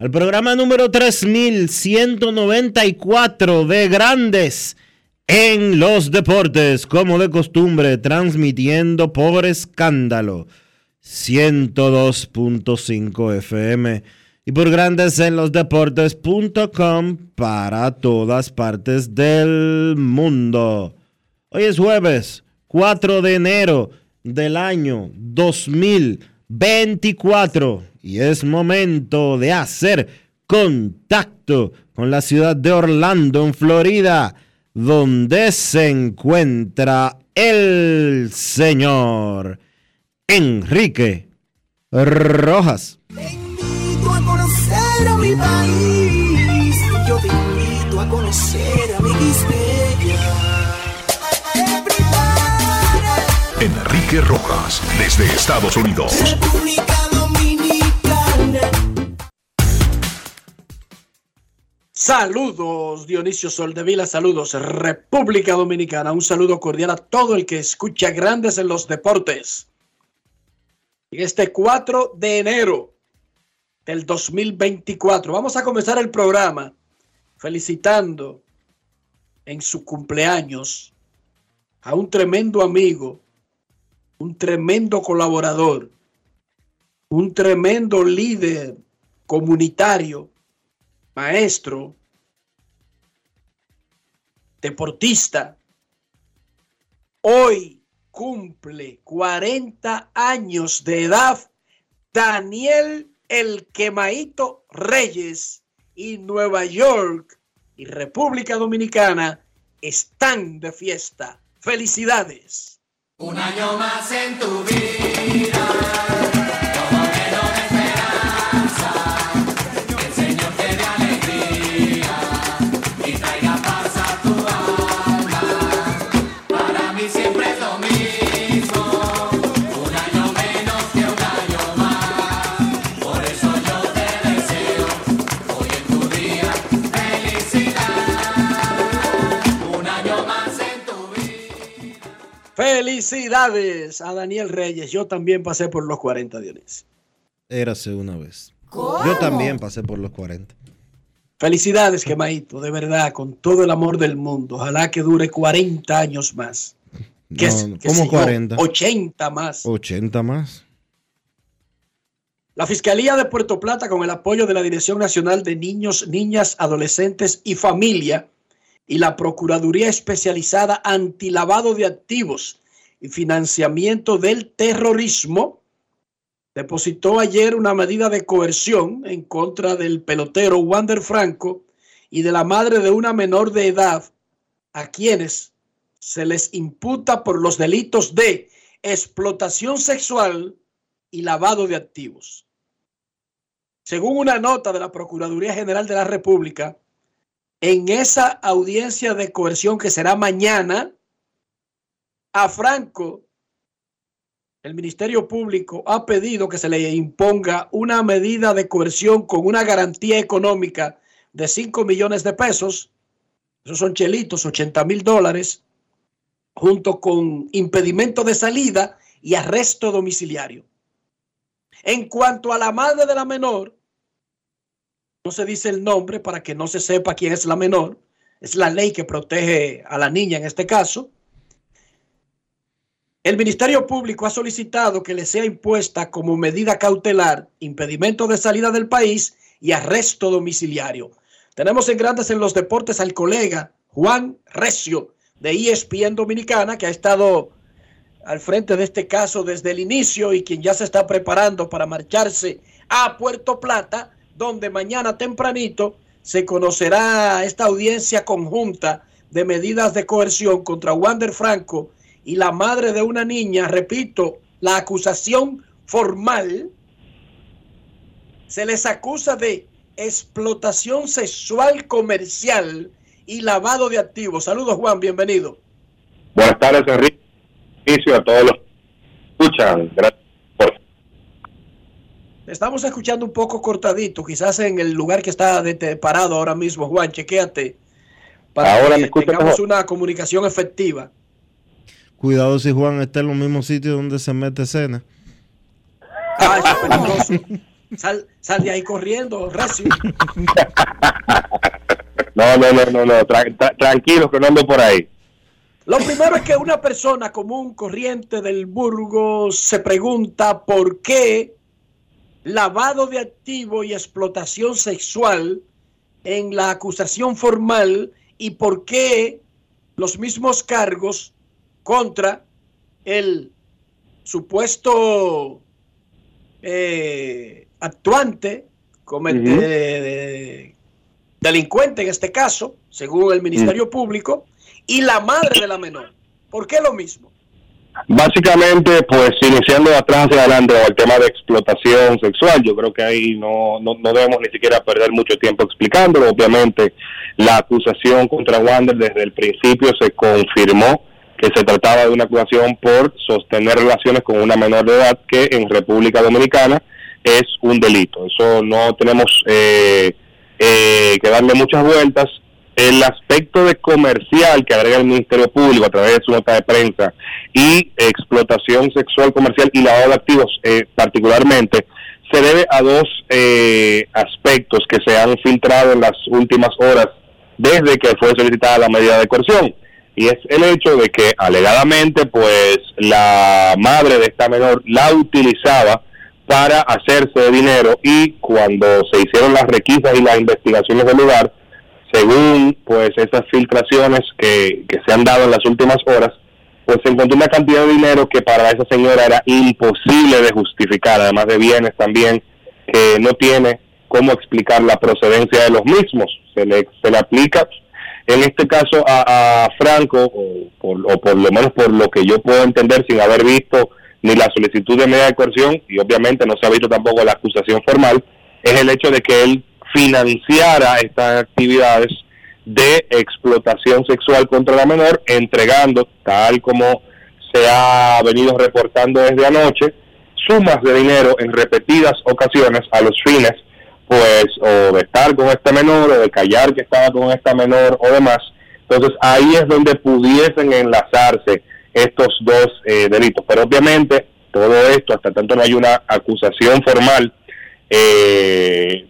al 0.00 0.12
programa 0.12 0.54
número 0.54 0.92
3194 0.92 3.66
de 3.66 3.88
Grandes 3.88 4.76
en 5.26 5.80
los 5.80 6.12
Deportes, 6.12 6.86
como 6.86 7.18
de 7.18 7.28
costumbre, 7.30 7.98
transmitiendo 7.98 9.12
por 9.12 9.44
escándalo 9.44 10.46
102.5 11.02 13.34
FM 13.38 14.04
y 14.46 14.52
por 14.52 14.70
Grandes 14.70 15.18
en 15.18 15.34
los 15.34 15.50
Deportes.com 15.50 17.16
para 17.34 17.90
todas 17.90 18.52
partes 18.52 19.16
del 19.16 19.96
mundo. 19.98 20.94
Hoy 21.48 21.64
es 21.64 21.76
jueves. 21.76 22.44
4 22.68 23.20
de 23.20 23.34
enero 23.34 23.90
del 24.22 24.56
año 24.56 25.10
2024 26.48 27.84
y 28.02 28.20
es 28.20 28.42
momento 28.42 29.38
de 29.38 29.52
hacer 29.52 30.08
contacto 30.46 31.72
con 31.94 32.10
la 32.10 32.22
ciudad 32.22 32.56
de 32.56 32.72
Orlando, 32.72 33.46
en 33.46 33.52
Florida, 33.52 34.34
donde 34.72 35.52
se 35.52 35.90
encuentra 35.90 37.18
el 37.34 38.30
señor 38.32 39.58
Enrique 40.26 41.28
Rojas. 41.90 42.98
Invito 43.10 44.10
a 44.10 44.24
conocer 44.24 45.08
a 45.08 45.16
mi 45.16 45.34
país. 45.34 46.76
Yo 47.06 47.18
te 47.18 47.28
invito 47.28 48.00
a 48.00 48.08
conocer 48.08 48.94
a 48.96 49.02
mi 49.02 49.10
Enrique 53.60 54.20
Rojas 54.20 54.80
desde 54.98 55.24
Estados 55.24 55.76
Unidos. 55.76 56.12
República 56.30 57.08
Dominicana. 57.10 58.60
Saludos 61.92 63.08
Dionisio 63.08 63.50
Soldevila, 63.50 64.06
saludos 64.06 64.54
República 64.54 65.54
Dominicana, 65.54 66.12
un 66.12 66.22
saludo 66.22 66.60
cordial 66.60 66.90
a 66.90 66.96
todo 66.96 67.34
el 67.34 67.46
que 67.46 67.58
escucha 67.58 68.12
Grandes 68.12 68.58
en 68.58 68.68
los 68.68 68.86
Deportes. 68.86 69.66
Este 71.10 71.50
4 71.50 72.12
de 72.16 72.38
enero 72.38 72.94
del 73.84 74.06
2024, 74.06 75.32
vamos 75.32 75.56
a 75.56 75.64
comenzar 75.64 75.98
el 75.98 76.10
programa 76.10 76.72
felicitando 77.38 78.40
en 79.44 79.60
su 79.60 79.84
cumpleaños 79.84 80.94
a 81.82 81.94
un 81.96 82.08
tremendo 82.08 82.62
amigo, 82.62 83.20
un 84.18 84.36
tremendo 84.36 85.00
colaborador, 85.00 85.90
un 87.08 87.32
tremendo 87.32 88.04
líder 88.04 88.76
comunitario, 89.26 90.30
maestro, 91.14 91.94
deportista. 94.60 95.56
Hoy 97.20 97.80
cumple 98.10 99.00
40 99.04 100.10
años 100.14 100.82
de 100.82 101.04
edad 101.04 101.38
Daniel 102.12 103.10
El 103.28 103.66
Quemaito 103.66 104.64
Reyes 104.70 105.62
y 105.94 106.18
Nueva 106.18 106.64
York 106.64 107.38
y 107.76 107.84
República 107.84 108.56
Dominicana 108.56 109.44
están 109.80 110.58
de 110.58 110.72
fiesta. 110.72 111.40
Felicidades. 111.60 112.67
Un 113.20 113.36
año 113.36 113.76
más 113.76 114.12
en 114.12 114.38
tu 114.38 114.62
vida, 114.62 116.17
Felicidades 143.28 144.00
a 144.00 144.14
Daniel 144.14 144.48
Reyes. 144.48 144.90
Yo 144.90 145.06
también 145.06 145.42
pasé 145.42 145.68
por 145.68 145.84
los 145.86 145.98
40, 145.98 146.40
Dionisio. 146.40 146.86
Érase 147.50 147.94
una 147.94 148.16
vez. 148.16 148.54
Yo 148.72 149.18
también 149.20 149.58
pasé 149.58 149.82
por 149.82 149.98
los 149.98 150.10
40. 150.12 150.54
Felicidades, 151.38 152.04
Quemaito, 152.04 152.58
de 152.60 152.70
verdad, 152.70 153.12
con 153.12 153.34
todo 153.34 153.64
el 153.64 153.70
amor 153.70 153.98
del 153.98 154.16
mundo. 154.16 154.56
Ojalá 154.56 154.90
que 154.90 155.02
dure 155.02 155.28
40 155.28 155.98
años 155.98 156.34
más. 156.34 156.74
Que, 157.36 157.48
No, 157.48 157.78
que 157.78 157.88
¿cómo 157.88 158.00
sé 158.00 158.04
yo, 158.04 158.10
40? 158.10 158.56
80 158.56 159.30
más. 159.30 159.66
80 159.66 160.22
más. 160.22 160.64
La 162.54 162.66
Fiscalía 162.66 163.14
de 163.14 163.26
Puerto 163.26 163.60
Plata, 163.60 163.90
con 163.90 164.02
el 164.04 164.10
apoyo 164.10 164.46
de 164.46 164.54
la 164.54 164.62
Dirección 164.62 164.98
Nacional 164.98 165.42
de 165.42 165.54
Niños, 165.54 166.08
Niñas, 166.08 166.56
Adolescentes 166.58 167.42
y 167.44 167.56
Familia 167.56 168.26
y 168.86 168.96
la 168.96 169.16
Procuraduría 169.16 169.88
Especializada 169.90 170.80
Antilavado 170.82 171.74
de 171.74 171.84
Activos 171.84 172.58
y 173.00 173.08
Financiamiento 173.08 174.18
del 174.18 174.50
Terrorismo, 174.50 175.62
depositó 176.54 177.20
ayer 177.20 177.54
una 177.54 177.74
medida 177.74 178.08
de 178.08 178.26
coerción 178.26 179.04
en 179.06 179.22
contra 179.22 179.76
del 179.76 180.02
pelotero 180.02 180.58
Wander 180.58 181.00
Franco 181.00 181.64
y 182.10 182.22
de 182.22 182.32
la 182.32 182.42
madre 182.42 182.80
de 182.80 182.90
una 182.90 183.12
menor 183.12 183.52
de 183.52 183.68
edad 183.68 184.04
a 184.72 184.90
quienes 184.90 185.52
se 186.00 186.26
les 186.26 186.52
imputa 186.52 187.22
por 187.22 187.40
los 187.40 187.58
delitos 187.58 188.14
de 188.14 188.48
explotación 188.82 189.78
sexual 189.78 190.56
y 191.10 191.22
lavado 191.22 191.66
de 191.66 191.76
activos. 191.76 192.46
Según 193.84 194.18
una 194.18 194.38
nota 194.38 194.72
de 194.72 194.80
la 194.80 194.92
Procuraduría 194.92 195.54
General 195.54 195.86
de 195.86 195.94
la 195.94 196.04
República, 196.04 196.76
En 197.60 197.88
esa 197.88 198.28
audiencia 198.28 199.14
de 199.14 199.32
coerción 199.32 199.78
que 199.78 199.90
será 199.90 200.14
mañana, 200.14 200.94
a 202.32 202.48
Franco, 202.48 203.24
el 204.62 204.74
Ministerio 204.74 205.28
Público 205.28 205.82
ha 205.86 206.04
pedido 206.04 206.48
que 206.48 206.58
se 206.58 206.68
le 206.68 206.90
imponga 206.90 207.68
una 207.70 208.02
medida 208.02 208.54
de 208.54 208.68
coerción 208.68 209.26
con 209.26 209.46
una 209.46 209.64
garantía 209.64 210.18
económica 210.18 211.00
de 211.32 211.48
5 211.48 211.84
millones 211.84 212.24
de 212.24 212.32
pesos. 212.32 212.90
Esos 213.64 213.78
son 213.78 213.94
chelitos, 213.94 214.44
80 214.44 214.84
mil 214.84 215.02
dólares, 215.02 215.62
junto 216.54 217.00
con 217.00 217.48
impedimento 217.52 218.24
de 218.24 218.34
salida 218.34 218.98
y 219.22 219.34
arresto 219.34 219.92
domiciliario. 219.92 220.64
En 221.84 222.08
cuanto 222.08 222.52
a 222.52 222.58
la 222.58 222.72
madre 222.72 223.06
de 223.06 223.14
la 223.14 223.24
menor, 223.24 223.76
no 225.24 225.30
se 225.30 225.44
dice 225.44 225.68
el 225.68 225.84
nombre 225.84 226.20
para 226.20 226.42
que 226.42 226.54
no 226.54 226.66
se 226.66 226.80
sepa 226.80 227.14
quién 227.14 227.32
es 227.32 227.46
la 227.46 227.56
menor. 227.56 228.00
Es 228.40 228.54
la 228.54 228.70
ley 228.70 228.92
que 228.92 229.04
protege 229.04 229.82
a 229.86 229.98
la 229.98 230.10
niña 230.10 230.38
en 230.38 230.44
este 230.44 230.66
caso. 230.66 231.10
El 233.28 233.36
Ministerio 233.36 233.86
Público 233.86 234.24
ha 234.24 234.30
solicitado 234.30 235.02
que 235.02 235.12
le 235.12 235.26
sea 235.26 235.44
impuesta 235.44 236.10
como 236.10 236.38
medida 236.38 236.78
cautelar 236.78 237.46
impedimento 237.60 238.26
de 238.26 238.38
salida 238.38 238.70
del 238.70 238.88
país 238.88 239.34
y 239.60 239.72
arresto 239.72 240.30
domiciliario. 240.30 241.10
Tenemos 241.54 241.90
en 241.90 241.98
Grandes 241.98 242.30
en 242.30 242.38
los 242.38 242.54
Deportes 242.54 243.00
al 243.00 243.12
colega 243.12 243.70
Juan 243.88 244.38
Recio 244.46 245.12
de 245.40 245.50
ESPN 245.50 246.14
Dominicana 246.14 246.78
que 246.78 246.86
ha 246.86 246.88
estado 246.88 247.50
al 248.24 248.40
frente 248.40 248.78
de 248.78 248.84
este 248.84 249.06
caso 249.06 249.44
desde 249.44 249.72
el 249.72 249.80
inicio 249.80 250.32
y 250.32 250.42
quien 250.42 250.62
ya 250.62 250.72
se 250.72 250.84
está 250.84 251.06
preparando 251.06 251.68
para 251.68 251.84
marcharse 251.84 252.60
a 252.88 253.18
Puerto 253.18 253.60
Plata, 253.60 254.10
donde 254.38 254.70
mañana 254.70 255.18
tempranito 255.18 255.98
se 256.22 256.46
conocerá 256.46 257.44
esta 257.44 257.66
audiencia 257.66 258.24
conjunta 258.24 259.04
de 259.30 259.44
medidas 259.44 259.92
de 259.92 260.06
coerción 260.06 260.64
contra 260.64 260.94
Wander 260.94 261.34
Franco 261.34 261.90
y 262.28 262.36
la 262.36 262.52
madre 262.52 262.92
de 262.92 263.00
una 263.00 263.24
niña, 263.24 263.68
repito, 263.68 264.40
la 264.60 264.76
acusación 264.76 265.64
formal, 265.86 266.68
se 268.48 268.66
les 268.66 268.84
acusa 268.84 269.34
de 269.34 269.66
explotación 269.96 271.08
sexual 271.08 271.86
comercial 271.86 272.90
y 273.24 273.40
lavado 273.40 273.88
de 273.88 273.96
activos. 273.96 274.44
Saludos 274.44 274.74
Juan, 274.74 275.00
bienvenido. 275.00 275.56
Buenas 276.34 276.58
tardes, 276.58 276.82
Enrique. 276.86 277.18
Inicio 277.86 278.16
a 278.16 278.22
todos 278.22 278.42
los 278.42 278.52
que 278.52 279.44
escuchan. 279.44 279.90
Gracias 279.96 280.20
por 280.58 280.74
Estamos 282.46 282.84
escuchando 282.84 283.24
un 283.24 283.32
poco 283.32 283.62
cortadito, 283.62 284.22
quizás 284.22 284.58
en 284.58 284.78
el 284.80 284.92
lugar 284.92 285.22
que 285.22 285.30
está 285.30 285.64
parado 285.98 286.34
ahora 286.34 286.54
mismo, 286.54 286.88
Juan, 286.88 287.10
chequéate. 287.10 287.78
Para 288.52 288.82
Ahora 288.82 288.96
que 288.96 289.10
me 289.14 289.24
tengamos 289.24 289.44
mejor. 289.44 289.60
una 289.62 289.86
comunicación 289.86 290.44
efectiva. 290.44 291.10
Cuidado 292.18 292.58
si 292.58 292.72
Juan 292.72 293.00
está 293.00 293.20
en 293.20 293.28
los 293.28 293.36
mismos 293.36 293.66
sitios 293.66 293.94
donde 293.96 294.18
se 294.18 294.32
mete 294.34 294.66
cena. 294.66 295.02
Ah, 296.38 296.58
eso 296.58 296.68
es 296.68 296.76
peligroso. 297.28 297.64
Sal, 297.96 298.26
sal 298.40 298.62
de 298.62 298.70
ahí 298.70 298.82
corriendo, 298.82 299.48
Recio. 299.50 299.86
No, 302.34 302.56
no, 302.56 302.72
no, 302.72 302.84
no, 302.90 303.04
no. 303.06 303.20
tra- 303.26 303.56
tra- 303.56 303.76
tranquilos 303.76 304.30
que 304.30 304.38
no 304.40 304.46
ando 304.48 304.66
por 304.66 304.80
ahí. 304.80 305.08
Lo 305.86 305.96
primero 305.98 306.36
es 306.36 306.42
que 306.42 306.56
una 306.56 306.80
persona 306.80 307.32
común, 307.32 307.74
corriente 307.74 308.42
del 308.42 308.66
Burgos, 308.66 309.58
se 309.58 309.78
pregunta 309.78 310.64
por 310.64 311.00
qué 311.00 311.54
lavado 312.44 313.06
de 313.06 313.20
activo 313.20 313.82
y 313.84 313.92
explotación 313.94 314.76
sexual 314.76 315.62
en 316.24 316.54
la 316.54 316.70
acusación 316.70 317.36
formal 317.36 318.12
y 318.36 318.50
por 318.50 318.84
qué 318.84 319.40
los 319.96 320.18
mismos 320.18 320.62
cargos 320.62 321.32
contra 321.88 322.44
el 323.02 323.50
supuesto 324.22 325.62
eh, 326.60 327.66
actuante, 327.80 328.66
comete- 329.06 330.74
delincuente 331.40 332.02
en 332.02 332.08
este 332.08 332.30
caso, 332.30 332.74
según 332.90 333.32
el 333.32 333.40
Ministerio 333.40 333.88
Público, 333.88 334.44
y 334.86 335.00
la 335.00 335.20
madre 335.20 335.62
de 335.62 335.66
la 335.66 335.78
menor. 335.78 336.12
¿Por 336.50 336.66
qué 336.66 336.78
lo 336.82 336.92
mismo? 336.92 337.32
Básicamente, 338.06 339.02
pues 339.04 339.30
iniciando 339.40 339.88
de 339.88 339.96
atrás 339.96 340.26
hacia 340.26 340.40
adelante 340.42 340.74
el 340.86 340.94
tema 340.94 341.18
de 341.18 341.26
explotación 341.28 342.18
sexual, 342.20 342.60
yo 342.62 342.76
creo 342.76 342.92
que 342.92 343.02
ahí 343.02 343.34
no, 343.38 343.80
no, 343.80 343.94
no 343.94 344.12
debemos 344.12 344.40
ni 344.44 344.50
siquiera 344.50 344.84
perder 344.84 345.10
mucho 345.10 345.38
tiempo 345.38 345.64
explicándolo. 345.64 346.28
Obviamente, 346.28 346.92
la 347.38 347.56
acusación 347.56 348.28
contra 348.28 348.58
Wander 348.58 348.94
desde 348.94 349.22
el 349.22 349.32
principio 349.32 349.90
se 349.98 350.10
confirmó 350.10 351.07
que 351.38 351.48
se 351.54 351.64
trataba 351.64 352.04
de 352.04 352.10
una 352.10 352.24
acusación 352.24 352.76
por 352.82 353.14
sostener 353.26 353.76
relaciones 353.76 354.22
con 354.22 354.40
una 354.40 354.56
menor 354.56 354.84
de 354.84 354.96
edad 354.96 355.20
que 355.28 355.48
en 355.52 355.68
República 355.68 356.20
Dominicana 356.20 356.82
es 357.22 357.44
un 357.62 357.78
delito. 357.78 358.26
Eso 358.26 358.62
no 358.62 358.94
tenemos 358.94 359.44
eh, 359.46 360.12
eh, 360.58 361.16
que 361.22 361.30
darle 361.30 361.54
muchas 361.54 361.84
vueltas. 361.84 362.26
El 362.74 363.02
aspecto 363.02 363.64
de 363.64 363.76
comercial 363.76 364.64
que 364.64 364.74
agrega 364.74 364.98
el 364.98 365.04
Ministerio 365.04 365.50
Público 365.50 365.86
a 365.86 365.90
través 365.90 366.18
de 366.18 366.24
su 366.24 366.32
nota 366.32 366.54
de 366.54 366.62
prensa 366.62 367.12
y 367.52 367.92
explotación 367.96 368.90
sexual 368.92 369.32
comercial 369.32 369.70
y 369.72 369.82
lavado 369.82 370.08
de 370.08 370.14
activos 370.14 370.60
eh, 370.62 370.84
particularmente 370.94 371.86
se 372.30 372.42
debe 372.42 372.66
a 372.70 372.82
dos 372.82 373.04
eh, 373.30 374.06
aspectos 374.12 374.80
que 374.88 374.98
se 375.04 375.18
han 375.18 375.36
filtrado 375.38 375.92
en 375.92 376.00
las 376.00 376.12
últimas 376.28 376.70
horas 376.78 377.08
desde 377.56 377.98
que 377.98 378.10
fue 378.16 378.28
solicitada 378.36 378.78
la 378.78 378.88
medida 378.88 379.18
de 379.18 379.26
coerción 379.26 379.74
y 380.18 380.26
es 380.26 380.38
el 380.48 380.64
hecho 380.64 380.96
de 380.96 381.10
que 381.10 381.32
alegadamente 381.38 382.26
pues 382.26 382.80
la 382.96 383.76
madre 383.78 384.18
de 384.18 384.24
esta 384.24 384.48
menor 384.48 384.82
la 384.84 385.14
utilizaba 385.14 386.02
para 386.44 386.80
hacerse 386.80 387.38
de 387.38 387.52
dinero 387.52 388.00
y 388.02 388.32
cuando 388.40 388.86
se 389.12 389.20
hicieron 389.20 389.54
las 389.54 389.62
requisas 389.62 390.18
y 390.18 390.22
las 390.22 390.40
investigaciones 390.40 391.04
del 391.04 391.18
lugar 391.18 391.52
según 392.12 392.76
pues 392.84 393.10
esas 393.16 393.42
filtraciones 393.48 394.22
que, 394.36 394.84
que 394.88 394.98
se 395.06 395.12
han 395.12 395.22
dado 395.22 395.44
en 395.44 395.52
las 395.52 395.64
últimas 395.64 395.98
horas 396.06 396.32
pues 396.84 396.98
se 397.04 397.12
encontró 397.12 397.36
una 397.36 397.46
cantidad 397.46 397.86
de 397.86 397.92
dinero 397.92 398.28
que 398.28 398.42
para 398.42 398.70
esa 398.70 398.84
señora 398.90 399.24
era 399.24 399.42
imposible 399.46 400.40
de 400.40 400.50
justificar, 400.52 401.20
además 401.20 401.46
de 401.46 401.58
bienes 401.58 401.92
también 401.96 402.42
que 402.90 403.18
no 403.20 403.34
tiene 403.34 403.78
cómo 404.08 404.32
explicar 404.32 404.82
la 404.82 404.96
procedencia 404.96 405.64
de 405.64 405.70
los 405.70 405.84
mismos. 405.84 406.30
Se 406.54 406.64
le, 406.64 406.88
se 407.02 407.10
le 407.10 407.18
aplica, 407.18 407.68
en 408.28 408.40
este 408.40 408.68
caso, 408.68 409.02
a, 409.08 409.68
Franco, 409.78 410.22
o 410.22 410.68
por, 410.78 411.12
o 411.12 411.18
por 411.18 411.34
lo 411.34 411.50
menos 411.50 411.72
por 411.72 411.90
lo 411.90 412.08
que 412.08 412.24
yo 412.26 412.40
puedo 412.40 412.62
entender 412.62 413.04
sin 413.08 413.20
haber 413.20 413.42
visto 413.42 413.90
ni 414.20 414.34
la 414.36 414.50
solicitud 414.54 414.98
de 414.98 415.06
medida 415.06 415.26
de 415.26 415.34
coerción, 415.34 415.82
y 415.88 415.98
obviamente 415.98 416.44
no 416.46 416.54
se 416.60 416.66
ha 416.66 416.70
visto 416.70 416.88
tampoco 416.88 417.24
la 417.24 417.32
acusación 417.32 417.82
formal, 417.86 418.22
es 418.62 418.80
el 418.80 418.90
hecho 418.90 419.10
de 419.10 419.20
que 419.20 419.44
él 419.44 419.64
financiara 419.94 420.98
estas 420.98 421.42
actividades 421.42 422.08
de 422.66 423.06
explotación 423.10 424.04
sexual 424.04 424.46
contra 424.46 424.76
la 424.76 424.84
menor, 424.84 425.22
entregando, 425.26 426.06
tal 426.22 426.60
como 426.60 427.00
se 427.50 427.66
ha 427.66 428.20
venido 428.22 428.58
reportando 428.58 429.22
desde 429.22 429.46
anoche, 429.46 429.94
sumas 430.46 430.82
de 430.82 430.92
dinero 430.92 431.34
en 431.38 431.50
repetidas 431.50 432.12
ocasiones 432.24 432.82
a 432.92 433.00
los 433.00 433.18
fines, 433.24 433.54
pues, 434.08 434.46
o 434.60 434.94
de 434.94 435.00
estar 435.00 435.36
con 435.36 435.48
este 435.48 435.72
menor, 435.72 436.10
o 436.10 436.20
de 436.20 436.30
callar 436.30 436.74
que 436.74 436.82
estaba 436.82 437.10
con 437.10 437.30
esta 437.30 437.54
menor, 437.54 437.98
o 438.00 438.10
demás. 438.10 438.38
Entonces, 438.88 439.16
ahí 439.20 439.54
es 439.54 439.68
donde 439.68 439.94
pudiesen 439.96 440.72
enlazarse 440.72 441.62
estos 441.92 442.28
dos 442.40 442.68
eh, 442.86 443.08
delitos. 443.10 443.44
Pero 443.46 443.64
obviamente, 443.64 444.26
todo 444.50 444.74
esto, 444.88 445.14
hasta 445.14 445.30
tanto 445.30 445.54
no 445.54 445.62
hay 445.62 445.74
una 445.74 446.02
acusación 446.08 446.82
formal, 446.82 447.32
eh, 447.90 449.06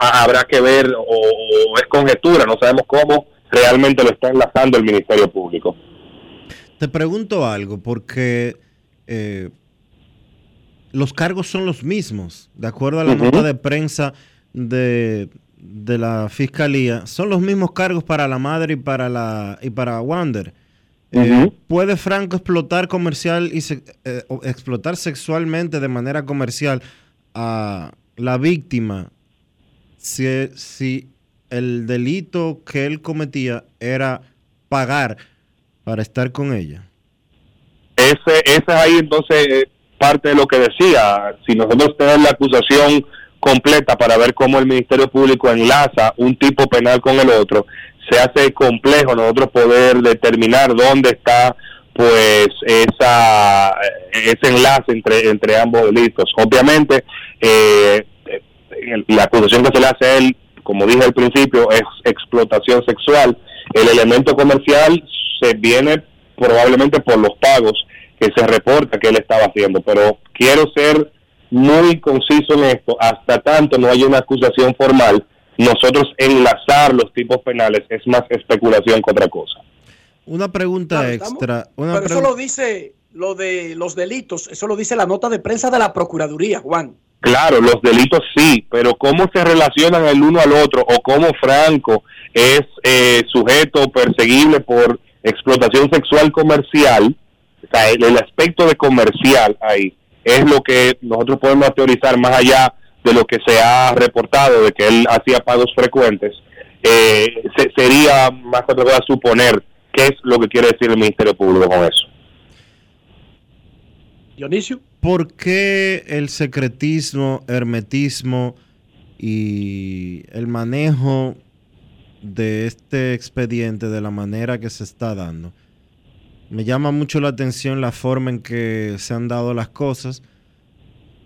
habrá 0.00 0.44
que 0.44 0.60
ver 0.60 0.92
o, 0.94 1.02
o 1.02 1.76
es 1.76 1.86
conjetura, 1.88 2.44
no 2.44 2.56
sabemos 2.60 2.82
cómo 2.86 3.26
realmente 3.50 4.02
lo 4.02 4.10
está 4.10 4.28
enlazando 4.28 4.78
el 4.78 4.84
Ministerio 4.84 5.30
Público. 5.30 5.76
Te 6.78 6.88
pregunto 6.88 7.46
algo, 7.46 7.78
porque 7.78 8.56
eh, 9.06 9.50
los 10.92 11.12
cargos 11.12 11.48
son 11.48 11.66
los 11.66 11.82
mismos, 11.84 12.50
de 12.54 12.66
acuerdo 12.68 13.00
a 13.00 13.04
la 13.04 13.14
nota 13.14 13.42
de 13.42 13.54
prensa 13.54 14.14
de, 14.52 15.28
de 15.58 15.98
la 15.98 16.28
fiscalía, 16.28 17.06
son 17.06 17.28
los 17.28 17.40
mismos 17.40 17.72
cargos 17.72 18.04
para 18.04 18.26
la 18.28 18.38
madre 18.38 18.74
y 18.74 18.76
para 18.76 19.08
la 19.08 19.58
y 19.62 19.70
para 19.70 20.00
Wander. 20.00 20.54
Eh. 21.10 21.50
¿Puede 21.68 21.96
Franco 21.96 22.36
explotar 22.36 22.86
comercial 22.88 23.50
y 23.52 23.62
se- 23.62 23.82
eh, 24.04 24.24
explotar 24.42 24.96
sexualmente 24.96 25.80
de 25.80 25.88
manera 25.88 26.24
comercial 26.26 26.82
a 27.34 27.92
la 28.16 28.36
víctima 28.36 29.10
si, 29.96 30.26
si 30.54 31.08
el 31.50 31.86
delito 31.86 32.62
que 32.66 32.84
él 32.84 33.00
cometía 33.00 33.64
era 33.80 34.20
pagar 34.68 35.16
para 35.84 36.02
estar 36.02 36.30
con 36.32 36.52
ella? 36.52 36.84
Ese, 37.96 38.42
esa 38.44 38.58
es 38.58 38.68
ahí 38.68 38.96
entonces 38.98 39.46
eh, 39.48 39.64
parte 39.98 40.30
de 40.30 40.34
lo 40.34 40.46
que 40.46 40.58
decía. 40.58 41.36
Si 41.46 41.54
nosotros 41.54 41.96
tenemos 41.98 42.22
la 42.22 42.30
acusación 42.30 43.04
completa 43.40 43.96
para 43.96 44.16
ver 44.16 44.34
cómo 44.34 44.58
el 44.58 44.66
Ministerio 44.66 45.08
Público 45.08 45.50
enlaza 45.50 46.14
un 46.16 46.36
tipo 46.36 46.66
penal 46.66 47.00
con 47.00 47.18
el 47.18 47.30
otro, 47.30 47.66
se 48.10 48.18
hace 48.18 48.52
complejo 48.52 49.14
nosotros 49.14 49.48
poder 49.50 49.98
determinar 49.98 50.74
dónde 50.74 51.10
está 51.10 51.54
pues 51.92 52.48
esa 52.64 53.74
ese 54.12 54.54
enlace 54.54 54.92
entre 54.92 55.28
entre 55.28 55.58
ambos 55.58 55.92
delitos. 55.92 56.32
Obviamente 56.36 57.04
eh, 57.40 58.06
la 59.08 59.24
acusación 59.24 59.64
que 59.64 59.74
se 59.74 59.80
le 59.80 59.86
hace 59.86 60.04
a 60.04 60.18
él, 60.18 60.36
como 60.62 60.86
dije 60.86 61.04
al 61.04 61.12
principio, 61.12 61.70
es 61.70 61.82
explotación 62.04 62.84
sexual. 62.86 63.36
El 63.74 63.88
elemento 63.88 64.34
comercial 64.36 65.02
se 65.40 65.54
viene 65.54 66.02
probablemente 66.36 67.00
por 67.00 67.18
los 67.18 67.32
pagos 67.40 67.84
que 68.20 68.28
se 68.36 68.46
reporta 68.46 68.98
que 68.98 69.08
él 69.08 69.16
estaba 69.16 69.44
haciendo, 69.46 69.80
pero 69.80 70.18
quiero 70.32 70.64
ser 70.74 71.12
muy 71.50 72.00
conciso 72.00 72.54
en 72.54 72.64
esto, 72.64 72.96
hasta 73.00 73.38
tanto 73.40 73.78
no 73.78 73.88
haya 73.88 74.06
una 74.06 74.18
acusación 74.18 74.74
formal, 74.76 75.24
nosotros 75.56 76.12
enlazar 76.18 76.94
los 76.94 77.12
tipos 77.12 77.38
penales 77.38 77.82
es 77.88 78.06
más 78.06 78.22
especulación 78.30 79.00
que 79.02 79.10
otra 79.10 79.28
cosa. 79.28 79.60
Una 80.26 80.52
pregunta 80.52 80.96
Claro, 80.98 81.10
estamos- 81.12 81.32
extra. 81.32 81.68
Una 81.76 81.94
Pero 81.94 82.06
eso 82.06 82.20
lo 82.20 82.34
dice 82.34 82.94
lo 83.14 83.34
de 83.34 83.74
los 83.74 83.94
delitos, 83.96 84.48
eso 84.48 84.66
lo 84.66 84.76
dice 84.76 84.94
la 84.94 85.06
nota 85.06 85.28
de 85.30 85.38
prensa 85.38 85.70
de 85.70 85.78
la 85.78 85.92
Procuraduría, 85.92 86.60
Juan. 86.60 86.94
Claro, 87.20 87.60
los 87.60 87.80
delitos 87.82 88.20
sí, 88.36 88.64
pero 88.70 88.94
cómo 88.94 89.28
se 89.32 89.42
relacionan 89.42 90.06
el 90.06 90.22
uno 90.22 90.38
al 90.40 90.52
otro 90.52 90.82
o 90.82 91.00
cómo 91.02 91.26
Franco 91.40 92.04
es 92.32 92.60
eh, 92.84 93.22
sujeto 93.32 93.90
perseguible 93.90 94.60
por 94.60 95.00
explotación 95.24 95.90
sexual 95.92 96.30
comercial, 96.30 97.16
o 97.62 97.66
sea, 97.72 97.90
el, 97.90 98.02
el 98.04 98.16
aspecto 98.18 98.66
de 98.66 98.74
comercial 98.76 99.56
ahí 99.60 99.96
es 100.24 100.48
lo 100.50 100.60
que 100.62 100.98
nosotros 101.02 101.38
podemos 101.38 101.74
teorizar 101.74 102.18
más 102.18 102.36
allá 102.36 102.74
de 103.04 103.12
lo 103.14 103.24
que 103.24 103.38
se 103.46 103.58
ha 103.60 103.94
reportado 103.94 104.62
de 104.64 104.72
que 104.72 104.86
él 104.86 105.06
hacía 105.08 105.38
pagos 105.40 105.72
frecuentes, 105.74 106.34
eh, 106.82 107.26
se- 107.56 107.70
sería 107.76 108.30
más 108.30 108.62
que 108.62 108.72
otra 108.72 108.84
cosa 108.84 108.98
suponer 109.06 109.62
qué 109.92 110.06
es 110.06 110.12
lo 110.22 110.38
que 110.38 110.48
quiere 110.48 110.68
decir 110.68 110.90
el 110.90 110.96
Ministerio 110.98 111.34
Público 111.36 111.68
con 111.68 111.84
eso. 111.84 112.06
Dionisio. 114.36 114.80
¿Por 115.00 115.32
qué 115.34 116.04
el 116.08 116.28
secretismo, 116.28 117.44
hermetismo 117.48 118.54
y 119.18 120.24
el 120.30 120.46
manejo 120.46 121.34
de 122.22 122.66
este 122.66 123.14
expediente 123.14 123.88
de 123.88 124.00
la 124.00 124.10
manera 124.10 124.58
que 124.58 124.70
se 124.70 124.84
está 124.84 125.14
dando? 125.14 125.52
Me 126.50 126.64
llama 126.64 126.92
mucho 126.92 127.20
la 127.20 127.28
atención 127.28 127.80
la 127.80 127.92
forma 127.92 128.30
en 128.30 128.40
que 128.40 128.96
se 128.98 129.12
han 129.12 129.28
dado 129.28 129.52
las 129.52 129.68
cosas 129.68 130.22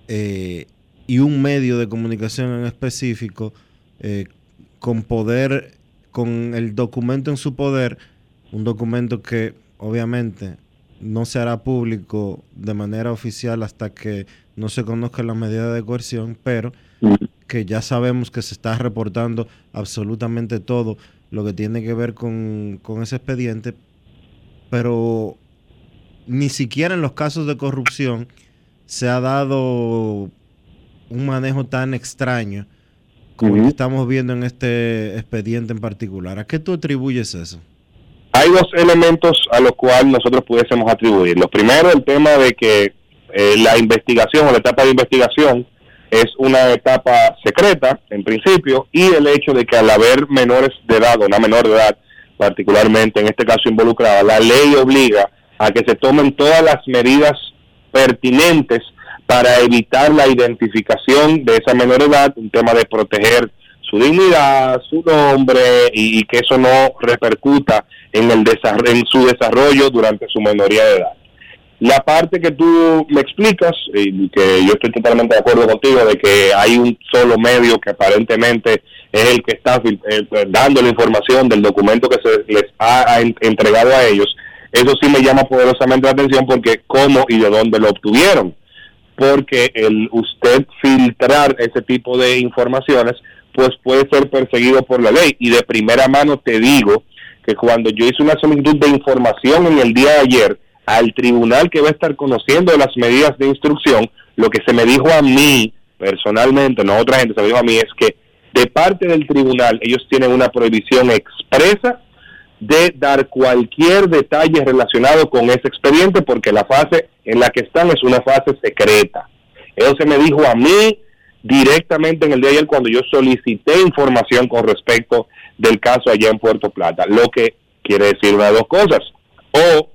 eh, 0.09 0.67
y 1.07 1.21
un 1.21 1.41
medio 1.43 1.79
de 1.79 1.88
comunicación 1.88 2.50
en 2.52 2.67
específico 2.67 3.52
eh, 4.00 4.26
con 4.81 5.02
poder, 5.02 5.79
con 6.11 6.55
el 6.55 6.75
documento 6.75 7.31
en 7.31 7.37
su 7.37 7.55
poder, 7.55 7.99
un 8.50 8.64
documento 8.64 9.23
que 9.23 9.55
obviamente 9.79 10.57
no 11.00 11.25
se 11.25 11.38
hará 11.38 11.62
público 11.62 12.43
de 12.57 12.75
manera 12.75 13.12
oficial 13.12 13.62
hasta 13.62 13.91
que 13.91 14.26
no 14.57 14.69
se 14.69 14.85
conozca 14.85 15.23
la 15.23 15.35
medida 15.35 15.73
de 15.73 15.85
coerción, 15.85 16.37
pero 16.43 16.73
que 17.47 17.64
ya 17.64 17.81
sabemos 17.81 18.31
que 18.31 18.43
se 18.43 18.55
está 18.55 18.76
reportando 18.79 19.47
absolutamente 19.73 20.61
todo 20.61 20.97
lo 21.31 21.45
que 21.45 21.52
tiene 21.52 21.83
que 21.83 21.95
ver 21.95 22.14
con, 22.14 22.79
con 22.83 23.02
ese 23.02 23.17
expediente, 23.17 23.75
pero 24.73 25.37
ni 26.26 26.49
siquiera 26.49 26.95
en 26.95 27.02
los 27.02 27.12
casos 27.12 27.47
de 27.47 27.59
corrupción 27.59 28.26
se 28.87 29.07
ha 29.07 29.21
dado 29.21 30.31
un 31.11 31.26
manejo 31.26 31.67
tan 31.67 31.93
extraño 31.93 32.64
como 33.37 33.50
el 33.50 33.57
que 33.57 33.61
Ujú. 33.61 33.69
estamos 33.69 34.09
viendo 34.09 34.33
en 34.33 34.45
este 34.45 35.19
expediente 35.19 35.75
en 35.75 35.81
particular. 35.81 36.38
¿A 36.38 36.47
qué 36.47 36.59
tú 36.59 36.73
atribuyes 36.73 37.35
eso? 37.35 37.61
Hay 38.33 38.49
dos 38.49 38.67
elementos 38.73 39.43
a 39.50 39.61
los 39.61 39.73
cuales 39.73 40.07
nosotros 40.07 40.43
pudiésemos 40.47 40.91
atribuir. 40.91 41.38
Lo 41.38 41.49
primero, 41.49 41.93
el 41.93 42.02
tema 42.02 42.31
de 42.31 42.55
que 42.55 42.95
eh, 43.35 43.55
la 43.59 43.76
investigación 43.76 44.49
o 44.49 44.52
la 44.52 44.59
etapa 44.59 44.85
de 44.85 44.93
investigación 44.93 45.67
es 46.11 46.29
una 46.38 46.71
etapa 46.71 47.37
secreta, 47.45 48.00
en 48.09 48.25
principio, 48.25 48.88
y 48.91 49.02
el 49.02 49.26
hecho 49.26 49.52
de 49.52 49.67
que 49.67 49.76
al 49.76 49.91
haber 49.91 50.31
menores 50.31 50.71
de 50.88 50.97
edad 50.97 51.21
o 51.21 51.26
una 51.26 51.38
menor 51.38 51.69
de 51.69 51.75
edad, 51.75 51.99
particularmente 52.42 53.20
en 53.20 53.26
este 53.26 53.44
caso 53.44 53.68
involucrada, 53.68 54.25
la 54.25 54.40
ley 54.40 54.75
obliga 54.75 55.30
a 55.58 55.70
que 55.70 55.84
se 55.87 55.94
tomen 55.94 56.32
todas 56.32 56.61
las 56.62 56.78
medidas 56.87 57.32
pertinentes 57.92 58.80
para 59.26 59.61
evitar 59.61 60.12
la 60.12 60.26
identificación 60.26 61.44
de 61.44 61.58
esa 61.58 61.72
menor 61.72 62.02
edad, 62.02 62.32
un 62.37 62.50
tema 62.50 62.75
de 62.75 62.84
proteger 62.84 63.49
su 63.88 63.96
dignidad, 63.96 64.80
su 64.90 65.02
nombre 65.02 65.61
y, 65.92 66.25
que 66.25 66.38
eso 66.38 66.58
no 66.58 66.94
repercuta 67.00 67.84
en 68.12 68.30
el 68.30 68.40
en 68.40 69.06
su 69.06 69.26
desarrollo 69.26 69.88
durante 69.90 70.26
su 70.28 70.40
menoría 70.40 70.84
de 70.84 70.96
edad. 70.96 71.12
La 71.78 72.00
parte 72.00 72.40
que 72.40 72.50
tú 72.50 73.06
me 73.11 73.20
explicas, 73.20 73.72
y 73.94 74.28
que 74.30 74.64
yo 74.66 74.72
estoy 74.75 74.90
totalmente 74.92 75.34
de 75.34 75.40
acuerdo 75.40 75.66
contigo, 75.66 76.04
de 76.04 76.16
que 76.16 76.52
hay 76.56 76.76
un 76.76 76.96
solo 77.12 77.37
medio 77.38 77.78
que 77.78 77.90
aparentemente 77.90 78.82
es 79.12 79.31
el 79.35 79.42
que 79.42 79.57
está 79.57 79.81
eh, 79.85 80.26
dando 80.49 80.81
la 80.83 80.88
información 80.88 81.49
del 81.49 81.62
documento 81.62 82.09
que 82.09 82.19
se 82.23 82.45
les 82.52 82.64
ha, 82.78 83.14
ha 83.14 83.21
en- 83.21 83.37
entregado 83.40 83.95
a 83.95 84.04
ellos, 84.07 84.35
eso 84.73 84.95
sí 85.00 85.09
me 85.11 85.21
llama 85.23 85.45
poderosamente 85.45 86.07
la 86.07 86.12
atención 86.12 86.47
porque 86.47 86.81
cómo 86.87 87.25
y 87.28 87.38
de 87.38 87.50
dónde 87.50 87.78
lo 87.78 87.90
obtuvieron. 87.90 88.54
Porque 89.14 89.71
el 89.75 90.09
usted 90.11 90.64
filtrar 90.81 91.54
ese 91.59 91.83
tipo 91.83 92.16
de 92.16 92.38
informaciones, 92.38 93.14
pues 93.52 93.69
puede 93.83 94.09
ser 94.11 94.31
perseguido 94.31 94.83
por 94.83 95.02
la 95.02 95.11
ley. 95.11 95.37
Y 95.38 95.50
de 95.50 95.62
primera 95.62 96.09
mano 96.09 96.38
te 96.38 96.59
digo 96.59 97.04
que 97.47 97.54
cuando 97.54 97.90
yo 97.90 98.07
hice 98.07 98.23
una 98.23 98.38
solicitud 98.40 98.76
de 98.78 98.88
información 98.88 99.66
en 99.66 99.78
el 99.81 99.92
día 99.92 100.12
de 100.12 100.21
ayer 100.21 100.59
al 100.87 101.12
tribunal 101.12 101.69
que 101.69 101.83
va 101.83 101.88
a 101.88 101.92
estar 101.92 102.16
conociendo 102.16 102.75
las 102.78 102.97
medidas 102.97 103.37
de 103.37 103.49
instrucción, 103.49 104.11
lo 104.37 104.49
que 104.49 104.61
se 104.66 104.73
me 104.73 104.87
dijo 104.87 105.07
a 105.12 105.21
mí 105.21 105.75
personalmente, 105.99 106.83
no 106.83 106.95
a 106.95 107.00
otra 107.02 107.19
gente, 107.19 107.35
se 107.35 107.40
me 107.42 107.47
dijo 107.49 107.59
a 107.59 107.62
mí 107.62 107.76
es 107.76 107.92
que 107.99 108.16
de 108.52 108.66
parte 108.66 109.09
del 109.09 109.26
tribunal 109.26 109.78
ellos 109.82 110.06
tienen 110.11 110.32
una 110.32 110.49
prohibición 110.49 111.11
expresa 111.11 112.00
de 112.61 112.94
dar 112.97 113.28
cualquier 113.28 114.09
detalle 114.09 114.64
relacionado 114.64 115.28
con 115.28 115.47
ese 115.47 115.66
expediente 115.66 116.23
porque 116.23 116.52
la 116.52 116.64
fase 116.64 117.09
en 117.25 117.40
la 117.40 117.50
que 117.50 117.64
están 117.64 117.88
es 117.88 118.02
una 118.02 118.21
fase 118.21 118.56
secreta. 118.62 119.28
Eso 119.75 119.94
se 119.99 120.06
me 120.06 120.18
dijo 120.18 120.47
a 120.47 120.54
mí 120.54 120.99
directamente 121.42 122.26
en 122.26 122.32
el 122.32 122.40
día 122.40 122.50
de 122.50 122.56
ayer 122.59 122.66
cuando 122.68 122.88
yo 122.88 123.00
solicité 123.11 123.80
información 123.80 124.47
con 124.47 124.66
respecto 124.66 125.26
del 125.59 125.80
caso 125.80 126.11
allá 126.11 126.30
en 126.30 126.38
Puerto 126.38 126.71
Plata, 126.71 127.04
lo 127.09 127.28
que 127.30 127.56
quiere 127.82 128.12
decir 128.12 128.35
una 128.35 128.47
de 128.47 128.59
dos 128.59 128.68
cosas, 128.68 129.00
o 129.52 129.88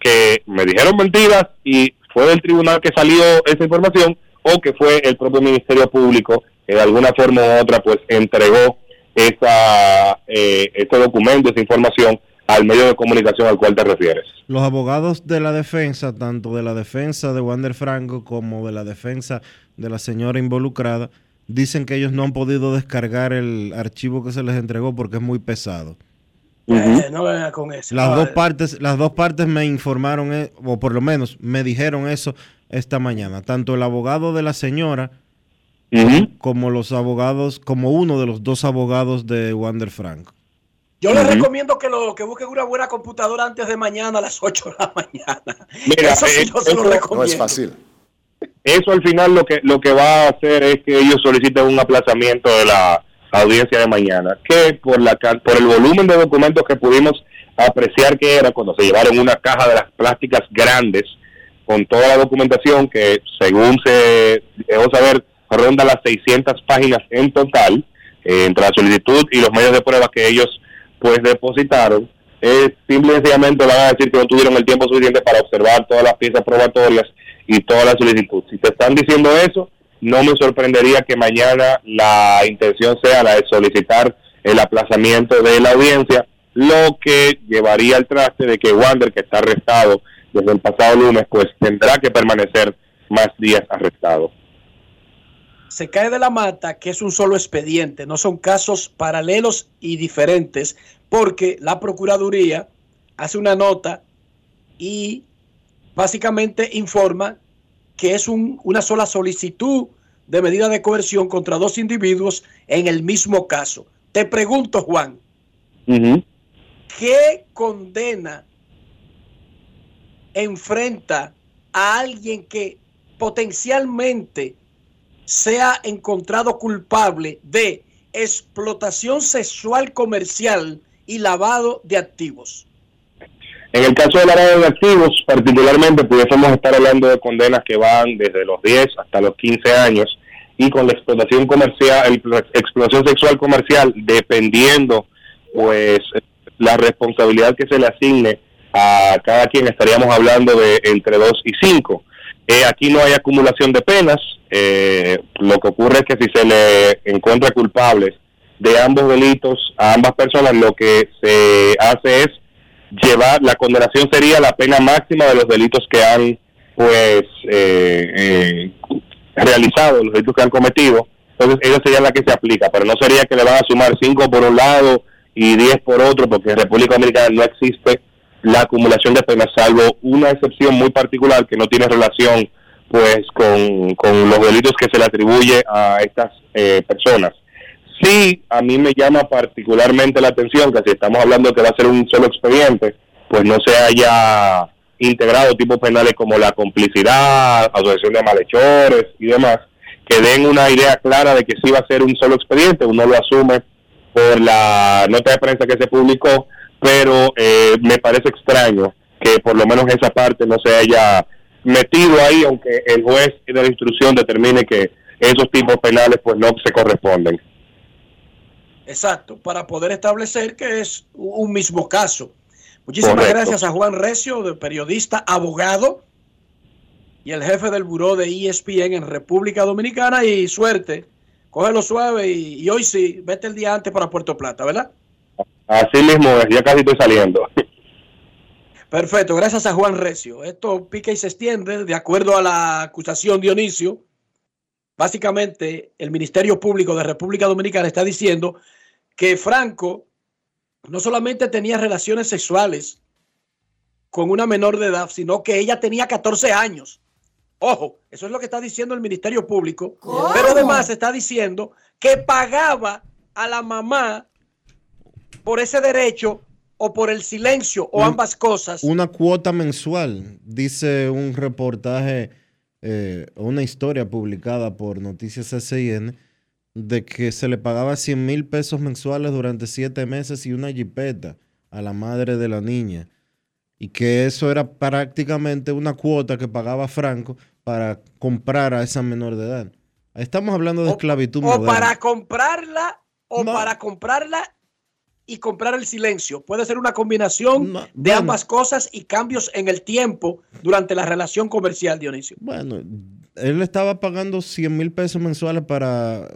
que 0.00 0.42
me 0.46 0.64
dijeron 0.64 0.96
mentiras 0.96 1.44
y 1.64 1.92
fue 2.14 2.26
del 2.26 2.40
tribunal 2.40 2.80
que 2.80 2.90
salió 2.96 3.22
esa 3.44 3.62
información, 3.62 4.16
o 4.42 4.60
que 4.60 4.72
fue 4.72 5.02
el 5.04 5.16
propio 5.16 5.42
Ministerio 5.42 5.90
Público 5.90 6.44
de 6.74 6.80
alguna 6.80 7.12
forma 7.14 7.40
u 7.42 7.60
otra 7.62 7.80
pues 7.82 7.98
entregó 8.08 8.78
esa 9.14 10.18
eh, 10.26 10.70
ese 10.74 10.98
documento, 10.98 11.50
esa 11.50 11.60
información 11.60 12.20
al 12.46 12.64
medio 12.64 12.86
de 12.86 12.94
comunicación 12.96 13.46
al 13.48 13.56
cual 13.58 13.74
te 13.74 13.84
refieres. 13.84 14.24
Los 14.48 14.62
abogados 14.62 15.26
de 15.26 15.38
la 15.40 15.52
defensa, 15.52 16.14
tanto 16.14 16.56
de 16.56 16.62
la 16.62 16.74
defensa 16.74 17.32
de 17.32 17.40
Wander 17.40 17.74
Franco 17.74 18.24
como 18.24 18.66
de 18.66 18.72
la 18.72 18.82
defensa 18.84 19.42
de 19.76 19.88
la 19.88 19.98
señora 19.98 20.38
involucrada, 20.40 21.10
dicen 21.46 21.86
que 21.86 21.94
ellos 21.94 22.12
no 22.12 22.24
han 22.24 22.32
podido 22.32 22.74
descargar 22.74 23.32
el 23.32 23.72
archivo 23.76 24.24
que 24.24 24.32
se 24.32 24.42
les 24.42 24.56
entregó 24.56 24.94
porque 24.94 25.16
es 25.16 25.22
muy 25.22 25.38
pesado. 25.38 25.96
Eh, 26.66 27.08
no 27.10 27.24
venga 27.24 27.50
con 27.52 27.72
eso. 27.72 27.94
Las 27.94 28.10
No, 28.10 28.16
dos 28.16 28.28
eh, 28.28 28.32
partes, 28.34 28.80
las 28.80 28.98
dos 28.98 29.12
partes 29.12 29.46
me 29.46 29.64
informaron, 29.64 30.50
o 30.64 30.78
por 30.78 30.92
lo 30.92 31.00
menos 31.00 31.36
me 31.40 31.64
dijeron 31.64 32.08
eso 32.08 32.34
esta 32.68 32.98
mañana. 32.98 33.42
Tanto 33.42 33.74
el 33.74 33.82
abogado 33.82 34.32
de 34.32 34.42
la 34.42 34.52
señora 34.52 35.10
como 36.38 36.70
los 36.70 36.92
abogados, 36.92 37.58
como 37.58 37.90
uno 37.90 38.20
de 38.20 38.26
los 38.26 38.42
dos 38.42 38.64
abogados 38.64 39.26
de 39.26 39.52
Wander 39.54 39.90
Franco. 39.90 40.32
Yo 41.00 41.14
les 41.14 41.26
recomiendo 41.26 41.78
que 41.78 41.88
lo 41.88 42.14
que 42.14 42.22
busquen 42.24 42.48
una 42.48 42.64
buena 42.64 42.86
computadora 42.86 43.46
antes 43.46 43.66
de 43.66 43.76
mañana 43.76 44.18
a 44.18 44.22
las 44.22 44.42
8 44.42 44.64
de 44.66 44.74
la 44.78 44.92
mañana. 44.94 45.66
Mira, 45.86 46.12
eso 46.12 46.26
sí 46.26 46.42
eh, 46.42 46.50
yo 46.54 46.60
se 46.60 46.74
lo 46.74 46.82
recomiendo. 46.82 47.16
No 47.16 47.22
es 47.24 47.36
fácil. 47.36 47.72
Eso 48.62 48.92
al 48.92 49.02
final 49.02 49.34
lo 49.34 49.44
que 49.44 49.60
lo 49.62 49.80
que 49.80 49.92
va 49.92 50.24
a 50.26 50.28
hacer 50.28 50.62
es 50.62 50.76
que 50.84 50.98
ellos 50.98 51.16
soliciten 51.22 51.66
un 51.66 51.80
aplazamiento 51.80 52.50
de 52.58 52.66
la 52.66 53.02
audiencia 53.32 53.78
de 53.78 53.86
mañana, 53.86 54.38
que 54.48 54.74
por 54.74 55.00
la 55.00 55.16
can- 55.16 55.40
por 55.40 55.56
el 55.56 55.66
volumen 55.66 56.06
de 56.06 56.16
documentos 56.16 56.62
que 56.68 56.76
pudimos 56.76 57.12
apreciar 57.56 58.18
que 58.18 58.36
era 58.36 58.50
cuando 58.52 58.74
se 58.78 58.84
llevaron 58.84 59.18
una 59.18 59.36
caja 59.36 59.68
de 59.68 59.74
las 59.76 59.90
plásticas 59.92 60.40
grandes 60.50 61.04
con 61.64 61.86
toda 61.86 62.08
la 62.08 62.16
documentación 62.18 62.88
que 62.88 63.22
según 63.38 63.78
se 63.84 64.42
dejó 64.68 64.84
saber 64.92 65.24
ronda 65.50 65.84
las 65.84 65.98
600 66.04 66.62
páginas 66.66 67.00
en 67.10 67.32
total 67.32 67.84
eh, 68.24 68.44
entre 68.46 68.64
la 68.64 68.70
solicitud 68.74 69.24
y 69.30 69.40
los 69.40 69.50
medios 69.50 69.72
de 69.72 69.82
prueba 69.82 70.10
que 70.12 70.28
ellos 70.28 70.60
pues 70.98 71.18
depositaron 71.22 72.08
es 72.40 72.72
simple 72.88 73.12
y 73.12 73.14
sencillamente 73.16 73.66
van 73.66 73.80
a 73.80 73.92
decir 73.92 74.10
que 74.10 74.18
no 74.18 74.26
tuvieron 74.26 74.56
el 74.56 74.64
tiempo 74.64 74.86
suficiente 74.86 75.20
para 75.20 75.40
observar 75.40 75.86
todas 75.86 76.04
las 76.04 76.14
piezas 76.14 76.42
probatorias 76.42 77.04
y 77.46 77.60
toda 77.60 77.84
la 77.84 77.92
solicitud. 77.92 78.44
Si 78.50 78.56
te 78.58 78.68
están 78.68 78.94
diciendo 78.94 79.30
eso, 79.36 79.68
no 80.00 80.22
me 80.22 80.32
sorprendería 80.40 81.02
que 81.02 81.16
mañana 81.16 81.80
la 81.84 82.40
intención 82.46 82.98
sea 83.02 83.22
la 83.22 83.34
de 83.34 83.44
solicitar 83.50 84.16
el 84.42 84.58
aplazamiento 84.58 85.42
de 85.42 85.60
la 85.60 85.72
audiencia, 85.72 86.26
lo 86.54 86.98
que 87.04 87.38
llevaría 87.46 87.96
al 87.96 88.06
traste 88.06 88.46
de 88.46 88.58
que 88.58 88.72
Wander, 88.72 89.12
que 89.12 89.20
está 89.20 89.38
arrestado 89.38 90.00
desde 90.32 90.52
el 90.52 90.60
pasado 90.60 90.96
lunes, 90.96 91.24
pues 91.28 91.46
tendrá 91.58 91.98
que 91.98 92.10
permanecer 92.10 92.74
más 93.10 93.28
días 93.38 93.62
arrestado. 93.68 94.32
Se 95.70 95.88
cae 95.88 96.10
de 96.10 96.18
la 96.18 96.30
mata 96.30 96.78
que 96.78 96.90
es 96.90 97.00
un 97.00 97.12
solo 97.12 97.36
expediente, 97.36 98.04
no 98.04 98.16
son 98.16 98.36
casos 98.36 98.88
paralelos 98.88 99.68
y 99.80 99.96
diferentes, 99.96 100.76
porque 101.08 101.56
la 101.60 101.78
Procuraduría 101.78 102.68
hace 103.16 103.38
una 103.38 103.54
nota 103.54 104.02
y 104.78 105.24
básicamente 105.94 106.68
informa 106.72 107.38
que 107.96 108.14
es 108.14 108.28
un- 108.28 108.60
una 108.64 108.82
sola 108.82 109.06
solicitud 109.06 109.88
de 110.26 110.42
medida 110.42 110.68
de 110.68 110.82
coerción 110.82 111.28
contra 111.28 111.58
dos 111.58 111.78
individuos 111.78 112.42
en 112.66 112.88
el 112.88 113.02
mismo 113.02 113.46
caso. 113.46 113.86
Te 114.12 114.24
pregunto, 114.24 114.82
Juan. 114.82 115.18
¿qué 116.98 117.44
condena 117.52 118.44
enfrenta 120.34 121.32
a 121.72 122.00
alguien 122.00 122.44
que 122.44 122.78
potencialmente 123.18 124.54
sea 125.30 125.74
encontrado 125.84 126.58
culpable 126.58 127.38
de 127.44 127.84
explotación 128.12 129.20
sexual 129.20 129.92
comercial 129.92 130.80
y 131.06 131.18
lavado 131.18 131.80
de 131.84 131.98
activos? 131.98 132.66
En 133.72 133.84
el 133.84 133.94
caso 133.94 134.18
del 134.18 134.26
lavado 134.26 134.58
de 134.58 134.66
activos, 134.66 135.24
particularmente, 135.24 136.02
pudiésemos 136.02 136.50
estar 136.50 136.74
hablando 136.74 137.06
de 137.06 137.20
condenas 137.20 137.62
que 137.64 137.76
van 137.76 138.18
desde 138.18 138.44
los 138.44 138.60
10 138.60 138.88
hasta 138.98 139.20
los 139.20 139.36
15 139.36 139.72
años 139.72 140.18
y 140.56 140.68
con 140.68 140.88
la 140.88 140.94
explotación 140.94 141.46
comercial, 141.46 142.20
explotación 142.52 143.06
sexual 143.06 143.38
comercial, 143.38 143.92
dependiendo, 143.94 145.06
pues, 145.54 146.00
la 146.58 146.76
responsabilidad 146.76 147.54
que 147.54 147.68
se 147.68 147.78
le 147.78 147.86
asigne 147.86 148.40
a 148.72 149.16
cada 149.24 149.46
quien, 149.46 149.68
estaríamos 149.68 150.12
hablando 150.12 150.58
de 150.58 150.80
entre 150.82 151.18
2 151.18 151.30
y 151.44 151.52
5. 151.62 152.02
Eh, 152.48 152.64
aquí 152.68 152.90
no 152.90 152.98
hay 152.98 153.12
acumulación 153.12 153.72
de 153.72 153.80
penas, 153.80 154.16
eh, 154.50 155.18
lo 155.38 155.58
que 155.58 155.68
ocurre 155.68 155.98
es 155.98 156.02
que 156.02 156.16
si 156.20 156.30
se 156.34 156.44
le 156.44 157.00
encuentra 157.04 157.50
culpables 157.50 158.14
de 158.58 158.78
ambos 158.78 159.08
delitos 159.08 159.72
a 159.78 159.94
ambas 159.94 160.12
personas, 160.12 160.54
lo 160.54 160.72
que 160.74 161.08
se 161.22 161.76
hace 161.78 162.24
es 162.24 162.28
llevar, 163.02 163.42
la 163.42 163.54
condenación 163.54 164.08
sería 164.12 164.40
la 164.40 164.52
pena 164.52 164.80
máxima 164.80 165.26
de 165.26 165.34
los 165.34 165.48
delitos 165.48 165.86
que 165.90 166.04
han, 166.04 166.38
pues, 166.74 167.22
eh, 167.50 168.12
eh, 168.16 168.70
realizado, 169.36 170.02
los 170.02 170.12
delitos 170.12 170.34
que 170.34 170.42
han 170.42 170.50
cometido. 170.50 171.06
Entonces, 171.38 171.70
esa 171.70 171.80
sería 171.82 172.00
la 172.00 172.12
que 172.12 172.22
se 172.26 172.32
aplica, 172.32 172.68
pero 172.70 172.84
no 172.84 172.94
sería 173.00 173.24
que 173.24 173.36
le 173.36 173.44
van 173.44 173.54
a 173.54 173.66
sumar 173.66 173.96
5 174.00 174.30
por 174.30 174.42
un 174.44 174.56
lado 174.56 175.04
y 175.34 175.56
10 175.56 175.78
por 175.78 176.02
otro, 176.02 176.28
porque 176.28 176.50
en 176.50 176.58
República 176.58 176.94
Dominicana 176.96 177.28
no 177.30 177.42
existe 177.42 178.00
la 178.42 178.62
acumulación 178.62 179.14
de 179.14 179.22
penas, 179.22 179.48
salvo 179.54 179.96
una 180.02 180.30
excepción 180.30 180.74
muy 180.74 180.90
particular 180.90 181.46
que 181.46 181.56
no 181.56 181.66
tiene 181.66 181.86
relación, 181.86 182.48
pues, 182.90 183.20
con, 183.32 183.94
con 183.94 184.28
los 184.28 184.40
delitos 184.40 184.72
que 184.78 184.88
se 184.92 184.98
le 184.98 185.04
atribuye 185.04 185.62
a 185.68 185.98
estas 186.00 186.32
eh, 186.52 186.82
personas. 186.86 187.32
Sí, 188.02 188.42
a 188.48 188.62
mí 188.62 188.78
me 188.78 188.92
llama 188.96 189.20
particularmente 189.24 190.20
la 190.20 190.28
atención 190.28 190.72
que 190.72 190.82
si 190.84 190.90
estamos 190.92 191.22
hablando 191.22 191.52
que 191.52 191.62
va 191.62 191.68
a 191.68 191.76
ser 191.76 191.86
un 191.86 192.08
solo 192.08 192.26
expediente, 192.26 192.96
pues 193.28 193.44
no 193.44 193.56
se 193.64 193.76
haya 193.76 194.68
integrado 194.98 195.54
tipos 195.54 195.78
penales 195.78 196.14
como 196.14 196.36
la 196.36 196.52
complicidad, 196.52 197.70
asociación 197.72 198.14
de 198.14 198.22
malhechores 198.22 199.06
y 199.18 199.26
demás, 199.26 199.58
que 200.08 200.20
den 200.20 200.46
una 200.46 200.68
idea 200.70 200.96
clara 200.96 201.34
de 201.34 201.44
que 201.44 201.56
sí 201.62 201.70
va 201.70 201.78
a 201.78 201.86
ser 201.86 202.02
un 202.02 202.16
solo 202.16 202.34
expediente, 202.34 202.84
uno 202.84 203.06
lo 203.06 203.14
asume 203.16 203.62
por 204.12 204.40
la 204.40 205.06
nota 205.08 205.32
de 205.32 205.38
prensa 205.38 205.66
que 205.66 205.80
se 205.80 205.86
publicó, 205.86 206.48
pero 206.80 207.32
eh, 207.36 207.76
me 207.82 207.98
parece 207.98 208.30
extraño 208.30 208.94
que 209.20 209.38
por 209.40 209.56
lo 209.56 209.66
menos 209.66 209.84
esa 209.86 210.10
parte 210.10 210.46
no 210.46 210.56
se 210.64 210.74
haya 210.74 211.26
metido 211.64 212.20
ahí, 212.20 212.44
aunque 212.44 212.82
el 212.86 213.02
juez 213.02 213.34
de 213.46 213.52
la 213.52 213.66
instrucción 213.66 214.14
determine 214.14 214.64
que 214.64 214.90
esos 215.18 215.50
tipos 215.50 215.76
penales 215.78 216.18
pues 216.22 216.36
no 216.38 216.48
se 216.64 216.72
corresponden. 216.72 217.40
Exacto, 218.86 219.36
para 219.36 219.66
poder 219.66 219.92
establecer 219.92 220.56
que 220.56 220.80
es 220.80 221.06
un 221.14 221.52
mismo 221.52 221.88
caso. 221.88 222.32
Muchísimas 222.86 223.16
Correcto. 223.16 223.36
gracias 223.36 223.62
a 223.62 223.70
Juan 223.70 223.92
Recio, 223.92 224.42
de 224.42 224.54
periodista, 224.54 225.22
abogado 225.26 226.04
y 227.22 227.32
el 227.32 227.42
jefe 227.42 227.70
del 227.70 227.84
buró 227.84 228.16
de 228.16 228.26
ESPN 228.26 228.94
en 228.94 229.06
República 229.06 229.64
Dominicana. 229.64 230.24
Y 230.24 230.48
suerte, 230.48 231.04
cógelo 231.50 231.82
suave 231.82 232.28
y, 232.28 232.62
y 232.62 232.70
hoy 232.70 232.82
sí, 232.82 233.20
vete 233.22 233.46
el 233.46 233.54
día 233.54 233.74
antes 233.74 233.92
para 233.92 234.10
Puerto 234.10 234.36
Plata, 234.36 234.64
¿verdad? 234.64 234.90
Así 235.66 236.02
mismo 236.02 236.28
ya 236.50 236.62
casi 236.62 236.78
estoy 236.78 236.96
saliendo. 236.98 237.46
Perfecto, 238.90 239.36
gracias 239.36 239.66
a 239.66 239.72
Juan 239.72 239.96
Recio. 239.96 240.42
Esto 240.42 240.88
pica 240.88 241.12
y 241.12 241.16
se 241.16 241.28
extiende 241.28 241.84
de 241.84 241.94
acuerdo 241.94 242.36
a 242.36 242.42
la 242.42 242.82
acusación 242.82 243.40
Dionisio. 243.40 244.02
Básicamente, 244.96 245.92
el 245.96 246.10
Ministerio 246.10 246.58
Público 246.58 246.96
de 246.96 247.04
República 247.04 247.46
Dominicana 247.46 247.86
está 247.86 248.02
diciendo 248.02 248.56
que 249.14 249.36
Franco 249.36 250.06
no 250.88 250.98
solamente 250.98 251.46
tenía 251.46 251.78
relaciones 251.78 252.28
sexuales 252.28 253.00
con 254.10 254.28
una 254.28 254.44
menor 254.44 254.76
de 254.76 254.88
edad, 254.88 255.08
sino 255.08 255.44
que 255.44 255.60
ella 255.60 255.78
tenía 255.78 256.08
14 256.08 256.52
años. 256.52 257.00
Ojo, 257.60 258.00
eso 258.10 258.26
es 258.26 258.32
lo 258.32 258.40
que 258.40 258.46
está 258.46 258.60
diciendo 258.60 258.92
el 258.96 259.00
Ministerio 259.00 259.46
Público. 259.46 259.98
Pero 260.34 260.48
además 260.48 260.90
está 260.90 261.12
diciendo 261.12 261.70
que 262.00 262.16
pagaba 262.16 263.04
a 263.34 263.46
la 263.46 263.62
mamá 263.62 264.26
por 265.44 265.60
ese 265.60 265.80
derecho 265.80 266.40
o 266.82 266.94
por 266.94 267.10
el 267.10 267.22
silencio 267.22 267.90
o 267.92 268.02
ambas 268.02 268.34
cosas. 268.34 268.82
Una 268.82 269.06
cuota 269.06 269.52
mensual, 269.52 270.38
dice 270.42 271.10
un 271.10 271.34
reportaje, 271.34 272.30
eh, 272.80 273.26
una 273.36 273.62
historia 273.62 274.08
publicada 274.08 274.78
por 274.78 274.98
Noticias 274.98 275.48
SIN, 275.62 276.16
de 276.72 277.04
que 277.04 277.32
se 277.32 277.48
le 277.48 277.58
pagaba 277.58 277.96
100 277.96 278.24
mil 278.24 278.46
pesos 278.46 278.80
mensuales 278.80 279.30
durante 279.30 279.66
siete 279.66 280.06
meses 280.06 280.46
y 280.46 280.54
una 280.54 280.72
jipeta 280.72 281.36
a 281.70 281.82
la 281.82 281.92
madre 281.92 282.38
de 282.38 282.48
la 282.48 282.62
niña. 282.62 283.08
Y 283.78 283.88
que 283.88 284.24
eso 284.24 284.50
era 284.50 284.72
prácticamente 284.72 285.72
una 285.72 285.92
cuota 285.92 286.38
que 286.38 286.48
pagaba 286.48 286.88
Franco 286.88 287.36
para 287.62 288.00
comprar 288.18 288.72
a 288.72 288.82
esa 288.82 289.02
menor 289.02 289.36
de 289.36 289.44
edad. 289.46 289.72
Estamos 290.14 290.54
hablando 290.54 290.84
de 290.84 290.92
esclavitud 290.92 291.40
o 291.44 291.46
moderna. 291.46 291.66
para 291.66 291.96
comprarla 291.98 293.02
o 293.28 293.44
No. 293.44 293.52
para 293.52 293.78
comprarla 293.78 294.42
y 295.30 295.38
comprar 295.38 295.74
el 295.74 295.86
silencio. 295.86 296.40
Puede 296.40 296.64
ser 296.64 296.76
una 296.76 296.92
combinación 296.92 297.72
No, 297.72 297.80
de 297.82 297.88
bueno. 297.94 298.16
ambas 298.18 298.44
cosas 298.44 298.88
y 298.92 299.04
cambios 299.04 299.50
en 299.54 299.68
el 299.68 299.82
tiempo 299.82 300.42
durante 300.62 300.94
la 300.96 301.06
relación 301.06 301.48
comercial, 301.48 302.00
Dionisio. 302.00 302.36
Bueno, 302.40 302.82
él 303.36 303.62
estaba 303.62 304.00
pagando 304.00 304.42
100 304.42 304.76
mil 304.76 304.90
pesos 304.92 305.22
mensuales 305.22 305.62
para 305.64 306.28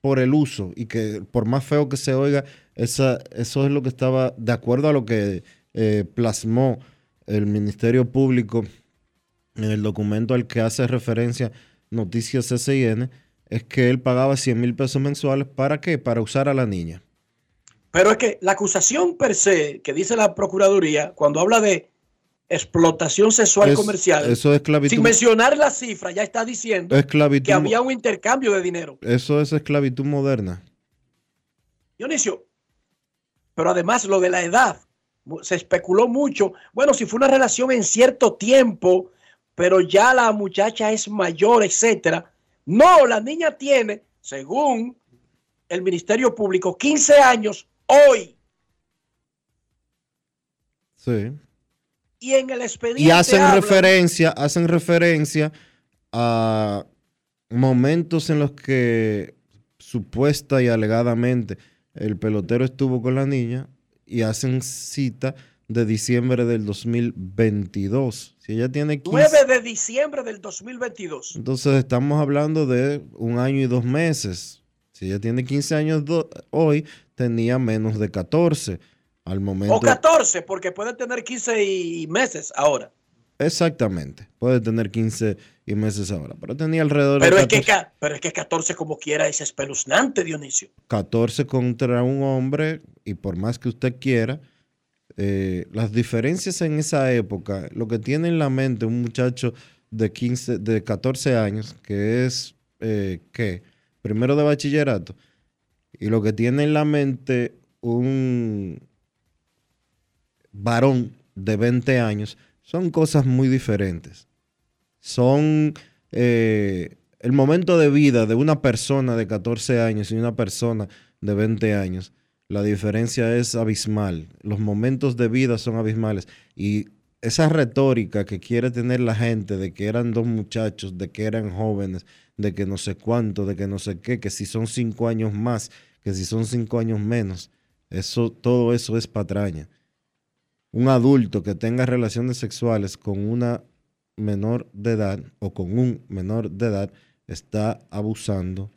por 0.00 0.18
el 0.18 0.34
uso 0.34 0.72
y 0.74 0.86
que 0.86 1.22
por 1.30 1.46
más 1.46 1.62
feo 1.64 1.88
que 1.88 1.96
se 1.96 2.14
oiga, 2.14 2.44
esa, 2.74 3.18
eso 3.36 3.66
es 3.66 3.70
lo 3.70 3.82
que 3.82 3.90
estaba, 3.90 4.34
de 4.38 4.52
acuerdo 4.52 4.88
a 4.88 4.92
lo 4.92 5.04
que 5.04 5.44
eh, 5.74 6.04
plasmó 6.14 6.78
el 7.26 7.46
Ministerio 7.46 8.10
Público 8.10 8.64
en 9.56 9.64
el 9.64 9.82
documento 9.82 10.34
al 10.34 10.46
que 10.46 10.60
hace 10.60 10.86
referencia 10.86 11.52
Noticias 11.90 12.46
SIN, 12.46 13.10
es 13.48 13.64
que 13.64 13.90
él 13.90 14.00
pagaba 14.00 14.36
100 14.36 14.60
mil 14.60 14.74
pesos 14.74 15.00
mensuales. 15.02 15.46
¿Para 15.46 15.80
qué? 15.80 15.98
Para 15.98 16.20
usar 16.20 16.48
a 16.48 16.54
la 16.54 16.66
niña. 16.66 17.02
Pero 17.90 18.12
es 18.12 18.16
que 18.18 18.38
la 18.40 18.52
acusación 18.52 19.16
per 19.16 19.34
se 19.34 19.80
que 19.82 19.92
dice 19.92 20.16
la 20.16 20.34
Procuraduría 20.34 21.12
cuando 21.14 21.40
habla 21.40 21.60
de 21.60 21.90
explotación 22.48 23.30
sexual 23.32 23.70
Es- 23.70 23.76
comercial, 23.76 24.30
Eso 24.30 24.50
es 24.52 24.56
esclavitud. 24.56 24.90
sin 24.94 25.02
mencionar 25.02 25.56
la 25.56 25.70
cifra, 25.70 26.10
ya 26.10 26.22
está 26.22 26.44
diciendo 26.44 26.96
esclavitud 26.96 27.46
que 27.46 27.52
había 27.52 27.80
un 27.80 27.92
intercambio 27.92 28.52
de 28.52 28.62
dinero. 28.62 28.98
Eso 29.02 29.40
es 29.40 29.52
esclavitud 29.52 30.04
moderna. 30.04 30.64
Dionisio, 31.98 32.46
pero 33.54 33.70
además 33.70 34.04
lo 34.04 34.20
de 34.20 34.30
la 34.30 34.42
edad, 34.42 34.80
se 35.42 35.54
especuló 35.54 36.08
mucho. 36.08 36.52
Bueno, 36.72 36.94
si 36.94 37.06
fue 37.06 37.18
una 37.18 37.28
relación 37.28 37.70
en 37.70 37.84
cierto 37.84 38.34
tiempo, 38.34 39.10
pero 39.54 39.80
ya 39.80 40.14
la 40.14 40.32
muchacha 40.32 40.90
es 40.90 41.08
mayor, 41.08 41.62
etcétera. 41.62 42.32
No, 42.64 43.06
la 43.06 43.20
niña 43.20 43.56
tiene, 43.58 44.02
según 44.20 44.96
el 45.68 45.82
Ministerio 45.82 46.34
Público, 46.34 46.76
15 46.76 47.18
años 47.18 47.68
hoy. 48.08 48.36
Sí. 50.96 51.32
Y 52.18 52.34
en 52.34 52.50
el 52.50 52.62
expediente. 52.62 53.02
Y 53.02 53.10
hacen 53.10 53.40
hablan- 53.40 53.54
referencia, 53.54 54.30
hacen 54.30 54.68
referencia 54.68 55.52
a 56.12 56.84
momentos 57.48 58.28
en 58.30 58.38
los 58.38 58.52
que 58.52 59.34
supuesta 59.78 60.62
y 60.62 60.68
alegadamente 60.68 61.56
el 61.94 62.16
pelotero 62.18 62.64
estuvo 62.64 63.00
con 63.02 63.14
la 63.14 63.26
niña 63.26 63.68
y 64.06 64.22
hacen 64.22 64.60
cita 64.62 65.34
de 65.68 65.86
diciembre 65.86 66.44
del 66.44 66.66
2022. 66.66 68.36
Si 68.38 68.52
ella 68.52 68.70
tiene 68.70 69.00
15, 69.00 69.28
9 69.32 69.54
de 69.54 69.60
diciembre 69.62 70.22
del 70.22 70.40
2022. 70.40 71.36
entonces 71.36 71.74
estamos 71.74 72.20
hablando 72.20 72.66
de 72.66 73.02
un 73.14 73.38
año 73.38 73.60
y 73.60 73.66
dos 73.66 73.84
meses. 73.84 74.62
Si 74.92 75.06
ella 75.06 75.18
tiene 75.20 75.44
15 75.44 75.74
años 75.76 76.04
hoy, 76.50 76.84
tenía 77.20 77.58
menos 77.58 77.98
de 77.98 78.10
14 78.10 78.80
al 79.26 79.40
momento. 79.40 79.74
O 79.74 79.80
14, 79.80 80.40
porque 80.40 80.72
puede 80.72 80.94
tener 80.94 81.22
15 81.22 81.62
y 81.62 82.06
meses 82.06 82.50
ahora. 82.56 82.90
Exactamente. 83.38 84.26
Puede 84.38 84.58
tener 84.62 84.90
15 84.90 85.36
y 85.66 85.74
meses 85.74 86.10
ahora. 86.10 86.34
Pero 86.40 86.56
tenía 86.56 86.80
alrededor 86.80 87.20
Pero 87.20 87.36
de 87.36 87.42
es, 87.42 87.48
que, 87.48 87.60
14, 87.60 87.90
pero 87.98 88.14
es 88.14 88.20
que 88.22 88.32
14 88.32 88.74
como 88.74 88.98
quiera 88.98 89.28
es 89.28 89.42
espeluznante, 89.42 90.24
Dionisio. 90.24 90.70
14 90.88 91.44
contra 91.44 92.02
un 92.02 92.22
hombre. 92.22 92.80
Y 93.04 93.12
por 93.12 93.36
más 93.36 93.58
que 93.58 93.68
usted 93.68 93.96
quiera, 94.00 94.40
eh, 95.18 95.66
las 95.72 95.92
diferencias 95.92 96.62
en 96.62 96.78
esa 96.78 97.12
época, 97.12 97.68
lo 97.74 97.86
que 97.86 97.98
tiene 97.98 98.28
en 98.28 98.38
la 98.38 98.48
mente 98.48 98.86
un 98.86 99.02
muchacho 99.02 99.52
de 99.90 100.10
15, 100.10 100.58
de 100.58 100.82
14 100.84 101.36
años, 101.36 101.76
que 101.82 102.24
es, 102.24 102.54
eh, 102.80 103.20
¿qué? 103.30 103.62
Primero 104.00 104.36
de 104.36 104.42
bachillerato. 104.42 105.14
Y 105.98 106.08
lo 106.08 106.22
que 106.22 106.32
tiene 106.32 106.64
en 106.64 106.72
la 106.72 106.84
mente 106.84 107.54
un 107.80 108.80
varón 110.52 111.12
de 111.34 111.56
20 111.56 112.00
años 112.00 112.38
son 112.62 112.90
cosas 112.90 113.26
muy 113.26 113.48
diferentes. 113.48 114.28
Son 115.00 115.74
eh, 116.12 116.98
el 117.18 117.32
momento 117.32 117.78
de 117.78 117.90
vida 117.90 118.26
de 118.26 118.34
una 118.34 118.62
persona 118.62 119.16
de 119.16 119.26
14 119.26 119.80
años 119.80 120.10
y 120.10 120.16
una 120.16 120.36
persona 120.36 120.88
de 121.20 121.34
20 121.34 121.74
años. 121.74 122.12
La 122.48 122.62
diferencia 122.62 123.36
es 123.36 123.54
abismal. 123.54 124.28
Los 124.42 124.58
momentos 124.58 125.16
de 125.16 125.28
vida 125.28 125.58
son 125.58 125.76
abismales. 125.76 126.28
Y 126.56 126.88
esa 127.22 127.48
retórica 127.48 128.24
que 128.24 128.40
quiere 128.40 128.70
tener 128.70 129.00
la 129.00 129.14
gente 129.14 129.56
de 129.56 129.72
que 129.72 129.86
eran 129.86 130.12
dos 130.12 130.26
muchachos, 130.26 130.96
de 130.96 131.10
que 131.10 131.24
eran 131.24 131.50
jóvenes, 131.50 132.06
de 132.36 132.54
que 132.54 132.66
no 132.66 132.78
sé 132.78 132.96
cuánto, 132.96 133.44
de 133.44 133.56
que 133.56 133.66
no 133.66 133.78
sé 133.78 134.00
qué, 134.00 134.20
que 134.20 134.30
si 134.30 134.46
son 134.46 134.66
cinco 134.66 135.08
años 135.08 135.32
más, 135.32 135.70
que 136.02 136.14
si 136.14 136.24
son 136.24 136.46
cinco 136.46 136.78
años 136.78 136.98
menos, 136.98 137.50
eso, 137.90 138.30
todo 138.30 138.72
eso 138.72 138.96
es 138.96 139.06
patraña. 139.06 139.68
Un 140.72 140.88
adulto 140.88 141.42
que 141.42 141.54
tenga 141.54 141.84
relaciones 141.84 142.38
sexuales 142.38 142.96
con 142.96 143.28
una 143.28 143.62
menor 144.16 144.68
de 144.72 144.92
edad 144.92 145.20
o 145.40 145.52
con 145.52 145.78
un 145.78 146.02
menor 146.08 146.50
de 146.50 146.66
edad 146.66 146.92
está 147.26 147.80
abusando, 147.90 148.70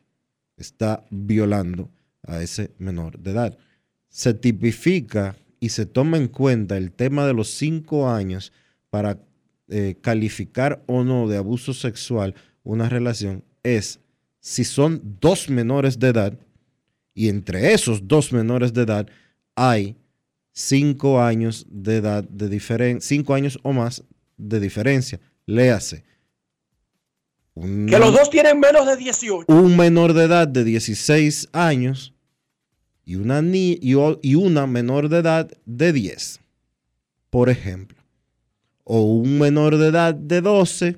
está 0.57 1.05
violando 1.11 1.89
a 2.23 2.41
ese 2.41 2.71
menor 2.77 3.19
de 3.19 3.31
edad. 3.31 3.57
Se 4.09 4.33
tipifica 4.33 5.35
y 5.63 5.69
se 5.69 5.85
toma 5.85 6.17
en 6.17 6.27
cuenta 6.27 6.75
el 6.75 6.91
tema 6.91 7.25
de 7.25 7.33
los 7.33 7.51
cinco 7.51 8.09
años 8.09 8.51
para 8.89 9.17
eh, 9.69 9.95
calificar 10.01 10.83
o 10.87 11.05
no 11.05 11.25
de 11.29 11.37
abuso 11.37 11.73
sexual 11.73 12.35
una 12.63 12.89
relación 12.89 13.45
es 13.63 14.01
si 14.41 14.65
son 14.65 15.01
dos 15.21 15.49
menores 15.49 15.99
de 15.99 16.09
edad 16.09 16.37
y 17.13 17.29
entre 17.29 17.71
esos 17.71 18.09
dos 18.09 18.33
menores 18.33 18.73
de 18.73 18.81
edad 18.81 19.07
hay 19.55 19.95
cinco 20.51 21.21
años 21.21 21.65
de 21.69 21.95
edad 21.95 22.25
de 22.25 22.49
diferencia, 22.49 23.07
cinco 23.07 23.33
años 23.33 23.57
o 23.63 23.71
más 23.71 24.03
de 24.35 24.59
diferencia. 24.59 25.21
Léase. 25.45 26.03
Un, 27.53 27.85
Que 27.85 27.99
los 27.99 28.11
dos 28.11 28.29
tienen 28.29 28.59
menos 28.59 28.85
de 28.85 28.97
18. 28.97 29.45
un 29.47 29.77
menor 29.77 30.11
de 30.11 30.25
edad 30.25 30.45
de 30.45 30.65
16 30.65 31.47
años 31.53 32.12
y 33.05 33.15
una, 33.15 33.41
ni- 33.41 33.77
y, 33.81 34.35
una 34.35 34.67
menor 34.67 35.09
de 35.09 35.19
edad 35.19 35.51
de 35.65 35.93
10, 35.93 36.39
por 37.29 37.49
ejemplo. 37.49 37.97
O 38.83 39.01
un 39.01 39.39
menor 39.39 39.77
de 39.77 39.87
edad 39.87 40.13
de 40.13 40.41
12, 40.41 40.97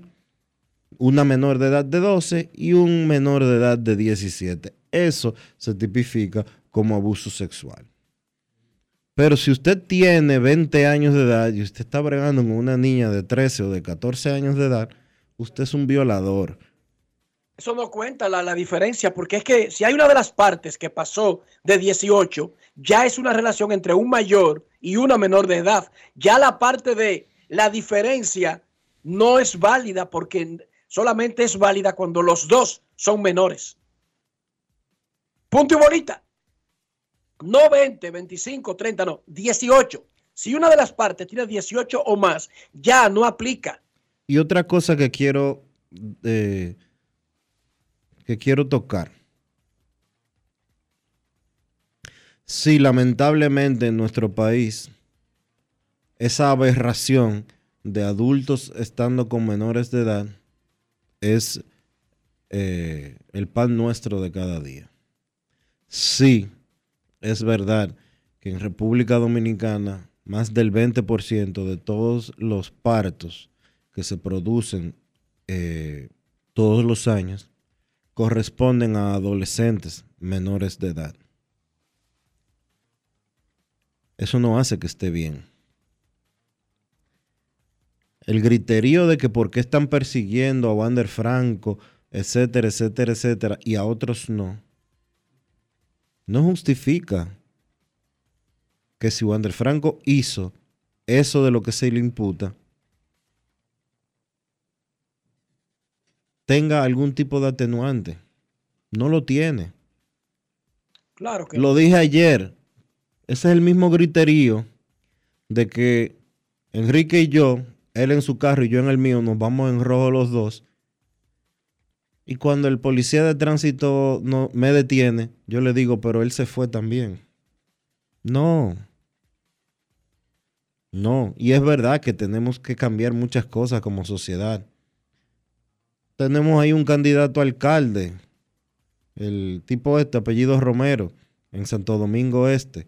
una 0.97 1.23
menor 1.23 1.59
de 1.59 1.67
edad 1.67 1.85
de 1.85 1.99
12 1.99 2.49
y 2.53 2.73
un 2.73 3.07
menor 3.07 3.43
de 3.43 3.57
edad 3.57 3.77
de 3.77 3.95
17. 3.95 4.73
Eso 4.91 5.35
se 5.57 5.73
tipifica 5.75 6.45
como 6.71 6.95
abuso 6.95 7.29
sexual. 7.29 7.85
Pero 9.13 9.37
si 9.37 9.51
usted 9.51 9.81
tiene 9.81 10.39
20 10.39 10.87
años 10.87 11.13
de 11.13 11.23
edad 11.23 11.53
y 11.53 11.61
usted 11.61 11.81
está 11.81 12.01
bregando 12.01 12.41
con 12.41 12.51
una 12.51 12.75
niña 12.77 13.09
de 13.09 13.23
13 13.23 13.63
o 13.63 13.71
de 13.71 13.81
14 13.81 14.31
años 14.31 14.55
de 14.55 14.65
edad, 14.65 14.89
usted 15.37 15.63
es 15.63 15.73
un 15.73 15.87
violador. 15.87 16.57
Eso 17.57 17.73
no 17.73 17.89
cuenta 17.89 18.27
la, 18.27 18.43
la 18.43 18.53
diferencia, 18.53 19.13
porque 19.13 19.37
es 19.37 19.43
que 19.43 19.71
si 19.71 19.83
hay 19.85 19.93
una 19.93 20.07
de 20.07 20.13
las 20.13 20.31
partes 20.31 20.77
que 20.77 20.89
pasó 20.89 21.41
de 21.63 21.77
18, 21.77 22.53
ya 22.75 23.05
es 23.05 23.17
una 23.17 23.31
relación 23.31 23.71
entre 23.71 23.93
un 23.93 24.09
mayor 24.09 24.65
y 24.81 24.97
una 24.97 25.17
menor 25.17 25.47
de 25.47 25.57
edad. 25.57 25.89
Ya 26.15 26.37
la 26.37 26.59
parte 26.59 26.95
de 26.95 27.29
la 27.47 27.69
diferencia 27.69 28.61
no 29.03 29.39
es 29.39 29.57
válida 29.57 30.09
porque 30.09 30.57
solamente 30.87 31.43
es 31.43 31.57
válida 31.57 31.93
cuando 31.93 32.21
los 32.21 32.47
dos 32.47 32.81
son 32.95 33.21
menores. 33.21 33.77
Punto 35.49 35.75
y 35.75 35.77
bolita. 35.77 36.23
No 37.41 37.69
20, 37.69 38.11
25, 38.11 38.75
30, 38.75 39.05
no, 39.05 39.21
18. 39.27 40.05
Si 40.33 40.53
una 40.55 40.69
de 40.69 40.75
las 40.75 40.91
partes 40.91 41.27
tiene 41.27 41.45
18 41.45 42.01
o 42.01 42.17
más, 42.17 42.49
ya 42.73 43.07
no 43.09 43.25
aplica. 43.25 43.81
Y 44.27 44.37
otra 44.37 44.65
cosa 44.65 44.95
que 44.95 45.11
quiero 45.11 45.63
eh, 46.23 46.75
que 48.25 48.37
quiero 48.37 48.67
tocar. 48.67 49.11
Sí, 52.45 52.79
lamentablemente 52.79 53.87
en 53.87 53.97
nuestro 53.97 54.33
país, 54.35 54.91
esa 56.17 56.51
aberración 56.51 57.45
de 57.83 58.03
adultos 58.03 58.71
estando 58.75 59.29
con 59.29 59.47
menores 59.47 59.91
de 59.91 60.01
edad 60.01 60.27
es 61.21 61.63
eh, 62.49 63.17
el 63.31 63.47
pan 63.47 63.77
nuestro 63.77 64.21
de 64.21 64.31
cada 64.31 64.59
día. 64.59 64.91
Sí, 65.87 66.49
es 67.21 67.43
verdad 67.43 67.95
que 68.39 68.49
en 68.49 68.59
República 68.59 69.15
Dominicana 69.15 70.09
más 70.23 70.53
del 70.53 70.71
20% 70.71 71.65
de 71.65 71.77
todos 71.77 72.33
los 72.37 72.71
partos 72.71 73.49
que 73.93 74.03
se 74.03 74.17
producen 74.17 74.95
eh, 75.47 76.09
todos 76.53 76.83
los 76.83 77.07
años 77.07 77.49
corresponden 78.15 78.95
a 78.95 79.13
adolescentes 79.13 80.05
menores 80.19 80.79
de 80.79 80.87
edad. 80.87 81.15
Eso 84.17 84.39
no 84.39 84.57
hace 84.57 84.79
que 84.79 84.87
esté 84.87 85.11
bien. 85.11 85.45
El 88.21 88.41
griterío 88.41 89.05
de 89.05 89.17
que 89.17 89.29
por 89.29 89.51
qué 89.51 89.59
están 89.59 89.87
persiguiendo 89.87 90.69
a 90.69 90.73
Wander 90.73 91.09
Franco, 91.09 91.77
etcétera, 92.09 92.69
etcétera, 92.69 93.11
etcétera, 93.11 93.59
y 93.63 93.75
a 93.75 93.83
otros 93.83 94.29
no, 94.29 94.63
no 96.25 96.41
justifica 96.41 97.37
que 98.97 99.11
si 99.11 99.25
Wander 99.25 99.51
Franco 99.51 99.99
hizo 100.05 100.53
eso 101.05 101.43
de 101.43 101.51
lo 101.51 101.61
que 101.61 101.73
se 101.73 101.91
le 101.91 101.99
imputa, 101.99 102.55
tenga 106.45 106.83
algún 106.83 107.13
tipo 107.13 107.39
de 107.39 107.47
atenuante. 107.47 108.17
No 108.91 109.09
lo 109.09 109.23
tiene. 109.23 109.73
Claro 111.15 111.47
que 111.47 111.57
Lo 111.57 111.75
dije 111.75 111.95
ayer. 111.95 112.55
Ese 113.27 113.47
es 113.47 113.53
el 113.53 113.61
mismo 113.61 113.89
griterío 113.89 114.65
de 115.49 115.67
que 115.67 116.15
Enrique 116.73 117.21
y 117.21 117.27
yo, 117.27 117.63
él 117.93 118.11
en 118.11 118.21
su 118.21 118.37
carro 118.37 118.63
y 118.63 118.69
yo 118.69 118.79
en 118.79 118.89
el 118.89 118.97
mío, 118.97 119.21
nos 119.21 119.37
vamos 119.37 119.71
en 119.71 119.83
rojo 119.83 120.11
los 120.11 120.29
dos. 120.31 120.63
Y 122.25 122.35
cuando 122.35 122.67
el 122.67 122.79
policía 122.79 123.23
de 123.23 123.35
tránsito 123.35 124.19
no, 124.23 124.49
me 124.53 124.71
detiene, 124.71 125.29
yo 125.47 125.61
le 125.61 125.73
digo, 125.73 126.01
pero 126.01 126.21
él 126.21 126.31
se 126.31 126.45
fue 126.45 126.67
también. 126.67 127.21
No. 128.23 128.75
No. 130.91 131.33
Y 131.37 131.51
es 131.51 131.61
verdad 131.61 132.01
que 132.01 132.13
tenemos 132.13 132.59
que 132.59 132.75
cambiar 132.75 133.13
muchas 133.13 133.45
cosas 133.45 133.81
como 133.81 134.05
sociedad. 134.05 134.65
Tenemos 136.15 136.61
ahí 136.61 136.71
un 136.71 136.85
candidato 136.85 137.39
a 137.39 137.43
alcalde, 137.43 138.13
el 139.15 139.63
tipo 139.65 139.99
este, 139.99 140.17
apellido 140.17 140.59
Romero, 140.59 141.11
en 141.51 141.65
Santo 141.65 141.97
Domingo 141.97 142.47
Este. 142.47 142.87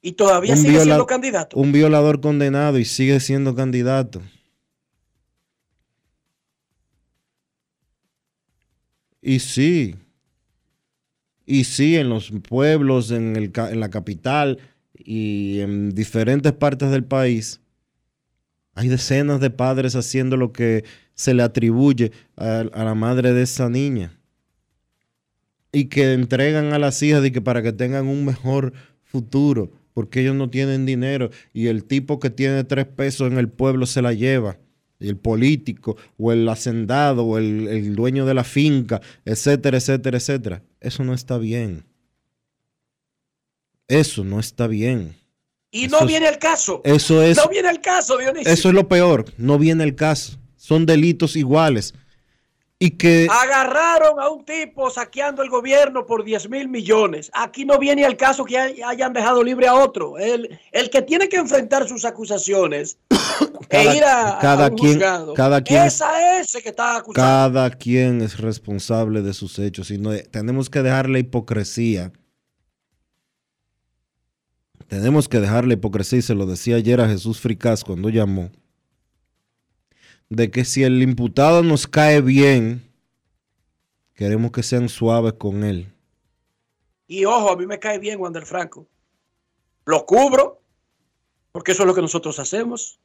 Y 0.00 0.12
todavía 0.12 0.54
Un 0.54 0.58
sigue 0.58 0.80
siendo 0.80 1.06
candidato. 1.06 1.56
Un 1.56 1.72
violador 1.72 2.20
condenado 2.20 2.78
y 2.78 2.84
sigue 2.84 3.20
siendo 3.20 3.54
candidato. 3.54 4.20
Y 9.20 9.38
sí, 9.38 9.94
y 11.46 11.64
sí, 11.64 11.96
en 11.96 12.08
los 12.08 12.30
pueblos, 12.48 13.10
en, 13.10 13.36
el, 13.36 13.52
en 13.54 13.80
la 13.80 13.90
capital 13.90 14.58
y 14.94 15.60
en 15.60 15.90
diferentes 15.90 16.52
partes 16.52 16.90
del 16.90 17.04
país, 17.04 17.60
hay 18.74 18.88
decenas 18.88 19.40
de 19.40 19.50
padres 19.50 19.96
haciendo 19.96 20.36
lo 20.36 20.52
que 20.52 20.84
se 21.14 21.34
le 21.34 21.42
atribuye 21.42 22.12
a, 22.36 22.60
a 22.60 22.84
la 22.84 22.94
madre 22.94 23.32
de 23.32 23.42
esa 23.42 23.68
niña. 23.68 24.18
Y 25.72 25.86
que 25.86 26.12
entregan 26.12 26.72
a 26.72 26.78
las 26.78 27.02
hijas 27.02 27.22
de 27.22 27.32
que 27.32 27.40
para 27.40 27.62
que 27.62 27.72
tengan 27.72 28.06
un 28.08 28.24
mejor 28.24 28.72
futuro. 29.04 29.70
porque 29.94 30.20
ellos 30.22 30.34
no 30.34 30.48
tienen 30.48 30.86
dinero 30.86 31.28
y 31.52 31.66
el 31.66 31.84
tipo 31.84 32.18
que 32.18 32.30
tiene 32.30 32.64
tres 32.64 32.86
pesos 32.86 33.30
en 33.30 33.36
el 33.38 33.48
pueblo 33.48 33.84
se 33.86 34.00
la 34.02 34.12
lleva. 34.14 34.56
Y 34.98 35.08
el 35.08 35.16
político 35.16 35.96
o 36.16 36.32
el 36.32 36.48
hacendado 36.48 37.24
o 37.24 37.36
el, 37.36 37.68
el 37.68 37.94
dueño 37.96 38.24
de 38.24 38.34
la 38.34 38.44
finca, 38.44 39.00
etcétera, 39.24 39.76
etcétera, 39.78 40.16
etcétera. 40.18 40.62
Eso 40.80 41.04
no 41.04 41.12
está 41.12 41.36
bien. 41.38 41.84
Eso 43.88 44.24
no 44.24 44.40
está 44.40 44.66
bien. 44.66 45.16
Y 45.70 45.86
Eso 45.86 45.96
no 45.96 46.02
es- 46.02 46.06
viene 46.06 46.28
el 46.28 46.38
caso. 46.38 46.80
Eso 46.84 47.22
es, 47.22 47.36
No 47.36 47.48
viene 47.48 47.68
el 47.70 47.80
caso, 47.80 48.16
Dionisio. 48.18 48.52
eso 48.52 48.68
es 48.68 48.74
lo 48.74 48.88
peor. 48.88 49.24
No 49.38 49.58
viene 49.58 49.84
el 49.84 49.94
caso. 49.94 50.38
Son 50.62 50.86
delitos 50.86 51.34
iguales. 51.34 51.92
Y 52.78 52.90
que 52.92 53.26
Agarraron 53.28 54.20
a 54.20 54.28
un 54.28 54.44
tipo 54.44 54.90
saqueando 54.90 55.42
el 55.42 55.50
gobierno 55.50 56.06
por 56.06 56.22
10 56.22 56.48
mil 56.48 56.68
millones. 56.68 57.32
Aquí 57.34 57.64
no 57.64 57.78
viene 57.80 58.04
el 58.04 58.16
caso 58.16 58.44
que 58.44 58.56
hay- 58.58 58.80
hayan 58.80 59.12
dejado 59.12 59.42
libre 59.42 59.66
a 59.66 59.74
otro. 59.74 60.18
El, 60.18 60.60
el 60.70 60.88
que 60.88 61.02
tiene 61.02 61.28
que 61.28 61.36
enfrentar 61.36 61.88
sus 61.88 62.04
acusaciones 62.04 62.96
Cada- 63.68 63.92
e 63.92 63.96
ir 63.96 64.04
a, 64.04 64.36
a 64.36 64.40
cada 64.40 64.68
un 64.68 64.76
quien- 64.76 64.92
juzgado, 64.94 65.34
cada 65.34 65.62
quien- 65.64 65.82
es 65.84 66.00
a 66.00 66.40
ese 66.40 66.62
que 66.62 66.68
está 66.68 66.96
acusado. 66.98 67.14
cada 67.26 67.70
quien 67.70 68.20
es 68.20 68.38
responsable 68.38 69.22
de 69.22 69.32
sus 69.34 69.58
hechos. 69.58 69.90
Y 69.90 69.98
no, 69.98 70.10
tenemos 70.30 70.70
que 70.70 70.82
dejar 70.82 71.08
la 71.08 71.18
hipocresía. 71.18 72.12
Tenemos 74.86 75.28
que 75.28 75.40
dejar 75.40 75.66
la 75.66 75.74
hipocresía, 75.74 76.18
y 76.20 76.22
se 76.22 76.34
lo 76.34 76.46
decía 76.46 76.76
ayer 76.76 77.00
a 77.00 77.08
Jesús 77.08 77.40
Fricás 77.40 77.82
cuando 77.82 78.10
llamó, 78.10 78.50
de 80.32 80.50
que 80.50 80.64
si 80.64 80.82
el 80.82 81.02
imputado 81.02 81.62
nos 81.62 81.86
cae 81.86 82.22
bien, 82.22 82.82
queremos 84.14 84.50
que 84.50 84.62
sean 84.62 84.88
suaves 84.88 85.34
con 85.34 85.62
él. 85.62 85.92
Y 87.06 87.26
ojo, 87.26 87.50
a 87.50 87.56
mí 87.56 87.66
me 87.66 87.78
cae 87.78 87.98
bien 87.98 88.18
Wander 88.18 88.46
Franco. 88.46 88.86
Lo 89.84 90.06
cubro, 90.06 90.62
porque 91.52 91.72
eso 91.72 91.82
es 91.82 91.86
lo 91.86 91.94
que 91.94 92.00
nosotros 92.00 92.38
hacemos. 92.38 92.98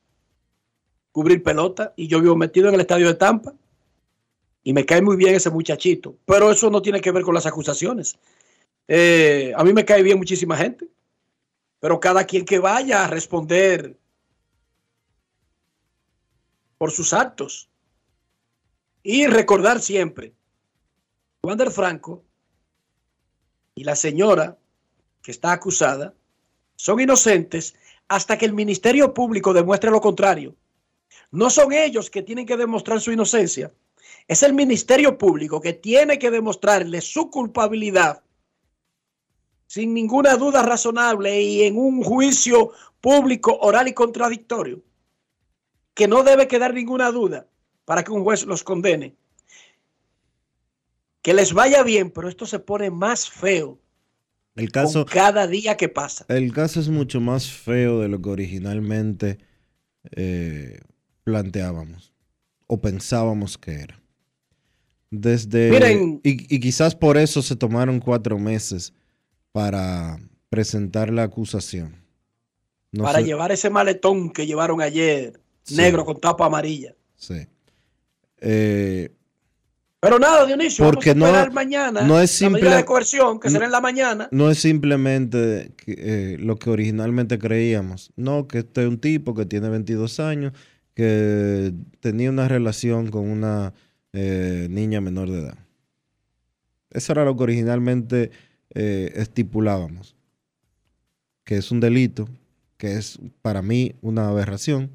Cubrir 1.12 1.44
pelota. 1.44 1.94
Y 1.98 2.08
yo 2.08 2.22
vivo 2.22 2.36
metido 2.38 2.70
en 2.70 2.76
el 2.76 2.82
estadio 2.82 3.08
de 3.08 3.16
Tampa. 3.16 3.54
Y 4.64 4.72
me 4.72 4.86
cae 4.86 5.02
muy 5.02 5.18
bien 5.18 5.36
ese 5.36 5.50
muchachito. 5.50 6.16
Pero 6.26 6.50
eso 6.50 6.70
no 6.70 6.82
tiene 6.82 7.02
que 7.02 7.12
ver 7.12 7.24
con 7.24 7.36
las 7.36 7.46
acusaciones. 7.46 8.18
Eh, 8.88 9.52
a 9.58 9.66
mí 9.66 9.74
me 9.74 9.84
cae 9.84 10.02
bien 10.02 10.18
muchísima 10.18 10.56
gente. 10.56 10.88
Pero 11.82 12.00
cada 12.00 12.24
quien 12.24 12.46
que 12.46 12.60
vaya 12.60 13.04
a 13.04 13.08
responder 13.10 13.98
por 16.78 16.92
sus 16.92 17.14
actos. 17.14 17.70
Y 19.04 19.28
recordar 19.28 19.82
siempre, 19.82 20.34
Wander 21.44 21.72
Franco 21.72 22.24
y 23.76 23.84
la 23.84 23.96
señora 23.96 24.58
que 25.22 25.32
está 25.32 25.52
acusada 25.52 26.14
son 26.76 27.00
inocentes 27.00 27.76
hasta 28.08 28.38
que 28.38 28.46
el 28.46 28.54
Ministerio 28.54 29.14
Público 29.14 29.54
demuestre 29.54 29.92
lo 29.92 30.02
contrario. 30.02 30.56
No 31.32 31.50
son 31.50 31.74
ellos 31.74 32.10
que 32.10 32.22
tienen 32.22 32.46
que 32.46 32.58
demostrar 32.58 33.02
su 33.02 33.12
inocencia. 33.12 33.72
Es 34.28 34.44
el 34.44 34.54
Ministerio 34.54 35.18
Público 35.18 35.62
que 35.62 35.74
tiene 35.74 36.20
que 36.20 36.32
demostrarle 36.32 37.02
su 37.02 37.30
culpabilidad 37.30 38.24
sin 39.68 39.94
ninguna 39.94 40.36
duda 40.38 40.64
razonable 40.64 41.42
y 41.42 41.64
en 41.64 41.78
un 41.78 42.02
juicio 42.02 42.72
público, 43.02 43.58
oral 43.60 43.90
y 43.90 43.94
contradictorio, 43.94 44.82
que 45.98 46.08
no 46.08 46.24
debe 46.24 46.48
quedar 46.48 46.74
ninguna 46.74 47.12
duda 47.12 47.48
para 47.86 48.04
que 48.04 48.12
un 48.12 48.24
juez 48.24 48.46
los 48.46 48.64
condene. 48.64 49.16
Que 51.22 51.34
les 51.34 51.54
vaya 51.54 51.84
bien, 51.84 52.12
pero 52.12 52.30
esto 52.30 52.46
se 52.46 52.60
pone 52.60 52.90
más 52.92 53.30
feo 53.30 53.80
El 54.56 54.72
con 54.72 54.84
caso, 54.84 55.06
cada 55.06 55.48
día 55.48 55.76
que 55.76 55.90
pasa. 55.90 56.26
el 56.30 56.54
caso 56.54 56.80
es 56.80 56.88
mucho 56.90 57.20
más 57.20 57.52
feo 57.52 58.00
de 58.00 58.08
lo 58.08 58.22
que 58.22 58.30
originalmente 58.30 59.38
eh, 60.12 60.80
planteábamos 61.24 62.14
o 62.68 62.80
pensábamos 62.80 63.58
que 63.58 63.72
era. 63.74 64.00
Desde 65.10 65.72
Miren. 65.72 66.22
y, 66.24 66.54
y 66.56 66.60
quizás 66.60 66.96
por 66.96 67.18
eso 67.18 67.42
se 67.42 67.56
tomaron 67.56 68.00
cuatro 68.00 68.38
meses 68.38 68.94
para 69.52 70.20
presentar 70.50 71.10
la 71.12 71.24
acusación. 71.24 72.04
No 72.92 73.04
para 73.04 73.20
sé- 73.20 73.26
llevar 73.26 73.52
ese 73.52 73.70
maletón 73.70 74.32
que 74.32 74.46
llevaron 74.46 74.82
ayer, 74.82 75.40
Sí. 75.68 75.76
negro 75.76 76.06
con 76.06 76.20
tapa 76.20 76.46
amarilla. 76.46 76.94
sí. 77.16 77.46
Eh, 78.40 79.10
Pero 80.00 80.20
nada, 80.20 80.46
Dionisio, 80.46 80.86
Porque 80.86 81.14
vamos 81.16 81.24
a 81.26 81.30
esperar 81.30 81.48
no- 81.50 81.54
mañana 81.56 82.02
no 82.04 82.20
es 82.20 82.40
la 82.42 82.50
medida 82.52 82.68
simple- 82.68 82.78
de 82.78 82.86
coerción, 82.86 83.40
que 83.40 83.48
no- 83.48 83.52
será 83.54 83.66
en 83.66 83.72
la 83.72 83.82
mañana. 83.82 84.30
no 84.32 84.52
es 84.52 84.60
simplemente 84.60 85.72
eh, 85.88 86.38
lo 86.40 86.56
que 86.58 86.70
originalmente 86.70 87.40
creíamos. 87.40 88.12
No, 88.16 88.48
que 88.48 88.60
este 88.60 88.84
es 88.84 88.88
un 88.88 89.00
tipo 89.00 89.34
que 89.34 89.48
tiene 89.48 89.70
22 89.70 90.20
años, 90.20 90.54
que 90.94 91.74
tenía 92.00 92.30
una 92.30 92.48
relación 92.48 93.10
con 93.10 93.28
una 93.28 93.74
eh, 94.14 94.68
niña 94.70 95.02
menor 95.02 95.30
de 95.32 95.40
edad. 95.40 95.58
Eso 96.92 97.12
era 97.14 97.26
lo 97.26 97.36
que 97.36 97.44
originalmente 97.44 98.32
eh, 98.76 99.12
estipulábamos. 99.16 100.16
Que 101.44 101.58
es 101.58 101.72
un 101.72 101.80
delito, 101.80 102.28
que 102.78 102.94
es 102.98 103.20
para 103.42 103.62
mí 103.64 103.96
una 104.02 104.28
aberración. 104.30 104.92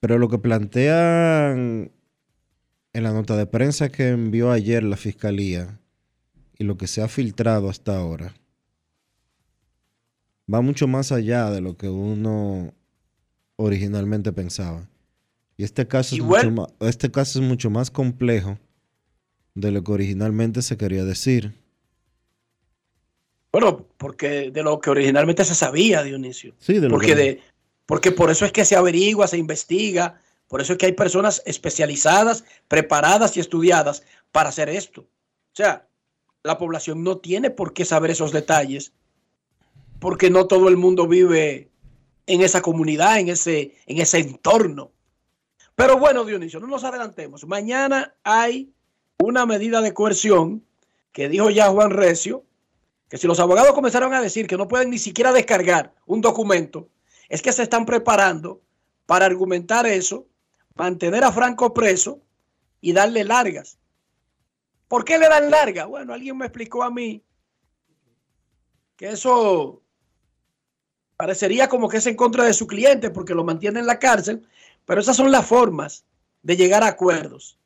Pero 0.00 0.18
lo 0.18 0.28
que 0.28 0.38
plantean 0.38 1.90
en 2.92 3.02
la 3.02 3.12
nota 3.12 3.36
de 3.36 3.46
prensa 3.46 3.88
que 3.90 4.08
envió 4.10 4.50
ayer 4.50 4.82
la 4.82 4.96
fiscalía 4.96 5.80
y 6.58 6.64
lo 6.64 6.76
que 6.76 6.86
se 6.86 7.02
ha 7.02 7.08
filtrado 7.08 7.68
hasta 7.68 7.96
ahora 7.96 8.34
va 10.52 10.60
mucho 10.60 10.86
más 10.86 11.12
allá 11.12 11.50
de 11.50 11.60
lo 11.60 11.76
que 11.76 11.88
uno 11.88 12.72
originalmente 13.56 14.32
pensaba. 14.32 14.88
Y 15.56 15.64
este 15.64 15.88
caso, 15.88 16.14
es 16.14 16.20
Igual- 16.20 16.50
mucho 16.52 16.62
más, 16.62 16.88
este 16.88 17.10
caso 17.10 17.40
es 17.40 17.44
mucho 17.48 17.70
más 17.70 17.90
complejo 17.90 18.58
de 19.54 19.70
lo 19.72 19.82
que 19.82 19.92
originalmente 19.92 20.62
se 20.62 20.76
quería 20.76 21.04
decir. 21.04 21.54
Bueno, 23.52 23.86
porque 23.96 24.50
de 24.50 24.62
lo 24.62 24.78
que 24.80 24.90
originalmente 24.90 25.44
se 25.44 25.54
sabía, 25.54 26.02
Dionisio. 26.02 26.54
Sí, 26.58 26.74
de 26.74 26.82
lo 26.82 26.90
Porque, 26.90 27.08
que- 27.08 27.14
de, 27.14 27.40
porque 27.86 28.12
por 28.12 28.30
eso 28.30 28.44
es 28.44 28.52
que 28.52 28.64
se 28.64 28.76
averigua, 28.76 29.28
se 29.28 29.38
investiga, 29.38 30.20
por 30.48 30.60
eso 30.60 30.72
es 30.72 30.78
que 30.78 30.86
hay 30.86 30.92
personas 30.92 31.42
especializadas, 31.46 32.44
preparadas 32.68 33.36
y 33.36 33.40
estudiadas 33.40 34.02
para 34.32 34.50
hacer 34.50 34.68
esto. 34.68 35.02
O 35.02 35.56
sea, 35.56 35.88
la 36.42 36.58
población 36.58 37.02
no 37.02 37.18
tiene 37.18 37.50
por 37.50 37.72
qué 37.72 37.84
saber 37.84 38.10
esos 38.10 38.32
detalles, 38.32 38.92
porque 39.98 40.30
no 40.30 40.46
todo 40.46 40.68
el 40.68 40.76
mundo 40.76 41.08
vive 41.08 41.70
en 42.26 42.42
esa 42.42 42.60
comunidad, 42.60 43.18
en 43.18 43.28
ese, 43.28 43.76
en 43.86 43.98
ese 43.98 44.18
entorno. 44.18 44.92
Pero 45.74 45.98
bueno, 45.98 46.24
Dionisio, 46.24 46.60
no 46.60 46.66
nos 46.66 46.84
adelantemos. 46.84 47.46
Mañana 47.46 48.14
hay 48.24 48.72
una 49.18 49.46
medida 49.46 49.80
de 49.80 49.94
coerción 49.94 50.64
que 51.12 51.28
dijo 51.28 51.50
ya 51.50 51.68
Juan 51.68 51.90
Recio, 51.90 52.44
que 53.08 53.18
si 53.18 53.26
los 53.26 53.40
abogados 53.40 53.72
comenzaron 53.72 54.12
a 54.14 54.20
decir 54.20 54.46
que 54.46 54.56
no 54.56 54.68
pueden 54.68 54.90
ni 54.90 54.98
siquiera 54.98 55.32
descargar 55.32 55.94
un 56.06 56.20
documento, 56.20 56.88
es 57.28 57.42
que 57.42 57.52
se 57.52 57.62
están 57.62 57.86
preparando 57.86 58.62
para 59.06 59.26
argumentar 59.26 59.86
eso, 59.86 60.26
mantener 60.74 61.24
a 61.24 61.32
Franco 61.32 61.72
preso 61.72 62.20
y 62.80 62.92
darle 62.92 63.24
largas. 63.24 63.78
¿Por 64.88 65.04
qué 65.04 65.18
le 65.18 65.28
dan 65.28 65.50
largas? 65.50 65.88
Bueno, 65.88 66.12
alguien 66.12 66.36
me 66.36 66.46
explicó 66.46 66.82
a 66.82 66.90
mí 66.90 67.22
que 68.96 69.08
eso 69.10 69.82
parecería 71.16 71.68
como 71.68 71.88
que 71.88 71.98
es 71.98 72.06
en 72.06 72.16
contra 72.16 72.44
de 72.44 72.52
su 72.52 72.66
cliente 72.66 73.10
porque 73.10 73.34
lo 73.34 73.44
mantiene 73.44 73.80
en 73.80 73.86
la 73.86 73.98
cárcel, 73.98 74.46
pero 74.84 75.00
esas 75.00 75.16
son 75.16 75.30
las 75.32 75.46
formas 75.46 76.04
de 76.42 76.56
llegar 76.56 76.82
a 76.82 76.88
acuerdos, 76.88 77.58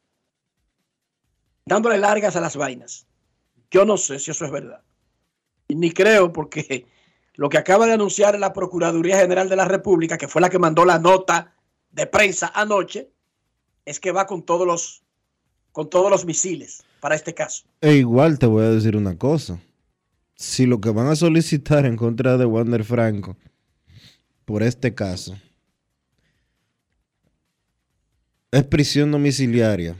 dándole 1.66 1.98
largas 1.98 2.36
a 2.36 2.40
las 2.40 2.56
vainas. 2.56 3.06
Yo 3.70 3.84
no 3.84 3.96
sé 3.96 4.18
si 4.18 4.30
eso 4.30 4.44
es 4.44 4.50
verdad. 4.50 4.82
Ni 5.68 5.92
creo 5.92 6.32
porque 6.32 6.86
lo 7.34 7.48
que 7.48 7.58
acaba 7.58 7.86
de 7.86 7.92
anunciar 7.92 8.38
la 8.38 8.52
Procuraduría 8.52 9.18
General 9.18 9.48
de 9.48 9.56
la 9.56 9.64
República, 9.64 10.18
que 10.18 10.28
fue 10.28 10.42
la 10.42 10.50
que 10.50 10.58
mandó 10.58 10.84
la 10.84 10.98
nota 10.98 11.54
de 11.90 12.06
prensa 12.06 12.50
anoche, 12.54 13.10
es 13.84 14.00
que 14.00 14.12
va 14.12 14.26
con 14.26 14.44
todos 14.44 14.66
los 14.66 15.02
con 15.72 15.88
todos 15.88 16.10
los 16.10 16.24
misiles 16.24 16.82
para 17.00 17.14
este 17.14 17.32
caso. 17.32 17.64
E 17.80 17.94
igual 17.94 18.38
te 18.38 18.46
voy 18.46 18.64
a 18.64 18.70
decir 18.70 18.96
una 18.96 19.16
cosa. 19.16 19.60
Si 20.34 20.66
lo 20.66 20.80
que 20.80 20.90
van 20.90 21.06
a 21.06 21.16
solicitar 21.16 21.86
en 21.86 21.96
contra 21.96 22.36
de 22.36 22.44
Wander 22.44 22.84
Franco 22.84 23.36
por 24.44 24.62
este 24.62 24.94
caso 24.94 25.36
es 28.50 28.64
prisión 28.64 29.12
domiciliaria, 29.12 29.96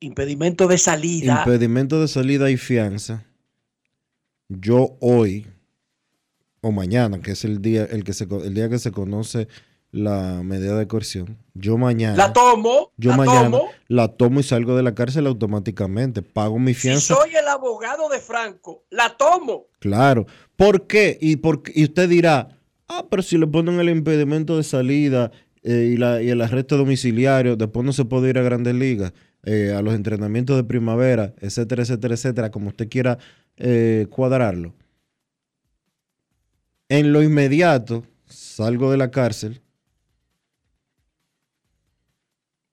Impedimento 0.00 0.66
de 0.66 0.78
salida. 0.78 1.40
impedimento 1.40 2.00
de 2.00 2.08
salida 2.08 2.50
y 2.50 2.56
fianza, 2.56 3.26
yo 4.50 4.96
hoy 5.00 5.46
o 6.60 6.72
mañana, 6.72 7.20
que 7.20 7.30
es 7.30 7.44
el 7.44 7.62
día, 7.62 7.84
el 7.84 8.04
que 8.04 8.12
se, 8.12 8.24
el 8.24 8.52
día 8.54 8.68
que 8.68 8.78
se 8.78 8.90
conoce 8.92 9.48
la 9.92 10.42
medida 10.44 10.76
de 10.78 10.86
coerción, 10.86 11.38
yo 11.54 11.76
mañana, 11.78 12.16
La 12.16 12.32
tomo, 12.32 12.92
yo 12.96 13.10
la 13.10 13.16
mañana 13.16 13.50
tomo. 13.50 13.68
la 13.88 14.08
tomo 14.08 14.38
y 14.40 14.42
salgo 14.42 14.76
de 14.76 14.82
la 14.84 14.94
cárcel 14.94 15.26
automáticamente, 15.26 16.22
pago 16.22 16.58
mi 16.58 16.74
Si 16.74 16.82
fianza. 16.82 17.14
soy 17.14 17.30
el 17.34 17.48
abogado 17.48 18.08
de 18.08 18.20
Franco, 18.20 18.84
la 18.90 19.16
tomo. 19.16 19.66
Claro. 19.80 20.26
¿Por 20.56 20.86
qué? 20.86 21.18
Y, 21.20 21.36
por, 21.36 21.62
y 21.74 21.84
usted 21.84 22.08
dirá, 22.08 22.56
ah, 22.88 23.06
pero 23.10 23.22
si 23.22 23.36
le 23.38 23.46
ponen 23.48 23.80
el 23.80 23.88
impedimento 23.88 24.56
de 24.56 24.62
salida 24.62 25.32
eh, 25.62 25.90
y, 25.92 25.96
la, 25.96 26.22
y 26.22 26.28
el 26.30 26.40
arresto 26.40 26.76
domiciliario, 26.76 27.56
después 27.56 27.84
no 27.84 27.92
se 27.92 28.04
puede 28.04 28.28
ir 28.30 28.38
a 28.38 28.42
grandes 28.42 28.74
ligas, 28.76 29.12
eh, 29.44 29.72
a 29.76 29.82
los 29.82 29.94
entrenamientos 29.94 30.56
de 30.56 30.64
primavera, 30.64 31.34
etcétera, 31.40 31.82
etcétera, 31.82 32.14
etcétera, 32.14 32.50
como 32.52 32.68
usted 32.68 32.88
quiera 32.88 33.18
eh, 33.60 34.06
cuadrarlo. 34.10 34.74
En 36.88 37.12
lo 37.12 37.22
inmediato, 37.22 38.04
salgo 38.26 38.90
de 38.90 38.96
la 38.96 39.10
cárcel 39.10 39.60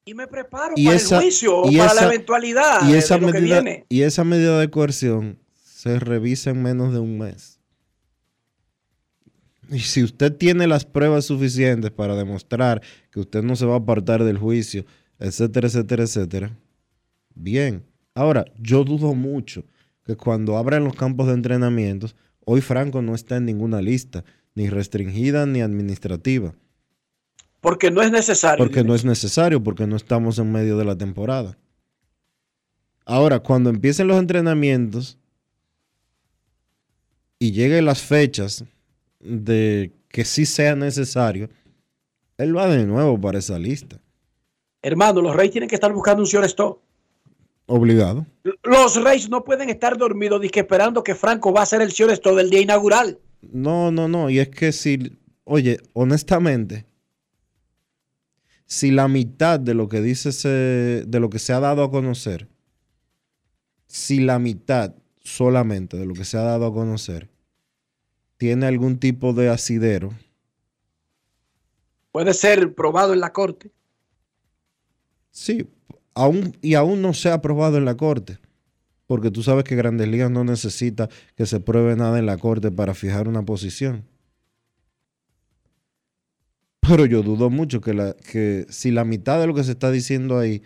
Y 0.06 0.14
me 0.14 0.26
preparo 0.28 0.74
Y 0.78 0.86
para 0.86 0.96
esa- 0.98 1.18
el 1.18 1.22
juicio 1.24 1.58
o 1.58 1.64
para 1.72 1.94
la 1.94 2.04
eventualidad 2.06 2.88
y 2.88 2.94
de- 2.94 2.98
esa, 2.98 3.18
lo 3.18 3.28
que 3.28 3.34
medida, 3.34 3.62
viene. 3.62 3.86
y 3.90 4.02
esa 4.04 4.24
medida 4.24 4.58
de 4.60 4.70
coerción 4.70 5.38
se 5.64 6.00
revisa 6.00 6.50
en 6.52 6.64
menos 6.64 6.94
de 6.94 7.00
un 7.00 7.18
mes. 7.18 7.60
Y 9.70 9.80
si 9.80 10.02
usted 10.02 10.34
tiene 10.34 10.66
las 10.66 10.86
pruebas 10.86 11.26
suficientes 11.26 11.92
para 11.92 12.16
demostrar 12.16 12.82
que 13.12 13.20
usted 13.20 13.44
no 13.44 13.58
se 13.58 13.66
va 13.66 13.74
a 13.74 13.80
apartar 13.80 14.24
del 14.24 14.38
juicio, 14.38 14.86
etcétera, 15.20 15.68
etcétera, 15.68 16.04
etcétera, 16.04 16.58
bien. 17.36 17.84
Ahora, 18.16 18.46
yo 18.58 18.86
dudo 18.86 19.14
mucho 19.14 19.66
que 20.08 20.16
cuando 20.16 20.58
abran 20.58 20.84
los 20.86 20.96
campos 20.96 21.28
de 21.28 21.34
entrenamientos, 21.34 22.16
hoy 22.46 22.62
Franco 22.62 23.02
no 23.02 23.14
está 23.14 23.36
en 23.38 23.46
ninguna 23.46 23.82
lista, 23.82 24.24
ni 24.56 24.70
restringida 24.70 25.46
ni 25.46 25.62
administrativa, 25.62 26.56
Porque 27.60 27.92
no 27.92 28.02
es 28.02 28.10
necesario. 28.12 28.64
porque 28.64 28.84
no 28.84 28.96
es 28.96 29.04
necesario, 29.06 29.62
porque 29.62 29.86
no 29.86 29.96
estamos 29.98 30.40
en 30.40 30.52
medio 30.52 30.78
de 30.78 30.86
la 30.86 30.96
temporada. 30.98 31.58
Ahora, 33.06 33.40
cuando 33.40 33.70
empiecen 33.70 34.08
los 34.08 34.18
entrenamientos 34.18 35.18
y 37.40 37.52
lleguen 37.52 37.86
las 37.86 38.02
fechas 38.02 38.64
de 39.20 39.92
que 40.10 40.26
sí 40.26 40.46
sea 40.46 40.76
necesario, 40.76 41.50
él 42.38 42.56
va 42.56 42.68
de 42.68 42.86
nuevo 42.86 43.20
para 43.20 43.40
esa 43.40 43.60
lista. 43.60 44.00
Hermano, 44.82 45.22
los 45.22 45.36
Reyes 45.36 45.52
tienen 45.52 45.70
que 45.70 45.76
estar 45.76 45.92
buscando 45.92 46.22
un 46.24 46.28
shortstop. 46.28 46.80
Obligado. 47.68 48.26
Los 48.64 49.02
Reyes 49.04 49.30
no 49.30 49.44
pueden 49.44 49.70
estar 49.70 49.98
dormidos 49.98 50.40
que 50.52 50.62
esperando 50.62 51.04
que 51.04 51.14
Franco 51.16 51.52
va 51.54 51.62
a 51.64 51.66
ser 51.66 51.82
el 51.82 51.90
shortstop 51.90 52.36
del 52.38 52.50
día 52.50 52.62
inaugural. 52.62 53.20
No, 53.42 53.92
no, 53.92 54.08
no. 54.08 54.30
Y 54.30 54.40
es 54.40 54.50
que 54.50 54.72
si, 54.72 55.18
oye, 55.44 55.78
honestamente, 55.94 56.86
si 58.66 58.92
la 58.92 59.08
mitad 59.10 59.60
de 59.60 59.74
lo 59.74 59.90
que 59.90 60.02
dice 60.02 60.30
ese- 60.30 61.04
de 61.06 61.20
lo 61.20 61.30
que 61.30 61.40
se 61.40 61.52
ha 61.54 61.60
dado 61.60 61.84
a 61.84 61.92
conocer, 61.92 62.48
si 63.86 64.20
la 64.22 64.40
mitad 64.40 64.96
solamente 65.24 65.98
de 65.98 66.06
lo 66.06 66.14
que 66.14 66.24
se 66.26 66.38
ha 66.38 66.42
dado 66.44 66.66
a 66.68 66.74
conocer 66.74 67.30
tiene 68.38 68.66
algún 68.66 68.98
tipo 68.98 69.34
de 69.34 69.50
asidero, 69.50 70.14
Puede 72.14 72.34
ser 72.34 72.74
probado 72.74 73.14
en 73.14 73.20
la 73.20 73.32
corte. 73.34 73.72
sí, 75.32 75.68
aún, 76.18 76.58
y 76.62 76.74
aún 76.74 77.02
no 77.02 77.14
se 77.14 77.30
ha 77.30 77.36
aprobado 77.36 77.78
en 77.78 77.86
la 77.86 77.96
corte. 77.96 78.40
Porque 79.06 79.32
tú 79.32 79.44
sabes 79.44 79.64
que 79.64 79.76
Grandes 79.76 80.08
Ligas 80.08 80.30
no 80.30 80.44
necesita 80.44 81.10
que 81.36 81.46
se 81.46 81.60
pruebe 81.60 81.96
nada 81.96 82.20
en 82.20 82.26
la 82.26 82.38
corte 82.38 82.72
para 82.72 82.94
fijar 82.94 83.28
una 83.28 83.44
posición. 83.44 84.04
Pero 86.82 87.06
yo 87.06 87.22
dudo 87.22 87.50
mucho 87.50 87.80
que, 87.80 87.94
la, 87.94 88.14
que 88.14 88.66
si 88.70 88.92
la 88.92 89.06
mitad 89.06 89.40
de 89.40 89.48
lo 89.48 89.54
que 89.54 89.64
se 89.64 89.72
está 89.72 89.92
diciendo 89.92 90.38
ahí 90.38 90.62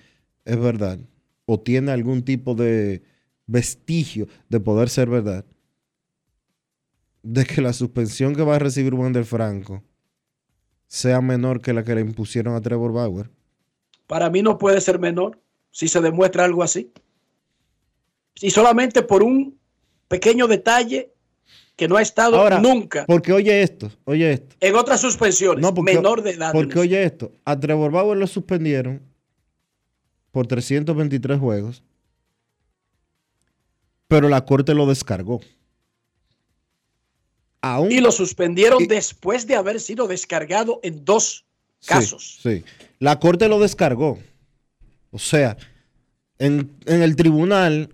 es 0.45 0.59
verdad, 0.59 0.99
o 1.45 1.59
tiene 1.59 1.91
algún 1.91 2.23
tipo 2.23 2.55
de 2.55 3.03
vestigio 3.45 4.27
de 4.49 4.59
poder 4.59 4.89
ser 4.89 5.09
verdad, 5.09 5.45
de 7.23 7.45
que 7.45 7.61
la 7.61 7.73
suspensión 7.73 8.35
que 8.35 8.43
va 8.43 8.55
a 8.55 8.59
recibir 8.59 8.93
Wander 8.93 9.25
Franco 9.25 9.83
sea 10.87 11.21
menor 11.21 11.61
que 11.61 11.73
la 11.73 11.83
que 11.83 11.95
le 11.95 12.01
impusieron 12.01 12.55
a 12.55 12.61
Trevor 12.61 12.93
Bauer. 12.93 13.29
Para 14.07 14.29
mí 14.29 14.41
no 14.41 14.57
puede 14.57 14.81
ser 14.81 14.99
menor 14.99 15.40
si 15.71 15.87
se 15.87 16.01
demuestra 16.01 16.43
algo 16.45 16.63
así. 16.63 16.91
Y 18.41 18.49
solamente 18.51 19.01
por 19.01 19.23
un 19.23 19.57
pequeño 20.07 20.47
detalle 20.47 21.11
que 21.75 21.87
no 21.87 21.95
ha 21.97 22.01
estado 22.01 22.37
Ahora, 22.37 22.59
nunca 22.59 23.05
Porque 23.07 23.31
oye 23.33 23.61
esto, 23.63 23.91
oye 24.05 24.33
esto. 24.33 24.55
en 24.59 24.75
otras 24.75 25.01
suspensiones. 25.01 25.61
No, 25.61 25.73
porque, 25.73 25.95
menor 25.95 26.21
de 26.21 26.31
edad. 26.31 26.51
Porque 26.51 26.77
oye 26.79 27.03
esto, 27.03 27.31
a 27.45 27.59
Trevor 27.59 27.91
Bauer 27.91 28.17
lo 28.17 28.27
suspendieron 28.27 29.01
por 30.31 30.47
323 30.47 31.39
juegos, 31.39 31.83
pero 34.07 34.29
la 34.29 34.45
corte 34.45 34.73
lo 34.73 34.85
descargó. 34.85 35.41
Aún, 37.61 37.91
y 37.91 37.99
lo 37.99 38.11
suspendieron 38.11 38.81
y- 38.83 38.87
después 38.87 39.45
de 39.47 39.55
haber 39.55 39.79
sido 39.79 40.07
descargado 40.07 40.79
en 40.83 41.05
dos 41.05 41.45
Sí, 41.79 41.87
casos. 41.89 42.39
Sí, 42.43 42.63
la 42.99 43.19
corte 43.19 43.47
lo 43.47 43.59
descargó. 43.59 44.19
O 45.11 45.19
sea, 45.19 45.57
en, 46.39 46.75
en 46.85 47.01
el 47.03 47.15
tribunal 47.15 47.93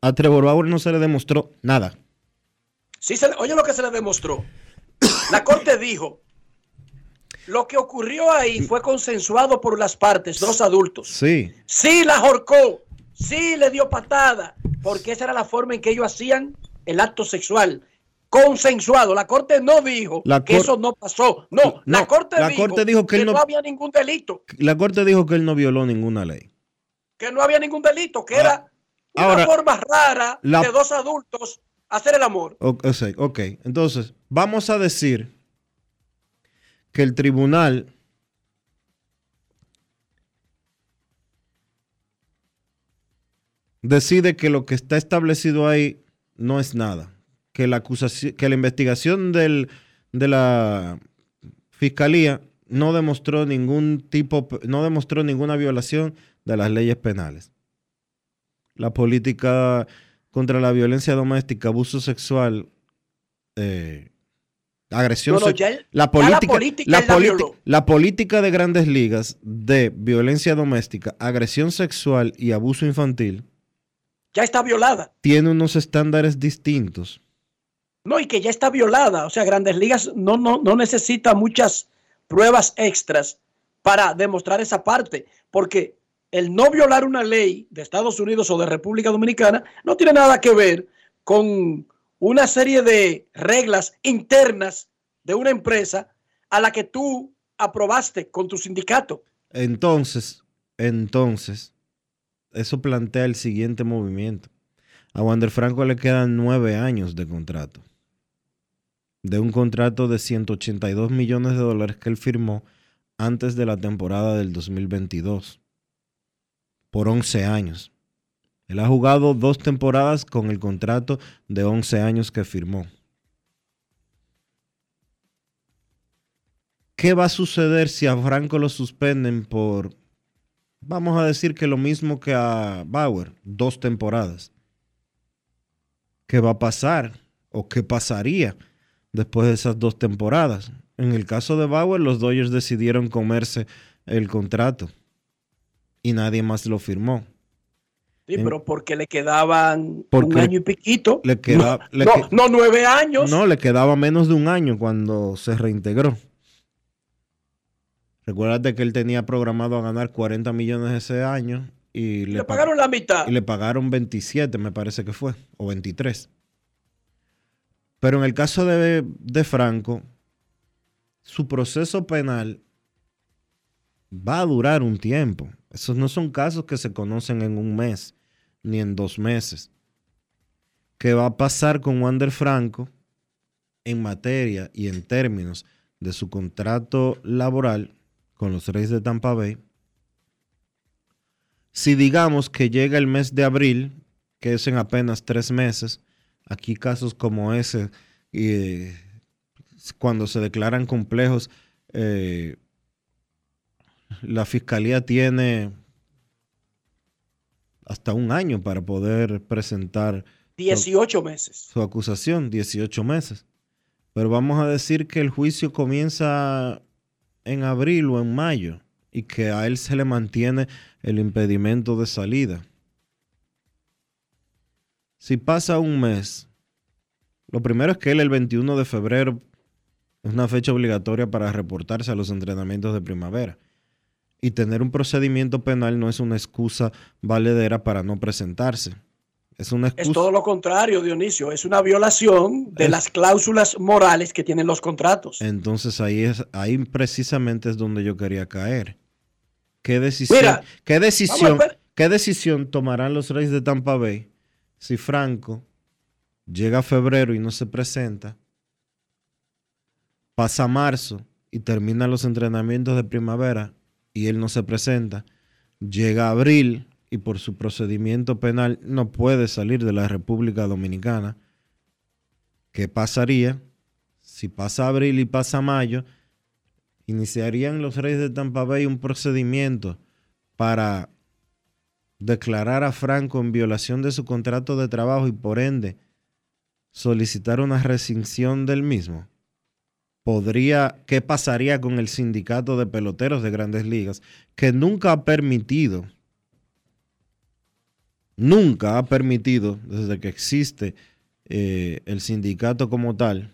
a 0.00 0.12
Trevor 0.14 0.44
Bauer 0.44 0.66
no 0.66 0.78
se 0.78 0.92
le 0.92 0.98
demostró 0.98 1.50
nada. 1.62 1.96
Sí, 2.98 3.16
se 3.16 3.28
le- 3.28 3.34
oye 3.38 3.54
lo 3.54 3.62
que 3.64 3.72
se 3.74 3.82
le 3.82 3.90
demostró. 3.90 4.44
La 5.30 5.44
corte 5.44 5.76
dijo, 5.78 6.20
lo 7.46 7.66
que 7.66 7.76
ocurrió 7.76 8.30
ahí 8.32 8.60
fue 8.60 8.80
consensuado 8.80 9.60
por 9.60 9.78
las 9.78 9.96
partes, 9.96 10.40
dos 10.40 10.60
adultos. 10.60 11.08
Sí, 11.08 11.52
Sí 11.66 12.04
la 12.04 12.16
ahorcó, 12.18 12.82
sí 13.12 13.56
le 13.56 13.70
dio 13.70 13.90
patada, 13.90 14.54
porque 14.82 15.12
esa 15.12 15.24
era 15.24 15.32
la 15.32 15.44
forma 15.44 15.74
en 15.74 15.80
que 15.80 15.90
ellos 15.90 16.06
hacían 16.06 16.56
el 16.86 17.00
acto 17.00 17.24
sexual. 17.24 17.82
Consensuado. 18.42 19.14
La 19.14 19.26
corte 19.28 19.60
no 19.60 19.80
dijo 19.80 20.22
que 20.44 20.56
eso 20.56 20.76
no 20.76 20.92
pasó. 20.92 21.46
No, 21.52 21.82
la 21.84 22.04
corte 22.06 22.40
la 22.40 22.48
dijo, 22.48 22.66
corte 22.66 22.84
dijo 22.84 23.06
que 23.06 23.16
él 23.16 23.26
no... 23.26 23.32
no- 23.32 23.38
había 23.38 23.62
ningún 23.62 23.92
delito, 23.92 24.42
la 24.58 24.76
corte 24.76 25.04
dijo 25.04 25.24
que 25.24 25.36
él 25.36 25.44
no 25.44 25.54
violó 25.54 25.86
ninguna 25.86 26.24
ley. 26.24 26.50
que 27.16 27.30
no 27.30 27.40
había 27.42 27.60
ningún 27.60 27.80
delito, 27.80 28.24
que 28.24 28.34
Ah, 28.36 28.40
era 28.40 28.72
una 29.14 29.26
ahora, 29.32 29.46
forma 29.46 29.80
rara 29.88 30.40
la- 30.42 30.62
de 30.62 30.72
dos 30.72 30.90
adultos 30.90 31.60
hacer 31.88 32.16
el 32.16 32.22
amor. 32.24 32.56
O- 32.60 32.76
o 32.82 32.92
sea, 32.92 33.12
ok, 33.16 33.38
entonces 33.62 34.14
vamos 34.28 34.68
a 34.68 34.78
decir 34.78 35.38
que 36.90 37.02
el 37.04 37.14
tribunal 37.14 37.94
decide 43.82 44.36
que 44.36 44.50
lo 44.50 44.66
que 44.66 44.74
está 44.74 44.96
establecido 44.96 45.68
ahí 45.68 46.04
no 46.36 46.58
es 46.60 46.74
nada, 46.74 47.13
que 47.54 47.66
la 47.66 47.76
acusación, 47.76 48.32
que 48.34 48.48
la 48.50 48.54
investigación 48.56 49.32
del, 49.32 49.70
de 50.12 50.28
la 50.28 50.98
fiscalía 51.70 52.42
no 52.68 52.92
demostró 52.92 53.46
ningún 53.46 54.04
tipo, 54.10 54.46
no 54.66 54.82
demostró 54.84 55.24
ninguna 55.24 55.56
violación 55.56 56.14
de 56.44 56.56
las 56.58 56.70
leyes 56.70 56.96
penales. 56.96 57.52
La 58.74 58.92
política 58.92 59.86
contra 60.30 60.60
la 60.60 60.72
violencia 60.72 61.14
doméstica, 61.14 61.68
abuso 61.68 62.00
sexual, 62.00 62.68
eh, 63.56 64.10
agresión 64.90 65.34
No, 65.34 65.40
no, 65.40 65.46
sex- 65.46 65.58
ya 65.60 65.68
él- 65.70 65.86
la 65.92 66.10
política, 66.10 66.52
la, 66.86 67.06
politi- 67.06 67.54
la 67.64 67.86
política 67.86 68.42
de 68.42 68.50
grandes 68.50 68.88
ligas 68.88 69.38
de 69.42 69.92
violencia 69.94 70.56
doméstica, 70.56 71.14
agresión 71.20 71.70
sexual 71.70 72.32
y 72.36 72.50
abuso 72.50 72.84
infantil 72.84 73.44
Ya 74.34 74.42
está 74.42 74.62
violada. 74.64 75.12
tiene 75.20 75.50
unos 75.50 75.76
estándares 75.76 76.40
distintos. 76.40 77.20
No, 78.04 78.20
y 78.20 78.26
que 78.26 78.40
ya 78.40 78.50
está 78.50 78.70
violada. 78.70 79.26
O 79.26 79.30
sea, 79.30 79.44
Grandes 79.44 79.76
Ligas 79.76 80.12
no, 80.14 80.36
no, 80.36 80.60
no 80.62 80.76
necesita 80.76 81.34
muchas 81.34 81.88
pruebas 82.28 82.74
extras 82.76 83.38
para 83.82 84.14
demostrar 84.14 84.60
esa 84.60 84.84
parte, 84.84 85.26
porque 85.50 85.96
el 86.30 86.54
no 86.54 86.70
violar 86.70 87.04
una 87.04 87.22
ley 87.22 87.66
de 87.70 87.82
Estados 87.82 88.18
Unidos 88.18 88.50
o 88.50 88.58
de 88.58 88.66
República 88.66 89.10
Dominicana 89.10 89.62
no 89.84 89.96
tiene 89.96 90.12
nada 90.12 90.40
que 90.40 90.54
ver 90.54 90.88
con 91.22 91.86
una 92.18 92.46
serie 92.46 92.82
de 92.82 93.28
reglas 93.34 93.94
internas 94.02 94.88
de 95.22 95.34
una 95.34 95.50
empresa 95.50 96.08
a 96.50 96.60
la 96.60 96.72
que 96.72 96.84
tú 96.84 97.32
aprobaste 97.58 98.30
con 98.30 98.48
tu 98.48 98.58
sindicato. 98.58 99.22
Entonces, 99.50 100.42
entonces, 100.76 101.72
eso 102.52 102.82
plantea 102.82 103.24
el 103.24 103.34
siguiente 103.34 103.84
movimiento. 103.84 104.48
A 105.12 105.22
Wander 105.22 105.50
Franco 105.50 105.84
le 105.84 105.96
quedan 105.96 106.36
nueve 106.36 106.76
años 106.76 107.14
de 107.14 107.28
contrato. 107.28 107.80
De 109.24 109.40
un 109.40 109.50
contrato 109.50 110.06
de 110.06 110.20
182 110.20 111.10
millones 111.10 111.54
de 111.54 111.58
dólares 111.58 111.96
que 111.96 112.10
él 112.10 112.16
firmó 112.16 112.62
antes 113.18 113.56
de 113.56 113.66
la 113.66 113.76
temporada 113.76 114.36
del 114.36 114.52
2022. 114.52 115.58
Por 116.92 117.08
11 117.08 117.44
años. 117.44 117.90
Él 118.68 118.78
ha 118.78 118.86
jugado 118.86 119.34
dos 119.34 119.58
temporadas 119.58 120.24
con 120.24 120.48
el 120.48 120.60
contrato 120.60 121.18
de 121.48 121.64
11 121.64 122.00
años 122.00 122.30
que 122.30 122.44
firmó. 122.44 122.86
¿qué 127.04 127.12
va 127.12 127.26
a 127.26 127.28
suceder 127.28 127.90
si 127.90 128.06
a 128.06 128.16
Franco 128.16 128.58
lo 128.58 128.70
suspenden 128.70 129.44
por, 129.44 129.94
vamos 130.80 131.18
a 131.18 131.26
decir 131.26 131.54
que 131.54 131.66
lo 131.66 131.76
mismo 131.76 132.18
que 132.18 132.32
a 132.32 132.82
Bauer, 132.86 133.34
dos 133.42 133.78
temporadas? 133.78 134.52
¿Qué 136.26 136.40
va 136.40 136.52
a 136.52 136.58
pasar 136.58 137.20
o 137.50 137.68
qué 137.68 137.82
pasaría 137.82 138.56
después 139.14 139.48
de 139.48 139.54
esas 139.54 139.78
dos 139.78 139.98
temporadas? 139.98 140.70
En 140.98 141.12
el 141.12 141.24
caso 141.24 141.56
de 141.56 141.64
Bauer, 141.66 142.00
los 142.00 142.18
Dodgers 142.20 142.50
decidieron 142.50 143.08
comerse 143.08 143.66
el 144.06 144.28
contrato 144.28 144.90
y 146.02 146.12
nadie 146.12 146.42
más 146.42 146.66
lo 146.66 146.78
firmó. 146.78 147.24
Sí, 148.26 148.34
En- 148.34 148.44
pero 148.44 148.64
porque 148.64 148.96
le 148.96 149.06
quedaban 149.06 150.04
Porque 150.10 150.34
un 150.34 150.38
año 150.38 150.58
y 150.58 150.62
piquito. 150.62 151.20
le 151.24 151.40
queda- 151.40 151.78
no, 151.92 151.98
le 151.98 152.04
no, 152.04 152.12
que- 152.14 152.36
no, 152.36 152.48
nueve 152.48 152.86
años. 152.86 153.30
No, 153.30 153.46
le 153.46 153.58
quedaba 153.58 153.96
menos 153.96 154.28
de 154.28 154.34
un 154.34 154.48
año 154.48 154.78
cuando 154.78 155.36
se 155.36 155.56
reintegró. 155.56 156.16
Recuérdate 158.26 158.74
que 158.74 158.82
él 158.82 158.92
tenía 158.92 159.26
programado 159.26 159.76
a 159.78 159.82
ganar 159.82 160.10
40 160.10 160.52
millones 160.52 160.92
ese 160.92 161.22
año 161.22 161.68
y 161.92 162.24
le, 162.26 162.32
le, 162.32 162.38
pa- 162.38 162.46
pagaron 162.54 162.76
la 162.78 162.88
mitad. 162.88 163.26
y 163.28 163.32
le 163.32 163.42
pagaron 163.42 163.90
27, 163.90 164.56
me 164.58 164.72
parece 164.72 165.04
que 165.04 165.12
fue, 165.12 165.34
o 165.58 165.66
23. 165.66 166.30
Pero 168.04 168.18
en 168.18 168.24
el 168.24 168.34
caso 168.34 168.66
de, 168.66 169.02
de 169.18 169.44
Franco, 169.44 170.02
su 171.22 171.48
proceso 171.48 172.06
penal 172.06 172.62
va 174.12 174.40
a 174.40 174.44
durar 174.44 174.82
un 174.82 174.98
tiempo. 174.98 175.48
Esos 175.70 175.96
no 175.96 176.10
son 176.10 176.30
casos 176.30 176.66
que 176.66 176.76
se 176.76 176.92
conocen 176.92 177.40
en 177.40 177.56
un 177.56 177.74
mes 177.74 178.14
ni 178.62 178.78
en 178.78 178.94
dos 178.94 179.18
meses. 179.18 179.70
¿Qué 180.98 181.14
va 181.14 181.24
a 181.24 181.36
pasar 181.38 181.80
con 181.80 182.02
Wander 182.02 182.30
Franco 182.30 182.90
en 183.84 184.02
materia 184.02 184.70
y 184.74 184.88
en 184.88 185.00
términos 185.00 185.64
de 185.98 186.12
su 186.12 186.28
contrato 186.28 187.18
laboral 187.24 187.96
con 188.34 188.52
los 188.52 188.68
Reyes 188.68 188.90
de 188.90 189.00
Tampa 189.00 189.32
Bay? 189.32 189.56
Si 191.72 191.94
digamos 191.94 192.50
que 192.50 192.68
llega 192.68 192.98
el 192.98 193.06
mes 193.06 193.34
de 193.34 193.44
abril, 193.44 194.04
que 194.40 194.52
es 194.52 194.66
en 194.66 194.76
apenas 194.76 195.24
tres 195.24 195.50
meses, 195.50 196.02
aquí 196.46 196.74
casos 196.76 197.14
como 197.14 197.54
ese, 197.54 197.90
y, 198.32 198.88
cuando 199.98 200.26
se 200.26 200.40
declaran 200.40 200.86
complejos, 200.86 201.50
eh, 201.92 202.56
la 204.22 204.44
fiscalía 204.44 205.04
tiene 205.04 205.72
hasta 207.86 208.12
un 208.12 208.32
año 208.32 208.62
para 208.62 208.80
poder 208.80 209.42
presentar 209.42 210.24
18 210.56 211.22
meses. 211.22 211.68
su 211.72 211.82
acusación, 211.82 212.50
18 212.50 213.04
meses. 213.04 213.44
Pero 214.12 214.30
vamos 214.30 214.60
a 214.60 214.68
decir 214.68 215.06
que 215.06 215.20
el 215.20 215.28
juicio 215.28 215.72
comienza 215.72 216.80
en 217.44 217.64
abril 217.64 218.06
o 218.06 218.20
en 218.20 218.34
mayo 218.34 218.80
y 219.10 219.24
que 219.24 219.50
a 219.50 219.66
él 219.66 219.76
se 219.76 219.96
le 219.96 220.04
mantiene 220.04 220.68
el 221.02 221.18
impedimento 221.18 221.96
de 221.98 222.06
salida. 222.06 222.64
Si 225.24 225.38
pasa 225.38 225.78
un 225.78 226.00
mes, 226.00 226.50
lo 227.50 227.62
primero 227.62 227.92
es 227.92 227.96
que 227.96 228.10
él 228.10 228.20
el 228.20 228.28
21 228.28 228.76
de 228.76 228.84
febrero 228.84 229.40
es 230.22 230.34
una 230.34 230.48
fecha 230.48 230.70
obligatoria 230.70 231.30
para 231.30 231.50
reportarse 231.50 232.10
a 232.10 232.14
los 232.14 232.28
entrenamientos 232.28 232.92
de 232.92 233.00
primavera. 233.00 233.56
Y 234.42 234.50
tener 234.50 234.82
un 234.82 234.90
procedimiento 234.90 235.64
penal 235.64 235.98
no 235.98 236.10
es 236.10 236.20
una 236.20 236.36
excusa 236.36 236.92
valedera 237.22 237.84
para 237.84 238.02
no 238.02 238.20
presentarse. 238.20 238.96
Es 239.56 239.72
una 239.72 239.86
Es 239.86 239.94
excusa. 239.94 240.12
todo 240.12 240.30
lo 240.30 240.42
contrario, 240.42 241.00
Dionisio. 241.00 241.52
Es 241.52 241.64
una 241.64 241.80
violación 241.80 242.74
de 242.74 242.84
Es- 242.84 242.90
las 242.90 243.08
cláusulas 243.08 243.78
morales 243.80 244.30
que 244.34 244.44
tienen 244.44 244.66
los 244.66 244.82
contratos. 244.82 245.40
Entonces 245.40 246.02
ahí 246.02 246.22
es 246.24 246.44
ahí 246.52 246.76
precisamente 246.76 247.70
es 247.70 247.78
donde 247.78 248.04
yo 248.04 248.18
quería 248.18 248.44
caer. 248.44 248.98
¿Qué 249.80 250.00
decisión, 250.00 250.38
Mira, 250.38 250.60
qué 250.84 251.00
decisión, 251.00 251.58
qué 251.94 252.10
decisión 252.10 252.70
tomarán 252.70 253.14
los 253.14 253.30
Reyes 253.30 253.52
de 253.52 253.62
Tampa 253.62 253.96
Bay 253.96 254.28
si 254.78 254.96
Franco 254.96 255.64
llega 256.46 256.78
a 256.78 256.82
febrero 256.82 257.34
y 257.34 257.38
no 257.38 257.50
se 257.50 257.66
presenta? 257.66 258.36
Pasa 260.34 260.66
marzo 260.68 261.24
y 261.50 261.60
termina 261.60 262.08
los 262.08 262.24
entrenamientos 262.24 262.96
de 262.96 263.04
primavera 263.04 263.74
y 264.12 264.26
él 264.26 264.38
no 264.38 264.48
se 264.48 264.62
presenta. 264.62 265.24
Llega 265.80 266.30
abril 266.30 266.88
y 267.10 267.18
por 267.18 267.38
su 267.38 267.56
procedimiento 267.56 268.40
penal 268.40 268.80
no 268.82 269.12
puede 269.12 269.46
salir 269.46 269.84
de 269.84 269.92
la 269.92 270.08
República 270.08 270.66
Dominicana. 270.66 271.36
¿Qué 272.72 272.88
pasaría 272.88 273.62
si 274.20 274.48
pasa 274.48 274.88
abril 274.88 275.20
y 275.20 275.24
pasa 275.24 275.60
mayo? 275.60 276.04
Iniciarían 277.06 277.82
los 277.82 277.96
Reyes 277.96 278.18
de 278.18 278.30
Tampa 278.30 278.64
Bay 278.64 278.86
un 278.86 278.98
procedimiento 278.98 279.98
para 280.56 281.13
declarar 282.18 282.84
a 282.84 282.92
Franco 282.92 283.40
en 283.40 283.52
violación 283.52 284.02
de 284.02 284.12
su 284.12 284.24
contrato 284.24 284.76
de 284.76 284.88
trabajo 284.88 285.26
y 285.26 285.32
por 285.32 285.58
ende 285.58 285.96
solicitar 286.90 287.60
una 287.60 287.82
rescisión 287.82 288.66
del 288.66 288.82
mismo. 288.82 289.28
Podría, 290.22 291.02
¿qué 291.06 291.20
pasaría 291.20 291.80
con 291.80 291.98
el 291.98 292.08
sindicato 292.08 292.78
de 292.78 292.86
peloteros 292.86 293.42
de 293.42 293.50
grandes 293.50 293.84
ligas 293.84 294.22
que 294.54 294.72
nunca 294.72 295.12
ha 295.12 295.24
permitido, 295.24 296.06
nunca 298.36 298.96
ha 298.96 299.04
permitido, 299.04 299.78
desde 299.84 300.20
que 300.20 300.28
existe 300.28 300.94
eh, 301.44 302.00
el 302.06 302.20
sindicato 302.20 302.88
como 302.88 303.16
tal, 303.16 303.52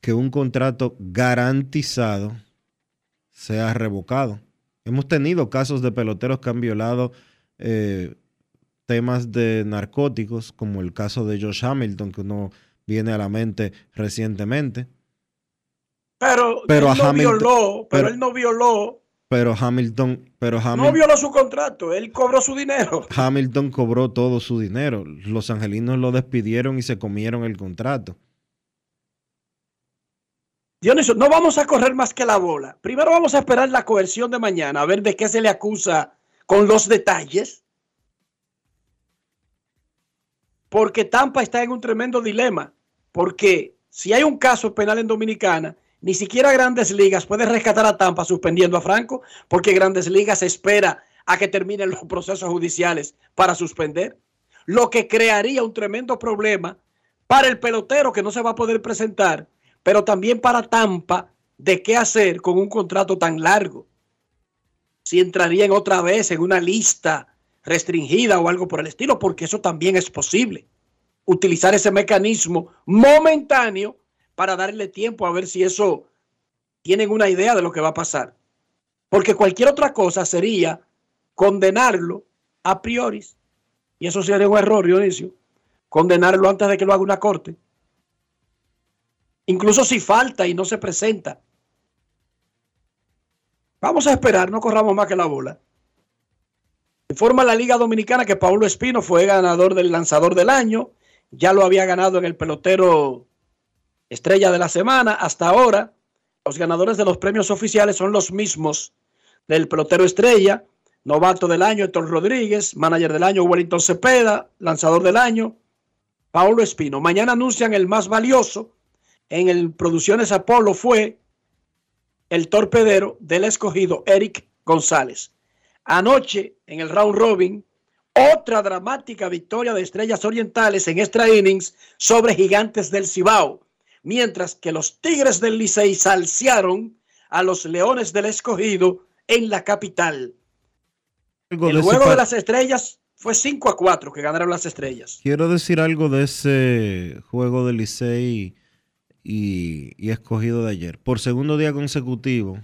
que 0.00 0.12
un 0.12 0.30
contrato 0.30 0.96
garantizado 1.00 2.36
sea 3.30 3.74
revocado. 3.74 4.40
Hemos 4.88 5.06
tenido 5.06 5.50
casos 5.50 5.82
de 5.82 5.92
peloteros 5.92 6.40
que 6.40 6.50
han 6.50 6.60
violado 6.60 7.12
eh, 7.58 8.14
temas 8.86 9.30
de 9.32 9.64
narcóticos, 9.66 10.50
como 10.52 10.80
el 10.80 10.92
caso 10.94 11.26
de 11.26 11.40
Josh 11.40 11.64
Hamilton, 11.64 12.10
que 12.10 12.22
uno 12.22 12.50
viene 12.86 13.12
a 13.12 13.18
la 13.18 13.28
mente 13.28 13.72
recientemente. 13.94 14.86
Pero, 16.18 16.62
Pero 16.66 16.90
él 16.92 16.98
no 16.98 17.04
Hamilton- 17.04 17.14
violó, 17.38 17.86
pero, 17.90 18.02
pero- 18.02 18.08
él 18.08 18.18
no 18.18 18.32
violó, 18.32 19.02
Pero 19.30 19.54
Hamilton, 19.60 20.30
pero 20.38 20.58
no 20.58 20.66
Hamilton, 20.70 20.94
violó 20.94 21.16
su 21.18 21.30
contrato, 21.30 21.92
él 21.92 22.10
cobró 22.12 22.40
su 22.40 22.56
dinero. 22.56 23.06
Hamilton 23.14 23.70
cobró 23.70 24.10
todo 24.10 24.40
su 24.40 24.58
dinero. 24.58 25.04
Los 25.04 25.50
angelinos 25.50 25.98
lo 25.98 26.12
despidieron 26.12 26.78
y 26.78 26.82
se 26.82 26.98
comieron 26.98 27.44
el 27.44 27.58
contrato. 27.58 28.16
Dionisio, 30.80 31.14
no 31.14 31.28
vamos 31.28 31.58
a 31.58 31.66
correr 31.66 31.94
más 31.94 32.14
que 32.14 32.24
la 32.24 32.36
bola. 32.36 32.76
Primero 32.80 33.10
vamos 33.10 33.34
a 33.34 33.40
esperar 33.40 33.68
la 33.68 33.84
coerción 33.84 34.30
de 34.30 34.38
mañana, 34.38 34.80
a 34.80 34.86
ver 34.86 35.02
de 35.02 35.16
qué 35.16 35.28
se 35.28 35.40
le 35.40 35.48
acusa 35.48 36.14
con 36.46 36.68
los 36.68 36.88
detalles. 36.88 37.64
Porque 40.68 41.04
Tampa 41.04 41.42
está 41.42 41.62
en 41.62 41.72
un 41.72 41.80
tremendo 41.80 42.20
dilema. 42.20 42.72
Porque 43.10 43.74
si 43.90 44.12
hay 44.12 44.22
un 44.22 44.38
caso 44.38 44.72
penal 44.72 44.98
en 44.98 45.08
Dominicana, 45.08 45.74
ni 46.00 46.14
siquiera 46.14 46.52
Grandes 46.52 46.92
Ligas 46.92 47.26
puede 47.26 47.44
rescatar 47.44 47.84
a 47.84 47.96
Tampa 47.96 48.24
suspendiendo 48.24 48.76
a 48.76 48.80
Franco, 48.80 49.22
porque 49.48 49.72
Grandes 49.72 50.08
Ligas 50.08 50.42
espera 50.42 51.02
a 51.26 51.36
que 51.38 51.48
terminen 51.48 51.90
los 51.90 52.04
procesos 52.04 52.48
judiciales 52.48 53.16
para 53.34 53.56
suspender. 53.56 54.16
Lo 54.64 54.90
que 54.90 55.08
crearía 55.08 55.64
un 55.64 55.74
tremendo 55.74 56.20
problema 56.20 56.78
para 57.26 57.48
el 57.48 57.58
pelotero 57.58 58.12
que 58.12 58.22
no 58.22 58.30
se 58.30 58.42
va 58.42 58.50
a 58.50 58.54
poder 58.54 58.80
presentar, 58.80 59.48
pero 59.88 60.04
también 60.04 60.38
para 60.38 60.64
Tampa 60.64 61.32
de 61.56 61.82
qué 61.82 61.96
hacer 61.96 62.42
con 62.42 62.58
un 62.58 62.68
contrato 62.68 63.16
tan 63.16 63.40
largo. 63.40 63.86
Si 65.02 65.18
entrarían 65.18 65.70
otra 65.70 66.02
vez 66.02 66.30
en 66.30 66.42
una 66.42 66.60
lista 66.60 67.34
restringida 67.64 68.38
o 68.38 68.50
algo 68.50 68.68
por 68.68 68.80
el 68.80 68.88
estilo, 68.88 69.18
porque 69.18 69.46
eso 69.46 69.62
también 69.62 69.96
es 69.96 70.10
posible. 70.10 70.68
Utilizar 71.24 71.74
ese 71.74 71.90
mecanismo 71.90 72.70
momentáneo 72.84 73.96
para 74.34 74.56
darle 74.56 74.88
tiempo 74.88 75.26
a 75.26 75.32
ver 75.32 75.46
si 75.46 75.62
eso 75.62 76.04
tienen 76.82 77.10
una 77.10 77.30
idea 77.30 77.54
de 77.54 77.62
lo 77.62 77.72
que 77.72 77.80
va 77.80 77.88
a 77.88 77.94
pasar. 77.94 78.36
Porque 79.08 79.34
cualquier 79.34 79.70
otra 79.70 79.94
cosa 79.94 80.26
sería 80.26 80.82
condenarlo 81.34 82.26
a 82.62 82.82
priori. 82.82 83.24
Y 83.98 84.06
eso 84.06 84.22
sería 84.22 84.50
un 84.50 84.58
error, 84.58 84.84
Dionisio. 84.84 85.32
Condenarlo 85.88 86.46
antes 86.50 86.68
de 86.68 86.76
que 86.76 86.84
lo 86.84 86.92
haga 86.92 87.02
una 87.02 87.18
corte. 87.18 87.56
Incluso 89.48 89.82
si 89.82 89.98
falta 89.98 90.46
y 90.46 90.52
no 90.52 90.66
se 90.66 90.76
presenta. 90.76 91.40
Vamos 93.80 94.06
a 94.06 94.12
esperar, 94.12 94.50
no 94.50 94.60
corramos 94.60 94.94
más 94.94 95.06
que 95.06 95.16
la 95.16 95.24
bola. 95.24 95.58
Informa 97.08 97.44
la 97.44 97.54
Liga 97.54 97.78
Dominicana 97.78 98.26
que 98.26 98.36
Paulo 98.36 98.66
Espino 98.66 99.00
fue 99.00 99.24
ganador 99.24 99.74
del 99.74 99.90
lanzador 99.90 100.34
del 100.34 100.50
año. 100.50 100.90
Ya 101.30 101.54
lo 101.54 101.64
había 101.64 101.86
ganado 101.86 102.18
en 102.18 102.26
el 102.26 102.36
pelotero 102.36 103.26
estrella 104.10 104.50
de 104.50 104.58
la 104.58 104.68
semana. 104.68 105.14
Hasta 105.14 105.48
ahora, 105.48 105.94
los 106.44 106.58
ganadores 106.58 106.98
de 106.98 107.06
los 107.06 107.16
premios 107.16 107.50
oficiales 107.50 107.96
son 107.96 108.12
los 108.12 108.30
mismos 108.30 108.92
del 109.46 109.66
pelotero 109.66 110.04
estrella, 110.04 110.66
novato 111.04 111.48
del 111.48 111.62
año 111.62 111.86
Héctor 111.86 112.10
Rodríguez, 112.10 112.76
manager 112.76 113.14
del 113.14 113.22
año 113.22 113.44
Wellington 113.44 113.80
Cepeda, 113.80 114.50
lanzador 114.58 115.02
del 115.02 115.16
año 115.16 115.56
Paulo 116.32 116.62
Espino. 116.62 117.00
Mañana 117.00 117.32
anuncian 117.32 117.72
el 117.72 117.88
más 117.88 118.08
valioso, 118.08 118.74
en 119.30 119.48
el 119.48 119.72
Producciones 119.72 120.32
Apolo 120.32 120.74
fue 120.74 121.18
el 122.30 122.48
torpedero 122.48 123.16
del 123.20 123.44
escogido 123.44 124.02
Eric 124.06 124.46
González. 124.64 125.32
Anoche, 125.84 126.54
en 126.66 126.80
el 126.80 126.88
round 126.88 127.16
robin, 127.16 127.64
otra 128.34 128.62
dramática 128.62 129.28
victoria 129.28 129.72
de 129.72 129.82
Estrellas 129.82 130.24
Orientales 130.24 130.88
en 130.88 130.98
extra 130.98 131.28
innings 131.28 131.74
sobre 131.96 132.34
Gigantes 132.34 132.90
del 132.90 133.06
Cibao, 133.06 133.66
mientras 134.02 134.54
que 134.54 134.72
los 134.72 135.00
Tigres 135.00 135.40
del 135.40 135.58
Licey 135.58 135.94
salsearon 135.94 136.96
a 137.30 137.42
los 137.42 137.64
Leones 137.64 138.12
del 138.12 138.26
Escogido 138.26 139.04
en 139.26 139.48
la 139.48 139.64
capital. 139.64 140.34
El 141.50 141.80
juego 141.80 142.10
de 142.10 142.16
las 142.16 142.32
estrellas 142.32 143.00
fue 143.14 143.34
5 143.34 143.70
a 143.70 143.76
4 143.76 144.12
que 144.12 144.22
ganaron 144.22 144.50
las 144.50 144.66
estrellas. 144.66 145.20
Quiero 145.22 145.48
decir 145.48 145.80
algo 145.80 146.08
de 146.08 146.24
ese 146.24 147.20
juego 147.30 147.66
del 147.66 147.78
Licey 147.78 148.54
y, 149.28 149.92
escogido 150.10 150.64
de 150.64 150.70
ayer. 150.70 150.98
Por 150.98 151.20
segundo 151.20 151.58
día 151.58 151.74
consecutivo, 151.74 152.62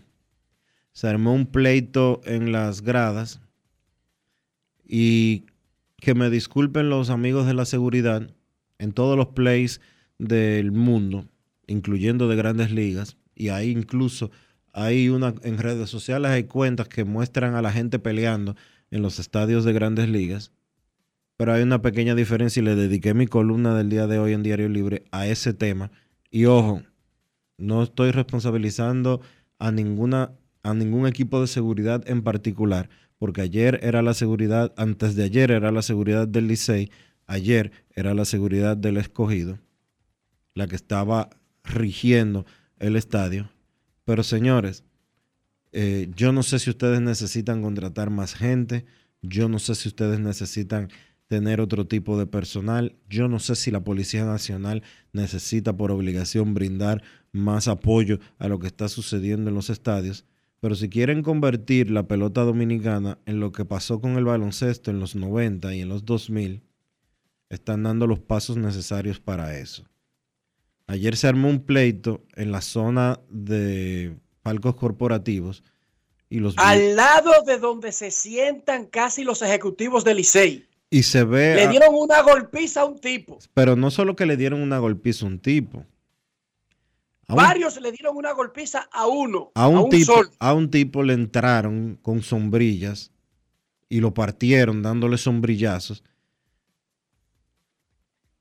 se 0.92 1.06
armó 1.06 1.34
un 1.34 1.44
pleito 1.44 2.22
en 2.24 2.52
las 2.52 2.80
gradas 2.80 3.42
y 4.82 5.44
que 5.98 6.14
me 6.14 6.30
disculpen 6.30 6.88
los 6.88 7.10
amigos 7.10 7.46
de 7.46 7.52
la 7.52 7.66
seguridad 7.66 8.30
en 8.78 8.92
todos 8.92 9.14
los 9.14 9.28
plays 9.28 9.82
del 10.18 10.72
mundo, 10.72 11.26
incluyendo 11.66 12.28
de 12.28 12.36
grandes 12.36 12.70
ligas, 12.70 13.18
y 13.34 13.48
ahí 13.50 13.70
incluso 13.70 14.30
hay 14.72 15.10
una 15.10 15.34
en 15.42 15.58
redes 15.58 15.90
sociales 15.90 16.30
hay 16.30 16.44
cuentas 16.44 16.88
que 16.88 17.04
muestran 17.04 17.56
a 17.56 17.62
la 17.62 17.72
gente 17.72 17.98
peleando 17.98 18.56
en 18.90 19.02
los 19.02 19.18
estadios 19.18 19.66
de 19.66 19.74
grandes 19.74 20.08
ligas. 20.08 20.50
Pero 21.36 21.52
hay 21.52 21.62
una 21.62 21.82
pequeña 21.82 22.14
diferencia 22.14 22.62
y 22.62 22.64
le 22.64 22.74
dediqué 22.74 23.12
mi 23.12 23.26
columna 23.26 23.76
del 23.76 23.90
día 23.90 24.06
de 24.06 24.18
hoy 24.18 24.32
en 24.32 24.42
Diario 24.42 24.68
Libre 24.68 25.04
a 25.10 25.26
ese 25.26 25.52
tema. 25.52 25.90
Y 26.34 26.46
ojo, 26.46 26.82
no 27.58 27.84
estoy 27.84 28.10
responsabilizando 28.10 29.20
a 29.60 29.70
ninguna 29.70 30.32
a 30.64 30.74
ningún 30.74 31.06
equipo 31.06 31.40
de 31.40 31.46
seguridad 31.46 32.02
en 32.10 32.24
particular, 32.24 32.90
porque 33.18 33.40
ayer 33.40 33.78
era 33.84 34.02
la 34.02 34.14
seguridad, 34.14 34.74
antes 34.76 35.14
de 35.14 35.22
ayer 35.22 35.52
era 35.52 35.70
la 35.70 35.82
seguridad 35.82 36.26
del 36.26 36.48
Licey, 36.48 36.90
ayer 37.28 37.70
era 37.94 38.14
la 38.14 38.24
seguridad 38.24 38.76
del 38.76 38.96
escogido, 38.96 39.60
la 40.54 40.66
que 40.66 40.74
estaba 40.74 41.30
rigiendo 41.62 42.46
el 42.80 42.96
estadio. 42.96 43.48
Pero 44.04 44.24
señores, 44.24 44.82
eh, 45.70 46.10
yo 46.16 46.32
no 46.32 46.42
sé 46.42 46.58
si 46.58 46.68
ustedes 46.68 47.00
necesitan 47.00 47.62
contratar 47.62 48.10
más 48.10 48.34
gente, 48.34 48.86
yo 49.22 49.48
no 49.48 49.60
sé 49.60 49.76
si 49.76 49.86
ustedes 49.86 50.18
necesitan 50.18 50.88
tener 51.34 51.60
otro 51.60 51.84
tipo 51.88 52.16
de 52.16 52.28
personal, 52.28 52.94
yo 53.10 53.26
no 53.26 53.40
sé 53.40 53.56
si 53.56 53.72
la 53.72 53.82
Policía 53.82 54.24
Nacional 54.24 54.84
necesita 55.12 55.76
por 55.76 55.90
obligación 55.90 56.54
brindar 56.54 57.02
más 57.32 57.66
apoyo 57.66 58.20
a 58.38 58.46
lo 58.46 58.60
que 58.60 58.68
está 58.68 58.88
sucediendo 58.88 59.50
en 59.50 59.56
los 59.56 59.68
estadios, 59.68 60.24
pero 60.60 60.76
si 60.76 60.88
quieren 60.88 61.24
convertir 61.24 61.90
la 61.90 62.06
pelota 62.06 62.42
dominicana 62.42 63.18
en 63.26 63.40
lo 63.40 63.50
que 63.50 63.64
pasó 63.64 64.00
con 64.00 64.16
el 64.16 64.24
baloncesto 64.24 64.92
en 64.92 65.00
los 65.00 65.16
90 65.16 65.74
y 65.74 65.80
en 65.80 65.88
los 65.88 66.04
2000, 66.04 66.62
están 67.48 67.82
dando 67.82 68.06
los 68.06 68.20
pasos 68.20 68.56
necesarios 68.56 69.18
para 69.18 69.58
eso. 69.58 69.84
Ayer 70.86 71.16
se 71.16 71.26
armó 71.26 71.48
un 71.48 71.64
pleito 71.64 72.22
en 72.36 72.52
la 72.52 72.60
zona 72.60 73.18
de 73.28 74.16
palcos 74.42 74.76
corporativos 74.76 75.64
y 76.30 76.38
los 76.38 76.54
Al 76.58 76.94
lado 76.94 77.32
de 77.44 77.58
donde 77.58 77.90
se 77.90 78.12
sientan 78.12 78.86
casi 78.86 79.24
los 79.24 79.42
ejecutivos 79.42 80.04
del 80.04 80.18
Licey. 80.18 80.68
Y 80.94 81.02
se 81.02 81.24
ve 81.24 81.54
Le 81.56 81.62
a- 81.64 81.68
dieron 81.68 81.94
una 81.94 82.22
golpiza 82.22 82.82
a 82.82 82.84
un 82.84 82.98
tipo. 83.00 83.38
pero 83.52 83.74
no 83.76 83.90
solo 83.90 84.14
que 84.14 84.26
le 84.26 84.36
dieron 84.36 84.60
una 84.62 84.78
golpiza 84.78 85.24
a 85.24 85.28
un 85.28 85.38
tipo 85.40 85.84
a 87.26 87.32
un, 87.32 87.36
Varios 87.36 87.80
le 87.80 87.90
dieron 87.90 88.16
una 88.16 88.32
golpiza 88.32 88.88
a 88.92 89.06
uno, 89.06 89.50
a 89.54 89.66
un 89.66 89.88
tipo 89.90 90.12
sol. 90.14 90.30
a 90.38 90.52
un 90.52 90.70
tipo 90.70 91.02
le 91.02 91.14
entraron 91.14 91.98
con 92.02 92.22
sombrillas 92.22 93.10
y 93.88 94.00
lo 94.00 94.12
partieron 94.14 94.82
dándole 94.82 95.16
sombrillazos 95.18 96.04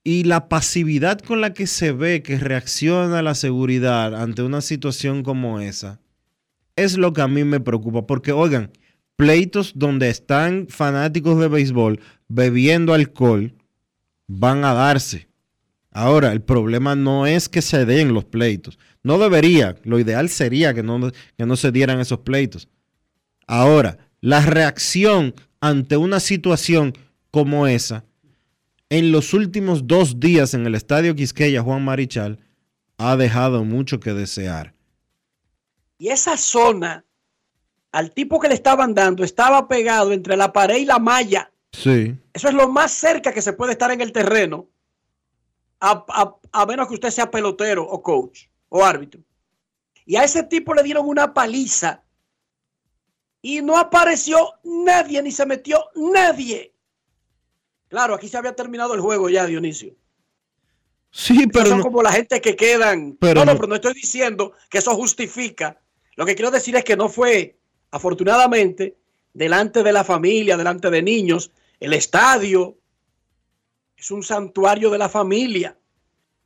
y 0.04 0.26
la 0.26 0.50
pasividad 0.50 1.20
con 1.20 1.40
la 1.42 1.54
que 1.54 1.66
se 1.66 1.92
ve 1.94 2.22
que 2.24 2.38
reacciona 2.38 3.22
la 3.22 3.36
seguridad 3.36 4.14
ante 4.22 4.44
una 4.44 4.62
situación 4.62 5.24
como 5.24 5.60
esa 5.62 6.00
es 6.76 6.98
lo 6.98 7.14
que 7.14 7.22
a 7.22 7.28
mí 7.28 7.44
me 7.44 7.60
preocupa. 7.60 8.06
Porque, 8.08 8.32
oigan, 8.32 8.72
pleitos 9.16 9.74
donde 9.76 10.10
están 10.10 10.68
fanáticos 10.70 11.40
de 11.40 11.48
béisbol 11.48 12.00
bebiendo 12.28 12.94
alcohol 12.94 13.54
van 14.28 14.66
a 14.66 14.74
darse. 14.74 15.28
Ahora, 15.92 16.32
el 16.32 16.42
problema 16.42 16.96
no 16.96 17.28
es 17.28 17.48
que 17.48 17.62
se 17.62 17.86
den 17.86 18.14
los 18.14 18.26
pleitos. 18.26 18.80
No 19.04 19.20
debería. 19.20 19.76
Lo 19.84 20.00
ideal 20.00 20.30
sería 20.30 20.74
que 20.74 20.82
no, 20.82 21.12
que 21.38 21.46
no 21.46 21.56
se 21.56 21.72
dieran 21.72 22.00
esos 22.00 22.20
pleitos. 22.20 22.68
Ahora, 23.46 24.00
la 24.22 24.42
reacción 24.42 25.36
ante 25.62 25.98
una 25.98 26.20
situación 26.20 26.94
como 27.30 27.68
esa, 27.68 28.06
en 28.90 29.12
los 29.12 29.34
últimos 29.34 29.88
dos 29.88 30.20
días 30.20 30.54
en 30.54 30.66
el 30.66 30.76
Estadio 30.76 31.16
Quisqueya, 31.16 31.62
Juan 31.62 31.84
Marichal, 31.84 32.40
ha 32.98 33.16
dejado 33.16 33.64
mucho 33.64 34.00
que 34.00 34.14
desear. 34.14 34.74
Y 35.98 36.10
esa 36.10 36.38
zona, 36.38 37.06
al 37.94 38.12
tipo 38.12 38.40
que 38.40 38.50
le 38.50 38.56
estaban 38.56 38.94
dando, 38.94 39.24
estaba 39.24 39.68
pegado 39.68 40.12
entre 40.12 40.36
la 40.36 40.52
pared 40.52 40.78
y 40.78 40.86
la 40.86 41.00
malla. 41.00 41.50
Sí. 41.72 42.16
Eso 42.34 42.48
es 42.50 42.54
lo 42.54 42.68
más 42.68 42.92
cerca 42.92 43.32
que 43.34 43.42
se 43.42 43.54
puede 43.54 43.72
estar 43.72 43.92
en 43.92 44.02
el 44.02 44.12
terreno. 44.12 44.68
A, 45.80 46.04
a- 46.10 46.36
a 46.52 46.66
menos 46.66 46.88
que 46.88 46.96
usted 46.96 47.10
sea 47.12 47.30
pelotero 47.32 47.84
o 47.84 48.02
coach 48.02 48.48
o 48.70 48.84
árbitro. 48.84 49.22
Y 50.06 50.16
a 50.18 50.24
ese 50.24 50.44
tipo 50.44 50.74
le 50.74 50.84
dieron 50.84 51.08
una 51.08 51.34
paliza. 51.34 52.04
Y 53.42 53.62
no 53.62 53.78
apareció 53.78 54.54
nadie, 54.64 55.22
ni 55.22 55.32
se 55.32 55.46
metió 55.46 55.86
nadie. 55.96 56.74
Claro, 57.90 58.16
aquí 58.16 58.28
se 58.28 58.38
había 58.38 58.56
terminado 58.56 58.94
el 58.96 59.02
juego 59.02 59.30
ya, 59.30 59.46
Dionisio. 59.46 59.94
Sí, 61.12 61.34
Esos 61.40 61.50
pero 61.54 61.66
son 61.68 61.78
no- 61.80 61.84
como 61.84 62.02
la 62.02 62.12
gente 62.12 62.42
que 62.42 62.56
quedan. 62.56 63.18
Pero 63.20 63.42
no, 63.42 63.46
no, 63.46 63.52
no- 63.54 63.58
pero 63.60 63.68
no 63.70 63.76
estoy 63.76 63.94
diciendo 63.94 64.54
que 64.70 64.80
eso 64.80 64.96
justifica. 64.96 65.80
Lo 66.16 66.26
que 66.26 66.36
quiero 66.36 66.50
decir 66.52 66.76
es 66.76 66.84
que 66.84 66.96
no 66.98 67.10
fue, 67.10 67.60
afortunadamente, 67.94 68.96
delante 69.34 69.84
de 69.84 69.94
la 69.94 70.04
familia, 70.04 70.58
delante 70.58 70.90
de 70.90 71.02
niños, 71.02 71.52
el 71.80 71.94
estadio 71.94 72.76
es 73.96 74.12
un 74.12 74.24
santuario 74.24 74.90
de 74.90 74.98
la 74.98 75.10
familia. 75.10 75.78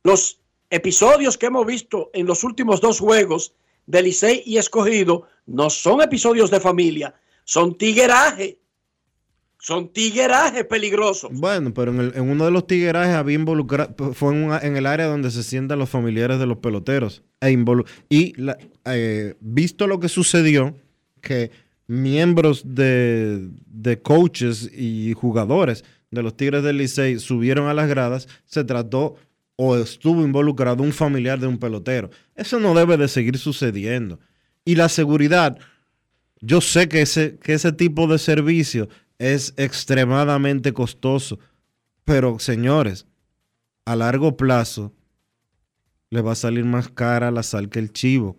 Los 0.04 0.38
episodios 0.70 1.36
que 1.38 1.46
hemos 1.46 1.66
visto 1.66 2.10
en 2.12 2.26
los 2.26 2.44
últimos 2.44 2.80
dos 2.80 3.00
juegos 3.00 3.52
de 3.86 4.02
Licey 4.02 4.42
y 4.44 4.58
Escogido 4.58 5.26
no 5.46 5.70
son 5.70 6.02
episodios 6.02 6.50
de 6.50 6.60
familia, 6.60 7.14
son 7.44 7.76
tigueraje. 7.76 8.58
Son 9.60 9.88
tigueraje 9.88 10.62
peligrosos. 10.62 11.30
Bueno, 11.32 11.74
pero 11.74 11.90
en, 11.90 11.98
el- 12.00 12.12
en 12.14 12.30
uno 12.30 12.44
de 12.44 12.52
los 12.52 12.68
tiguerajes 12.68 13.14
había 13.16 13.34
involucrado, 13.34 14.14
fue 14.14 14.32
en, 14.32 14.52
en 14.62 14.76
el 14.76 14.86
área 14.86 15.06
donde 15.06 15.32
se 15.32 15.42
sientan 15.42 15.80
los 15.80 15.90
familiares 15.90 16.38
de 16.38 16.46
los 16.46 16.58
peloteros. 16.58 17.24
E 17.40 17.50
y 18.08 18.34
eh, 18.84 19.34
visto 19.40 19.88
lo 19.88 19.98
que 19.98 20.08
sucedió, 20.08 20.76
que 21.28 21.50
miembros 21.86 22.62
de, 22.64 23.50
de 23.66 24.00
coaches 24.00 24.70
y 24.72 25.12
jugadores 25.12 25.84
de 26.10 26.22
los 26.22 26.36
Tigres 26.36 26.62
del 26.62 26.78
Licey 26.78 27.18
subieron 27.18 27.68
a 27.68 27.74
las 27.74 27.88
gradas, 27.88 28.28
se 28.46 28.64
trató 28.64 29.16
o 29.56 29.76
estuvo 29.76 30.22
involucrado 30.22 30.82
un 30.82 30.92
familiar 30.92 31.38
de 31.38 31.46
un 31.46 31.58
pelotero. 31.58 32.10
Eso 32.34 32.58
no 32.58 32.74
debe 32.74 32.96
de 32.96 33.08
seguir 33.08 33.36
sucediendo. 33.36 34.18
Y 34.64 34.76
la 34.76 34.88
seguridad, 34.88 35.58
yo 36.40 36.60
sé 36.60 36.88
que 36.88 37.02
ese, 37.02 37.38
que 37.38 37.54
ese 37.54 37.72
tipo 37.72 38.06
de 38.06 38.18
servicio 38.18 38.88
es 39.18 39.52
extremadamente 39.56 40.72
costoso, 40.72 41.38
pero 42.04 42.38
señores, 42.38 43.06
a 43.84 43.96
largo 43.96 44.36
plazo 44.36 44.94
le 46.10 46.22
va 46.22 46.32
a 46.32 46.36
salir 46.36 46.64
más 46.64 46.88
cara 46.88 47.30
la 47.30 47.42
sal 47.42 47.68
que 47.68 47.80
el 47.80 47.92
chivo. 47.92 48.36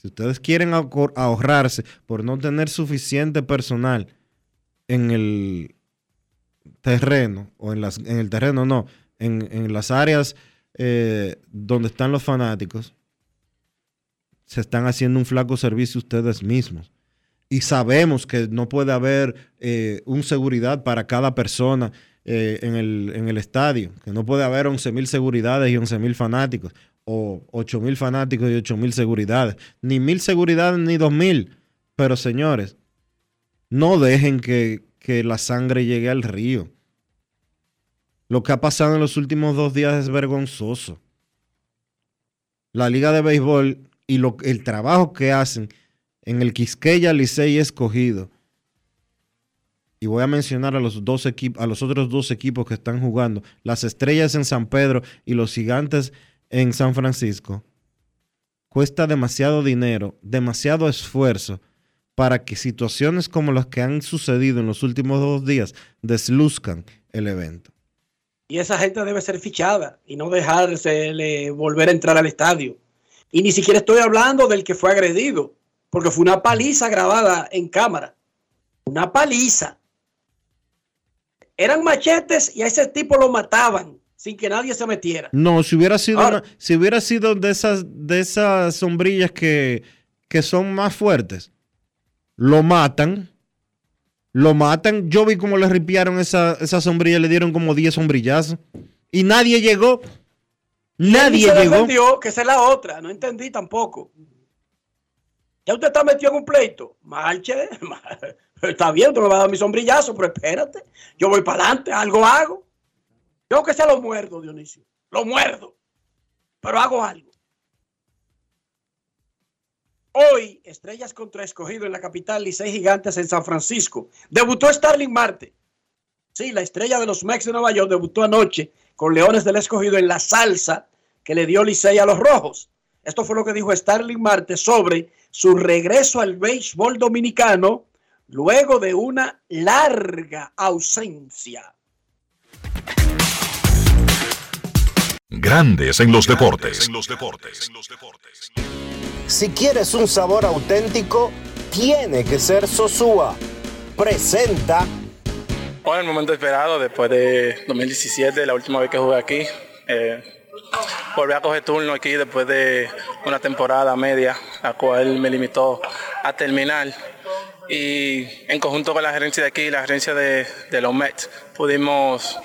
Si 0.00 0.06
ustedes 0.08 0.40
quieren 0.40 0.70
ahor- 0.70 1.12
ahorrarse 1.14 1.84
por 2.06 2.24
no 2.24 2.38
tener 2.38 2.70
suficiente 2.70 3.42
personal 3.42 4.06
en 4.88 5.10
el 5.10 5.74
terreno, 6.80 7.50
o 7.58 7.74
en, 7.74 7.82
las, 7.82 7.98
el 7.98 8.30
terreno 8.30 8.64
no, 8.64 8.86
en, 9.18 9.72
las 9.74 9.90
áreas 9.90 10.36
eh, 10.78 11.36
donde 11.48 11.88
están 11.88 12.12
los 12.12 12.22
fanáticos, 12.22 12.94
se 14.46 14.62
están 14.62 14.86
haciendo 14.86 15.18
un 15.18 15.26
flaco 15.26 15.58
servicio 15.58 15.98
ustedes 15.98 16.42
mismos. 16.42 16.90
Y 17.50 17.60
sabemos 17.60 18.26
que 18.26 18.48
no 18.48 18.70
puede 18.70 18.92
haber 18.92 19.34
eh, 19.58 20.00
un 20.06 20.22
seguridad 20.22 20.82
para 20.82 21.06
cada 21.06 21.34
persona 21.34 21.92
eh, 22.24 22.58
en, 22.62 22.74
el, 22.76 23.36
estadio, 23.36 23.92
que 24.02 24.12
no 24.12 24.24
puede 24.24 24.44
haber 24.44 24.66
11 24.66 24.92
mil 24.92 25.06
seguridades 25.06 25.70
y 25.70 25.76
11 25.76 25.98
mil 25.98 26.14
fanáticos, 26.14 26.72
o 27.12 27.44
8 27.50 27.80
mil 27.80 27.96
fanáticos 27.96 28.48
y 28.48 28.54
8 28.54 28.76
mil 28.76 28.92
seguridades, 28.92 29.56
ni 29.82 29.98
mil 29.98 30.20
seguridades 30.20 30.78
ni 30.78 30.96
dos 30.96 31.10
mil. 31.10 31.56
Pero 31.96 32.16
señores, 32.16 32.76
no 33.68 33.98
dejen 33.98 34.38
que, 34.38 34.84
que 35.00 35.24
la 35.24 35.36
sangre 35.36 35.86
llegue 35.86 36.08
al 36.08 36.22
río. 36.22 36.68
Lo 38.28 38.44
que 38.44 38.52
ha 38.52 38.60
pasado 38.60 38.94
en 38.94 39.00
los 39.00 39.16
últimos 39.16 39.56
dos 39.56 39.74
días 39.74 39.94
es 40.04 40.08
vergonzoso. 40.08 41.00
la 42.72 42.88
liga 42.88 43.10
de 43.10 43.22
béisbol 43.22 43.90
y 44.06 44.18
lo, 44.18 44.36
el 44.44 44.62
trabajo 44.62 45.12
que 45.12 45.32
hacen 45.32 45.68
en 46.22 46.40
el 46.42 46.52
Quisqueya 46.52 47.12
Licey 47.12 47.58
escogido. 47.58 48.30
Y 49.98 50.06
voy 50.06 50.22
a 50.22 50.28
mencionar 50.28 50.76
a 50.76 50.80
los 50.80 51.04
dos 51.04 51.26
a 51.26 51.66
los 51.66 51.82
otros 51.82 52.08
dos 52.08 52.30
equipos 52.30 52.66
que 52.66 52.74
están 52.74 53.00
jugando, 53.00 53.42
las 53.64 53.82
estrellas 53.82 54.36
en 54.36 54.44
San 54.44 54.66
Pedro 54.66 55.02
y 55.24 55.34
los 55.34 55.52
gigantes 55.52 56.12
en 56.12 56.29
San 56.72 56.94
Francisco. 56.94 57.64
Cuesta 58.68 59.06
demasiado 59.06 59.62
dinero, 59.62 60.18
demasiado 60.22 60.88
esfuerzo 60.88 61.60
para 62.14 62.44
que 62.44 62.56
situaciones 62.56 63.28
como 63.28 63.52
las 63.52 63.66
que 63.66 63.82
han 63.82 64.02
sucedido 64.02 64.60
en 64.60 64.66
los 64.66 64.82
últimos 64.82 65.20
dos 65.20 65.46
días 65.46 65.74
desluzcan 66.02 66.84
el 67.12 67.28
evento. 67.28 67.72
Y 68.48 68.58
esa 68.58 68.78
gente 68.78 69.04
debe 69.04 69.20
ser 69.20 69.38
fichada 69.38 70.00
y 70.04 70.16
no 70.16 70.28
dejarse 70.28 71.50
volver 71.52 71.88
a 71.88 71.92
entrar 71.92 72.18
al 72.18 72.26
estadio. 72.26 72.76
Y 73.30 73.42
ni 73.42 73.52
siquiera 73.52 73.78
estoy 73.78 74.00
hablando 74.00 74.48
del 74.48 74.64
que 74.64 74.74
fue 74.74 74.90
agredido, 74.90 75.54
porque 75.88 76.10
fue 76.10 76.22
una 76.22 76.42
paliza 76.42 76.88
grabada 76.88 77.48
en 77.52 77.68
cámara. 77.68 78.16
Una 78.84 79.12
paliza. 79.12 79.78
Eran 81.56 81.84
machetes 81.84 82.54
y 82.56 82.62
a 82.62 82.66
ese 82.66 82.88
tipo 82.88 83.16
lo 83.16 83.28
mataban 83.28 83.99
sin 84.22 84.36
que 84.36 84.50
nadie 84.50 84.74
se 84.74 84.86
metiera. 84.86 85.30
No, 85.32 85.62
si 85.62 85.76
hubiera 85.76 85.96
sido, 85.96 86.20
Ahora- 86.20 86.42
una- 86.44 86.54
si 86.58 86.74
hubiera 86.76 87.00
sido 87.00 87.34
de 87.34 87.48
esas, 87.50 87.84
de 87.86 88.20
esas 88.20 88.76
sombrillas 88.76 89.32
que, 89.32 89.82
que 90.28 90.42
son 90.42 90.74
más 90.74 90.94
fuertes, 90.94 91.52
lo 92.36 92.62
matan. 92.62 93.30
Lo 94.32 94.52
matan. 94.52 95.08
Yo 95.08 95.24
vi 95.24 95.36
cómo 95.38 95.56
le 95.56 95.66
ripiaron 95.70 96.18
esa, 96.20 96.52
esa 96.60 96.82
sombrilla, 96.82 97.18
le 97.18 97.28
dieron 97.28 97.50
como 97.50 97.74
10 97.74 97.94
sombrillazos. 97.94 98.58
Y 99.10 99.22
nadie 99.24 99.62
llegó. 99.62 100.02
Nadie 100.98 101.48
se 101.48 101.54
llegó. 101.54 101.70
defendió, 101.76 102.20
que 102.20 102.28
esa 102.28 102.42
es 102.42 102.46
la 102.46 102.60
otra. 102.60 103.00
No 103.00 103.08
entendí 103.08 103.50
tampoco. 103.50 104.12
Ya 105.64 105.72
usted 105.72 105.86
está 105.86 106.04
metido 106.04 106.30
en 106.32 106.36
un 106.38 106.44
pleito. 106.44 106.94
Marche. 107.02 107.70
Está 108.62 108.92
bien, 108.92 109.14
tú 109.14 109.22
me 109.22 109.28
vas 109.28 109.36
a 109.36 109.40
dar 109.44 109.50
mi 109.50 109.56
sombrillazo, 109.56 110.14
pero 110.14 110.30
espérate. 110.34 110.84
Yo 111.18 111.30
voy 111.30 111.40
para 111.40 111.64
adelante, 111.64 111.90
algo 111.90 112.26
hago. 112.26 112.66
Yo 113.50 113.64
que 113.64 113.74
sea 113.74 113.86
lo 113.86 114.00
muerdo, 114.00 114.40
Dionisio. 114.40 114.84
Lo 115.10 115.24
muerdo. 115.24 115.76
Pero 116.60 116.78
hago 116.78 117.02
algo. 117.02 117.30
Hoy, 120.12 120.60
Estrellas 120.64 121.12
contra 121.14 121.44
Escogido 121.44 121.84
en 121.84 121.92
la 121.92 122.00
capital, 122.00 122.44
Licey 122.44 122.70
Gigantes 122.70 123.16
en 123.16 123.26
San 123.26 123.44
Francisco. 123.44 124.08
Debutó 124.28 124.72
Starling 124.72 125.12
Marte. 125.12 125.52
Sí, 126.32 126.52
la 126.52 126.60
estrella 126.60 127.00
de 127.00 127.06
los 127.06 127.24
Mex 127.24 127.44
de 127.44 127.52
Nueva 127.52 127.72
York 127.72 127.90
debutó 127.90 128.22
anoche 128.22 128.72
con 128.94 129.14
Leones 129.14 129.44
del 129.44 129.56
Escogido 129.56 129.98
en 129.98 130.06
la 130.06 130.20
salsa 130.20 130.88
que 131.24 131.34
le 131.34 131.46
dio 131.46 131.64
Licey 131.64 131.98
a 131.98 132.06
los 132.06 132.18
Rojos. 132.18 132.70
Esto 133.02 133.24
fue 133.24 133.34
lo 133.34 133.44
que 133.44 133.52
dijo 133.52 133.74
Starling 133.74 134.20
Marte 134.20 134.56
sobre 134.56 135.12
su 135.30 135.56
regreso 135.56 136.20
al 136.20 136.36
béisbol 136.36 136.98
dominicano 136.98 137.86
luego 138.28 138.78
de 138.78 138.94
una 138.94 139.42
larga 139.48 140.52
ausencia. 140.56 141.74
Grandes 145.32 146.00
en 146.00 146.10
los 146.10 146.26
deportes. 146.26 146.90
Si 149.28 149.48
quieres 149.50 149.94
un 149.94 150.08
sabor 150.08 150.44
auténtico, 150.44 151.30
tiene 151.70 152.24
que 152.24 152.40
ser 152.40 152.66
Sosúa. 152.66 153.36
Presenta 153.96 154.84
Bueno, 155.84 156.00
el 156.00 156.06
momento 156.08 156.32
esperado 156.32 156.80
después 156.80 157.08
de 157.10 157.64
2017, 157.68 158.44
la 158.44 158.54
última 158.54 158.80
vez 158.80 158.90
que 158.90 158.98
jugué 158.98 159.16
aquí. 159.16 159.46
Eh, 159.86 160.20
volví 161.14 161.32
a 161.32 161.40
coger 161.40 161.62
turno 161.62 161.92
aquí 161.92 162.10
después 162.10 162.48
de 162.48 162.88
una 163.24 163.38
temporada 163.38 163.94
media, 163.94 164.36
la 164.64 164.72
cual 164.72 165.20
me 165.20 165.30
limitó 165.30 165.80
a 166.24 166.32
terminar. 166.32 166.92
Y 167.68 168.26
en 168.48 168.58
conjunto 168.58 168.92
con 168.92 169.04
la 169.04 169.12
gerencia 169.12 169.44
de 169.44 169.48
aquí, 169.48 169.70
la 169.70 169.82
gerencia 169.82 170.12
de, 170.12 170.44
de 170.72 170.80
los 170.80 170.92
Mets, 170.92 171.30
pudimos 171.54 172.36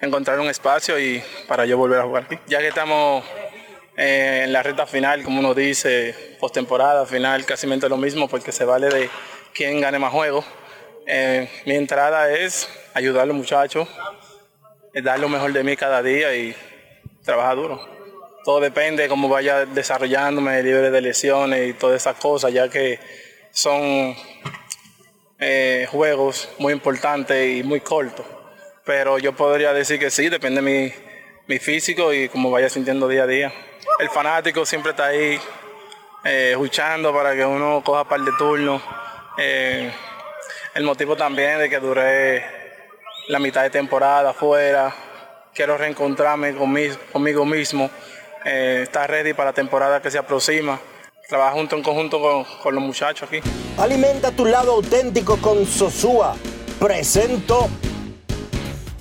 encontrar 0.00 0.38
un 0.40 0.48
espacio 0.48 0.98
y 0.98 1.22
para 1.46 1.66
yo 1.66 1.76
volver 1.76 2.00
a 2.00 2.04
jugar 2.04 2.24
aquí. 2.24 2.38
Ya 2.46 2.58
que 2.58 2.68
estamos 2.68 3.24
eh, 3.96 4.42
en 4.44 4.52
la 4.52 4.62
recta 4.62 4.86
final, 4.86 5.22
como 5.24 5.40
uno 5.40 5.54
dice, 5.54 6.36
postemporada, 6.40 7.04
final, 7.06 7.44
casi 7.44 7.66
lo 7.66 7.96
mismo, 7.96 8.28
porque 8.28 8.52
se 8.52 8.64
vale 8.64 8.88
de 8.88 9.10
quién 9.52 9.80
gane 9.80 9.98
más 9.98 10.12
juegos. 10.12 10.44
Eh, 11.06 11.48
mi 11.66 11.74
entrada 11.74 12.30
es 12.30 12.68
ayudar 12.94 13.22
a 13.22 13.26
los 13.26 13.36
muchachos, 13.36 13.88
dar 15.02 15.18
lo 15.18 15.28
mejor 15.28 15.52
de 15.52 15.64
mí 15.64 15.76
cada 15.76 16.02
día 16.02 16.34
y 16.34 16.54
trabajar 17.24 17.56
duro. 17.56 17.88
Todo 18.44 18.60
depende 18.60 19.02
de 19.02 19.08
cómo 19.08 19.28
vaya 19.28 19.66
desarrollándome, 19.66 20.62
libre 20.62 20.90
de 20.90 21.00
lesiones 21.00 21.68
y 21.68 21.72
todas 21.72 21.96
esas 21.96 22.16
cosas, 22.16 22.52
ya 22.52 22.68
que 22.68 22.98
son 23.50 24.14
eh, 25.38 25.86
juegos 25.90 26.48
muy 26.58 26.72
importantes 26.72 27.58
y 27.58 27.62
muy 27.62 27.80
cortos. 27.80 28.24
Pero 28.88 29.18
yo 29.18 29.34
podría 29.34 29.74
decir 29.74 29.98
que 30.00 30.10
sí, 30.10 30.30
depende 30.30 30.62
de 30.62 30.66
mi, 30.66 30.92
mi 31.46 31.58
físico 31.58 32.10
y 32.14 32.30
cómo 32.30 32.50
vaya 32.50 32.70
sintiendo 32.70 33.06
día 33.06 33.24
a 33.24 33.26
día. 33.26 33.52
El 33.98 34.08
fanático 34.08 34.64
siempre 34.64 34.92
está 34.92 35.08
ahí 35.08 35.38
eh, 36.24 36.56
para 37.12 37.34
que 37.36 37.44
uno 37.44 37.82
coja 37.84 38.04
par 38.08 38.20
de 38.22 38.30
turnos. 38.38 38.80
Eh, 39.36 39.92
el 40.74 40.84
motivo 40.84 41.16
también 41.16 41.58
de 41.58 41.68
que 41.68 41.78
duré 41.80 42.42
la 43.28 43.38
mitad 43.38 43.62
de 43.62 43.68
temporada 43.68 44.30
afuera. 44.30 44.94
Quiero 45.54 45.76
reencontrarme 45.76 46.54
conmi- 46.56 46.96
conmigo 47.12 47.44
mismo, 47.44 47.90
eh, 48.46 48.80
estar 48.84 49.10
ready 49.10 49.34
para 49.34 49.50
la 49.50 49.54
temporada 49.54 50.00
que 50.00 50.10
se 50.10 50.16
aproxima. 50.16 50.80
Trabajar 51.28 51.52
junto 51.52 51.76
en 51.76 51.82
conjunto 51.82 52.22
con, 52.22 52.44
con 52.62 52.74
los 52.74 52.82
muchachos 52.82 53.28
aquí. 53.28 53.42
Alimenta 53.76 54.30
tu 54.30 54.46
lado 54.46 54.72
auténtico 54.72 55.36
con 55.42 55.66
Sosúa. 55.66 56.34
Presento. 56.80 57.68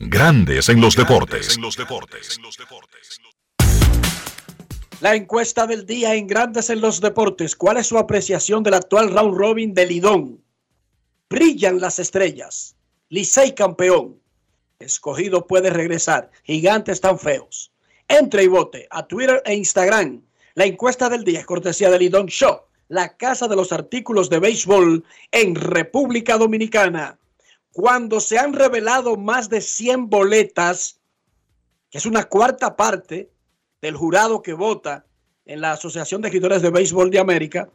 Grandes 0.00 0.68
en 0.68 0.80
los 0.80 0.94
deportes. 0.94 1.58
La 5.00 5.16
encuesta 5.16 5.66
del 5.66 5.86
día 5.86 6.14
en 6.14 6.28
Grandes 6.28 6.70
en 6.70 6.80
los 6.80 7.00
Deportes. 7.00 7.56
¿Cuál 7.56 7.78
es 7.78 7.88
su 7.88 7.98
apreciación 7.98 8.62
del 8.62 8.74
actual 8.74 9.10
round 9.12 9.36
robin 9.36 9.74
de 9.74 9.86
Lidón? 9.86 10.44
Brillan 11.28 11.80
las 11.80 11.98
estrellas. 11.98 12.76
Licey 13.08 13.56
campeón. 13.56 14.20
Escogido 14.78 15.48
puede 15.48 15.70
regresar. 15.70 16.30
Gigantes 16.44 17.00
tan 17.00 17.18
feos. 17.18 17.72
Entre 18.06 18.44
y 18.44 18.46
vote 18.46 18.86
a 18.90 19.04
Twitter 19.04 19.42
e 19.44 19.54
Instagram. 19.54 20.22
La 20.54 20.64
encuesta 20.64 21.08
del 21.08 21.24
día 21.24 21.40
es 21.40 21.46
cortesía 21.46 21.90
de 21.90 21.98
Lidón 21.98 22.26
Show, 22.26 22.60
la 22.86 23.16
casa 23.16 23.48
de 23.48 23.56
los 23.56 23.72
artículos 23.72 24.30
de 24.30 24.38
béisbol 24.38 25.04
en 25.32 25.56
República 25.56 26.38
Dominicana. 26.38 27.18
Cuando 27.72 28.20
se 28.20 28.38
han 28.38 28.52
revelado 28.52 29.16
más 29.16 29.48
de 29.48 29.60
100 29.60 30.10
boletas, 30.10 31.00
que 31.90 31.98
es 31.98 32.06
una 32.06 32.24
cuarta 32.24 32.76
parte 32.76 33.30
del 33.80 33.96
jurado 33.96 34.42
que 34.42 34.52
vota 34.52 35.06
en 35.44 35.60
la 35.60 35.72
Asociación 35.72 36.20
de 36.20 36.28
Escritores 36.28 36.62
de 36.62 36.70
Béisbol 36.70 37.10
de 37.10 37.18
América, 37.18 37.70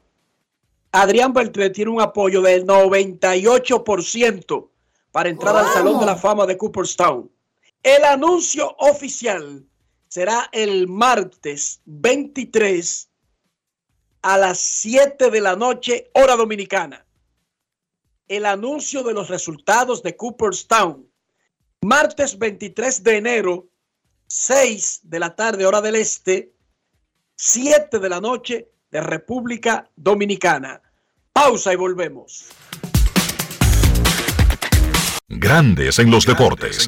Adrián 0.91 1.33
Beltré 1.33 1.71
tiene 1.71 1.91
un 1.91 2.01
apoyo 2.01 2.41
del 2.41 2.67
98% 2.67 4.69
para 5.11 5.29
entrar 5.29 5.55
al 5.55 5.71
Salón 5.73 5.99
de 5.99 6.05
la 6.05 6.15
Fama 6.15 6.45
de 6.45 6.57
Cooperstown. 6.57 7.31
El 7.81 8.03
anuncio 8.03 8.75
oficial 8.77 9.65
será 10.07 10.49
el 10.51 10.87
martes 10.87 11.81
23 11.85 13.09
a 14.21 14.37
las 14.37 14.59
7 14.59 15.31
de 15.31 15.41
la 15.41 15.55
noche, 15.55 16.11
hora 16.13 16.35
dominicana. 16.35 17.02
El 18.27 18.45
anuncio 18.45 19.03
de 19.03 19.13
los 19.13 19.29
resultados 19.29 20.01
de 20.01 20.15
Cooperstown. 20.15 21.09
Martes 21.81 22.37
23 22.37 23.03
de 23.03 23.17
enero, 23.17 23.67
6 24.27 25.01
de 25.03 25.19
la 25.19 25.35
tarde, 25.35 25.65
hora 25.65 25.81
del 25.81 25.95
este, 25.95 26.53
7 27.35 27.99
de 27.99 28.09
la 28.09 28.21
noche 28.21 28.69
de 28.89 29.01
República 29.01 29.89
Dominicana. 29.95 30.81
Pausa 31.33 31.73
y 31.73 31.75
volvemos. 31.75 32.49
Grandes 35.27 35.99
en 35.99 36.09
los 36.09 36.25
deportes. 36.25 36.87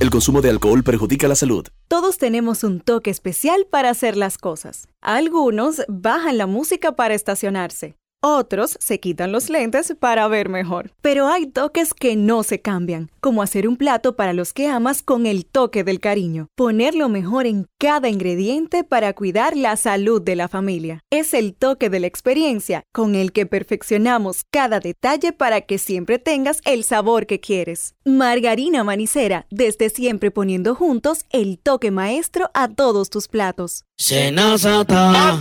El 0.00 0.10
consumo 0.10 0.40
de 0.40 0.50
alcohol 0.50 0.84
perjudica 0.84 1.26
la 1.26 1.34
salud. 1.34 1.66
Todos 1.88 2.18
tenemos 2.18 2.62
un 2.62 2.78
toque 2.78 3.10
especial 3.10 3.66
para 3.68 3.90
hacer 3.90 4.16
las 4.16 4.38
cosas. 4.38 4.86
Algunos 5.00 5.82
bajan 5.88 6.38
la 6.38 6.46
música 6.46 6.92
para 6.92 7.14
estacionarse. 7.14 7.96
Otros 8.22 8.76
se 8.80 9.00
quitan 9.00 9.32
los 9.32 9.50
lentes 9.50 9.96
para 9.98 10.28
ver 10.28 10.48
mejor. 10.50 10.92
Pero 11.02 11.26
hay 11.26 11.48
toques 11.48 11.94
que 11.94 12.14
no 12.14 12.44
se 12.44 12.60
cambian, 12.60 13.10
como 13.28 13.42
hacer 13.42 13.68
un 13.68 13.76
plato 13.76 14.16
para 14.16 14.32
los 14.32 14.54
que 14.54 14.68
amas 14.68 15.02
con 15.02 15.26
el 15.26 15.44
toque 15.44 15.84
del 15.84 16.00
cariño. 16.00 16.48
Poner 16.54 16.94
lo 16.94 17.10
mejor 17.10 17.44
en 17.44 17.66
cada 17.76 18.08
ingrediente 18.08 18.84
para 18.84 19.12
cuidar 19.12 19.54
la 19.54 19.76
salud 19.76 20.22
de 20.22 20.34
la 20.34 20.48
familia. 20.48 21.04
Es 21.10 21.34
el 21.34 21.54
toque 21.54 21.90
de 21.90 22.00
la 22.00 22.06
experiencia 22.06 22.84
con 22.90 23.14
el 23.14 23.32
que 23.32 23.44
perfeccionamos 23.44 24.44
cada 24.50 24.80
detalle 24.80 25.34
para 25.34 25.60
que 25.60 25.76
siempre 25.76 26.18
tengas 26.18 26.62
el 26.64 26.84
sabor 26.84 27.26
que 27.26 27.38
quieres. 27.38 27.96
Margarina 28.06 28.82
Manicera, 28.82 29.46
desde 29.50 29.90
siempre 29.90 30.30
poniendo 30.30 30.74
juntos 30.74 31.26
el 31.28 31.58
toque 31.58 31.90
maestro 31.90 32.50
a 32.54 32.68
todos 32.68 33.10
tus 33.10 33.28
platos. 33.28 33.84
Senazata. 33.98 35.38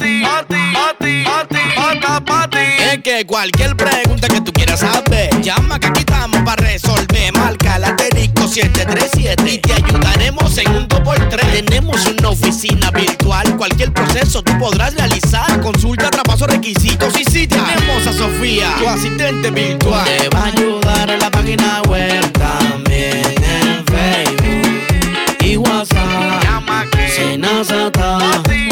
Es 2.79 3.03
que 3.03 3.25
cualquier 3.25 3.77
pregunta 3.77 4.27
que 4.27 4.41
tú 4.41 4.51
quieras 4.51 4.79
saber, 4.79 5.29
llama 5.41 5.79
que 5.79 5.87
aquí 5.87 5.99
estamos 5.99 6.41
para 6.41 6.56
resolver. 6.77 7.33
Marca 7.33 7.79
la 7.79 7.87
asterisco 7.87 8.47
737 8.47 9.51
y 9.51 9.57
te 9.57 9.73
ayudaremos 9.73 10.57
en 10.57 10.75
un 10.75 10.87
2x3. 10.87 11.65
Tenemos 11.65 12.05
una 12.05 12.29
oficina 12.29 12.91
virtual, 12.91 13.57
cualquier 13.57 13.91
proceso 13.91 14.43
tú 14.43 14.57
podrás 14.59 14.93
realizar. 14.93 15.59
Consulta, 15.61 16.09
traspaso, 16.09 16.45
requisitos 16.47 17.13
y 17.19 17.23
si 17.23 17.47
tenemos 17.47 18.05
a 18.07 18.13
Sofía, 18.13 18.75
tu 18.79 18.87
asistente 18.87 19.49
virtual. 19.49 20.05
Te 20.05 20.29
va 20.29 20.41
a 20.41 20.45
ayudar 20.45 21.09
en 21.09 21.19
la 21.19 21.31
página 21.31 21.81
web 21.89 22.31
también 22.33 23.23
en 23.43 23.85
Facebook 23.85 25.37
y 25.41 25.57
WhatsApp. 25.57 26.43
Llama 26.43 26.85
que 26.91 27.09
Senazata. 27.09 28.56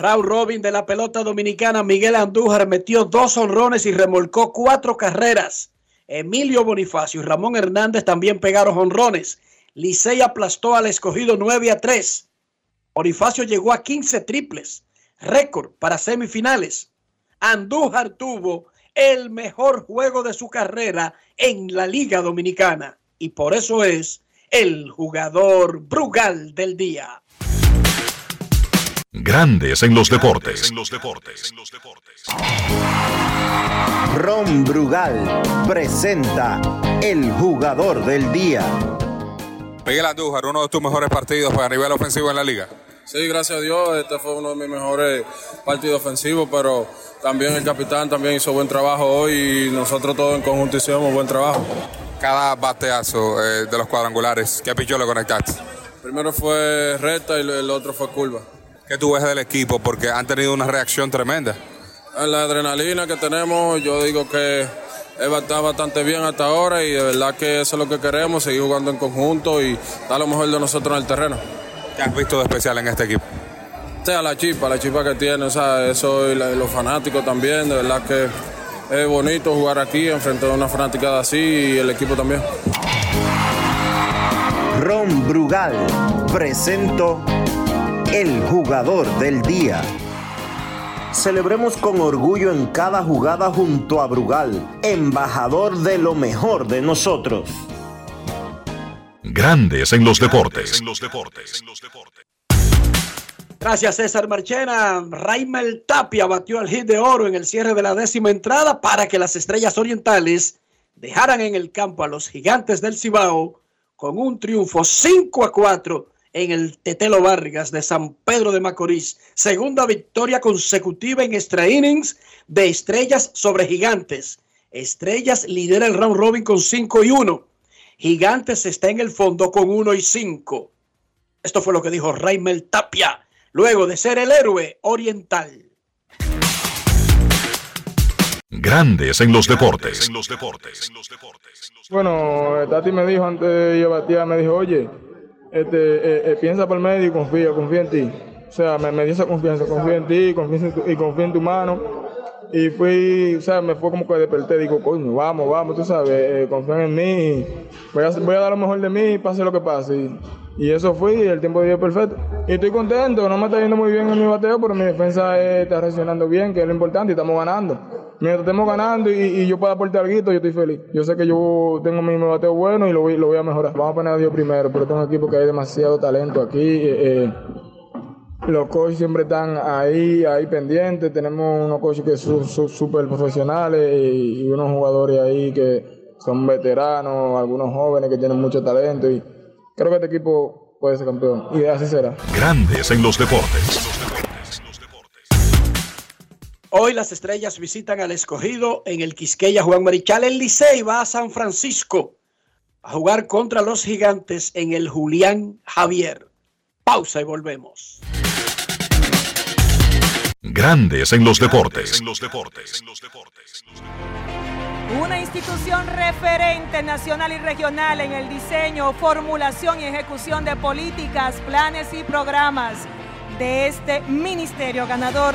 Raúl 0.00 0.24
Robin 0.24 0.62
de 0.62 0.72
la 0.72 0.86
pelota 0.86 1.22
dominicana, 1.22 1.82
Miguel 1.82 2.16
Andújar 2.16 2.66
metió 2.66 3.04
dos 3.04 3.36
honrones 3.36 3.84
y 3.84 3.92
remolcó 3.92 4.50
cuatro 4.50 4.96
carreras. 4.96 5.72
Emilio 6.08 6.64
Bonifacio 6.64 7.20
y 7.20 7.24
Ramón 7.24 7.54
Hernández 7.54 8.06
también 8.06 8.40
pegaron 8.40 8.78
honrones. 8.78 9.40
Licey 9.74 10.22
aplastó 10.22 10.74
al 10.74 10.86
escogido 10.86 11.36
9 11.36 11.70
a 11.70 11.76
3. 11.76 12.30
Bonifacio 12.94 13.44
llegó 13.44 13.74
a 13.74 13.82
15 13.82 14.22
triples, 14.22 14.84
récord 15.18 15.72
para 15.78 15.98
semifinales. 15.98 16.90
Andújar 17.38 18.08
tuvo 18.08 18.68
el 18.94 19.28
mejor 19.28 19.84
juego 19.84 20.22
de 20.22 20.32
su 20.32 20.48
carrera 20.48 21.12
en 21.36 21.74
la 21.74 21.86
Liga 21.86 22.22
Dominicana 22.22 22.98
y 23.18 23.28
por 23.28 23.52
eso 23.52 23.84
es 23.84 24.22
el 24.50 24.90
jugador 24.90 25.80
Brugal 25.80 26.54
del 26.54 26.78
día. 26.78 27.22
Grandes 29.22 29.82
en 29.82 29.94
los 29.94 30.08
deportes. 30.08 30.72
Ron 34.16 34.64
Brugal 34.64 35.42
presenta 35.68 36.58
el 37.02 37.30
jugador 37.32 38.02
del 38.06 38.32
día. 38.32 38.64
Miguel 39.84 40.06
Andújar, 40.06 40.46
uno 40.46 40.62
de 40.62 40.68
tus 40.68 40.80
mejores 40.80 41.10
partidos 41.10 41.52
a 41.52 41.68
nivel 41.68 41.92
ofensivo 41.92 42.30
en 42.30 42.36
la 42.36 42.44
liga. 42.44 42.66
Sí, 43.04 43.28
gracias 43.28 43.58
a 43.58 43.60
Dios, 43.60 43.98
este 43.98 44.18
fue 44.18 44.36
uno 44.36 44.50
de 44.50 44.56
mis 44.56 44.68
mejores 44.68 45.22
partidos 45.66 46.00
ofensivos, 46.00 46.48
pero 46.50 46.86
también 47.22 47.54
el 47.54 47.62
capitán 47.64 48.08
también 48.08 48.36
hizo 48.36 48.54
buen 48.54 48.68
trabajo 48.68 49.04
hoy 49.04 49.66
y 49.66 49.70
nosotros 49.70 50.16
todos 50.16 50.36
en 50.36 50.42
conjunto 50.42 50.78
hicimos 50.78 51.12
buen 51.12 51.26
trabajo. 51.26 51.62
Cada 52.22 52.54
bateazo 52.54 53.44
eh, 53.44 53.66
de 53.66 53.78
los 53.78 53.86
cuadrangulares, 53.86 54.62
¿qué 54.64 54.74
pichó 54.74 54.96
le 54.96 55.04
conectaste? 55.04 55.52
Primero 56.02 56.32
fue 56.32 56.96
recta 56.98 57.36
y 57.36 57.40
el 57.42 57.68
otro 57.68 57.92
fue 57.92 58.08
curva. 58.08 58.40
¿Qué 58.90 58.98
tú 58.98 59.12
ves 59.12 59.22
del 59.22 59.38
equipo? 59.38 59.78
Porque 59.78 60.10
han 60.10 60.26
tenido 60.26 60.52
una 60.52 60.66
reacción 60.66 61.12
tremenda. 61.12 61.54
En 62.18 62.32
la 62.32 62.42
adrenalina 62.42 63.06
que 63.06 63.14
tenemos, 63.14 63.80
yo 63.84 64.02
digo 64.02 64.28
que 64.28 64.66
está 65.16 65.60
bastante 65.60 66.02
bien 66.02 66.22
hasta 66.24 66.46
ahora 66.46 66.82
y 66.82 66.90
de 66.90 67.00
verdad 67.04 67.36
que 67.36 67.60
eso 67.60 67.76
es 67.76 67.78
lo 67.78 67.88
que 67.88 68.00
queremos, 68.00 68.42
seguir 68.42 68.62
jugando 68.62 68.90
en 68.90 68.96
conjunto 68.96 69.62
y 69.62 69.78
dar 70.08 70.18
lo 70.18 70.26
mejor 70.26 70.50
de 70.50 70.58
nosotros 70.58 70.96
en 70.96 71.02
el 71.02 71.06
terreno. 71.06 71.36
¿Qué 71.94 72.02
has 72.02 72.16
visto 72.16 72.38
de 72.38 72.42
especial 72.42 72.78
en 72.78 72.88
este 72.88 73.04
equipo? 73.04 73.22
O 74.02 74.04
sea, 74.04 74.22
la 74.22 74.36
chispa, 74.36 74.68
la 74.68 74.76
chispa 74.80 75.04
que 75.04 75.14
tiene, 75.14 75.44
o 75.44 75.50
sea, 75.50 75.86
eso 75.86 76.28
y 76.28 76.34
la- 76.34 76.50
los 76.50 76.68
fanáticos 76.68 77.24
también, 77.24 77.68
de 77.68 77.76
verdad 77.76 78.02
que 78.02 78.26
es 78.90 79.06
bonito 79.06 79.54
jugar 79.54 79.78
aquí 79.78 80.08
enfrente 80.08 80.46
de 80.46 80.52
una 80.52 80.66
fanaticada 80.66 81.20
así 81.20 81.36
y 81.38 81.78
el 81.78 81.90
equipo 81.90 82.16
también. 82.16 82.42
Ron 84.80 85.28
Brugal 85.28 85.74
presento 86.32 87.22
el 88.12 88.42
jugador 88.42 89.06
del 89.20 89.40
día. 89.42 89.82
Celebremos 91.12 91.76
con 91.76 92.00
orgullo 92.00 92.50
en 92.50 92.66
cada 92.66 93.04
jugada 93.04 93.52
junto 93.52 94.00
a 94.00 94.08
Brugal, 94.08 94.80
embajador 94.82 95.78
de 95.78 95.98
lo 95.98 96.16
mejor 96.16 96.66
de 96.66 96.82
nosotros. 96.82 97.48
Grandes 99.22 99.92
en 99.92 100.04
los 100.04 100.18
deportes. 100.18 100.82
Gracias 103.60 103.96
César 103.96 104.26
Marchena. 104.26 105.04
Raimel 105.08 105.84
Tapia 105.86 106.26
batió 106.26 106.58
al 106.58 106.68
hit 106.68 106.86
de 106.86 106.98
oro 106.98 107.28
en 107.28 107.36
el 107.36 107.46
cierre 107.46 107.74
de 107.74 107.82
la 107.82 107.94
décima 107.94 108.30
entrada 108.30 108.80
para 108.80 109.06
que 109.06 109.20
las 109.20 109.36
estrellas 109.36 109.78
orientales 109.78 110.58
dejaran 110.96 111.40
en 111.40 111.54
el 111.54 111.70
campo 111.70 112.02
a 112.02 112.08
los 112.08 112.28
gigantes 112.28 112.80
del 112.80 112.96
Cibao 112.96 113.60
con 113.94 114.18
un 114.18 114.40
triunfo 114.40 114.82
5 114.82 115.44
a 115.44 115.52
4 115.52 116.09
en 116.32 116.52
el 116.52 116.78
Tetelo 116.78 117.22
Vargas 117.22 117.70
de 117.70 117.82
San 117.82 118.14
Pedro 118.24 118.52
de 118.52 118.60
Macorís. 118.60 119.18
Segunda 119.34 119.86
victoria 119.86 120.40
consecutiva 120.40 121.24
en 121.24 121.34
extra 121.34 121.68
innings 121.68 122.16
de 122.46 122.68
estrellas 122.68 123.30
sobre 123.34 123.66
gigantes. 123.66 124.38
Estrellas 124.70 125.46
lidera 125.48 125.86
el 125.86 125.94
round 125.94 126.16
robin 126.16 126.44
con 126.44 126.60
5 126.60 127.04
y 127.04 127.10
1. 127.10 127.48
Gigantes 127.98 128.66
está 128.66 128.88
en 128.88 129.00
el 129.00 129.10
fondo 129.10 129.50
con 129.50 129.68
1 129.68 129.94
y 129.94 130.00
5. 130.00 130.72
Esto 131.42 131.62
fue 131.62 131.72
lo 131.72 131.82
que 131.82 131.90
dijo 131.90 132.12
Raimel 132.12 132.64
Tapia 132.64 133.26
luego 133.52 133.86
de 133.86 133.96
ser 133.96 134.18
el 134.18 134.30
héroe 134.30 134.78
oriental. 134.82 135.66
Grandes 138.48 139.20
en 139.20 139.32
los 139.32 139.46
deportes. 139.46 140.10
Bueno, 141.88 142.68
Tati 142.68 142.92
me 142.92 143.06
dijo 143.06 143.24
antes 143.24 143.48
de 143.48 143.80
yo 143.80 143.90
batear, 143.90 144.26
me 144.26 144.38
dijo, 144.38 144.54
oye, 144.54 144.88
este, 145.52 145.76
eh, 145.76 146.32
eh, 146.32 146.38
piensa 146.40 146.66
por 146.66 146.76
el 146.76 146.82
medio 146.82 147.08
y 147.08 147.10
confía, 147.10 147.50
confía 147.50 147.80
en 147.82 147.90
ti. 147.90 148.12
O 148.48 148.52
sea, 148.52 148.78
me, 148.78 148.90
me 148.90 149.04
dio 149.04 149.12
esa 149.12 149.26
confianza, 149.26 149.64
confía 149.66 149.96
en 149.96 150.06
ti 150.06 150.34
y 150.86 150.96
confía 150.96 151.24
en 151.24 151.32
tu 151.32 151.40
mano. 151.40 152.00
Y 152.52 152.70
fui, 152.70 153.36
o 153.36 153.40
sea, 153.40 153.62
me 153.62 153.76
fue 153.76 153.90
como 153.90 154.06
que 154.06 154.14
desperté, 154.14 154.58
digo, 154.58 154.82
coño, 154.82 155.14
vamos, 155.14 155.48
vamos, 155.48 155.76
tú 155.76 155.84
sabes, 155.84 156.10
eh, 156.10 156.48
en 156.50 156.94
mí, 156.94 157.46
voy 157.94 158.02
a, 158.02 158.10
voy 158.10 158.34
a 158.34 158.40
dar 158.40 158.50
lo 158.50 158.56
mejor 158.56 158.80
de 158.80 158.90
mí, 158.90 159.18
pase 159.18 159.44
lo 159.44 159.52
que 159.52 159.60
pase. 159.60 159.96
Y, 159.96 160.18
y 160.58 160.72
eso 160.72 160.92
fue, 160.94 161.14
y 161.14 161.28
el 161.28 161.38
tiempo 161.38 161.62
dio 161.62 161.78
perfecto. 161.78 162.16
Y 162.48 162.54
estoy 162.54 162.72
contento, 162.72 163.28
no 163.28 163.38
me 163.38 163.46
está 163.46 163.60
yendo 163.60 163.76
muy 163.76 163.92
bien 163.92 164.08
en 164.08 164.18
mi 164.18 164.26
bateo, 164.26 164.60
pero 164.60 164.74
mi 164.74 164.82
defensa 164.82 165.38
eh, 165.38 165.62
está 165.62 165.80
reaccionando 165.80 166.26
bien, 166.28 166.52
que 166.52 166.60
es 166.62 166.66
lo 166.66 166.72
importante, 166.72 167.12
y 167.12 167.14
estamos 167.14 167.36
ganando. 167.36 167.78
Mientras 168.20 168.40
estemos 168.40 168.66
ganando 168.66 169.10
y, 169.10 169.46
yo 169.46 169.58
pueda 169.58 169.72
aportar 169.72 170.04
algo, 170.04 170.30
yo 170.30 170.36
estoy 170.36 170.52
feliz. 170.52 170.80
Yo 170.92 171.02
sé 171.04 171.16
que 171.16 171.26
yo 171.26 171.80
tengo 171.82 172.02
mi, 172.02 172.16
bateo 172.16 172.54
bueno 172.54 172.86
y 172.86 172.92
lo 172.92 173.00
voy, 173.00 173.16
lo 173.16 173.28
voy 173.28 173.38
a 173.38 173.42
mejorar. 173.42 173.72
Vamos 173.72 173.92
a 173.92 173.94
poner 173.94 174.12
a 174.12 174.16
Dios 174.16 174.32
primero, 174.32 174.70
pero 174.70 174.86
tengo 174.86 175.02
equipo 175.02 175.28
que 175.28 175.36
hay 175.36 175.46
demasiado 175.46 175.98
talento 175.98 176.40
aquí. 176.40 176.58
eh, 176.58 177.24
eh, 177.24 177.32
los 178.46 178.68
coaches 178.68 178.98
siempre 178.98 179.24
están 179.24 179.58
ahí, 179.62 180.24
ahí 180.24 180.46
pendientes. 180.46 181.12
Tenemos 181.12 181.66
unos 181.66 181.78
coaches 181.80 182.04
que 182.04 182.16
son 182.16 182.44
súper 182.44 183.06
profesionales 183.06 183.92
y, 183.92 184.42
y 184.42 184.50
unos 184.50 184.70
jugadores 184.70 185.20
ahí 185.20 185.52
que 185.52 186.14
son 186.18 186.46
veteranos, 186.46 187.38
algunos 187.38 187.72
jóvenes 187.72 188.10
que 188.10 188.18
tienen 188.18 188.40
mucho 188.40 188.62
talento. 188.62 189.10
Y 189.10 189.22
creo 189.76 189.90
que 189.90 189.96
este 189.96 190.06
equipo 190.06 190.76
puede 190.80 190.96
ser 190.96 191.06
campeón. 191.06 191.48
Y 191.52 191.64
así 191.64 191.86
será. 191.86 192.14
Grandes 192.34 192.90
en 192.90 193.02
los 193.02 193.18
deportes. 193.18 193.89
Hoy 196.72 196.94
las 196.94 197.10
estrellas 197.10 197.58
visitan 197.58 198.00
al 198.00 198.12
escogido 198.12 198.84
en 198.86 199.00
el 199.00 199.16
Quisqueya 199.16 199.64
Juan 199.64 199.82
Marichal. 199.82 200.22
El 200.22 200.38
Licey 200.38 200.82
va 200.82 201.00
a 201.00 201.04
San 201.04 201.32
Francisco 201.32 202.14
a 202.82 202.92
jugar 202.92 203.26
contra 203.26 203.60
los 203.60 203.82
gigantes 203.82 204.52
en 204.54 204.72
el 204.72 204.88
Julián 204.88 205.60
Javier. 205.64 206.30
Pausa 206.84 207.20
y 207.20 207.24
volvemos. 207.24 208.00
Grandes 210.42 211.12
en 211.12 211.24
los 211.24 211.40
deportes. 211.40 212.00
Una 215.02 215.20
institución 215.20 215.88
referente 215.88 216.84
nacional 216.84 217.32
y 217.32 217.38
regional 217.38 218.00
en 218.00 218.12
el 218.12 218.28
diseño, 218.28 218.92
formulación 218.92 219.80
y 219.80 219.86
ejecución 219.86 220.44
de 220.44 220.54
políticas, 220.54 221.34
planes 221.48 221.92
y 221.92 222.04
programas 222.04 222.86
de 223.40 223.66
este 223.66 224.02
ministerio 224.02 224.86
ganador 224.86 225.34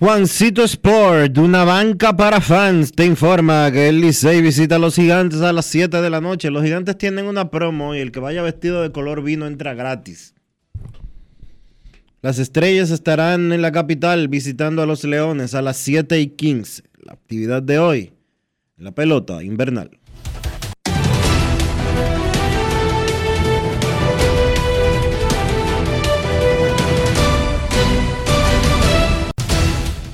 Juancito 0.00 0.64
Sport, 0.64 1.38
una 1.38 1.64
banca 1.64 2.16
para 2.16 2.40
fans, 2.40 2.90
te 2.90 3.06
informa 3.06 3.70
que 3.70 3.88
el 3.88 4.00
Licey 4.00 4.42
visita 4.42 4.74
a 4.74 4.78
los 4.80 4.96
gigantes 4.96 5.40
a 5.40 5.52
las 5.52 5.66
7 5.66 6.02
de 6.02 6.10
la 6.10 6.20
noche. 6.20 6.50
Los 6.50 6.64
gigantes 6.64 6.98
tienen 6.98 7.26
una 7.26 7.48
promo 7.48 7.94
y 7.94 8.00
el 8.00 8.10
que 8.10 8.18
vaya 8.18 8.42
vestido 8.42 8.82
de 8.82 8.90
color 8.90 9.22
vino 9.22 9.46
entra 9.46 9.74
gratis. 9.74 10.34
Las 12.22 12.40
estrellas 12.40 12.90
estarán 12.90 13.52
en 13.52 13.62
la 13.62 13.70
capital 13.70 14.26
visitando 14.26 14.82
a 14.82 14.86
los 14.86 15.04
leones 15.04 15.54
a 15.54 15.62
las 15.62 15.76
7 15.76 16.18
y 16.18 16.26
15. 16.26 16.82
La 17.04 17.12
actividad 17.12 17.62
de 17.62 17.78
hoy, 17.78 18.12
la 18.76 18.92
pelota 18.92 19.44
invernal. 19.44 20.00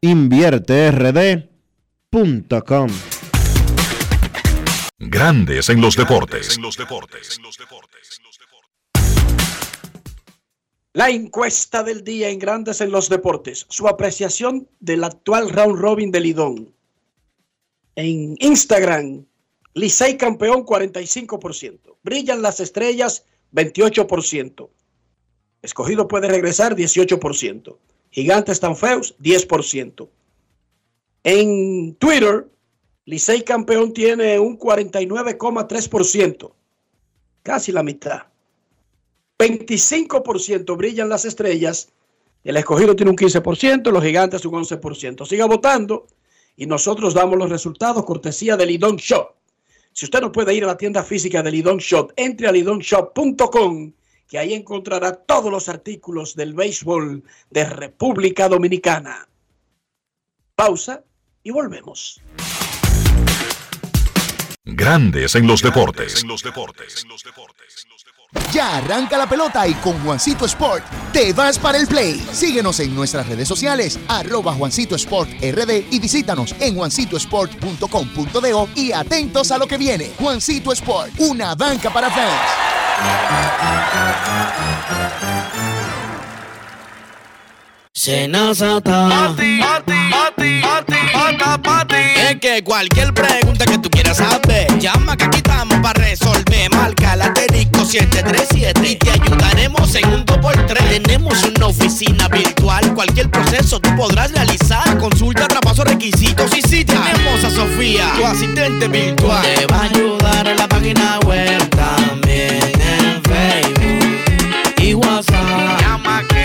InvierteRD.com 0.00 2.88
Grandes 5.00 5.68
en 5.70 5.80
los 5.80 5.96
deportes. 5.96 6.56
La 10.92 11.10
encuesta 11.10 11.82
del 11.82 12.04
día 12.04 12.28
en 12.28 12.38
Grandes 12.38 12.80
en 12.80 12.92
los 12.92 13.08
Deportes. 13.08 13.66
Su 13.70 13.88
apreciación 13.88 14.68
del 14.78 15.02
actual 15.02 15.50
round 15.50 15.80
robin 15.80 16.12
de 16.12 16.20
Lidón. 16.20 16.72
En 17.96 18.36
Instagram, 18.38 19.26
Licey 19.74 20.16
campeón 20.16 20.64
45%. 20.64 21.96
Brillan 22.04 22.40
las 22.40 22.60
estrellas 22.60 23.24
28%. 23.52 24.68
Escogido 25.62 26.06
puede 26.06 26.28
regresar 26.28 26.76
18%. 26.76 27.78
Gigantes 28.10 28.60
tan 28.60 28.76
feos, 28.76 29.16
10%. 29.18 30.08
En 31.24 31.94
Twitter, 31.96 32.48
Licey 33.04 33.42
campeón 33.42 33.92
tiene 33.92 34.38
un 34.38 34.58
49,3%, 34.58 36.52
casi 37.42 37.72
la 37.72 37.82
mitad. 37.82 38.22
25% 39.38 40.76
brillan 40.76 41.08
las 41.08 41.24
estrellas, 41.24 41.88
el 42.44 42.56
escogido 42.56 42.96
tiene 42.96 43.10
un 43.10 43.16
15%, 43.16 43.90
los 43.90 44.02
gigantes 44.02 44.44
un 44.44 44.54
11%. 44.54 45.26
Siga 45.26 45.46
votando 45.46 46.06
y 46.56 46.66
nosotros 46.66 47.14
damos 47.14 47.38
los 47.38 47.50
resultados 47.50 48.04
cortesía 48.04 48.56
del 48.56 48.68
Lidón 48.68 48.96
Shop. 48.96 49.34
Si 49.92 50.04
usted 50.04 50.20
no 50.20 50.32
puede 50.32 50.54
ir 50.54 50.64
a 50.64 50.68
la 50.68 50.76
tienda 50.76 51.02
física 51.02 51.42
del 51.42 51.54
Lidón 51.54 51.78
Shop, 51.78 52.12
entre 52.16 52.48
a 52.48 52.52
lidonshop.com 52.52 53.92
que 54.28 54.38
ahí 54.38 54.52
encontrará 54.54 55.12
todos 55.14 55.50
los 55.50 55.68
artículos 55.68 56.36
del 56.36 56.54
béisbol 56.54 57.24
de 57.50 57.64
República 57.64 58.48
Dominicana. 58.48 59.26
Pausa 60.54 61.02
y 61.42 61.50
volvemos. 61.50 62.20
Grandes 64.64 65.34
en 65.34 65.46
los 65.46 65.62
deportes. 65.62 66.24
Ya 68.52 68.76
arranca 68.76 69.16
la 69.16 69.26
pelota 69.26 69.66
y 69.66 69.72
con 69.74 69.98
Juancito 70.04 70.44
Sport 70.44 70.84
te 71.14 71.32
vas 71.32 71.58
para 71.58 71.78
el 71.78 71.86
play. 71.86 72.22
Síguenos 72.30 72.78
en 72.80 72.94
nuestras 72.94 73.26
redes 73.26 73.48
sociales, 73.48 73.98
arroba 74.06 74.52
Juancito 74.52 74.96
Sport 74.96 75.30
RD 75.40 75.86
y 75.90 75.98
visítanos 75.98 76.54
en 76.60 76.74
juancitosport.com.de 76.76 78.68
y 78.74 78.92
atentos 78.92 79.50
a 79.50 79.56
lo 79.56 79.66
que 79.66 79.78
viene. 79.78 80.12
Juancito 80.18 80.72
Sport, 80.72 81.12
una 81.18 81.54
banca 81.54 81.90
para 81.90 82.10
Senazata. 87.94 89.08
Pati, 89.08 89.60
pati, 89.60 90.60
Es 92.16 92.36
que 92.40 92.62
cualquier 92.62 93.14
pregunta 93.14 93.64
que 93.64 93.78
tú 93.78 93.88
quieras 93.88 94.18
saber, 94.18 94.78
llama 94.78 95.16
que 95.16 95.24
aquí 95.24 95.38
estamos 95.38 95.78
para 95.80 96.00
resolver. 96.00 96.70
Marca 96.70 97.16
la 97.16 97.32
737 97.88 98.86
y 98.86 98.96
te 98.96 99.10
ayudaremos 99.10 99.94
en 99.94 100.12
un 100.12 100.26
2x3. 100.26 101.02
Tenemos 101.02 101.42
una 101.44 101.68
oficina 101.68 102.28
virtual, 102.28 102.92
cualquier 102.92 103.30
proceso 103.30 103.80
tú 103.80 103.88
podrás 103.96 104.30
realizar. 104.32 104.98
Consulta, 104.98 105.48
traspaso, 105.48 105.84
requisitos 105.84 106.54
y 106.54 106.60
si 106.60 106.84
tenemos 106.84 107.42
a 107.44 107.50
Sofía, 107.50 108.12
tu 108.14 108.26
asistente 108.26 108.88
virtual. 108.88 109.40
Te 109.42 109.66
va 109.72 109.78
a 109.78 109.82
ayudar 109.84 110.48
en 110.48 110.56
la 110.58 110.68
página 110.68 111.18
web 111.20 111.66
también 111.70 112.60
en 112.62 113.22
Facebook 113.22 114.82
y 114.82 114.92
WhatsApp. 114.92 115.80
Llama 115.80 116.24
que. 116.28 116.44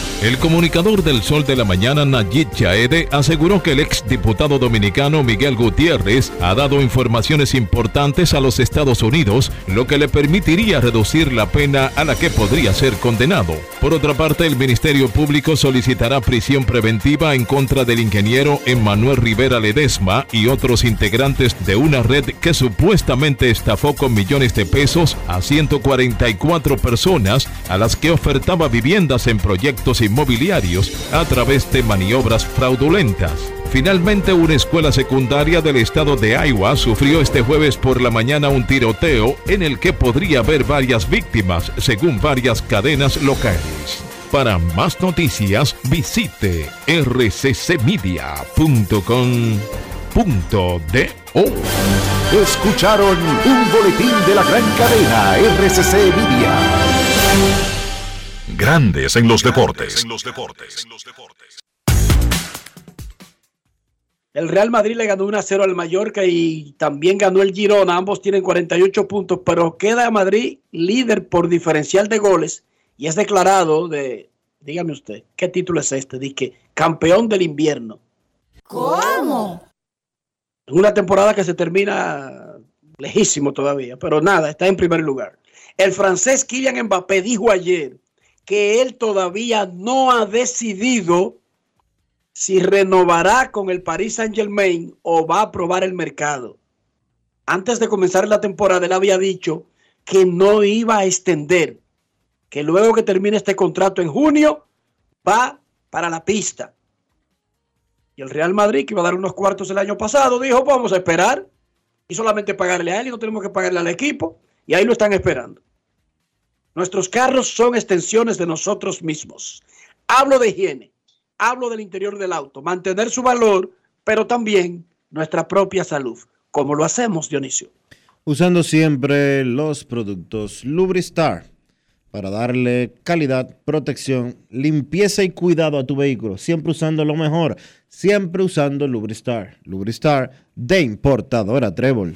El 0.21 0.37
comunicador 0.37 1.01
del 1.01 1.23
Sol 1.23 1.45
de 1.45 1.55
la 1.55 1.65
Mañana, 1.65 2.05
Nayib 2.05 2.51
Chaede, 2.51 3.09
aseguró 3.11 3.63
que 3.63 3.71
el 3.71 3.79
exdiputado 3.79 4.59
dominicano 4.59 5.23
Miguel 5.23 5.55
Gutiérrez 5.55 6.31
ha 6.39 6.53
dado 6.53 6.79
informaciones 6.79 7.55
importantes 7.55 8.35
a 8.35 8.39
los 8.39 8.59
Estados 8.59 9.01
Unidos, 9.01 9.51
lo 9.65 9.87
que 9.87 9.97
le 9.97 10.07
permitiría 10.07 10.79
reducir 10.79 11.33
la 11.33 11.47
pena 11.47 11.91
a 11.95 12.03
la 12.03 12.13
que 12.13 12.29
podría 12.29 12.71
ser 12.71 12.93
condenado. 12.97 13.55
Por 13.79 13.95
otra 13.95 14.13
parte, 14.13 14.45
el 14.45 14.57
Ministerio 14.57 15.09
Público 15.09 15.55
solicitará 15.55 16.21
prisión 16.21 16.65
preventiva 16.65 17.33
en 17.33 17.43
contra 17.43 17.83
del 17.83 17.99
ingeniero 17.99 18.59
Emmanuel 18.67 19.17
Rivera 19.17 19.59
Ledesma 19.59 20.27
y 20.31 20.45
otros 20.49 20.83
integrantes 20.83 21.55
de 21.65 21.75
una 21.75 22.03
red 22.03 22.25
que 22.25 22.53
supuestamente 22.53 23.49
estafó 23.49 23.95
con 23.95 24.13
millones 24.13 24.53
de 24.53 24.67
pesos 24.67 25.17
a 25.27 25.41
144 25.41 26.77
personas 26.77 27.49
a 27.69 27.79
las 27.79 27.95
que 27.95 28.11
ofertaba 28.11 28.67
viviendas 28.67 29.25
en 29.25 29.39
proyectos 29.39 29.99
inmobiliarios 30.11 30.91
a 31.13 31.23
través 31.25 31.71
de 31.71 31.83
maniobras 31.83 32.45
fraudulentas. 32.45 33.31
Finalmente, 33.71 34.33
una 34.33 34.55
escuela 34.55 34.91
secundaria 34.91 35.61
del 35.61 35.77
estado 35.77 36.17
de 36.17 36.31
Iowa 36.31 36.75
sufrió 36.75 37.21
este 37.21 37.41
jueves 37.41 37.77
por 37.77 38.01
la 38.01 38.11
mañana 38.11 38.49
un 38.49 38.67
tiroteo 38.67 39.37
en 39.47 39.63
el 39.63 39.79
que 39.79 39.93
podría 39.93 40.39
haber 40.39 40.65
varias 40.65 41.09
víctimas, 41.09 41.71
según 41.77 42.19
varias 42.19 42.61
cadenas 42.61 43.21
locales. 43.21 44.03
Para 44.29 44.57
más 44.57 44.99
noticias, 44.99 45.77
visite 45.83 46.69
rccmedia.com.do. 46.87 48.21
Escucharon 52.43 53.17
un 53.45 53.71
boletín 53.71 54.11
de 54.27 54.35
la 54.35 54.43
gran 54.43 54.63
cadena 54.77 55.37
RCC 55.37 55.93
Media. 56.15 57.70
Grandes 58.61 59.15
en 59.15 59.27
los 59.27 59.41
deportes. 59.41 60.05
El 64.35 64.49
Real 64.49 64.69
Madrid 64.69 64.95
le 64.95 65.07
ganó 65.07 65.25
1 65.25 65.39
a 65.39 65.41
0 65.41 65.63
al 65.63 65.73
Mallorca 65.73 66.23
y 66.23 66.73
también 66.73 67.17
ganó 67.17 67.41
el 67.41 67.55
Girona. 67.55 67.97
Ambos 67.97 68.21
tienen 68.21 68.43
48 68.43 69.07
puntos, 69.07 69.39
pero 69.43 69.79
queda 69.79 70.11
Madrid 70.11 70.59
líder 70.69 71.27
por 71.27 71.49
diferencial 71.49 72.07
de 72.07 72.19
goles 72.19 72.63
y 72.97 73.07
es 73.07 73.15
declarado 73.15 73.87
de, 73.87 74.29
dígame 74.59 74.91
usted, 74.91 75.23
¿qué 75.35 75.47
título 75.47 75.79
es 75.79 75.91
este? 75.91 76.19
Dice 76.19 76.53
campeón 76.75 77.29
del 77.29 77.41
invierno. 77.41 77.97
¿Cómo? 78.65 79.65
Una 80.67 80.93
temporada 80.93 81.33
que 81.33 81.43
se 81.43 81.55
termina 81.55 82.57
lejísimo 82.99 83.53
todavía, 83.53 83.97
pero 83.97 84.21
nada, 84.21 84.51
está 84.51 84.67
en 84.67 84.75
primer 84.75 84.99
lugar. 84.99 85.39
El 85.77 85.93
francés 85.93 86.45
Kylian 86.45 86.85
Mbappé 86.85 87.23
dijo 87.23 87.49
ayer 87.49 87.97
que 88.51 88.81
él 88.81 88.95
todavía 88.95 89.65
no 89.65 90.11
ha 90.11 90.25
decidido 90.25 91.37
si 92.33 92.59
renovará 92.59 93.49
con 93.49 93.69
el 93.69 93.81
Paris 93.81 94.15
Saint 94.15 94.35
Germain 94.35 94.93
o 95.03 95.25
va 95.25 95.39
a 95.39 95.51
probar 95.53 95.85
el 95.85 95.93
mercado. 95.93 96.57
Antes 97.45 97.79
de 97.79 97.87
comenzar 97.87 98.27
la 98.27 98.41
temporada, 98.41 98.85
él 98.85 98.91
había 98.91 99.17
dicho 99.17 99.67
que 100.03 100.25
no 100.25 100.65
iba 100.65 100.97
a 100.97 101.05
extender, 101.05 101.79
que 102.49 102.61
luego 102.61 102.93
que 102.93 103.03
termine 103.03 103.37
este 103.37 103.55
contrato 103.55 104.01
en 104.01 104.09
junio, 104.09 104.67
va 105.25 105.61
para 105.89 106.09
la 106.09 106.25
pista. 106.25 106.73
Y 108.17 108.21
el 108.21 108.29
Real 108.29 108.53
Madrid, 108.53 108.85
que 108.85 108.93
iba 108.93 108.99
a 109.01 109.05
dar 109.05 109.15
unos 109.15 109.33
cuartos 109.33 109.69
el 109.69 109.77
año 109.77 109.97
pasado, 109.97 110.41
dijo, 110.41 110.65
"Pues 110.65 110.75
vamos 110.75 110.91
a 110.91 110.97
esperar 110.97 111.47
y 112.09 112.15
solamente 112.15 112.53
pagarle 112.53 112.91
a 112.91 112.99
él 112.99 113.07
y 113.07 113.11
no 113.11 113.17
tenemos 113.17 113.43
que 113.43 113.49
pagarle 113.49 113.79
al 113.79 113.87
equipo. 113.87 114.41
Y 114.67 114.73
ahí 114.73 114.83
lo 114.83 114.91
están 114.91 115.13
esperando. 115.13 115.61
Nuestros 116.73 117.09
carros 117.09 117.49
son 117.49 117.75
extensiones 117.75 118.37
de 118.37 118.47
nosotros 118.47 119.03
mismos. 119.03 119.61
Hablo 120.07 120.39
de 120.39 120.49
higiene, 120.49 120.91
hablo 121.37 121.69
del 121.69 121.81
interior 121.81 122.17
del 122.17 122.33
auto, 122.33 122.61
mantener 122.61 123.09
su 123.09 123.21
valor, 123.21 123.71
pero 124.03 124.25
también 124.27 124.85
nuestra 125.09 125.47
propia 125.47 125.83
salud. 125.83 126.17
¿Cómo 126.49 126.75
lo 126.75 126.83
hacemos, 126.83 127.29
Dionisio? 127.29 127.69
Usando 128.23 128.63
siempre 128.63 129.43
los 129.43 129.83
productos 129.83 130.63
Lubristar 130.63 131.51
para 132.11 132.29
darle 132.29 132.93
calidad, 133.03 133.57
protección, 133.63 134.35
limpieza 134.49 135.23
y 135.23 135.29
cuidado 135.31 135.79
a 135.79 135.85
tu 135.85 135.95
vehículo. 135.95 136.37
Siempre 136.37 136.71
usando 136.71 137.05
lo 137.05 137.15
mejor, 137.15 137.55
siempre 137.87 138.43
usando 138.43 138.87
Lubristar. 138.87 139.57
Lubristar 139.63 140.31
de 140.55 140.81
importadora 140.81 141.73
Trébol. 141.73 142.15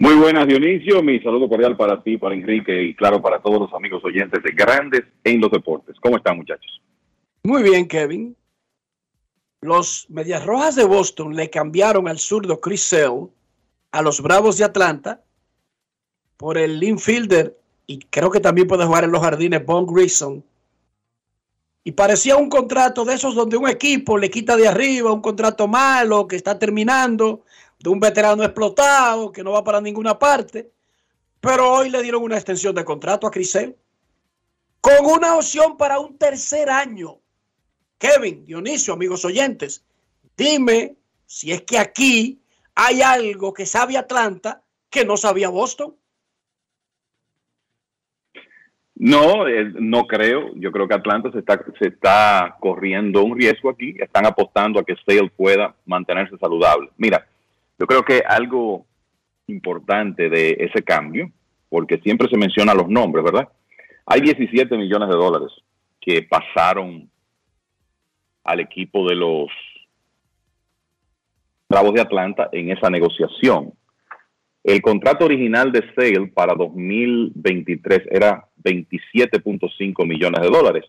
Muy 0.00 0.14
buenas, 0.14 0.48
Dionisio. 0.48 1.02
Mi 1.02 1.20
saludo 1.20 1.46
cordial 1.46 1.76
para 1.76 2.02
ti, 2.02 2.16
para 2.16 2.34
Enrique 2.34 2.84
y 2.84 2.94
claro 2.94 3.20
para 3.20 3.38
todos 3.38 3.60
los 3.60 3.74
amigos 3.74 4.02
oyentes 4.02 4.42
de 4.42 4.52
Grandes 4.52 5.02
en 5.24 5.42
los 5.42 5.50
Deportes. 5.50 5.94
¿Cómo 6.00 6.16
están, 6.16 6.38
muchachos? 6.38 6.80
Muy 7.42 7.62
bien, 7.62 7.86
Kevin. 7.86 8.34
Los 9.60 10.06
Medias 10.08 10.46
Rojas 10.46 10.76
de 10.76 10.86
Boston 10.86 11.36
le 11.36 11.50
cambiaron 11.50 12.08
al 12.08 12.18
zurdo 12.18 12.62
Chris 12.62 12.82
Sale 12.82 13.26
a 13.92 14.00
los 14.00 14.22
Bravos 14.22 14.56
de 14.56 14.64
Atlanta 14.64 15.22
por 16.38 16.56
el 16.56 16.82
infielder 16.82 17.58
y 17.86 17.98
creo 17.98 18.30
que 18.30 18.40
también 18.40 18.68
puede 18.68 18.86
jugar 18.86 19.04
en 19.04 19.12
los 19.12 19.20
jardines 19.20 19.66
Bon 19.66 19.84
Grissom. 19.84 20.40
Y 21.84 21.92
parecía 21.92 22.36
un 22.36 22.48
contrato 22.48 23.04
de 23.04 23.12
esos 23.12 23.34
donde 23.34 23.58
un 23.58 23.68
equipo 23.68 24.16
le 24.16 24.30
quita 24.30 24.56
de 24.56 24.66
arriba 24.66 25.12
un 25.12 25.20
contrato 25.20 25.68
malo 25.68 26.26
que 26.26 26.36
está 26.36 26.58
terminando, 26.58 27.44
de 27.80 27.90
un 27.90 27.98
veterano 27.98 28.44
explotado 28.44 29.32
que 29.32 29.42
no 29.42 29.52
va 29.52 29.64
para 29.64 29.80
ninguna 29.80 30.18
parte. 30.18 30.70
Pero 31.40 31.72
hoy 31.72 31.88
le 31.88 32.02
dieron 32.02 32.22
una 32.22 32.36
extensión 32.36 32.74
de 32.74 32.84
contrato 32.84 33.26
a 33.26 33.30
Crisel 33.30 33.76
con 34.80 35.04
una 35.04 35.36
opción 35.36 35.76
para 35.76 35.98
un 35.98 36.16
tercer 36.16 36.68
año. 36.68 37.18
Kevin, 37.98 38.44
Dionisio, 38.44 38.94
amigos 38.94 39.24
oyentes, 39.24 39.84
dime 40.36 40.96
si 41.26 41.52
es 41.52 41.62
que 41.62 41.78
aquí 41.78 42.40
hay 42.74 43.02
algo 43.02 43.52
que 43.52 43.66
sabe 43.66 43.96
Atlanta 43.96 44.62
que 44.90 45.04
no 45.04 45.16
sabía 45.16 45.48
Boston. 45.48 45.94
No, 48.94 49.48
eh, 49.48 49.72
no 49.78 50.06
creo. 50.06 50.54
Yo 50.56 50.70
creo 50.72 50.86
que 50.86 50.94
Atlanta 50.94 51.30
se 51.32 51.38
está, 51.38 51.64
se 51.78 51.88
está 51.88 52.56
corriendo 52.60 53.22
un 53.22 53.38
riesgo 53.38 53.70
aquí. 53.70 53.94
Están 53.98 54.26
apostando 54.26 54.78
a 54.78 54.84
que 54.84 54.96
Sale 55.06 55.30
pueda 55.34 55.74
mantenerse 55.86 56.36
saludable. 56.36 56.90
Mira, 56.98 57.26
yo 57.80 57.86
creo 57.86 58.04
que 58.04 58.22
algo 58.28 58.84
importante 59.46 60.28
de 60.28 60.54
ese 60.60 60.82
cambio, 60.82 61.32
porque 61.70 61.98
siempre 61.98 62.28
se 62.28 62.36
menciona 62.36 62.74
los 62.74 62.88
nombres, 62.88 63.24
¿verdad? 63.24 63.48
Hay 64.04 64.20
17 64.20 64.76
millones 64.76 65.08
de 65.08 65.16
dólares 65.16 65.50
que 65.98 66.22
pasaron 66.22 67.10
al 68.44 68.60
equipo 68.60 69.08
de 69.08 69.14
los 69.16 69.48
Bravos 71.70 71.94
de 71.94 72.02
Atlanta 72.02 72.50
en 72.52 72.70
esa 72.70 72.90
negociación. 72.90 73.72
El 74.62 74.82
contrato 74.82 75.24
original 75.24 75.72
de 75.72 75.82
Sale 75.94 76.26
para 76.34 76.54
2023 76.54 78.02
era 78.10 78.46
27.5 78.62 80.06
millones 80.06 80.42
de 80.42 80.48
dólares. 80.48 80.84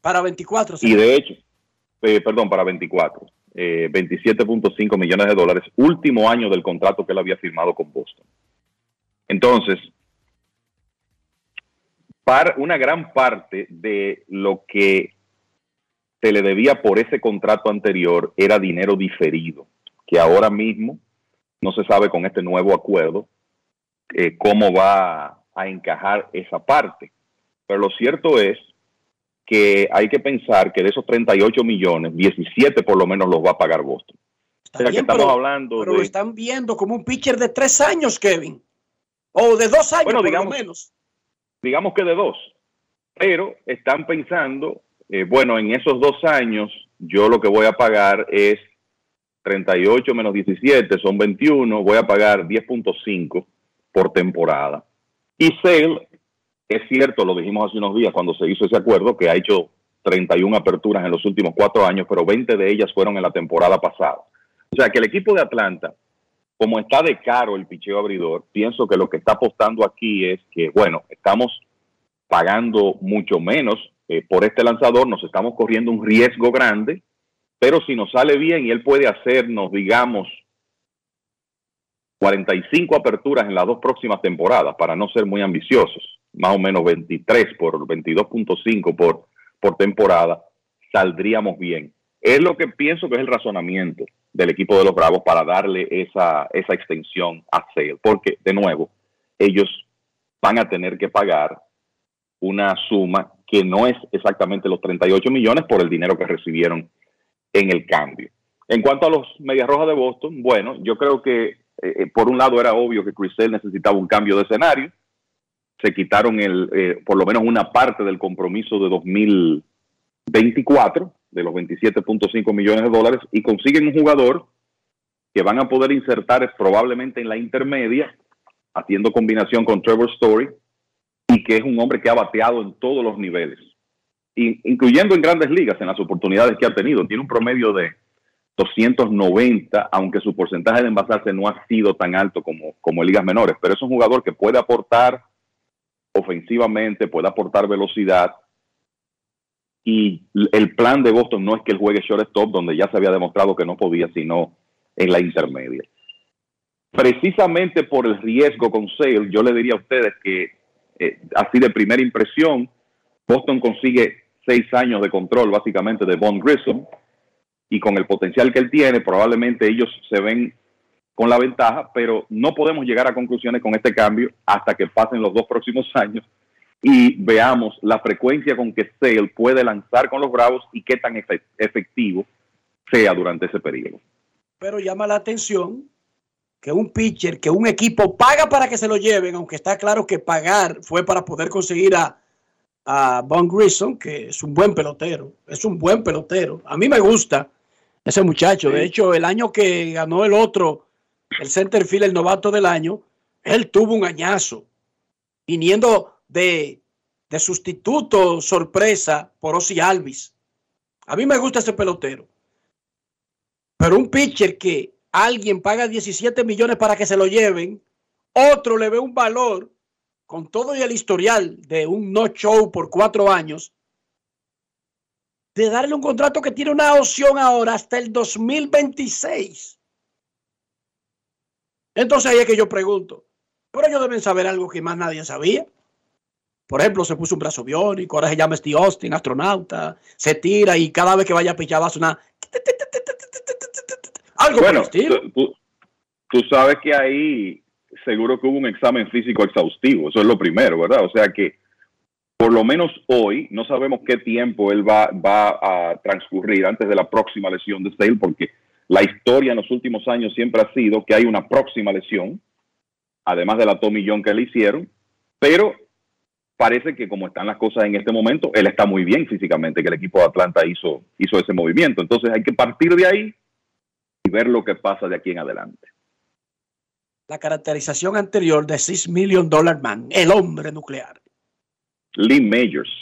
Para 0.00 0.20
24. 0.20 0.76
Y 0.82 0.94
de 0.94 1.16
hecho, 1.16 1.34
eh, 2.02 2.20
perdón, 2.20 2.48
para 2.48 2.62
24. 2.62 3.26
Eh, 3.54 3.90
27.5 3.92 4.96
millones 4.96 5.26
de 5.26 5.34
dólares, 5.34 5.64
último 5.76 6.30
año 6.30 6.48
del 6.48 6.62
contrato 6.62 7.04
que 7.04 7.12
él 7.12 7.18
había 7.18 7.36
firmado 7.36 7.74
con 7.74 7.92
Boston. 7.92 8.24
Entonces, 9.28 9.78
una 12.56 12.76
gran 12.76 13.12
parte 13.12 13.66
de 13.68 14.24
lo 14.28 14.64
que 14.66 15.14
se 16.20 16.32
le 16.32 16.42
debía 16.42 16.80
por 16.80 16.98
ese 16.98 17.20
contrato 17.20 17.70
anterior 17.70 18.32
era 18.36 18.58
dinero 18.58 18.96
diferido, 18.96 19.66
que 20.06 20.18
ahora 20.18 20.50
mismo 20.50 20.98
no 21.60 21.72
se 21.72 21.84
sabe 21.84 22.08
con 22.08 22.24
este 22.24 22.42
nuevo 22.42 22.74
acuerdo 22.74 23.28
eh, 24.14 24.36
cómo 24.38 24.72
va 24.72 25.42
a 25.54 25.68
encajar 25.68 26.28
esa 26.32 26.64
parte. 26.64 27.12
Pero 27.66 27.80
lo 27.80 27.90
cierto 27.90 28.40
es 28.40 28.58
que 29.52 29.86
hay 29.92 30.08
que 30.08 30.18
pensar 30.18 30.72
que 30.72 30.82
de 30.82 30.88
esos 30.88 31.04
38 31.04 31.62
millones, 31.62 32.16
17 32.16 32.82
por 32.84 32.96
lo 32.96 33.06
menos 33.06 33.28
los 33.28 33.44
va 33.44 33.50
a 33.50 33.58
pagar 33.58 33.82
Boston. 33.82 34.16
o 34.74 34.78
sea 34.78 34.90
que 34.90 34.96
estamos 34.98 35.22
pero- 35.22 35.30
hablando 35.30 35.80
Pero 35.80 35.92
de... 35.92 35.98
lo 35.98 36.02
están 36.02 36.34
viendo 36.34 36.74
como 36.76 36.94
un 36.94 37.04
pitcher 37.04 37.36
de 37.36 37.50
tres 37.50 37.80
años, 37.82 38.18
Kevin. 38.18 38.62
O 39.32 39.56
de 39.58 39.68
dos 39.68 39.92
años, 39.92 40.04
Bueno, 40.04 40.20
por 40.20 40.26
digamos- 40.26 40.52
lo 40.54 40.58
menos. 40.58 40.92
digamos 41.62 41.92
que 41.94 42.02
de 42.04 42.14
dos, 42.14 42.36
pero 43.14 43.54
están 43.66 44.06
pensando, 44.06 44.80
eh, 45.10 45.24
bueno, 45.24 45.58
en 45.58 45.72
esos 45.72 46.00
dos 46.00 46.24
años 46.24 46.70
yo 46.98 47.28
lo 47.28 47.38
que 47.40 47.48
voy 47.48 47.66
a 47.66 47.72
pagar 47.72 48.26
es 48.30 48.58
38 49.42 50.14
menos 50.14 50.32
17, 50.32 50.98
son 50.98 51.18
21, 51.18 51.82
voy 51.82 51.98
a 51.98 52.06
pagar 52.06 52.46
10.5 52.48 53.44
por 53.92 54.12
temporada. 54.12 54.84
Y 55.36 55.48
Sale, 55.62 56.08
es 56.72 56.88
cierto, 56.88 57.24
lo 57.24 57.34
dijimos 57.34 57.66
hace 57.68 57.78
unos 57.78 57.94
días 57.94 58.12
cuando 58.12 58.34
se 58.34 58.50
hizo 58.50 58.64
ese 58.64 58.76
acuerdo, 58.76 59.16
que 59.16 59.28
ha 59.28 59.34
hecho 59.34 59.70
31 60.02 60.56
aperturas 60.56 61.04
en 61.04 61.10
los 61.10 61.24
últimos 61.24 61.52
cuatro 61.56 61.86
años, 61.86 62.06
pero 62.08 62.24
20 62.24 62.56
de 62.56 62.70
ellas 62.70 62.92
fueron 62.92 63.16
en 63.16 63.22
la 63.22 63.30
temporada 63.30 63.78
pasada. 63.78 64.18
O 64.70 64.76
sea 64.76 64.88
que 64.88 64.98
el 64.98 65.06
equipo 65.06 65.34
de 65.34 65.42
Atlanta, 65.42 65.94
como 66.56 66.78
está 66.78 67.02
de 67.02 67.18
caro 67.20 67.56
el 67.56 67.66
picheo 67.66 67.98
abridor, 67.98 68.44
pienso 68.52 68.86
que 68.86 68.96
lo 68.96 69.08
que 69.08 69.18
está 69.18 69.32
apostando 69.32 69.84
aquí 69.84 70.24
es 70.24 70.40
que, 70.50 70.70
bueno, 70.70 71.02
estamos 71.08 71.60
pagando 72.28 72.96
mucho 73.00 73.38
menos 73.38 73.76
eh, 74.08 74.24
por 74.28 74.44
este 74.44 74.64
lanzador, 74.64 75.06
nos 75.06 75.22
estamos 75.22 75.54
corriendo 75.54 75.90
un 75.90 76.04
riesgo 76.04 76.50
grande, 76.50 77.02
pero 77.58 77.80
si 77.86 77.94
nos 77.94 78.10
sale 78.10 78.38
bien 78.38 78.66
y 78.66 78.70
él 78.70 78.82
puede 78.82 79.06
hacernos, 79.06 79.70
digamos, 79.70 80.28
45 82.18 82.96
aperturas 82.96 83.46
en 83.46 83.54
las 83.54 83.66
dos 83.66 83.78
próximas 83.80 84.22
temporadas, 84.22 84.74
para 84.76 84.96
no 84.96 85.08
ser 85.08 85.26
muy 85.26 85.42
ambiciosos, 85.42 86.20
más 86.34 86.54
o 86.54 86.58
menos 86.58 86.84
23 86.84 87.56
por 87.58 87.78
22.5 87.86 88.96
por, 88.96 89.26
por 89.60 89.76
temporada, 89.76 90.42
saldríamos 90.92 91.58
bien. 91.58 91.92
Es 92.20 92.40
lo 92.40 92.56
que 92.56 92.68
pienso 92.68 93.08
que 93.08 93.16
es 93.16 93.20
el 93.20 93.26
razonamiento 93.26 94.04
del 94.32 94.50
equipo 94.50 94.78
de 94.78 94.84
los 94.84 94.94
Bravos 94.94 95.22
para 95.24 95.44
darle 95.44 95.88
esa, 95.90 96.48
esa 96.52 96.74
extensión 96.74 97.44
a 97.50 97.66
Sale, 97.74 97.96
porque, 98.00 98.38
de 98.44 98.54
nuevo, 98.54 98.90
ellos 99.38 99.68
van 100.40 100.58
a 100.58 100.68
tener 100.68 100.96
que 100.98 101.08
pagar 101.08 101.58
una 102.40 102.74
suma 102.88 103.32
que 103.46 103.64
no 103.64 103.86
es 103.86 103.96
exactamente 104.10 104.68
los 104.68 104.80
38 104.80 105.30
millones 105.30 105.64
por 105.68 105.82
el 105.82 105.88
dinero 105.88 106.16
que 106.16 106.26
recibieron 106.26 106.88
en 107.52 107.70
el 107.70 107.86
cambio. 107.86 108.30
En 108.68 108.80
cuanto 108.80 109.06
a 109.06 109.10
los 109.10 109.26
Medias 109.40 109.68
Rojas 109.68 109.88
de 109.88 109.94
Boston, 109.94 110.42
bueno, 110.42 110.76
yo 110.82 110.96
creo 110.96 111.20
que 111.20 111.56
eh, 111.82 112.06
por 112.12 112.28
un 112.28 112.38
lado 112.38 112.60
era 112.60 112.72
obvio 112.72 113.04
que 113.04 113.12
Chris 113.12 113.32
Sale 113.36 113.50
necesitaba 113.50 113.96
un 113.96 114.06
cambio 114.06 114.36
de 114.36 114.42
escenario. 114.42 114.90
Se 115.82 115.92
quitaron 115.92 116.40
el, 116.40 116.70
eh, 116.72 117.02
por 117.04 117.18
lo 117.18 117.26
menos 117.26 117.42
una 117.44 117.72
parte 117.72 118.04
del 118.04 118.18
compromiso 118.18 118.78
de 118.78 118.88
2024, 118.88 121.12
de 121.30 121.42
los 121.42 121.52
27.5 121.52 122.54
millones 122.54 122.84
de 122.84 122.90
dólares, 122.90 123.20
y 123.32 123.42
consiguen 123.42 123.88
un 123.88 123.94
jugador 123.94 124.46
que 125.34 125.42
van 125.42 125.58
a 125.58 125.68
poder 125.68 125.90
insertar 125.92 126.54
probablemente 126.56 127.20
en 127.20 127.28
la 127.28 127.36
intermedia, 127.36 128.16
haciendo 128.74 129.10
combinación 129.10 129.64
con 129.64 129.82
Trevor 129.82 130.08
Story, 130.10 130.50
y 131.28 131.42
que 131.42 131.56
es 131.56 131.62
un 131.62 131.80
hombre 131.80 132.00
que 132.00 132.10
ha 132.10 132.14
bateado 132.14 132.62
en 132.62 132.74
todos 132.74 133.02
los 133.02 133.18
niveles, 133.18 133.58
incluyendo 134.36 135.14
en 135.14 135.22
grandes 135.22 135.50
ligas, 135.50 135.80
en 135.80 135.86
las 135.86 135.98
oportunidades 135.98 136.58
que 136.58 136.66
ha 136.66 136.74
tenido. 136.74 137.06
Tiene 137.06 137.22
un 137.22 137.28
promedio 137.28 137.72
de 137.72 137.92
290, 138.56 139.88
aunque 139.90 140.20
su 140.20 140.36
porcentaje 140.36 140.82
de 140.82 140.88
envasarse 140.88 141.32
no 141.32 141.48
ha 141.48 141.66
sido 141.66 141.94
tan 141.94 142.14
alto 142.14 142.42
como, 142.42 142.74
como 142.80 143.02
en 143.02 143.08
ligas 143.08 143.24
menores, 143.24 143.56
pero 143.60 143.74
es 143.74 143.82
un 143.82 143.88
jugador 143.88 144.22
que 144.22 144.32
puede 144.32 144.58
aportar 144.58 145.22
ofensivamente, 146.12 147.08
puede 147.08 147.28
aportar 147.28 147.68
velocidad. 147.68 148.32
Y 149.84 150.22
el 150.52 150.74
plan 150.74 151.02
de 151.02 151.10
Boston 151.10 151.44
no 151.44 151.56
es 151.56 151.62
que 151.62 151.72
él 151.72 151.78
juegue 151.78 152.04
shortstop, 152.06 152.50
donde 152.50 152.76
ya 152.76 152.88
se 152.90 152.96
había 152.96 153.10
demostrado 153.10 153.56
que 153.56 153.64
no 153.64 153.76
podía, 153.76 154.08
sino 154.12 154.56
en 154.96 155.10
la 155.10 155.20
intermedia. 155.20 155.82
Precisamente 156.90 157.84
por 157.84 158.06
el 158.06 158.20
riesgo 158.20 158.70
con 158.70 158.86
Sale, 158.96 159.30
yo 159.30 159.42
le 159.42 159.54
diría 159.54 159.74
a 159.74 159.78
ustedes 159.78 160.12
que, 160.22 160.50
eh, 160.98 161.20
así 161.34 161.58
de 161.58 161.70
primera 161.70 162.02
impresión, 162.02 162.68
Boston 163.26 163.60
consigue 163.60 164.24
seis 164.46 164.66
años 164.72 165.00
de 165.00 165.08
control 165.08 165.50
básicamente 165.50 166.04
de 166.04 166.16
Von 166.16 166.38
Grissom 166.38 166.84
y 167.70 167.80
con 167.80 167.96
el 167.96 168.06
potencial 168.06 168.52
que 168.52 168.58
él 168.58 168.70
tiene, 168.70 169.00
probablemente 169.00 169.66
ellos 169.66 169.88
se 170.10 170.20
ven 170.20 170.54
con 171.14 171.28
la 171.28 171.38
ventaja, 171.38 171.90
pero 171.92 172.26
no 172.30 172.54
podemos 172.54 172.84
llegar 172.84 173.06
a 173.06 173.14
conclusiones 173.14 173.60
con 173.62 173.74
este 173.74 173.94
cambio 173.94 174.30
hasta 174.46 174.74
que 174.74 174.86
pasen 174.86 175.20
los 175.20 175.32
dos 175.34 175.46
próximos 175.48 175.86
años 175.94 176.24
y 176.82 177.14
veamos 177.22 177.78
la 177.82 178.00
frecuencia 178.00 178.56
con 178.56 178.72
que 178.72 178.90
Sale 178.98 179.28
puede 179.28 179.62
lanzar 179.62 180.08
con 180.10 180.20
los 180.20 180.32
Bravos 180.32 180.64
y 180.72 180.82
qué 180.82 180.96
tan 180.96 181.14
efe- 181.14 181.42
efectivo 181.58 182.26
sea 182.90 183.14
durante 183.14 183.46
ese 183.46 183.60
periodo. 183.60 184.00
Pero 184.58 184.78
llama 184.80 185.06
la 185.06 185.16
atención 185.16 185.84
que 186.60 186.72
un 186.72 186.90
pitcher, 186.90 187.40
que 187.40 187.50
un 187.50 187.66
equipo 187.66 188.16
paga 188.16 188.48
para 188.48 188.68
que 188.68 188.78
se 188.78 188.88
lo 188.88 188.96
lleven, 188.96 189.34
aunque 189.34 189.56
está 189.56 189.76
claro 189.76 190.06
que 190.06 190.18
pagar 190.18 190.78
fue 190.82 191.04
para 191.04 191.24
poder 191.24 191.48
conseguir 191.48 191.94
a, 191.96 192.16
a 192.84 193.22
Von 193.24 193.48
Grissom, 193.48 193.96
que 193.98 194.28
es 194.28 194.42
un 194.42 194.54
buen 194.54 194.74
pelotero, 194.74 195.32
es 195.48 195.64
un 195.64 195.78
buen 195.78 196.02
pelotero. 196.02 196.62
A 196.64 196.76
mí 196.76 196.88
me 196.88 197.00
gusta 197.00 197.48
ese 198.04 198.22
muchacho. 198.22 198.70
De 198.70 198.84
hecho, 198.84 199.14
el 199.14 199.24
año 199.24 199.50
que 199.52 199.92
ganó 199.92 200.24
el 200.24 200.32
otro, 200.32 200.86
el 201.40 201.50
centerfield, 201.50 202.04
el 202.04 202.14
novato 202.14 202.50
del 202.50 202.66
año, 202.66 203.02
él 203.42 203.70
tuvo 203.70 203.94
un 203.94 204.04
añazo, 204.04 204.66
viniendo 205.46 206.20
de, 206.28 206.82
de 207.28 207.38
sustituto 207.38 208.40
sorpresa 208.40 209.32
por 209.40 209.56
Ozzy 209.56 209.80
Alvis. 209.80 210.34
A 211.06 211.16
mí 211.16 211.26
me 211.26 211.38
gusta 211.38 211.58
ese 211.58 211.72
pelotero. 211.72 212.28
Pero 213.76 213.96
un 213.96 214.08
pitcher 214.08 214.58
que 214.58 214.94
alguien 215.10 215.60
paga 215.60 215.88
17 215.88 216.44
millones 216.44 216.76
para 216.76 216.96
que 216.96 217.06
se 217.06 217.16
lo 217.16 217.26
lleven, 217.26 217.82
otro 218.32 218.78
le 218.78 218.88
ve 218.88 218.98
un 218.98 219.14
valor 219.14 219.72
con 220.26 220.50
todo 220.50 220.74
y 220.74 220.80
el 220.80 220.92
historial 220.92 221.60
de 221.60 221.86
un 221.86 222.12
no 222.12 222.28
show 222.28 222.70
por 222.72 222.88
cuatro 222.88 223.30
años, 223.30 223.74
de 225.54 225.68
darle 225.68 225.94
un 225.94 226.00
contrato 226.00 226.40
que 226.40 226.50
tiene 226.50 226.70
una 226.70 226.94
opción 226.94 227.36
ahora 227.36 227.74
hasta 227.74 227.98
el 227.98 228.12
2026. 228.12 229.78
Entonces 231.94 232.30
ahí 232.30 232.38
es 232.38 232.46
que 232.46 232.56
yo 232.56 232.68
pregunto, 232.68 233.24
pero 233.70 233.86
ellos 233.88 234.00
deben 234.00 234.20
saber 234.20 234.46
algo 234.46 234.68
que 234.68 234.80
más 234.82 234.96
nadie 234.96 235.24
sabía. 235.24 235.64
Por 236.66 236.80
ejemplo, 236.80 237.04
se 237.04 237.16
puso 237.16 237.34
un 237.34 237.40
brazo 237.40 237.64
biónico, 237.64 238.16
ahora 238.16 238.28
se 238.28 238.36
llama 238.36 238.56
Steve 238.56 238.78
Austin, 238.78 239.12
astronauta, 239.12 239.96
se 240.16 240.34
tira 240.34 240.76
y 240.76 240.90
cada 240.90 241.16
vez 241.16 241.26
que 241.26 241.34
vaya 241.34 241.50
a 241.50 241.56
pichar 241.56 241.82
va 241.82 241.86
a 241.88 241.90
sonar 241.90 242.18
algo 244.36 244.58
por 244.60 244.68
el 244.68 244.74
Bueno, 244.78 245.32
tú- 245.34 245.54
tú 246.30 246.40
sabes 246.50 246.76
que 246.82 246.94
ahí 246.94 247.62
seguro 248.04 248.40
que 248.40 248.46
hubo 248.46 248.58
un 248.58 248.66
examen 248.66 249.08
físico 249.10 249.44
exhaustivo, 249.44 250.08
eso 250.08 250.20
es 250.20 250.26
lo 250.26 250.38
primero, 250.38 250.78
¿verdad? 250.80 251.04
O 251.04 251.10
sea 251.10 251.28
que 251.32 251.56
por 252.38 252.52
lo 252.52 252.64
menos 252.64 252.90
hoy 253.06 253.46
no 253.50 253.64
sabemos 253.66 254.00
qué 254.06 254.16
tiempo 254.16 254.72
él 254.72 254.86
va, 254.88 255.10
va 255.12 255.58
a 255.90 255.96
transcurrir 256.02 256.66
antes 256.66 256.88
de 256.88 256.94
la 256.94 257.08
próxima 257.08 257.50
lesión 257.50 257.84
de 257.84 257.94
Sale, 257.96 258.16
porque 258.16 258.50
la 258.92 259.02
historia 259.02 259.52
en 259.52 259.56
los 259.56 259.70
últimos 259.70 260.06
años 260.06 260.34
siempre 260.34 260.60
ha 260.60 260.70
sido 260.74 261.02
que 261.06 261.14
hay 261.14 261.24
una 261.24 261.48
próxima 261.48 261.92
lesión, 261.92 262.38
además 263.24 263.56
de 263.56 263.64
la 263.64 263.80
Tommy 263.80 264.06
John 264.06 264.22
que 264.22 264.34
le 264.34 264.42
hicieron, 264.42 264.86
pero 265.38 265.74
parece 266.58 266.94
que 266.94 267.08
como 267.08 267.26
están 267.26 267.46
las 267.46 267.56
cosas 267.56 267.84
en 267.84 267.96
este 267.96 268.12
momento, 268.12 268.50
él 268.52 268.66
está 268.66 268.84
muy 268.84 269.04
bien 269.04 269.26
físicamente, 269.26 269.80
que 269.80 269.88
el 269.88 269.94
equipo 269.94 270.18
de 270.18 270.26
Atlanta 270.26 270.66
hizo, 270.66 271.02
hizo 271.16 271.38
ese 271.38 271.54
movimiento. 271.54 272.02
Entonces 272.02 272.32
hay 272.34 272.42
que 272.42 272.52
partir 272.52 272.94
de 272.94 273.06
ahí 273.06 273.34
y 274.24 274.30
ver 274.30 274.46
lo 274.46 274.62
que 274.62 274.74
pasa 274.74 275.08
de 275.08 275.16
aquí 275.16 275.30
en 275.30 275.38
adelante. 275.38 275.88
La 277.28 277.38
caracterización 277.38 278.14
anterior 278.14 278.66
de 278.66 278.76
6 278.76 279.08
Million 279.08 279.48
Dollar 279.48 279.80
Man, 279.80 280.08
el 280.10 280.30
hombre 280.30 280.70
nuclear. 280.70 281.18
Lee 282.16 282.42
Majors. 282.42 282.92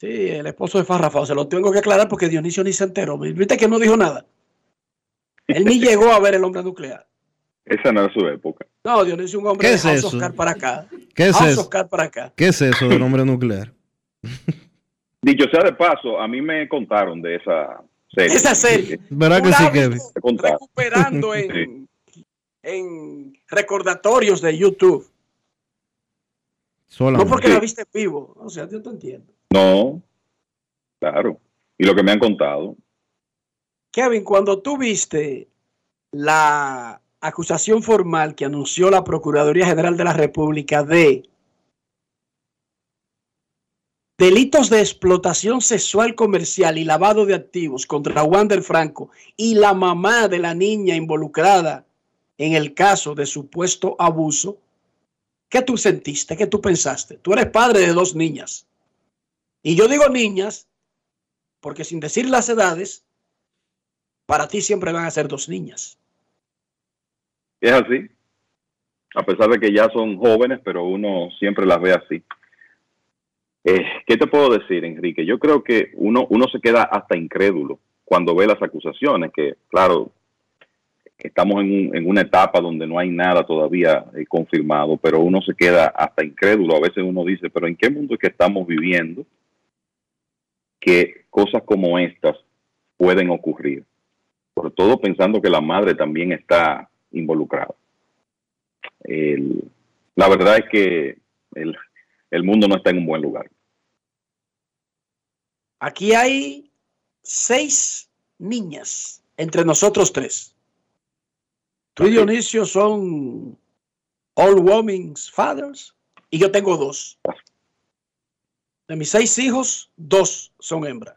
Sí, 0.00 0.30
el 0.30 0.48
esposo 0.48 0.78
de 0.78 0.84
Farrafao, 0.84 1.24
se 1.24 1.34
lo 1.36 1.46
tengo 1.46 1.70
que 1.70 1.78
aclarar 1.78 2.08
porque 2.08 2.28
Dionisio 2.28 2.64
ni 2.64 2.72
se 2.72 2.82
enteró. 2.82 3.16
Viste 3.16 3.56
que 3.56 3.68
no 3.68 3.78
dijo 3.78 3.96
nada. 3.96 4.26
Él 5.46 5.64
ni 5.64 5.78
llegó 5.80 6.12
a 6.12 6.20
ver 6.20 6.34
el 6.34 6.44
hombre 6.44 6.62
nuclear. 6.62 7.06
Esa 7.64 7.90
no 7.92 8.04
era 8.04 8.12
su 8.12 8.20
época. 8.28 8.66
No, 8.84 9.04
Dionisio 9.04 9.40
un 9.40 9.46
hombre 9.48 9.66
¿Qué 9.66 9.70
de 9.70 9.74
es 9.76 9.82
House 9.82 9.98
eso? 9.98 10.08
of 10.08 10.18
Cards 10.20 10.36
para 10.36 10.50
acá. 10.52 10.88
¿Qué 11.14 11.28
es 11.28 11.36
House 11.36 11.50
eso? 11.50 11.70
para 11.90 12.04
acá. 12.04 12.32
¿Qué 12.36 12.48
es 12.48 12.62
eso 12.62 12.88
del 12.88 13.02
hombre 13.02 13.24
nuclear? 13.24 13.72
Dicho 15.22 15.46
sea 15.50 15.64
de 15.64 15.72
paso, 15.72 16.20
a 16.20 16.28
mí 16.28 16.40
me 16.40 16.68
contaron 16.68 17.20
de 17.20 17.36
esa 17.36 17.82
serie. 18.08 18.36
Esa 18.36 18.54
serie. 18.54 19.00
¿Verdad 19.10 19.42
que 19.42 19.52
sí, 19.52 19.64
Kevin? 19.72 19.98
Me 20.14 20.20
contaron. 20.20 20.52
Recuperando 20.60 21.34
en, 21.34 21.88
en 22.62 23.36
recordatorios 23.48 24.40
de 24.40 24.56
YouTube. 24.56 25.10
Solamente. 26.86 27.24
No 27.24 27.30
porque 27.30 27.48
la 27.48 27.58
viste 27.58 27.82
en 27.82 27.88
vivo. 27.92 28.34
O 28.38 28.48
sea, 28.48 28.68
yo 28.68 28.80
te 28.80 28.88
entiendo. 28.90 29.32
No, 29.50 30.00
claro. 31.00 31.40
Y 31.76 31.84
lo 31.84 31.94
que 31.96 32.02
me 32.04 32.12
han 32.12 32.20
contado. 32.20 32.76
Kevin, 33.96 34.24
cuando 34.24 34.60
tú 34.60 34.76
viste 34.76 35.48
la 36.12 37.00
acusación 37.18 37.82
formal 37.82 38.34
que 38.34 38.44
anunció 38.44 38.90
la 38.90 39.02
Procuraduría 39.02 39.64
General 39.64 39.96
de 39.96 40.04
la 40.04 40.12
República 40.12 40.82
de 40.82 41.26
delitos 44.18 44.68
de 44.68 44.80
explotación 44.80 45.62
sexual 45.62 46.14
comercial 46.14 46.76
y 46.76 46.84
lavado 46.84 47.24
de 47.24 47.36
activos 47.36 47.86
contra 47.86 48.22
Wander 48.22 48.60
Franco 48.62 49.08
y 49.34 49.54
la 49.54 49.72
mamá 49.72 50.28
de 50.28 50.40
la 50.40 50.52
niña 50.52 50.94
involucrada 50.94 51.86
en 52.36 52.52
el 52.52 52.74
caso 52.74 53.14
de 53.14 53.24
supuesto 53.24 53.96
abuso, 53.98 54.58
¿qué 55.48 55.62
tú 55.62 55.78
sentiste? 55.78 56.36
¿Qué 56.36 56.46
tú 56.46 56.60
pensaste? 56.60 57.16
Tú 57.16 57.32
eres 57.32 57.46
padre 57.46 57.80
de 57.80 57.94
dos 57.94 58.14
niñas. 58.14 58.66
Y 59.62 59.74
yo 59.74 59.88
digo 59.88 60.10
niñas 60.10 60.68
porque 61.60 61.82
sin 61.82 61.98
decir 61.98 62.28
las 62.28 62.50
edades, 62.50 63.05
para 64.26 64.48
ti 64.48 64.60
siempre 64.60 64.92
van 64.92 65.04
a 65.06 65.10
ser 65.10 65.28
dos 65.28 65.48
niñas. 65.48 65.98
Es 67.60 67.72
así. 67.72 68.08
A 69.14 69.22
pesar 69.24 69.48
de 69.48 69.58
que 69.58 69.72
ya 69.72 69.88
son 69.90 70.18
jóvenes, 70.18 70.60
pero 70.64 70.84
uno 70.84 71.30
siempre 71.38 71.64
las 71.64 71.80
ve 71.80 71.92
así. 71.92 72.22
Eh, 73.64 73.84
¿Qué 74.06 74.16
te 74.16 74.26
puedo 74.26 74.50
decir, 74.50 74.84
Enrique? 74.84 75.24
Yo 75.24 75.38
creo 75.38 75.64
que 75.64 75.90
uno, 75.94 76.26
uno 76.30 76.46
se 76.48 76.60
queda 76.60 76.82
hasta 76.84 77.16
incrédulo 77.16 77.78
cuando 78.04 78.34
ve 78.36 78.46
las 78.46 78.62
acusaciones, 78.62 79.32
que 79.32 79.56
claro, 79.68 80.12
estamos 81.18 81.62
en, 81.62 81.72
un- 81.88 81.96
en 81.96 82.06
una 82.08 82.20
etapa 82.20 82.60
donde 82.60 82.86
no 82.86 82.98
hay 82.98 83.08
nada 83.10 83.44
todavía 83.44 84.04
eh, 84.14 84.26
confirmado, 84.26 84.96
pero 84.98 85.20
uno 85.20 85.40
se 85.42 85.54
queda 85.54 85.86
hasta 85.86 86.24
incrédulo. 86.24 86.76
A 86.76 86.80
veces 86.80 87.02
uno 87.02 87.24
dice, 87.24 87.48
pero 87.50 87.66
¿en 87.66 87.74
qué 87.76 87.90
mundo 87.90 88.14
es 88.14 88.20
que 88.20 88.28
estamos 88.28 88.66
viviendo 88.66 89.24
que 90.78 91.24
cosas 91.30 91.62
como 91.64 91.98
estas 91.98 92.36
pueden 92.96 93.30
ocurrir? 93.30 93.84
Sobre 94.56 94.70
todo 94.70 94.98
pensando 94.98 95.40
que 95.42 95.50
la 95.50 95.60
madre 95.60 95.94
también 95.94 96.32
está 96.32 96.88
involucrada. 97.12 97.74
El- 99.00 99.70
la 100.14 100.28
verdad 100.30 100.56
es 100.58 100.64
que 100.70 101.18
el, 101.54 101.76
el 102.30 102.42
mundo 102.42 102.66
no 102.66 102.76
está 102.76 102.88
en 102.90 102.98
un 102.98 103.06
buen 103.06 103.20
lugar. 103.20 103.50
Aquí 105.78 106.14
hay 106.14 106.70
seis 107.22 108.08
niñas 108.38 109.22
entre 109.36 109.62
nosotros 109.64 110.10
tres. 110.10 110.54
Tú 111.92 112.06
y 112.06 112.12
Dionisio 112.12 112.64
son 112.64 113.58
all 114.34 114.54
women's 114.58 115.30
fathers 115.30 115.94
y 116.30 116.38
yo 116.38 116.50
tengo 116.50 116.76
dos. 116.78 117.18
De 118.88 118.96
mis 118.96 119.10
seis 119.10 119.38
hijos, 119.38 119.90
dos 119.96 120.52
son 120.58 120.86
hembras. 120.86 121.16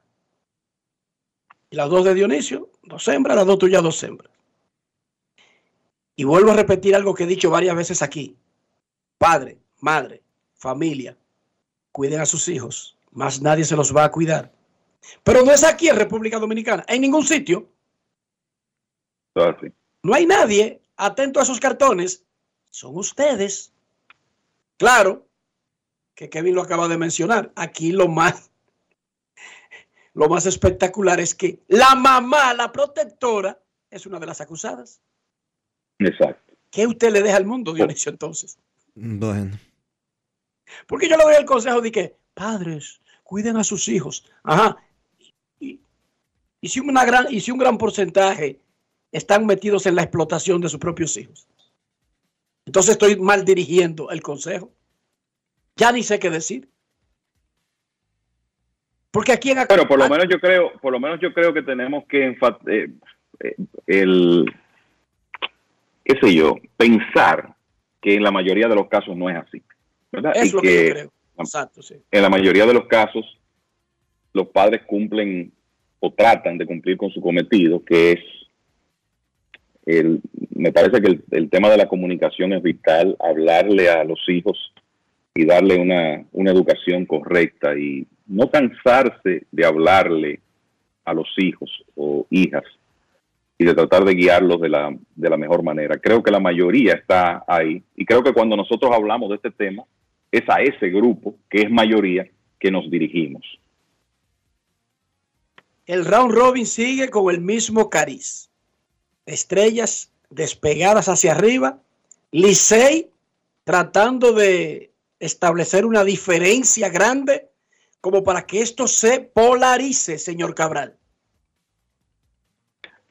Y 1.69 1.75
las 1.77 1.89
dos 1.89 2.03
de 2.03 2.13
Dionisio, 2.15 2.68
dos 2.89 3.07
hembras, 3.07 3.37
las 3.37 3.45
dos 3.45 3.59
tuyas, 3.59 3.81
dos 3.81 4.03
hembras. 4.03 4.31
Y 6.15 6.25
vuelvo 6.25 6.51
a 6.51 6.55
repetir 6.55 6.95
algo 6.95 7.13
que 7.13 7.23
he 7.23 7.27
dicho 7.27 7.49
varias 7.49 7.75
veces 7.75 8.01
aquí. 8.01 8.35
Padre, 9.17 9.57
madre, 9.79 10.21
familia, 10.55 11.17
cuiden 11.93 12.19
a 12.19 12.25
sus 12.25 12.49
hijos, 12.49 12.97
más 13.11 13.41
nadie 13.41 13.63
se 13.63 13.77
los 13.77 13.95
va 13.95 14.03
a 14.03 14.11
cuidar. 14.11 14.51
Pero 15.23 15.43
no 15.43 15.51
es 15.51 15.63
aquí 15.63 15.87
en 15.87 15.95
República 15.95 16.39
Dominicana, 16.39 16.83
en 16.87 17.01
ningún 17.01 17.23
sitio. 17.23 17.69
No 20.03 20.13
hay 20.13 20.25
nadie 20.25 20.81
atento 20.97 21.39
a 21.39 21.43
esos 21.43 21.59
cartones. 21.59 22.25
Son 22.69 22.97
ustedes. 22.97 23.71
Claro 24.77 25.25
que 26.15 26.29
Kevin 26.29 26.55
lo 26.55 26.61
acaba 26.61 26.87
de 26.87 26.97
mencionar. 26.97 27.51
Aquí 27.55 27.91
lo 27.91 28.07
más, 28.07 28.48
lo 30.14 30.27
más 30.27 30.45
espectacular 30.45 31.19
es 31.19 31.36
que 31.36 31.64
la 31.68 31.95
mamá, 31.95 32.53
la 32.53 32.72
protectora, 32.72 33.61
es 33.90 34.06
una 34.06 34.19
de 34.19 34.26
las 34.26 34.41
acusadas. 34.41 35.02
Exacto. 35.99 36.53
¿Qué 36.72 36.86
usted 36.86 37.11
le 37.11 37.22
deja 37.22 37.38
al 37.38 37.45
mundo, 37.45 37.73
Dionisio, 37.73 38.11
entonces? 38.11 38.57
Bueno. 38.95 39.57
Porque 40.88 41.10
yo 41.10 41.18
le 41.18 41.23
doy 41.23 41.36
el 41.36 41.45
consejo 41.45 41.81
de 41.81 41.91
que, 41.91 42.18
padres, 42.34 43.02
cuiden 43.23 43.57
a 43.57 43.64
sus 43.64 43.88
hijos. 43.88 44.26
Ajá. 44.44 44.77
Y, 45.60 45.81
y 46.61 46.69
si, 46.69 46.80
una 46.80 47.06
gran, 47.06 47.27
y 47.30 47.41
si 47.41 47.52
un 47.52 47.57
gran 47.57 47.77
porcentaje 47.77 48.61
están 49.11 49.45
metidos 49.45 49.86
en 49.86 49.95
la 49.95 50.03
explotación 50.03 50.61
de 50.61 50.69
sus 50.69 50.80
propios 50.80 51.18
hijos. 51.18 51.48
Entonces 52.65 52.91
estoy 52.91 53.15
mal 53.15 53.45
dirigiendo 53.45 54.11
el 54.11 54.22
consejo. 54.22 54.72
Ya 55.76 55.91
ni 55.91 56.03
sé 56.03 56.19
qué 56.19 56.30
decir. 56.30 56.69
Porque 59.11 59.31
aquí 59.31 59.52
en 59.52 59.57
Bueno, 59.68 59.88
por 59.88 59.98
lo 59.99 60.07
menos 60.10 60.27
yo 60.30 60.40
creo, 60.40 60.72
por 60.81 60.91
lo 60.94 60.99
menos 60.99 61.19
yo 61.19 61.34
creo 61.34 61.53
que 61.53 61.64
tenemos 61.64 62.06
que 62.06 62.30
enfa- 62.38 62.60
eh, 62.68 62.90
eh, 63.40 63.56
el 63.88 64.45
qué 66.03 66.18
sé 66.22 66.34
yo, 66.36 66.56
pensar 66.77 67.53
que 68.02 68.15
en 68.15 68.23
la 68.23 68.31
mayoría 68.31 68.68
de 68.68 68.76
los 68.76 68.88
casos 68.88 69.15
no 69.15 69.30
es 69.30 69.36
así. 69.38 69.61
¿verdad? 70.11 70.34
es 70.36 70.52
Y 70.52 70.56
lo 70.56 70.61
que 70.61 70.88
yo 70.88 70.94
creo. 70.94 71.11
Exacto, 71.40 71.81
sí. 71.81 71.95
en 72.11 72.22
la 72.22 72.30
mayoría 72.30 72.65
de 72.65 72.73
los 72.73 72.86
casos 72.88 73.26
los 74.34 74.48
padres 74.48 74.81
cumplen 74.86 75.52
o 75.99 76.11
tratan 76.14 76.57
de 76.57 76.65
cumplir 76.65 76.98
con 76.98 77.10
su 77.11 77.22
cometido, 77.22 77.84
que 77.84 78.11
es 78.14 78.19
el, 79.86 80.22
me 80.56 80.72
parece 80.72 81.02
que 81.02 81.07
el, 81.07 81.23
el 81.31 81.49
tema 81.49 81.69
de 81.69 81.77
la 81.77 81.88
comunicación 81.88 82.53
es 82.53 82.61
vital, 82.61 83.15
hablarle 83.19 83.90
a 83.90 84.03
los 84.03 84.19
hijos 84.30 84.57
y 85.39 85.45
darle 85.45 85.79
una, 85.79 86.25
una 86.33 86.51
educación 86.51 87.05
correcta 87.05 87.73
y 87.73 88.05
no 88.27 88.51
cansarse 88.51 89.45
de 89.49 89.65
hablarle 89.65 90.41
a 91.05 91.13
los 91.13 91.29
hijos 91.37 91.71
o 91.95 92.27
hijas 92.29 92.65
y 93.57 93.63
de 93.63 93.73
tratar 93.73 94.03
de 94.03 94.15
guiarlos 94.15 94.59
de 94.59 94.67
la, 94.67 94.93
de 95.15 95.29
la 95.29 95.37
mejor 95.37 95.63
manera. 95.63 95.97
Creo 95.97 96.21
que 96.21 96.29
la 96.29 96.41
mayoría 96.41 96.95
está 96.95 97.45
ahí 97.47 97.81
y 97.95 98.05
creo 98.05 98.21
que 98.21 98.33
cuando 98.33 98.57
nosotros 98.57 98.91
hablamos 98.93 99.29
de 99.29 99.37
este 99.37 99.51
tema, 99.51 99.83
es 100.29 100.43
a 100.49 100.61
ese 100.61 100.89
grupo, 100.89 101.35
que 101.49 101.61
es 101.61 101.71
mayoría, 101.71 102.27
que 102.59 102.69
nos 102.69 102.91
dirigimos. 102.91 103.45
El 105.85 106.03
round 106.03 106.33
robin 106.33 106.65
sigue 106.65 107.07
con 107.07 107.33
el 107.33 107.39
mismo 107.39 107.89
cariz. 107.89 108.49
Estrellas 109.25 110.11
despegadas 110.29 111.07
hacia 111.07 111.31
arriba. 111.31 111.79
Licey 112.29 113.07
tratando 113.63 114.33
de 114.33 114.88
establecer 115.19 115.85
una 115.85 116.03
diferencia 116.03 116.89
grande 116.89 117.49
como 118.01 118.23
para 118.23 118.43
que 118.43 118.61
esto 118.61 118.87
se 118.87 119.19
polarice, 119.19 120.17
señor 120.17 120.55
Cabral. 120.55 120.95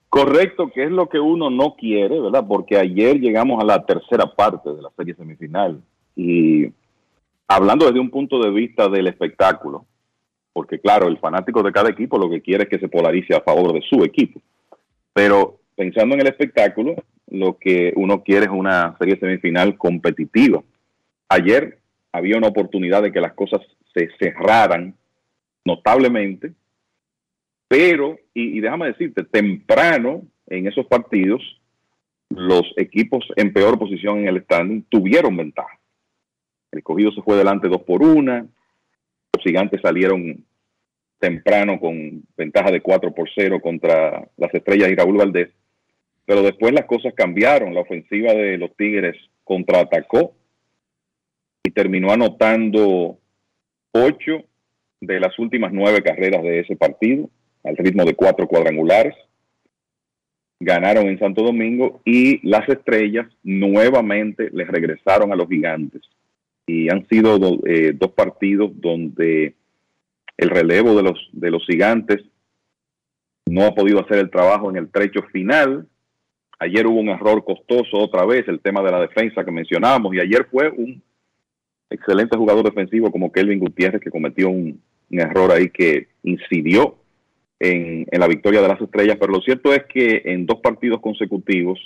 Correcto, 0.09 0.71
que 0.71 0.85
es 0.85 0.91
lo 0.91 1.09
que 1.09 1.21
uno 1.21 1.51
no 1.51 1.77
quiere, 1.77 2.19
¿verdad? 2.19 2.45
Porque 2.49 2.79
ayer 2.79 3.21
llegamos 3.21 3.63
a 3.63 3.67
la 3.67 3.85
tercera 3.85 4.35
parte 4.35 4.71
de 4.73 4.81
la 4.81 4.91
serie 4.97 5.15
semifinal 5.15 5.83
y 6.17 6.73
hablando 7.47 7.87
desde 7.87 8.01
un 8.01 8.11
punto 8.11 8.41
de 8.41 8.51
vista 8.51 8.89
del 8.89 9.07
espectáculo, 9.07 9.85
porque 10.55 10.81
claro, 10.81 11.09
el 11.09 11.19
fanático 11.19 11.63
de 11.63 11.73
cada 11.73 11.91
equipo 11.91 12.19
lo 12.19 12.31
que 12.31 12.41
quiere 12.41 12.65
es 12.65 12.71
que 12.71 12.79
se 12.79 12.89
polarice 12.89 13.35
a 13.35 13.43
favor 13.43 13.75
de 13.75 13.83
su 13.83 14.03
equipo, 14.03 14.41
pero 15.13 15.59
pensando 15.77 16.15
en 16.15 16.23
el 16.23 16.29
espectáculo, 16.29 16.95
lo 17.29 17.59
que 17.59 17.93
uno 17.95 18.23
quiere 18.23 18.47
es 18.47 18.53
una 18.53 18.97
serie 18.99 19.19
semifinal 19.19 19.77
competitiva. 19.77 20.63
Ayer 21.29 21.79
había 22.19 22.37
una 22.37 22.49
oportunidad 22.49 23.03
de 23.03 23.13
que 23.13 23.21
las 23.21 23.33
cosas 23.33 23.61
se 23.95 24.11
cerraran 24.19 24.95
notablemente, 25.65 26.53
pero, 27.69 28.19
y, 28.33 28.61
déjame 28.61 28.87
decirte, 28.87 29.25
temprano 29.25 30.23
en 30.47 30.67
esos 30.67 30.87
partidos, 30.87 31.43
los 32.31 32.65
equipos 32.77 33.27
en 33.37 33.53
peor 33.53 33.79
posición 33.79 34.21
en 34.21 34.29
el 34.29 34.43
standing 34.45 34.83
tuvieron 34.89 35.37
ventaja. 35.37 35.79
El 36.73 36.83
cogido 36.83 37.13
se 37.13 37.23
fue 37.23 37.37
delante 37.37 37.69
dos 37.69 37.83
por 37.83 38.03
una, 38.03 38.47
los 39.35 39.45
gigantes 39.45 39.81
salieron 39.83 40.45
temprano 41.19 41.81
con 41.81 42.23
ventaja 42.37 42.71
de 42.71 42.81
4 42.81 43.15
por 43.15 43.29
0 43.35 43.61
contra 43.61 44.29
las 44.37 44.55
estrellas 44.55 44.91
y 44.91 44.95
Raúl 44.95 45.17
Valdés, 45.17 45.51
pero 46.25 46.43
después 46.43 46.73
las 46.73 46.87
cosas 46.87 47.13
cambiaron, 47.15 47.75
la 47.75 47.81
ofensiva 47.81 48.33
de 48.33 48.57
los 48.59 48.75
Tigres 48.77 49.17
contraatacó 49.45 50.35
y 51.69 51.71
terminó 51.71 52.11
anotando 52.11 53.19
ocho 53.93 54.43
de 55.03 55.21
las 55.21 55.39
últimas 55.39 55.71
nueve 55.71 56.03
carreras 56.03 56.43
de 56.43 56.61
ese 56.61 56.77
partido, 56.77 57.29
al 57.63 57.77
ritmo 57.77 58.07
de 58.07 58.15
cuatro 58.15 58.49
cuadrangulares. 58.49 59.15
Ganaron 60.61 61.09
en 61.09 61.19
Santo 61.19 61.43
Domingo 61.43 62.01
y 62.07 62.41
las 62.49 62.67
estrellas 62.71 63.27
nuevamente 63.43 64.49
les 64.51 64.67
regresaron 64.67 65.31
a 65.31 65.37
los 65.37 65.47
gigantes. 65.47 66.01
Y 66.67 66.91
han 66.91 67.07
sido 67.09 67.39
do- 67.39 67.61
eh, 67.67 67.93
dos 67.95 68.13
partidos 68.13 68.71
donde 68.75 69.55
el 70.39 70.49
relevo 70.49 70.97
de 70.97 71.03
los, 71.03 71.29
de 71.33 71.51
los 71.51 71.67
gigantes 71.67 72.25
no 73.47 73.67
ha 73.67 73.75
podido 73.75 74.01
hacer 74.01 74.19
el 74.21 74.31
trabajo 74.31 74.71
en 74.71 74.77
el 74.77 74.89
trecho 74.91 75.21
final. 75.33 75.87
Ayer 76.59 76.87
hubo 76.87 76.99
un 76.99 77.11
error 77.11 77.45
costoso 77.45 77.99
otra 77.99 78.25
vez, 78.25 78.49
el 78.49 78.61
tema 78.61 78.83
de 78.83 78.91
la 78.91 79.01
defensa 79.01 79.45
que 79.45 79.53
mencionábamos, 79.53 80.15
y 80.15 80.21
ayer 80.21 80.47
fue 80.51 80.71
un 80.71 81.03
excelente 81.91 82.37
jugador 82.37 82.65
defensivo 82.65 83.11
como 83.11 83.33
Kelvin 83.33 83.59
Gutiérrez 83.59 84.01
que 84.01 84.11
cometió 84.11 84.49
un, 84.49 84.81
error 85.11 85.51
ahí 85.53 85.71
que 85.71 86.09
incidió 86.23 86.97
en, 87.59 88.07
en 88.11 88.21
la 88.21 88.29
victoria 88.29 88.61
de 88.61 88.69
las 88.69 88.81
estrellas, 88.81 89.17
pero 89.19 89.33
lo 89.33 89.41
cierto 89.41 89.73
es 89.73 89.85
que 89.87 90.21
en 90.27 90.45
dos 90.45 90.61
partidos 90.61 91.01
consecutivos 91.01 91.81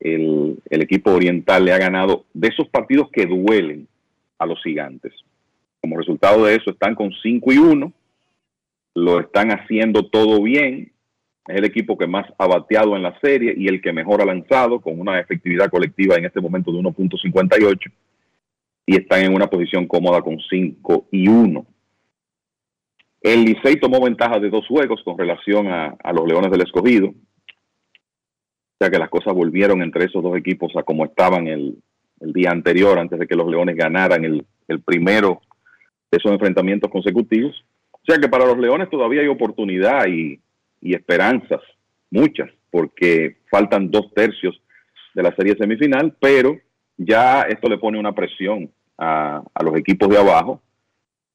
el, 0.00 0.58
el 0.68 0.82
equipo 0.82 1.12
oriental 1.12 1.64
le 1.64 1.72
ha 1.72 1.78
ganado 1.78 2.26
de 2.34 2.48
esos 2.48 2.68
partidos 2.68 3.08
que 3.10 3.24
duelen 3.24 3.88
a 4.38 4.46
los 4.46 4.62
gigantes. 4.62 5.12
Como 5.80 5.96
resultado 5.96 6.44
de 6.44 6.56
eso 6.56 6.70
están 6.70 6.94
con 6.94 7.10
5 7.22 7.52
y 7.52 7.58
1, 7.58 7.92
lo 8.96 9.20
están 9.20 9.50
haciendo 9.50 10.06
todo 10.06 10.42
bien, 10.42 10.92
es 11.46 11.56
el 11.56 11.64
equipo 11.64 11.96
que 11.96 12.06
más 12.06 12.26
ha 12.38 12.46
bateado 12.46 12.96
en 12.96 13.02
la 13.02 13.18
serie 13.20 13.54
y 13.56 13.68
el 13.68 13.80
que 13.80 13.92
mejor 13.92 14.20
ha 14.20 14.26
lanzado 14.26 14.80
con 14.80 14.98
una 14.98 15.20
efectividad 15.20 15.70
colectiva 15.70 16.16
en 16.16 16.24
este 16.24 16.40
momento 16.40 16.72
de 16.72 16.78
1.58 16.78 17.92
y 18.86 18.96
están 18.96 19.22
en 19.22 19.34
una 19.34 19.48
posición 19.48 19.86
cómoda 19.86 20.22
con 20.22 20.38
5 20.38 21.08
y 21.10 21.28
1. 21.28 21.66
El 23.20 23.44
Licey 23.44 23.80
tomó 23.80 24.00
ventaja 24.00 24.38
de 24.38 24.48
dos 24.48 24.66
juegos 24.68 25.02
con 25.04 25.18
relación 25.18 25.66
a, 25.66 25.96
a 26.02 26.12
los 26.12 26.26
Leones 26.26 26.52
del 26.52 26.62
Escogido. 26.62 27.08
O 27.08 28.78
sea 28.78 28.88
que 28.88 28.98
las 28.98 29.08
cosas 29.08 29.34
volvieron 29.34 29.82
entre 29.82 30.04
esos 30.04 30.22
dos 30.22 30.36
equipos 30.36 30.72
a 30.76 30.84
como 30.84 31.04
estaban 31.04 31.48
el, 31.48 31.82
el 32.20 32.32
día 32.32 32.50
anterior, 32.50 32.98
antes 32.98 33.18
de 33.18 33.26
que 33.26 33.34
los 33.34 33.48
Leones 33.48 33.74
ganaran 33.74 34.24
el, 34.24 34.46
el 34.68 34.80
primero 34.80 35.40
de 36.10 36.18
esos 36.18 36.30
enfrentamientos 36.30 36.88
consecutivos. 36.90 37.64
O 37.90 38.00
sea 38.06 38.18
que 38.18 38.28
para 38.28 38.46
los 38.46 38.58
Leones 38.58 38.88
todavía 38.88 39.22
hay 39.22 39.28
oportunidad 39.28 40.06
y, 40.06 40.38
y 40.80 40.94
esperanzas, 40.94 41.60
muchas, 42.10 42.50
porque 42.70 43.38
faltan 43.50 43.90
dos 43.90 44.14
tercios 44.14 44.60
de 45.14 45.22
la 45.24 45.34
serie 45.34 45.56
semifinal, 45.58 46.14
pero 46.20 46.56
ya 46.96 47.42
esto 47.42 47.68
le 47.68 47.78
pone 47.78 47.98
una 47.98 48.14
presión 48.14 48.70
a, 48.98 49.42
los 49.62 49.76
equipos 49.76 50.08
de 50.08 50.18
abajo 50.18 50.62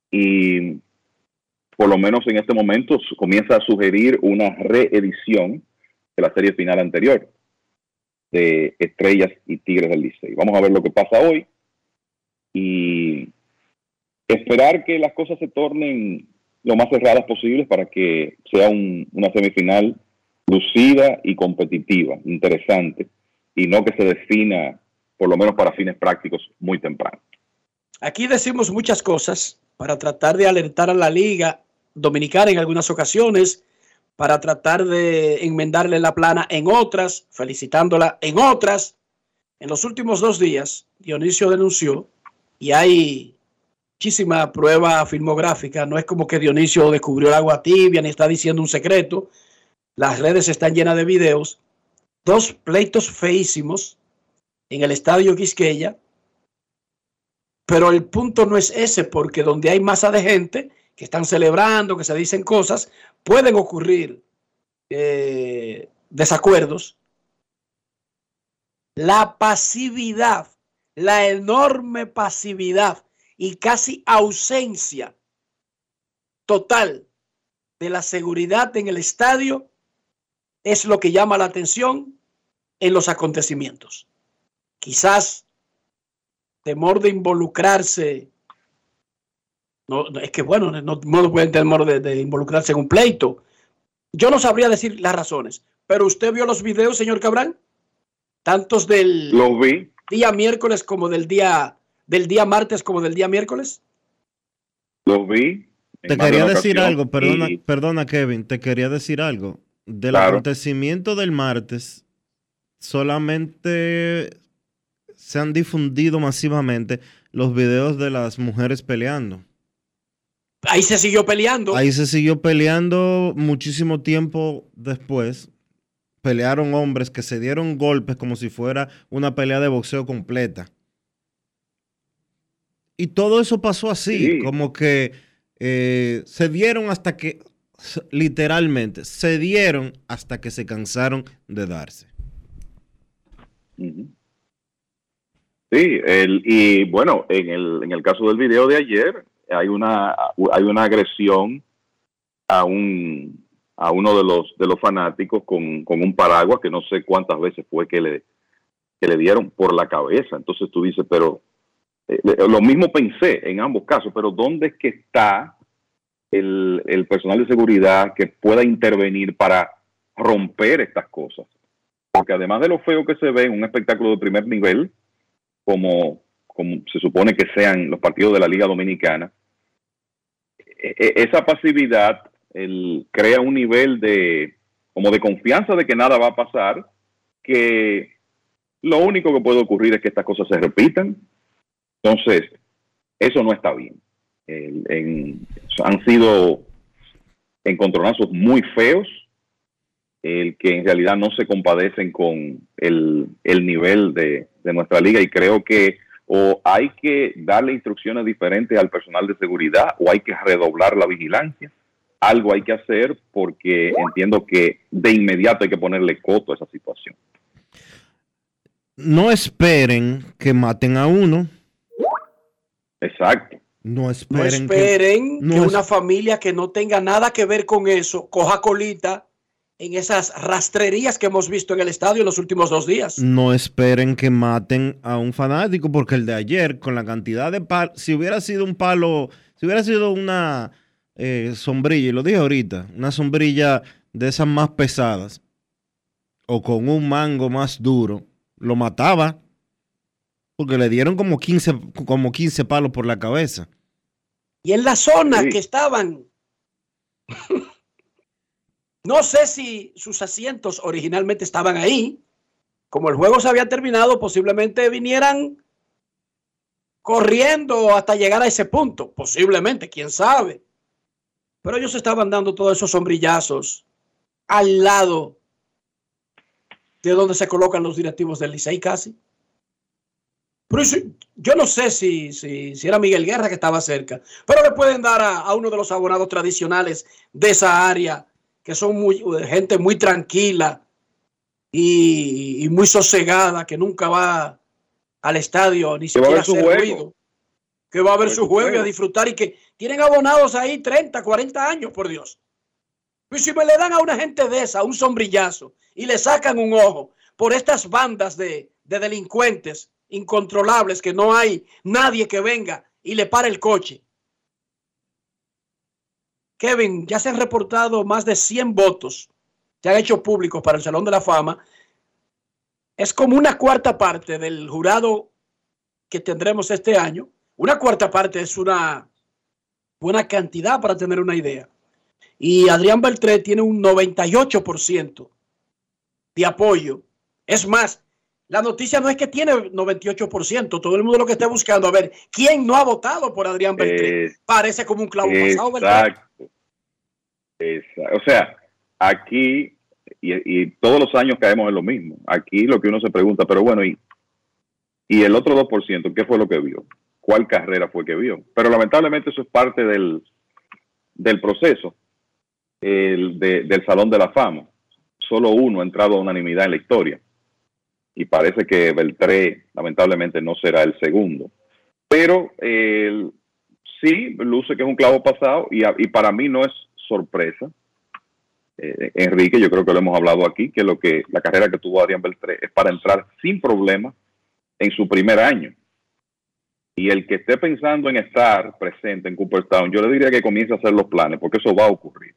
y 0.10 0.80
por 1.78 1.90
lo 1.90 1.98
menos 1.98 2.22
en 2.28 2.38
este 2.38 2.54
momento 2.54 2.98
comienza 3.18 3.56
a 3.56 3.62
sugerir 3.62 4.20
una 4.22 4.50
reedición 4.56 5.64
de 6.16 6.22
la 6.22 6.34
serie 6.34 6.54
final 6.54 6.80
anterior 6.80 7.30
de 8.32 8.76
Estrellas 8.80 9.32
y 9.46 9.58
Tigres 9.58 9.90
del 9.90 10.02
Licey. 10.02 10.34
Vamos 10.36 10.58
a 10.58 10.62
ver 10.62 10.72
lo 10.72 10.82
que 10.82 10.92
pasa 10.92 11.20
hoy 11.20 11.46
y 12.54 13.30
esperar 14.28 14.84
que 14.84 15.00
las 15.00 15.14
cosas 15.14 15.40
se 15.40 15.48
tornen 15.48 16.28
lo 16.64 16.76
más 16.76 16.88
cerradas 16.90 17.26
posibles 17.26 17.68
para 17.68 17.86
que 17.86 18.38
sea 18.52 18.70
un- 18.70 19.08
una 19.14 19.32
semifinal 19.32 19.96
lucida 20.48 21.20
y 21.24 21.36
competitiva, 21.36 22.18
interesante, 22.26 23.08
y 23.56 23.68
no 23.68 23.84
que 23.84 23.96
se 23.98 24.06
defina, 24.06 24.80
por 25.18 25.30
lo 25.30 25.38
menos 25.38 25.56
para 25.56 25.72
fines 25.72 25.96
prácticos, 25.96 26.52
muy 26.60 26.80
temprano. 26.80 27.20
Aquí 28.02 28.26
decimos 28.26 28.72
muchas 28.72 29.04
cosas 29.04 29.60
para 29.78 30.00
tratar 30.00 30.36
de 30.36 30.48
alertar 30.48 30.90
a 30.90 30.96
la 30.96 31.12
liga 31.12 31.62
dominicana 31.94 32.50
en 32.50 32.58
algunas 32.58 32.90
ocasiones, 32.90 33.64
para 34.16 34.40
tratar 34.40 34.86
de 34.86 35.46
enmendarle 35.46 36.00
la 36.00 36.16
plana 36.16 36.48
en 36.50 36.68
otras, 36.68 37.26
felicitándola 37.30 38.18
en 38.22 38.40
otras. 38.40 38.96
En 39.60 39.70
los 39.70 39.86
últimos 39.86 40.20
dos 40.20 40.40
días, 40.40 40.88
Dionisio 40.98 41.50
denunció, 41.50 42.08
y 42.58 42.72
hay 42.72 43.36
muchísima 43.96 44.52
prueba 44.52 45.06
filmográfica, 45.06 45.86
no 45.86 46.00
es 46.00 46.06
como 46.06 46.26
que 46.26 46.40
Dionisio 46.40 46.90
descubrió 46.90 47.30
el 47.30 47.36
agua 47.36 47.62
tibia 47.62 48.02
ni 48.02 48.10
está 48.10 48.28
diciendo 48.28 48.64
un 48.64 48.68
secreto, 48.68 49.30
las 49.96 50.20
redes 50.20 50.50
están 50.50 50.74
llenas 50.74 50.96
de 50.96 51.06
videos, 51.06 51.60
dos 52.26 52.54
pleitos 52.54 53.12
feísimos 53.12 53.98
en 54.70 54.82
el 54.82 54.92
estadio 54.92 55.36
Quisqueya, 55.36 55.98
pero 57.72 57.90
el 57.90 58.04
punto 58.04 58.46
no 58.46 58.58
es 58.58 58.70
ese, 58.72 59.06
porque 59.06 59.44
donde 59.44 59.70
hay 59.70 59.80
masa 59.80 60.12
de 60.12 60.22
gente 60.22 60.72
que 60.94 61.06
están 61.06 61.24
celebrando, 61.24 61.96
que 61.96 62.04
se 62.04 62.14
dicen 62.14 62.44
cosas, 62.44 62.92
pueden 63.24 63.56
ocurrir 63.56 64.22
eh, 64.90 65.90
desacuerdos. 66.10 66.98
La 68.94 69.38
pasividad, 69.38 70.52
la 70.96 71.30
enorme 71.30 72.08
pasividad 72.08 73.06
y 73.38 73.56
casi 73.56 74.04
ausencia 74.06 75.16
total 76.46 77.08
de 77.80 77.90
la 77.90 78.02
seguridad 78.02 78.76
en 78.76 78.90
el 78.90 78.98
estadio 78.98 79.72
es 80.66 80.84
lo 80.84 81.00
que 81.00 81.14
llama 81.14 81.38
la 81.38 81.46
atención 81.46 82.20
en 82.82 82.94
los 82.94 83.08
acontecimientos. 83.08 84.10
Quizás 84.80 85.46
temor 86.64 87.00
de 87.00 87.10
involucrarse. 87.10 88.30
No, 89.88 90.10
no, 90.10 90.20
es 90.20 90.32
que 90.32 90.42
bueno, 90.42 90.72
no, 90.72 90.82
no 90.82 91.32
pueden 91.32 91.52
tener 91.52 91.64
temor 91.64 91.86
de, 91.86 92.00
de 92.00 92.20
involucrarse 92.22 92.72
en 92.72 92.80
un 92.80 92.88
pleito. 92.88 93.44
Yo 94.14 94.30
no 94.30 94.40
sabría 94.40 94.70
decir 94.70 95.00
las 95.00 95.16
razones, 95.16 95.64
pero 95.88 96.06
usted 96.06 96.32
vio 96.34 96.46
los 96.46 96.64
videos, 96.64 96.98
señor 96.98 97.20
Cabral, 97.20 97.58
tantos 98.44 98.88
del 98.88 99.32
Los 99.32 99.60
vi. 99.60 99.92
día 100.10 100.32
miércoles 100.32 100.84
como 100.84 101.10
del 101.10 101.28
día 101.28 101.78
del 102.08 102.28
día 102.28 102.46
martes 102.46 102.84
como 102.84 103.02
del 103.02 103.14
día 103.14 103.28
miércoles. 103.28 103.82
Los 105.06 105.28
vi. 105.28 105.68
Te 106.02 106.18
quería 106.18 106.46
decir 106.46 106.80
algo, 106.80 107.10
perdona, 107.10 107.50
y- 107.50 107.58
perdona 107.58 108.06
Kevin, 108.06 108.46
te 108.46 108.60
quería 108.60 108.90
decir 108.90 109.22
algo. 109.22 109.60
Del 109.86 110.12
Claro. 110.12 110.30
acontecimiento 110.38 111.16
del 111.16 111.32
martes, 111.32 112.06
solamente 112.80 114.41
se 115.32 115.40
han 115.40 115.54
difundido 115.54 116.20
masivamente 116.20 117.00
los 117.32 117.56
videos 117.56 117.98
de 117.98 118.10
las 118.10 118.38
mujeres 118.38 118.84
peleando. 118.84 119.46
Ahí 120.64 120.84
se 120.84 120.98
siguió 120.98 121.26
peleando. 121.26 121.74
Ahí 121.74 121.94
se 121.94 122.06
siguió 122.06 122.42
peleando 122.42 123.34
muchísimo 123.38 124.02
tiempo 124.02 124.70
después. 124.76 125.50
Pelearon 126.22 126.74
hombres 126.74 127.10
que 127.10 127.22
se 127.22 127.40
dieron 127.40 127.78
golpes 127.78 128.18
como 128.18 128.36
si 128.36 128.50
fuera 128.50 128.90
una 129.10 129.34
pelea 129.34 129.62
de 129.62 129.70
boxeo 129.70 130.06
completa. 130.06 130.68
Y 132.98 133.08
todo 133.08 133.40
eso 133.40 133.62
pasó 133.62 133.90
así, 133.90 134.18
Sí. 134.34 134.40
como 134.44 134.74
que 134.74 135.14
eh, 135.60 136.24
se 136.26 136.50
dieron 136.50 136.90
hasta 136.90 137.16
que, 137.16 137.40
literalmente, 138.12 139.06
se 139.06 139.40
dieron 139.40 139.94
hasta 140.10 140.42
que 140.42 140.52
se 140.52 140.66
cansaron 140.66 141.24
de 141.48 141.68
darse. 141.68 142.08
Sí, 145.72 146.02
el, 146.06 146.42
y 146.44 146.84
bueno, 146.90 147.26
en 147.30 147.50
el, 147.50 147.84
en 147.84 147.92
el 147.94 148.04
caso 148.04 148.28
del 148.28 148.38
video 148.38 148.68
de 148.68 148.76
ayer, 148.76 149.24
hay 149.50 149.70
una, 149.70 150.16
hay 150.52 150.64
una 150.64 150.84
agresión 150.84 151.64
a 152.48 152.66
un 152.66 153.46
a 153.78 153.92
uno 153.92 154.16
de 154.16 154.24
los 154.24 154.54
de 154.60 154.68
los 154.68 154.80
fanáticos 154.80 155.44
con, 155.44 155.84
con 155.86 156.04
un 156.04 156.14
paraguas 156.14 156.60
que 156.62 156.70
no 156.70 156.82
sé 156.82 157.04
cuántas 157.04 157.40
veces 157.40 157.66
fue 157.70 157.88
que 157.88 158.02
le 158.02 158.24
que 159.00 159.08
le 159.08 159.18
dieron 159.18 159.50
por 159.50 159.74
la 159.74 159.88
cabeza. 159.88 160.36
Entonces 160.36 160.70
tú 160.72 160.84
dices, 160.84 161.06
pero 161.10 161.42
eh, 162.08 162.20
lo 162.48 162.62
mismo 162.62 162.92
pensé 162.92 163.50
en 163.50 163.62
ambos 163.62 163.84
casos, 163.86 164.12
pero 164.14 164.30
¿dónde 164.30 164.68
es 164.68 164.78
que 164.78 164.90
está 164.90 165.58
el, 166.30 166.84
el 166.86 167.08
personal 167.08 167.40
de 167.40 167.48
seguridad 167.48 168.14
que 168.14 168.28
pueda 168.28 168.64
intervenir 168.64 169.36
para 169.36 169.72
romper 170.16 170.82
estas 170.82 171.08
cosas? 171.08 171.48
Porque 172.12 172.34
además 172.34 172.62
de 172.62 172.68
lo 172.68 172.80
feo 172.80 173.06
que 173.06 173.16
se 173.16 173.32
ve 173.32 173.44
en 173.44 173.54
un 173.54 173.64
espectáculo 173.64 174.12
de 174.12 174.18
primer 174.18 174.46
nivel, 174.46 174.92
como, 175.72 176.22
como 176.48 176.82
se 176.92 177.00
supone 177.00 177.34
que 177.34 177.48
sean 177.56 177.90
los 177.90 178.00
partidos 178.02 178.34
de 178.34 178.40
la 178.42 178.48
Liga 178.48 178.68
Dominicana, 178.68 179.32
e- 180.60 180.96
e- 180.98 181.14
esa 181.16 181.46
pasividad 181.46 182.20
crea 183.12 183.40
un 183.40 183.54
nivel 183.54 184.02
de 184.02 184.56
como 184.92 185.10
de 185.10 185.22
confianza 185.22 185.74
de 185.78 185.86
que 185.86 185.96
nada 185.96 186.18
va 186.18 186.28
a 186.28 186.36
pasar, 186.36 186.86
que 187.42 188.18
lo 188.82 188.98
único 188.98 189.34
que 189.34 189.40
puede 189.40 189.62
ocurrir 189.62 189.94
es 189.94 190.02
que 190.02 190.10
estas 190.10 190.26
cosas 190.26 190.50
se 190.50 190.60
repitan. 190.60 191.16
Entonces, 192.04 192.52
eso 193.18 193.42
no 193.42 193.54
está 193.54 193.74
bien. 193.74 193.96
Han 195.86 196.04
sido 196.04 196.64
encontronazos 197.64 198.30
muy 198.32 198.62
feos, 198.76 199.08
el 200.24 200.56
que 200.58 200.78
en 200.78 200.86
realidad 200.86 201.16
no 201.18 201.32
se 201.32 201.46
compadecen 201.48 202.12
con 202.12 202.60
el, 202.78 203.28
el 203.44 203.66
nivel 203.66 204.14
de, 204.14 204.48
de 204.64 204.74
nuestra 204.74 205.00
liga 205.02 205.20
y 205.20 205.28
creo 205.28 205.64
que 205.64 205.98
o 206.28 206.62
hay 206.64 206.90
que 207.02 207.34
darle 207.36 207.74
instrucciones 207.74 208.24
diferentes 208.26 208.78
al 208.80 208.90
personal 208.90 209.28
de 209.28 209.36
seguridad 209.36 209.96
o 210.00 210.10
hay 210.10 210.22
que 210.22 210.34
redoblar 210.46 210.96
la 210.96 211.06
vigilancia. 211.06 211.72
Algo 212.22 212.54
hay 212.54 212.62
que 212.62 212.72
hacer 212.72 213.18
porque 213.32 213.90
entiendo 213.98 214.46
que 214.46 214.80
de 214.92 215.12
inmediato 215.12 215.64
hay 215.64 215.70
que 215.70 215.78
ponerle 215.78 216.22
coto 216.22 216.52
a 216.52 216.56
esa 216.56 216.68
situación. 216.68 217.16
No 218.96 219.32
esperen 219.32 220.24
que 220.38 220.54
maten 220.54 220.96
a 220.98 221.08
uno. 221.08 221.48
Exacto. 223.02 223.58
No 223.84 224.04
No 224.04 224.12
esperen, 224.12 224.46
esperen 224.64 225.40
que, 225.40 225.46
no 225.46 225.56
es- 225.66 225.72
una 225.74 225.84
familia 225.84 226.40
que 226.40 226.54
no 226.54 226.70
tenga 226.70 227.02
nada 227.02 227.32
que 227.34 227.46
ver 227.46 227.66
con 227.66 227.88
eso 227.88 228.30
coja 228.30 228.62
colita 228.62 229.28
en 229.82 229.96
esas 229.96 230.32
rastrerías 230.40 231.18
que 231.18 231.26
hemos 231.26 231.50
visto 231.50 231.74
en 231.74 231.80
el 231.80 231.88
estadio 231.88 232.22
en 232.22 232.28
los 232.28 232.38
últimos 232.38 232.70
dos 232.70 232.86
días. 232.86 233.18
no 233.18 233.52
esperen 233.52 234.16
que 234.16 234.30
maten 234.30 235.00
a 235.02 235.18
un 235.18 235.34
fanático, 235.34 235.92
porque 235.92 236.14
el 236.14 236.28
de 236.28 236.36
ayer, 236.36 236.78
con 236.78 236.94
la 236.94 237.04
cantidad 237.04 237.52
de 237.52 237.62
palos, 237.62 238.00
si 238.00 238.14
hubiera 238.14 238.42
sido 238.42 238.64
un 238.64 238.76
palo, 238.76 239.32
si 239.56 239.66
hubiera 239.66 239.84
sido 239.84 240.12
una 240.12 240.72
eh, 241.16 241.54
sombrilla, 241.56 242.10
y 242.10 242.12
lo 242.12 242.22
dije 242.22 242.38
ahorita, 242.38 242.90
una 242.96 243.12
sombrilla 243.12 243.82
de 244.14 244.28
esas 244.28 244.46
más 244.46 244.70
pesadas, 244.70 245.42
o 246.46 246.62
con 246.62 246.88
un 246.88 247.10
mango 247.10 247.50
más 247.50 247.82
duro, 247.82 248.28
lo 248.58 248.76
mataba, 248.76 249.42
porque 250.58 250.78
le 250.78 250.90
dieron 250.90 251.16
como 251.16 251.40
15, 251.40 251.74
como 252.06 252.32
15 252.32 252.66
palos 252.66 252.92
por 252.92 253.08
la 253.08 253.18
cabeza. 253.18 253.68
Y 254.62 254.74
en 254.74 254.84
la 254.84 254.96
zona 254.96 255.42
que 255.50 255.58
estaban, 255.58 256.28
no 259.04 259.24
sé 259.24 259.48
si 259.48 259.94
sus 259.96 260.22
asientos 260.22 260.80
originalmente 260.84 261.44
estaban 261.44 261.78
ahí. 261.78 262.24
Como 262.90 263.10
el 263.10 263.16
juego 263.16 263.40
se 263.40 263.50
había 263.50 263.68
terminado, 263.70 264.20
posiblemente 264.20 264.90
vinieran 264.90 265.58
corriendo 267.02 267.96
hasta 267.96 268.16
llegar 268.16 268.42
a 268.42 268.48
ese 268.48 268.66
punto. 268.66 269.12
Posiblemente, 269.12 269.90
quién 269.90 270.12
sabe. 270.12 270.62
Pero 271.62 271.78
ellos 271.78 271.96
estaban 271.96 272.30
dando 272.30 272.54
todos 272.54 272.78
esos 272.78 272.92
sombrillazos 272.92 273.86
al 274.48 274.84
lado 274.84 275.38
de 277.02 277.12
donde 277.12 277.34
se 277.34 277.48
colocan 277.48 277.84
los 277.84 277.96
directivos 277.96 278.40
del 278.40 278.52
Licey 278.52 278.80
casi. 278.80 279.16
Yo 281.36 281.56
no 281.56 281.68
sé 281.68 281.92
si, 281.92 282.32
si, 282.32 282.76
si 282.76 282.88
era 282.88 283.00
Miguel 283.00 283.26
Guerra 283.26 283.50
que 283.50 283.56
estaba 283.56 283.82
cerca, 283.82 284.22
pero 284.46 284.64
le 284.64 284.72
pueden 284.72 285.02
dar 285.02 285.22
a 285.22 285.54
uno 285.54 285.70
de 285.70 285.76
los 285.76 285.92
abonados 285.92 286.30
tradicionales 286.30 287.06
de 287.34 287.50
esa 287.50 287.90
área, 287.90 288.26
que 288.64 288.76
son 288.76 289.00
muy, 289.00 289.24
gente 289.48 289.78
muy 289.78 289.96
tranquila 289.96 290.86
y, 291.72 292.64
y 292.64 292.70
muy 292.70 292.88
sosegada, 292.88 293.66
que 293.66 293.78
nunca 293.78 294.10
va 294.10 294.60
al 295.22 295.38
estadio 295.38 295.98
ni 295.98 296.10
Que 296.10 296.20
va 296.20 296.28
a 296.28 296.30
siquiera 296.30 296.42
a 296.42 296.44
su 296.46 296.52
hacer 296.52 296.64
juego. 296.64 296.80
ruido, 296.80 297.14
que 297.90 298.02
va 298.02 298.14
a 298.14 298.18
ver 298.18 298.30
su 298.30 298.48
juego 298.48 298.76
y 298.76 298.80
a 298.80 298.84
disfrutar 298.84 299.28
y 299.28 299.34
que 299.34 299.58
tienen 299.78 300.02
abonados 300.02 300.56
ahí 300.56 300.80
30, 300.80 301.24
40 301.24 301.70
años, 301.70 301.92
por 301.92 302.08
Dios. 302.08 302.40
Y 303.30 303.40
si 303.40 303.54
me 303.54 303.66
le 303.66 303.78
dan 303.78 303.94
a 303.94 304.00
una 304.00 304.16
gente 304.16 304.48
de 304.50 304.64
esa 304.64 304.84
un 304.84 304.94
sombrillazo 304.94 305.74
y 305.96 306.06
le 306.06 306.18
sacan 306.18 306.60
un 306.60 306.74
ojo 306.74 307.12
por 307.36 307.54
estas 307.54 307.90
bandas 307.90 308.36
de, 308.36 308.72
de 308.84 309.00
delincuentes 309.00 309.90
incontrolables 310.10 311.02
que 311.02 311.14
no 311.14 311.34
hay 311.34 311.66
nadie 311.84 312.28
que 312.28 312.42
venga 312.42 312.84
y 313.02 313.16
le 313.16 313.26
pare 313.26 313.48
el 313.48 313.60
coche. 313.60 314.02
Kevin, 316.62 317.08
ya 317.08 317.18
se 317.18 317.28
han 317.28 317.40
reportado 317.40 318.04
más 318.04 318.24
de 318.24 318.36
100 318.36 318.76
votos, 318.76 319.28
se 319.82 319.90
han 319.90 319.98
hecho 319.98 320.22
públicos 320.22 320.62
para 320.62 320.78
el 320.78 320.84
Salón 320.84 321.04
de 321.04 321.10
la 321.10 321.20
Fama. 321.20 321.58
Es 322.96 323.16
como 323.16 323.36
una 323.36 323.58
cuarta 323.58 323.98
parte 323.98 324.38
del 324.38 324.70
jurado 324.70 325.32
que 326.08 326.20
tendremos 326.20 326.70
este 326.70 326.96
año. 326.96 327.28
Una 327.56 327.80
cuarta 327.80 328.12
parte 328.12 328.42
es 328.42 328.60
una 328.60 329.10
buena 330.00 330.28
cantidad 330.28 330.80
para 330.80 330.96
tener 330.96 331.20
una 331.20 331.34
idea. 331.34 331.68
Y 332.38 332.70
Adrián 332.70 333.02
Beltré 333.02 333.40
tiene 333.40 333.64
un 333.64 333.82
98% 333.82 335.30
de 336.36 336.46
apoyo. 336.46 337.02
Es 337.48 337.66
más, 337.66 338.04
la 338.50 338.62
noticia 338.62 339.00
no 339.00 339.10
es 339.10 339.18
que 339.18 339.26
tiene 339.26 339.52
98%, 339.54 340.80
todo 340.80 340.96
el 340.96 341.04
mundo 341.04 341.18
lo 341.18 341.26
que 341.26 341.32
está 341.32 341.48
buscando, 341.48 341.88
a 341.88 341.92
ver, 341.92 342.12
¿quién 342.30 342.68
no 342.68 342.76
ha 342.76 342.84
votado 342.84 343.34
por 343.34 343.48
Adrián 343.48 343.76
Beltré? 343.76 344.36
Parece 344.46 344.86
como 344.86 345.02
un 345.02 345.10
clavo 345.10 345.32
pasado, 345.32 345.72
Beltré. 345.72 346.22
O 348.14 348.20
sea, 348.26 348.56
aquí, 349.00 349.76
y, 350.22 350.62
y 350.62 350.72
todos 350.80 351.00
los 351.00 351.16
años 351.16 351.38
caemos 351.40 351.68
en 351.70 351.76
lo 351.76 351.82
mismo. 351.82 352.18
Aquí 352.28 352.66
lo 352.66 352.80
que 352.80 352.90
uno 352.90 353.00
se 353.00 353.12
pregunta, 353.12 353.46
pero 353.46 353.62
bueno, 353.62 353.84
¿y, 353.84 353.98
y 355.08 355.24
el 355.24 355.36
otro 355.36 355.56
2%, 355.56 356.14
qué 356.14 356.26
fue 356.26 356.38
lo 356.38 356.48
que 356.48 356.60
vio? 356.60 356.86
¿Cuál 357.20 357.48
carrera 357.48 357.88
fue 357.90 358.06
que 358.06 358.16
vio? 358.16 358.44
Pero 358.56 358.70
lamentablemente 358.70 359.30
eso 359.30 359.42
es 359.44 359.48
parte 359.48 359.84
del, 359.84 360.22
del 361.14 361.40
proceso 361.42 361.96
el 362.82 363.38
de- 363.40 363.64
del 363.64 363.86
Salón 363.86 364.10
de 364.10 364.18
la 364.18 364.30
Fama. 364.32 364.66
Solo 365.20 365.50
uno 365.52 365.80
ha 365.82 365.84
entrado 365.84 366.16
a 366.16 366.20
unanimidad 366.20 366.66
en 366.66 366.72
la 366.72 366.78
historia. 366.78 367.20
Y 368.16 368.26
parece 368.26 368.66
que 368.66 368.92
Beltré, 368.92 369.66
lamentablemente, 369.74 370.42
no 370.42 370.56
será 370.56 370.82
el 370.84 370.98
segundo. 371.00 371.52
Pero 372.10 372.52
eh, 372.58 373.30
sí, 374.02 374.36
luce 374.40 374.76
que 374.76 374.82
es 374.84 374.90
un 374.90 374.96
clavo 374.96 375.22
pasado 375.22 375.68
y, 375.70 375.84
y 376.00 376.08
para 376.08 376.32
mí 376.32 376.50
no 376.50 376.62
es 376.62 376.72
sorpresa. 377.12 377.70
Eh, 378.78 379.12
Enrique, 379.16 379.60
yo 379.60 379.70
creo 379.70 379.84
que 379.86 379.94
lo 379.94 380.00
hemos 380.00 380.16
hablado 380.18 380.48
aquí, 380.48 380.72
que 380.72 380.84
lo 380.84 380.98
que 380.98 381.24
la 381.28 381.42
carrera 381.42 381.70
que 381.70 381.78
tuvo 381.78 382.02
Adrián 382.02 382.22
Beltré 382.22 382.58
es 382.62 382.72
para 382.72 382.90
entrar 382.90 383.28
sin 383.42 383.60
problema 383.60 384.14
en 384.80 384.92
su 384.92 385.08
primer 385.08 385.40
año. 385.40 385.74
Y 386.96 387.10
el 387.10 387.26
que 387.28 387.36
esté 387.36 387.58
pensando 387.58 388.10
en 388.10 388.18
estar 388.18 388.78
presente 388.78 389.28
en 389.30 389.36
Cooperstown, 389.36 389.92
yo 389.92 390.02
le 390.02 390.12
diría 390.12 390.32
que 390.32 390.42
comience 390.42 390.74
a 390.74 390.78
hacer 390.78 390.94
los 390.94 391.06
planes, 391.08 391.40
porque 391.40 391.58
eso 391.60 391.76
va 391.76 391.86
a 391.86 391.92
ocurrir. 391.92 392.34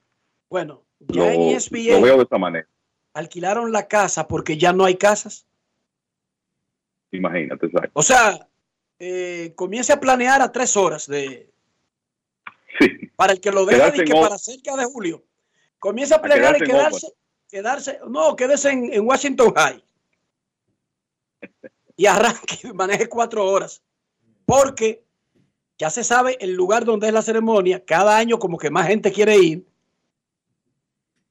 Bueno, 0.51 0.83
Lo, 1.09 1.15
ya 1.15 1.35
en 1.35 1.41
E 1.41 1.51
lo 1.53 1.57
ESPN 1.57 2.03
veo 2.03 2.17
de 2.17 2.23
esta 2.25 2.39
manera. 2.39 2.67
alquilaron 3.15 3.73
la 3.73 3.87
casa 3.89 4.27
porque 4.29 4.57
ya 4.59 4.73
no 4.73 4.85
hay 4.85 4.97
casas. 4.97 5.47
Imagínate, 7.13 7.67
exacto. 7.67 7.91
O 7.95 8.03
sea, 8.03 8.49
eh, 8.99 9.53
comience 9.57 9.93
a 9.93 10.01
planear 10.01 10.43
a 10.43 10.51
tres 10.53 10.77
horas 10.77 11.07
de 11.07 11.51
para 13.16 13.32
el 13.32 13.41
que 13.41 13.51
lo 13.51 13.65
deja 13.65 13.89
y 13.89 14.05
que 14.05 14.12
para 14.12 14.39
cerca 14.39 14.77
de 14.77 14.85
julio. 14.85 15.24
Comience 15.78 16.15
a 16.15 16.23
planear 16.23 16.57
y 16.57 16.65
quedarse 16.65 17.09
quedarse, 17.49 17.95
quedarse, 17.95 18.01
no, 18.09 18.35
quédese 18.36 18.70
en, 18.70 18.93
en 18.93 19.07
Washington 19.07 19.53
High. 19.55 19.85
Y 21.97 22.07
arranque, 22.07 22.59
y 22.65 22.73
maneje 22.73 23.09
cuatro 23.09 23.47
horas. 23.47 23.81
Porque 24.45 25.05
ya 25.78 25.91
se 25.91 26.03
sabe 26.03 26.36
el 26.41 26.53
lugar 26.55 26.85
donde 26.85 27.07
es 27.07 27.12
la 27.12 27.23
ceremonia. 27.23 27.85
Cada 27.85 28.16
año 28.16 28.41
como 28.41 28.59
que 28.59 28.69
más 28.69 28.89
gente 28.89 29.12
quiere 29.12 29.39
ir. 29.39 29.66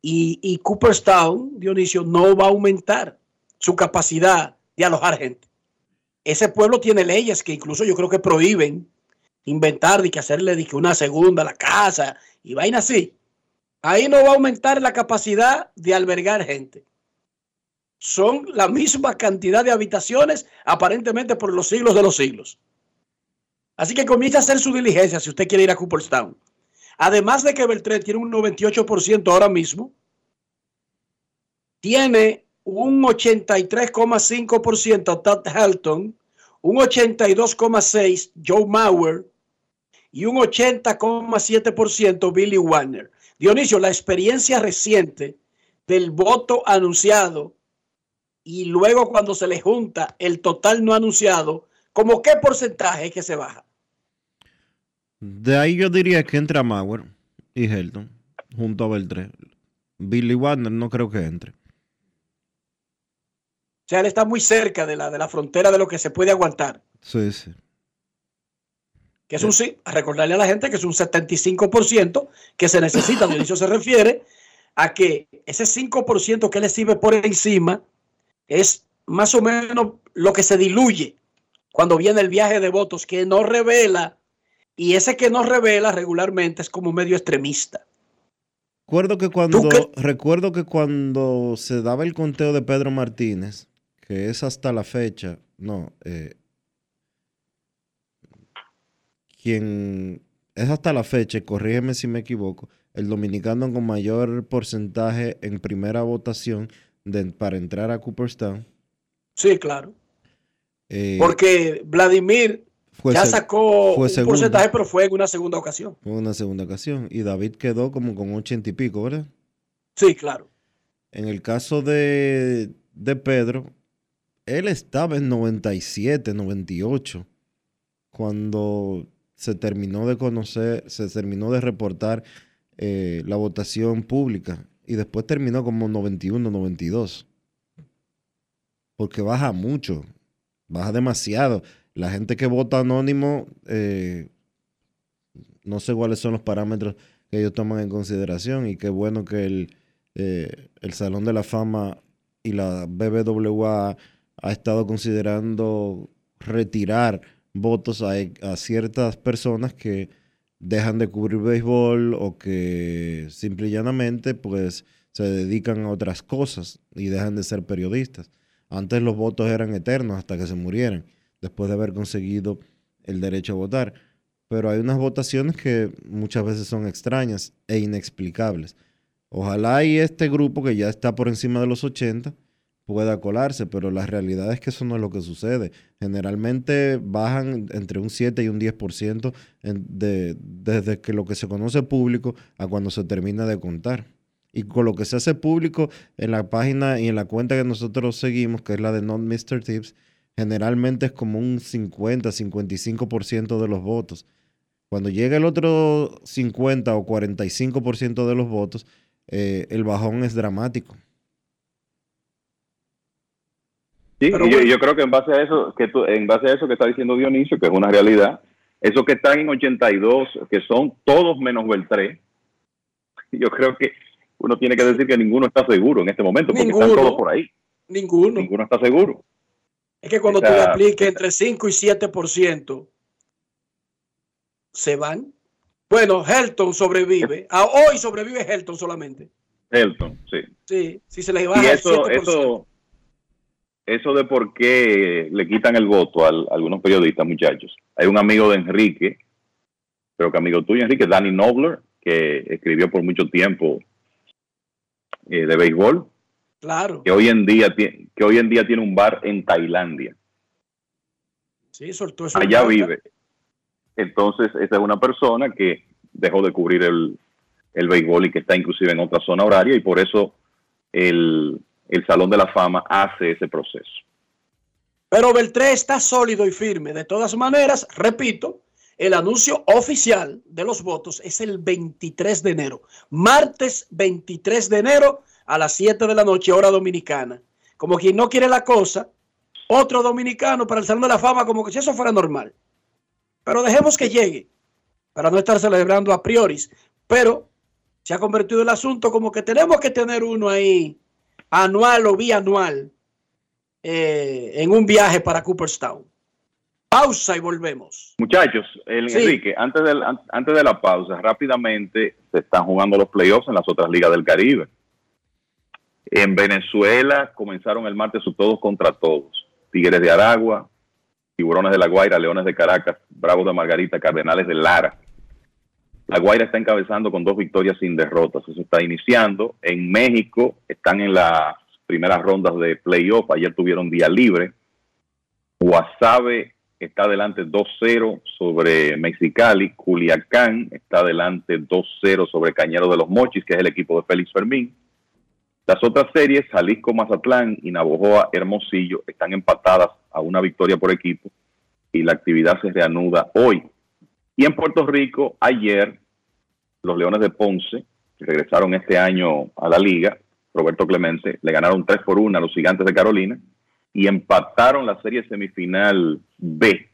Y, 0.02 0.40
y 0.42 0.60
Cooperstown, 0.60 1.60
Dionisio, 1.60 2.04
no 2.04 2.34
va 2.38 2.46
a 2.46 2.50
aumentar 2.50 3.20
su 3.58 3.76
capacidad 3.76 4.56
de 4.78 4.86
alojar 4.86 5.18
gente. 5.18 5.50
Ese 6.24 6.48
pueblo 6.48 6.80
tiene 6.80 7.04
leyes 7.04 7.44
que 7.44 7.54
incluso 7.54 7.84
yo 7.84 7.96
creo 7.96 8.08
que 8.08 8.20
prohíben 8.20 8.90
inventar 9.46 10.06
y 10.06 10.10
que 10.10 10.20
hacerle 10.20 10.56
de 10.56 10.66
que 10.66 10.76
una 10.76 10.96
segunda 10.96 11.44
la 11.44 11.54
casa 11.54 12.18
y 12.44 12.54
vaina 12.54 12.80
así. 12.80 13.16
Ahí 13.82 14.08
no 14.08 14.24
va 14.24 14.30
a 14.30 14.34
aumentar 14.36 14.82
la 14.82 14.94
capacidad 14.94 15.72
de 15.76 15.94
albergar 15.94 16.46
gente. 16.46 16.86
Son 17.98 18.46
la 18.54 18.68
misma 18.68 19.18
cantidad 19.18 19.64
de 19.64 19.72
habitaciones 19.72 20.46
aparentemente 20.66 21.36
por 21.36 21.54
los 21.54 21.68
siglos 21.68 21.96
de 21.96 22.04
los 22.04 22.16
siglos. 22.16 22.60
Así 23.76 23.94
que 23.94 24.06
comienza 24.06 24.38
a 24.38 24.42
hacer 24.42 24.60
su 24.60 24.74
diligencia 24.74 25.20
si 25.20 25.30
usted 25.30 25.48
quiere 25.48 25.64
ir 25.64 25.72
a 25.72 25.76
Cooperstown. 25.76 26.38
Además 26.98 27.44
de 27.44 27.54
que 27.54 27.66
Beltré 27.66 28.00
tiene 28.00 28.20
un 28.20 28.32
98% 28.32 29.32
ahora 29.32 29.50
mismo, 29.50 29.92
tiene 31.80 32.46
un 32.64 33.02
83,5% 33.04 35.22
Todd 35.22 35.48
Halton, 35.48 36.18
un 36.62 36.76
82,6% 36.78 38.32
Joe 38.46 38.66
Mauer 38.66 39.26
y 40.14 40.26
un 40.26 40.38
80,7% 40.38 42.32
Billy 42.32 42.58
Warner. 42.58 43.12
Dionisio, 43.40 43.80
la 43.80 43.88
experiencia 43.90 44.60
reciente 44.60 45.38
del 45.88 46.12
voto 46.12 46.62
anunciado 46.68 47.58
y 48.44 48.66
luego 48.66 49.10
cuando 49.10 49.34
se 49.34 49.48
le 49.48 49.60
junta 49.60 50.16
el 50.20 50.40
total 50.40 50.86
no 50.86 50.94
anunciado, 50.94 51.68
¿como 51.94 52.22
qué 52.22 52.34
porcentaje 52.40 53.08
es 53.08 53.12
que 53.12 53.24
se 53.24 53.36
baja? 53.36 53.66
De 55.20 55.58
ahí 55.58 55.76
yo 55.78 55.90
diría 55.90 56.24
que 56.24 56.38
entra 56.38 56.62
Mauer 56.62 57.06
y 57.56 57.66
Helton 57.66 58.12
junto 58.56 58.84
a 58.84 58.90
Beltré. 58.90 59.32
Billy 59.98 60.36
Warner 60.36 60.72
no 60.72 60.92
creo 60.92 61.10
que 61.10 61.26
entre. 61.26 61.52
O 61.52 61.56
sea, 63.88 64.02
él 64.02 64.06
está 64.06 64.26
muy 64.26 64.40
cerca 64.40 64.86
de 64.86 64.96
la, 64.96 65.10
de 65.10 65.18
la 65.18 65.28
frontera 65.28 65.72
de 65.72 65.80
lo 65.80 65.88
que 65.88 65.98
se 65.98 66.12
puede 66.12 66.30
aguantar. 66.30 66.84
Sí, 67.02 67.32
sí. 67.32 67.52
Que 69.34 69.38
es 69.38 69.44
un 69.44 69.52
sí, 69.52 69.80
a 69.84 69.92
recordarle 69.92 70.36
a 70.36 70.38
la 70.38 70.46
gente 70.46 70.70
que 70.70 70.76
es 70.76 70.84
un 70.84 70.94
75% 70.94 72.28
que 72.56 72.70
se 72.70 72.80
necesita. 72.80 73.26
Dionisio 73.26 73.56
se 73.56 73.66
refiere 73.66 74.22
a 74.76 74.94
que 74.94 75.28
ese 75.48 75.64
5% 75.64 76.52
que 76.52 76.60
le 76.60 76.70
sirve 76.70 76.98
por 76.98 77.16
encima 77.16 77.82
es 78.48 78.86
más 79.08 79.34
o 79.34 79.42
menos 79.42 79.94
lo 80.14 80.34
que 80.34 80.44
se 80.44 80.56
diluye 80.56 81.16
cuando 81.72 81.98
viene 81.98 82.22
el 82.22 82.30
viaje 82.30 82.60
de 82.60 82.70
votos 82.70 83.08
que 83.08 83.26
no 83.26 83.42
revela 83.42 84.20
y 84.76 84.94
ese 84.94 85.18
que 85.18 85.32
no 85.32 85.42
revela 85.42 85.92
regularmente 85.92 86.62
es 86.62 86.70
como 86.70 86.94
medio 86.94 87.16
extremista. 87.16 87.88
Recuerdo 88.86 89.18
que 89.18 89.30
cuando 89.30 89.68
recuerdo 89.96 90.52
que 90.52 90.64
cuando 90.64 91.56
se 91.58 91.82
daba 91.82 92.04
el 92.04 92.14
conteo 92.14 92.54
de 92.54 92.62
Pedro 92.62 92.92
Martínez, 92.92 93.66
que 94.00 94.30
es 94.30 94.44
hasta 94.44 94.72
la 94.72 94.84
fecha, 94.84 95.40
no, 95.58 95.92
eh, 96.06 96.36
quien 99.44 100.22
es 100.56 100.70
hasta 100.70 100.94
la 100.94 101.04
fecha, 101.04 101.42
corrígeme 101.42 101.94
si 101.94 102.08
me 102.08 102.20
equivoco, 102.20 102.70
el 102.94 103.10
dominicano 103.10 103.72
con 103.74 103.86
mayor 103.86 104.46
porcentaje 104.48 105.38
en 105.42 105.60
primera 105.60 106.02
votación 106.04 106.70
de- 107.06 107.26
para 107.32 107.58
entrar 107.58 107.92
a 107.92 108.00
Cooperstown. 108.00 108.66
Sí, 109.36 109.58
claro. 109.58 109.94
eh, 110.90 111.18
Porque 111.20 111.82
Vladimir 111.86 112.66
fue 112.92 113.14
ya 113.16 113.26
sacó 113.26 113.96
fue 113.96 114.08
un 114.22 114.26
porcentaje, 114.26 114.70
pero 114.70 114.86
fue 114.86 115.06
en 115.06 115.14
una 115.14 115.28
segunda 115.28 115.58
ocasión. 115.58 115.98
Fue 116.04 116.14
una 116.14 116.34
segunda 116.36 116.64
ocasión. 116.66 117.08
Y 117.10 117.24
David 117.24 117.56
quedó 117.56 117.92
como 117.92 118.14
con 118.16 118.34
ochenta 118.36 118.70
y 118.70 118.74
pico, 118.74 119.02
¿verdad? 119.04 119.26
Sí, 119.96 120.14
claro. 120.16 120.50
En 121.12 121.28
el 121.28 121.42
caso 121.42 121.82
de, 121.82 122.72
de 122.94 123.16
Pedro, 123.16 123.66
él 124.46 124.68
estaba 124.68 125.18
en 125.18 125.30
97, 125.30 126.34
98, 126.36 127.26
cuando 128.12 129.08
se 129.44 129.56
terminó 129.56 130.08
de 130.08 130.18
conocer, 130.18 130.86
se 130.88 131.10
terminó 131.10 131.52
de 131.52 131.60
reportar 131.60 132.24
eh, 132.78 133.24
la 133.26 133.36
votación 133.36 134.04
pública 134.04 134.66
y 134.88 134.96
después 134.96 135.28
terminó 135.28 135.66
como 135.66 135.90
91, 135.90 136.50
92. 136.50 137.28
Porque 138.96 139.22
baja 139.22 139.52
mucho, 139.52 140.06
baja 140.70 140.94
demasiado. 140.94 141.62
La 141.94 142.10
gente 142.10 142.38
que 142.38 142.48
vota 142.48 142.80
anónimo, 142.80 143.48
eh, 143.68 144.30
no 145.66 145.82
sé 145.82 145.94
cuáles 145.94 146.20
son 146.20 146.32
los 146.32 146.42
parámetros 146.42 146.96
que 147.30 147.40
ellos 147.40 147.54
toman 147.54 147.82
en 147.82 147.90
consideración 147.90 148.66
y 148.66 148.78
qué 148.78 148.88
bueno 148.88 149.26
que 149.26 149.46
el, 149.46 149.76
eh, 150.16 150.70
el 150.80 150.94
Salón 150.94 151.26
de 151.26 151.34
la 151.34 151.44
Fama 151.44 152.02
y 152.44 152.54
la 152.54 152.86
BBWA 152.88 153.98
ha 154.38 154.52
estado 154.54 154.88
considerando 154.88 156.10
retirar 156.40 157.20
votos 157.54 158.02
a, 158.02 158.14
a 158.42 158.56
ciertas 158.58 159.18
personas 159.18 159.74
que 159.74 160.10
dejan 160.60 160.98
de 160.98 161.08
cubrir 161.08 161.40
béisbol 161.40 162.14
o 162.14 162.38
que 162.38 163.28
simple 163.30 163.68
y 163.68 163.72
llanamente 163.72 164.34
pues 164.34 164.86
se 165.12 165.24
dedican 165.24 165.82
a 165.82 165.90
otras 165.90 166.24
cosas 166.24 166.80
y 166.96 167.08
dejan 167.08 167.36
de 167.36 167.44
ser 167.44 167.66
periodistas. 167.66 168.32
Antes 168.70 169.02
los 169.02 169.16
votos 169.16 169.50
eran 169.50 169.74
eternos 169.76 170.18
hasta 170.18 170.38
que 170.38 170.48
se 170.48 170.56
murieran, 170.56 171.06
después 171.42 171.70
de 171.70 171.76
haber 171.76 171.94
conseguido 171.94 172.60
el 173.04 173.22
derecho 173.22 173.54
a 173.54 173.58
votar. 173.58 173.94
Pero 174.48 174.70
hay 174.70 174.80
unas 174.80 174.98
votaciones 174.98 175.56
que 175.56 175.92
muchas 176.06 176.44
veces 176.44 176.68
son 176.68 176.88
extrañas 176.88 177.54
e 177.68 177.78
inexplicables. 177.80 178.76
Ojalá 179.30 179.84
y 179.84 179.98
este 179.98 180.30
grupo 180.30 180.64
que 180.64 180.76
ya 180.76 180.90
está 180.90 181.14
por 181.16 181.28
encima 181.28 181.60
de 181.60 181.68
los 181.68 181.84
80 181.84 182.34
pueda 182.86 183.20
colarse, 183.22 183.66
pero 183.66 183.92
la 183.92 184.06
realidad 184.06 184.52
es 184.52 184.60
que 184.60 184.70
eso 184.70 184.84
no 184.86 184.96
es 184.96 185.02
lo 185.02 185.10
que 185.10 185.22
sucede. 185.22 185.72
Generalmente 186.02 187.00
bajan 187.02 187.68
entre 187.72 188.00
un 188.00 188.10
7 188.10 188.44
y 188.44 188.50
un 188.50 188.60
10% 188.60 189.34
en- 189.62 189.86
de, 189.88 190.36
desde 190.40 191.00
que 191.00 191.14
lo 191.14 191.26
que 191.26 191.36
se 191.36 191.48
conoce 191.48 191.82
público 191.84 192.36
a 192.58 192.68
cuando 192.68 192.90
se 192.92 193.04
termina 193.04 193.46
de 193.46 193.60
contar. 193.60 194.06
Y 194.52 194.64
con 194.64 194.86
lo 194.86 194.94
que 194.94 195.06
se 195.06 195.16
hace 195.16 195.34
público 195.34 195.90
en 196.18 196.32
la 196.32 196.50
página 196.50 197.00
y 197.00 197.08
en 197.08 197.16
la 197.16 197.26
cuenta 197.26 197.56
que 197.56 197.64
nosotros 197.64 198.18
seguimos, 198.18 198.62
que 198.62 198.74
es 198.74 198.80
la 198.80 198.92
de 198.92 199.02
Not 199.02 199.22
Mr. 199.22 199.64
Tips, 199.64 199.96
generalmente 200.38 201.08
es 201.08 201.12
como 201.12 201.40
un 201.40 201.60
50, 201.60 202.32
55% 202.32 203.60
de 203.62 203.68
los 203.68 203.82
votos. 203.82 204.26
Cuando 204.90 205.10
llega 205.10 205.38
el 205.38 205.46
otro 205.46 206.20
50 206.24 206.96
o 206.96 207.06
45% 207.06 208.28
de 208.28 208.36
los 208.36 208.48
votos, 208.48 208.86
eh, 209.28 209.66
el 209.70 209.84
bajón 209.84 210.24
es 210.24 210.36
dramático. 210.36 210.96
Sí, 214.24 214.32
Pero 214.32 214.46
y 214.46 214.50
yo, 214.52 214.58
bueno. 214.58 214.72
yo 214.72 214.80
creo 214.80 214.96
que 214.96 215.02
en 215.02 215.12
base 215.12 215.32
a 215.34 215.44
eso, 215.44 215.74
que 215.78 215.88
tú- 215.90 216.06
en 216.06 216.26
base 216.28 216.48
a 216.50 216.54
eso 216.54 216.66
que 216.66 216.74
está 216.74 216.86
diciendo 216.86 217.18
Dionisio, 217.18 217.60
que 217.60 217.66
es 217.66 217.72
una 217.74 217.90
realidad, 217.92 218.40
esos 218.80 219.04
que 219.04 219.14
están 219.14 219.40
en 219.40 219.50
82, 219.50 220.30
que 220.50 220.62
son 220.62 220.94
todos 221.04 221.38
menos 221.40 221.68
Beltré, 221.68 222.22
yo 223.34 223.50
creo 223.50 223.76
que 223.78 223.92
uno 224.38 224.58
tiene 224.58 224.78
que 224.78 224.86
decir 224.86 225.06
que 225.08 225.18
ninguno 225.18 225.48
está 225.48 225.66
seguro 225.66 226.02
en 226.04 226.10
este 226.10 226.24
momento, 226.24 226.54
porque 226.54 226.70
están 226.70 226.96
todos 226.96 227.16
por 227.16 227.32
ahí. 227.32 227.50
Ninguno. 227.90 228.40
Ninguno 228.40 228.64
está 228.64 228.80
seguro. 228.80 229.24
Es 230.02 230.10
que 230.10 230.22
cuando 230.22 230.40
O 230.40 230.42
sea, 230.42 230.50
tú 230.52 230.56
le 230.56 230.64
apliques 230.64 231.08
entre 231.08 231.30
5 231.32 231.68
y 231.68 231.72
7%, 231.72 232.88
se 234.72 234.96
van. 234.96 235.34
Bueno, 235.90 236.24
Helton 236.26 236.74
sobrevive. 236.74 237.46
A 237.50 237.66
hoy 237.66 237.98
sobrevive 237.98 238.42
Helton 238.42 238.78
solamente. 238.78 239.30
Elton, 239.70 240.18
sí. 240.30 240.38
Sí, 240.66 241.02
si 241.08 241.22
se 241.22 241.34
le 241.34 241.44
Y 241.44 241.48
baja 241.48 241.72
el 241.72 241.78
eso, 241.78 242.06
7%. 242.06 242.22
eso, 242.22 242.68
eso 243.86 244.14
de 244.14 244.24
por 244.24 244.54
qué 244.54 245.30
le 245.32 245.48
quitan 245.48 245.76
el 245.76 245.86
voto 245.86 246.26
a 246.26 246.30
algunos 246.54 246.82
periodistas, 246.82 247.26
muchachos. 247.28 247.76
Hay 247.96 248.08
un 248.08 248.18
amigo 248.18 248.50
de 248.50 248.56
Enrique, 248.58 249.18
creo 250.18 250.32
que 250.32 250.38
amigo 250.38 250.64
tuyo, 250.64 250.84
Enrique, 250.84 251.06
Danny 251.08 251.32
Nobler, 251.32 251.80
que 252.02 252.40
escribió 252.50 252.90
por 252.90 253.04
mucho 253.04 253.28
tiempo 253.30 253.80
eh, 255.30 255.46
de 255.46 255.56
béisbol, 255.58 256.08
Claro. 256.60 257.04
que 257.04 257.12
hoy 257.12 257.28
en 257.28 257.46
día 257.46 257.76
tiene, 257.76 258.08
que 258.16 258.24
hoy 258.24 258.38
en 258.38 258.50
día 258.50 258.66
tiene 258.66 258.82
un 258.82 258.96
bar 258.96 259.20
en 259.24 259.44
Tailandia. 259.44 260.16
Sí, 261.72 261.92
soltó 261.92 262.28
eso. 262.28 262.38
Allá 262.38 262.66
vive. 262.66 263.00
Entonces, 263.96 264.48
esa 264.56 264.76
es 264.76 264.82
una 264.82 265.00
persona 265.00 265.52
que 265.52 265.86
dejó 266.14 266.42
de 266.42 266.52
cubrir 266.52 266.84
el, 266.84 267.18
el 267.74 267.88
béisbol 267.88 268.26
y 268.26 268.32
que 268.32 268.40
está 268.40 268.56
inclusive 268.56 268.92
en 268.92 269.00
otra 269.00 269.20
zona 269.20 269.44
horaria 269.44 269.76
y 269.76 269.82
por 269.82 270.00
eso 270.00 270.36
el, 270.92 271.60
el 271.96 272.06
Salón 272.06 272.30
de 272.30 272.38
la 272.38 272.52
Fama 272.52 272.84
hace 272.90 273.32
ese 273.32 273.48
proceso. 273.48 273.92
Pero 275.10 275.32
Beltré 275.32 275.74
está 275.74 276.00
sólido 276.00 276.46
y 276.46 276.52
firme. 276.52 276.92
De 276.92 277.06
todas 277.06 277.36
maneras, 277.36 277.88
repito, 277.96 278.62
el 278.98 279.14
anuncio 279.14 279.64
oficial 279.68 280.42
de 280.46 280.64
los 280.64 280.82
votos 280.82 281.22
es 281.24 281.40
el 281.40 281.60
23 281.60 282.42
de 282.42 282.52
enero. 282.52 282.82
Martes 283.12 283.86
23 283.92 284.70
de 284.70 284.80
enero 284.80 285.24
a 285.46 285.58
las 285.58 285.74
7 285.74 286.08
de 286.08 286.16
la 286.16 286.24
noche, 286.24 286.52
hora 286.52 286.72
dominicana. 286.72 287.42
Como 287.78 287.98
quien 287.98 288.16
no 288.16 288.30
quiere 288.30 288.48
la 288.48 288.64
cosa, 288.64 289.10
otro 289.68 290.02
dominicano 290.02 290.66
para 290.66 290.82
el 290.82 290.88
Salón 290.88 291.04
de 291.04 291.10
la 291.10 291.20
Fama, 291.20 291.46
como 291.46 291.64
que 291.64 291.72
si 291.72 291.80
eso 291.80 291.94
fuera 291.94 292.12
normal. 292.12 292.54
Pero 293.44 293.62
dejemos 293.62 293.98
que 293.98 294.10
llegue, 294.10 294.48
para 295.14 295.30
no 295.30 295.38
estar 295.38 295.60
celebrando 295.60 296.12
a 296.12 296.24
priori. 296.24 296.58
Pero 297.06 297.50
se 298.04 298.14
ha 298.14 298.20
convertido 298.20 298.62
el 298.62 298.70
asunto 298.70 299.12
como 299.12 299.32
que 299.32 299.44
tenemos 299.44 299.80
que 299.80 299.90
tener 299.90 300.24
uno 300.24 300.50
ahí, 300.50 300.98
anual 301.56 302.08
o 302.08 302.18
bianual, 302.18 302.92
eh, 303.84 304.52
en 304.56 304.72
un 304.72 304.86
viaje 304.88 305.20
para 305.20 305.44
Cooperstown. 305.44 306.04
Pausa 306.90 307.36
y 307.38 307.40
volvemos. 307.40 308.16
Muchachos, 308.18 308.66
el, 308.86 309.10
Sí. 309.10 309.20
Enrique, 309.24 309.54
antes 309.58 309.84
de, 309.84 309.94
la- 309.96 310.20
antes 310.30 310.56
de 310.56 310.64
la 310.64 310.80
pausa, 310.82 311.20
rápidamente 311.22 312.16
se 312.32 312.40
están 312.40 312.66
jugando 312.66 312.98
los 312.98 313.10
playoffs 313.10 313.48
en 313.48 313.56
las 313.56 313.68
otras 313.68 313.90
ligas 313.90 314.12
del 314.12 314.24
Caribe. 314.24 314.68
En 316.06 316.36
Venezuela 316.36 317.32
comenzaron 317.34 317.86
el 317.88 317.96
martes 317.96 318.24
su 318.24 318.34
todos 318.34 318.60
contra 318.60 318.92
todos. 318.92 319.32
Tigres 319.72 320.02
de 320.02 320.12
Aragua, 320.12 320.70
Tiburones 321.36 321.72
de 321.72 321.78
La 321.80 321.88
Guaira, 321.88 322.20
Leones 322.20 322.46
de 322.46 322.54
Caracas, 322.54 322.98
Bravos 323.10 323.46
de 323.46 323.54
Margarita, 323.54 324.00
Cardenales 324.00 324.46
de 324.48 324.54
Lara. 324.54 325.00
La 326.08 326.20
Guaira 326.20 326.46
está 326.46 326.58
encabezando 326.58 327.12
con 327.12 327.24
dos 327.24 327.38
victorias 327.38 327.78
sin 327.80 327.96
derrotas. 327.96 328.44
Eso 328.48 328.62
está 328.62 328.84
iniciando. 328.84 329.56
En 329.62 329.92
México 329.92 330.56
están 330.68 331.02
en 331.02 331.14
las 331.14 331.56
primeras 331.86 332.22
rondas 332.22 332.56
de 332.58 332.76
playoff. 332.76 333.32
Ayer 333.32 333.54
tuvieron 333.54 333.90
día 333.90 334.10
libre. 334.10 334.54
Guasave 335.60 336.54
está 336.80 337.04
adelante 337.04 337.46
2-0 337.46 338.22
sobre 338.38 338.98
Mexicali. 338.98 339.74
Culiacán 339.76 340.68
está 340.72 341.00
adelante 341.00 341.58
2-0 341.58 342.30
sobre 342.30 342.54
Cañero 342.54 342.90
de 342.90 342.98
los 342.98 343.10
Mochis, 343.10 343.46
que 343.46 343.54
es 343.54 343.60
el 343.60 343.68
equipo 343.68 344.00
de 344.00 344.06
Félix 344.06 344.32
Fermín. 344.34 344.76
Las 345.66 345.82
otras 345.82 346.08
series, 346.14 346.46
Jalisco, 346.52 346.94
Mazatlán 346.94 347.58
y 347.62 347.72
Navojoa, 347.72 348.30
Hermosillo, 348.34 349.04
están 349.08 349.32
empatadas 349.32 349.88
a 350.12 350.20
una 350.20 350.42
victoria 350.42 350.76
por 350.76 350.92
equipo 350.92 351.32
y 351.94 352.04
la 352.04 352.14
actividad 352.14 352.60
se 352.62 352.72
reanuda 352.72 353.32
hoy. 353.36 353.64
Y 354.36 354.46
en 354.46 354.56
Puerto 354.56 354.86
Rico, 354.86 355.38
ayer, 355.40 356.00
los 356.82 356.98
Leones 356.98 357.22
de 357.22 357.30
Ponce, 357.30 357.86
que 358.18 358.26
regresaron 358.26 358.74
este 358.74 358.98
año 358.98 359.52
a 359.56 359.70
la 359.70 359.78
liga, 359.78 360.18
Roberto 360.54 360.86
Clemente, 360.86 361.40
le 361.42 361.52
ganaron 361.52 361.86
3 361.86 362.00
por 362.04 362.20
1 362.20 362.38
a 362.38 362.42
los 362.42 362.54
Gigantes 362.54 362.86
de 362.86 362.94
Carolina 362.94 363.38
y 363.92 364.08
empataron 364.08 364.86
la 364.86 365.02
serie 365.02 365.28
semifinal 365.28 366.20
B. 366.38 366.90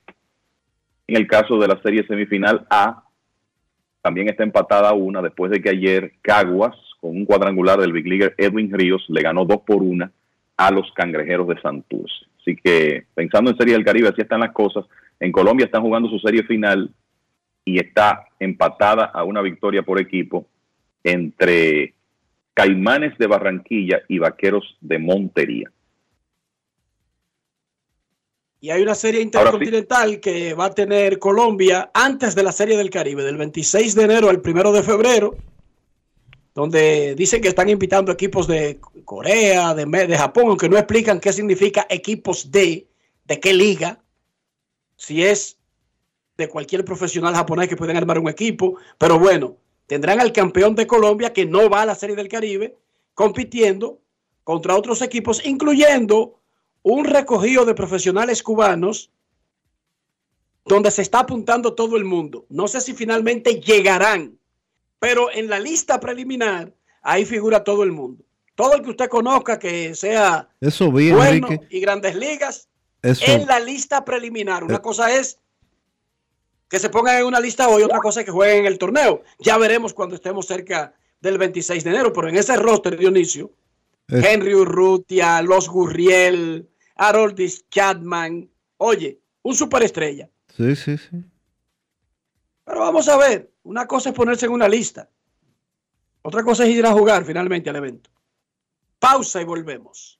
En 1.07 1.16
el 1.16 1.28
caso 1.28 1.57
de 1.57 1.68
la 1.68 1.82
serie 1.82 2.06
semifinal 2.06 2.68
A, 2.70 3.03
también 4.02 4.30
está 4.30 4.44
empatada 4.44 4.94
una 4.94 5.22
después 5.22 5.52
de 5.52 5.61
que 5.61 5.70
ayer 5.70 6.14
Caguas, 6.22 6.76
con 7.02 7.11
un 7.11 7.26
cuadrangular 7.26 7.80
del 7.80 7.94
Big 7.94 8.07
Leaguer 8.07 8.36
Edwin 8.38 8.72
Ríos, 8.72 9.06
le 9.10 9.22
ganó 9.22 9.45
2 9.45 9.61
por 9.66 9.82
1 9.82 10.10
a 10.57 10.72
los 10.72 10.91
Cangrejeros 10.94 11.48
de 11.48 11.60
Santurce. 11.61 12.26
Así 12.41 12.56
que 12.56 13.06
pensando 13.14 13.52
en 13.52 13.57
Serie 13.57 13.74
del 13.74 13.86
Caribe, 13.86 14.10
así 14.10 14.22
están 14.22 14.41
las 14.41 14.52
cosas. 14.52 14.86
En 15.20 15.32
Colombia 15.32 15.66
están 15.66 15.82
jugando 15.82 16.10
su 16.10 16.20
serie 16.20 16.44
final 16.44 16.90
y 17.70 17.78
está 17.78 18.28
empatada 18.40 19.06
a 19.06 19.24
una 19.24 19.41
victoria 19.41 19.84
por 19.84 20.02
equipo 20.02 20.48
entre 21.04 21.94
Caimanes 22.56 23.18
de 23.20 23.28
Barranquilla 23.28 24.02
y 24.08 24.18
Vaqueros 24.18 24.78
de 24.82 24.98
Montería. 24.98 25.72
Y 28.60 28.72
hay 28.72 28.82
una 28.82 28.96
serie 28.96 29.22
intercontinental 29.22 30.20
que 30.20 30.54
va 30.54 30.66
a 30.66 30.74
tener 30.74 31.20
Colombia 31.20 31.91
antes 31.94 32.36
de 32.36 32.44
la 32.44 32.52
Serie 32.52 32.76
del 32.76 32.90
Caribe, 32.90 33.24
del 33.24 33.38
26 33.38 33.96
de 33.96 34.04
enero 34.04 34.30
al 34.30 34.41
1 34.44 34.72
de 34.74 34.84
febrero, 34.84 35.38
donde 36.56 37.16
dicen 37.16 37.41
que 37.41 37.48
están 37.50 37.70
invitando 37.70 38.12
equipos 38.12 38.48
de 38.48 38.80
Corea, 39.06 39.76
de, 39.76 39.86
de 39.86 40.18
Japón, 40.18 40.46
aunque 40.48 40.68
no 40.68 40.78
explican 40.78 41.20
qué 41.20 41.32
significa 41.32 41.86
equipos 41.90 42.52
de, 42.52 42.88
de 43.26 43.40
qué 43.40 43.54
liga, 43.54 44.00
si 44.98 45.24
es 45.24 45.59
de 46.40 46.48
cualquier 46.49 46.84
profesional 46.86 47.36
japonés 47.36 47.68
que 47.68 47.76
pueden 47.76 47.98
armar 47.98 48.18
un 48.18 48.30
equipo, 48.30 48.78
pero 48.98 49.20
bueno, 49.20 49.57
tendrán 49.88 50.20
al 50.22 50.32
campeón 50.32 50.74
de 50.74 50.88
Colombia 50.88 51.34
que 51.34 51.45
no 51.45 51.70
va 51.70 51.82
a 51.82 51.86
la 51.86 51.95
Serie 51.95 52.16
del 52.16 52.30
Caribe 52.30 52.76
compitiendo 53.14 53.99
contra 54.45 54.76
otros 54.76 55.02
equipos, 55.02 55.45
incluyendo 55.45 56.40
un 56.82 57.03
recogido 57.03 57.66
de 57.66 57.76
profesionales 57.76 58.41
cubanos 58.41 59.11
donde 60.66 60.91
se 60.91 61.02
está 61.02 61.20
apuntando 61.20 61.74
todo 61.76 61.98
el 61.98 62.06
mundo. 62.06 62.45
No 62.49 62.68
sé 62.70 62.80
si 62.80 62.94
finalmente 62.94 63.60
llegarán, 63.60 64.40
pero 64.99 65.30
en 65.32 65.49
la 65.49 65.60
lista 65.60 65.99
preliminar 65.99 66.72
ahí 67.02 67.26
figura 67.26 67.64
todo 67.64 67.84
el 67.84 67.91
mundo. 67.91 68.24
Todo 68.56 68.76
el 68.76 68.82
que 68.82 68.90
usted 68.91 69.10
conozca 69.10 69.60
que 69.60 69.94
sea 69.95 70.48
Eso 70.61 70.90
vi, 70.91 71.11
bueno 71.11 71.48
Enrique. 71.49 71.68
y 71.70 71.80
grandes 71.82 72.16
ligas 72.16 72.68
Eso, 73.02 73.26
en 73.26 73.45
la 73.45 73.60
lista 73.60 74.06
preliminar. 74.06 74.64
Una 74.64 74.76
Eh. 74.76 74.82
cosa 74.82 75.14
es 75.14 75.38
que 76.70 76.80
se 76.80 76.90
pongan 76.90 77.18
en 77.18 77.26
una 77.26 77.40
lista 77.40 77.68
hoy, 77.68 77.84
otra 77.84 78.00
cosa 78.00 78.20
es 78.22 78.26
que 78.26 78.32
jueguen 78.32 78.60
en 78.60 78.66
el 78.68 78.78
torneo. 78.78 79.24
Ya 79.40 79.58
veremos 79.58 79.94
cuando 79.94 80.16
estemos 80.16 80.46
cerca 80.46 80.94
del 81.20 81.38
26 81.38 81.84
de 81.84 81.90
enero, 81.90 82.14
pero 82.14 82.30
en 82.30 82.38
ese 82.38 82.56
roster, 82.56 82.98
Dionisio, 82.98 83.52
Eh. 84.12 84.22
Henry 84.26 84.56
Urrutia, 84.56 85.41
Los 85.41 85.70
Gurriel, 85.70 86.68
Haroldis 86.96 87.68
Chapman, 87.70 88.50
oye, 88.78 89.20
un 89.44 89.56
superestrella. 89.56 90.30
sí, 90.56 90.76
sí, 90.76 90.98
sí. 90.98 91.24
Pero 92.66 92.80
vamos 92.82 93.08
a 93.10 93.18
ver, 93.18 93.52
una 93.64 93.86
cosa 93.88 94.10
es 94.10 94.16
ponerse 94.16 94.46
en 94.46 94.52
una 94.52 94.68
lista, 94.68 95.10
otra 96.22 96.44
cosa 96.44 96.64
es 96.66 96.70
ir 96.70 96.86
a 96.86 96.91
jugar 96.91 97.24
finalmente 97.26 97.70
al 97.70 97.76
evento. 97.78 98.10
Pausa 99.00 99.41
y 99.41 99.46
volvemos. 99.46 100.20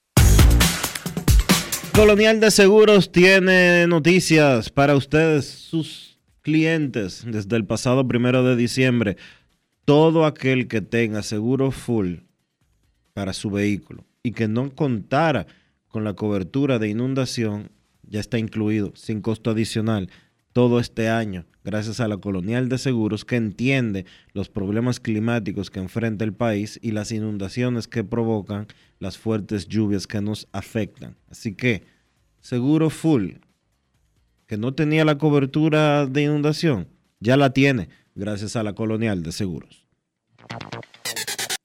Colonial 1.93 2.39
de 2.39 2.51
Seguros 2.51 3.11
tiene 3.11 3.85
noticias 3.85 4.69
para 4.69 4.95
ustedes, 4.95 5.45
sus 5.45 6.17
clientes, 6.41 7.23
desde 7.27 7.55
el 7.57 7.65
pasado 7.65 8.07
primero 8.07 8.43
de 8.43 8.55
diciembre. 8.55 9.17
Todo 9.85 10.25
aquel 10.25 10.67
que 10.67 10.81
tenga 10.81 11.21
seguro 11.21 11.71
full 11.71 12.15
para 13.13 13.33
su 13.33 13.51
vehículo 13.51 14.05
y 14.23 14.31
que 14.31 14.47
no 14.47 14.73
contara 14.73 15.47
con 15.87 16.03
la 16.03 16.13
cobertura 16.13 16.79
de 16.79 16.89
inundación 16.89 17.71
ya 18.03 18.19
está 18.19 18.37
incluido 18.39 18.93
sin 18.95 19.21
costo 19.21 19.51
adicional 19.51 20.09
todo 20.53 20.79
este 20.79 21.09
año, 21.09 21.45
gracias 21.63 21.99
a 21.99 22.07
la 22.07 22.17
Colonial 22.17 22.69
de 22.69 22.77
Seguros 22.77 23.25
que 23.25 23.35
entiende 23.35 24.05
los 24.33 24.49
problemas 24.49 24.99
climáticos 24.99 25.69
que 25.69 25.79
enfrenta 25.79 26.25
el 26.25 26.33
país 26.33 26.79
y 26.81 26.91
las 26.91 27.11
inundaciones 27.11 27.87
que 27.87 28.03
provocan 28.03 28.67
las 28.99 29.17
fuertes 29.17 29.67
lluvias 29.67 30.07
que 30.07 30.21
nos 30.21 30.47
afectan. 30.51 31.15
Así 31.29 31.55
que, 31.55 31.83
seguro 32.41 32.89
full, 32.89 33.33
que 34.47 34.57
no 34.57 34.73
tenía 34.73 35.05
la 35.05 35.17
cobertura 35.17 36.05
de 36.05 36.23
inundación, 36.23 36.87
ya 37.19 37.37
la 37.37 37.53
tiene, 37.53 37.89
gracias 38.15 38.55
a 38.55 38.63
la 38.63 38.73
Colonial 38.73 39.23
de 39.23 39.31
Seguros. 39.31 39.85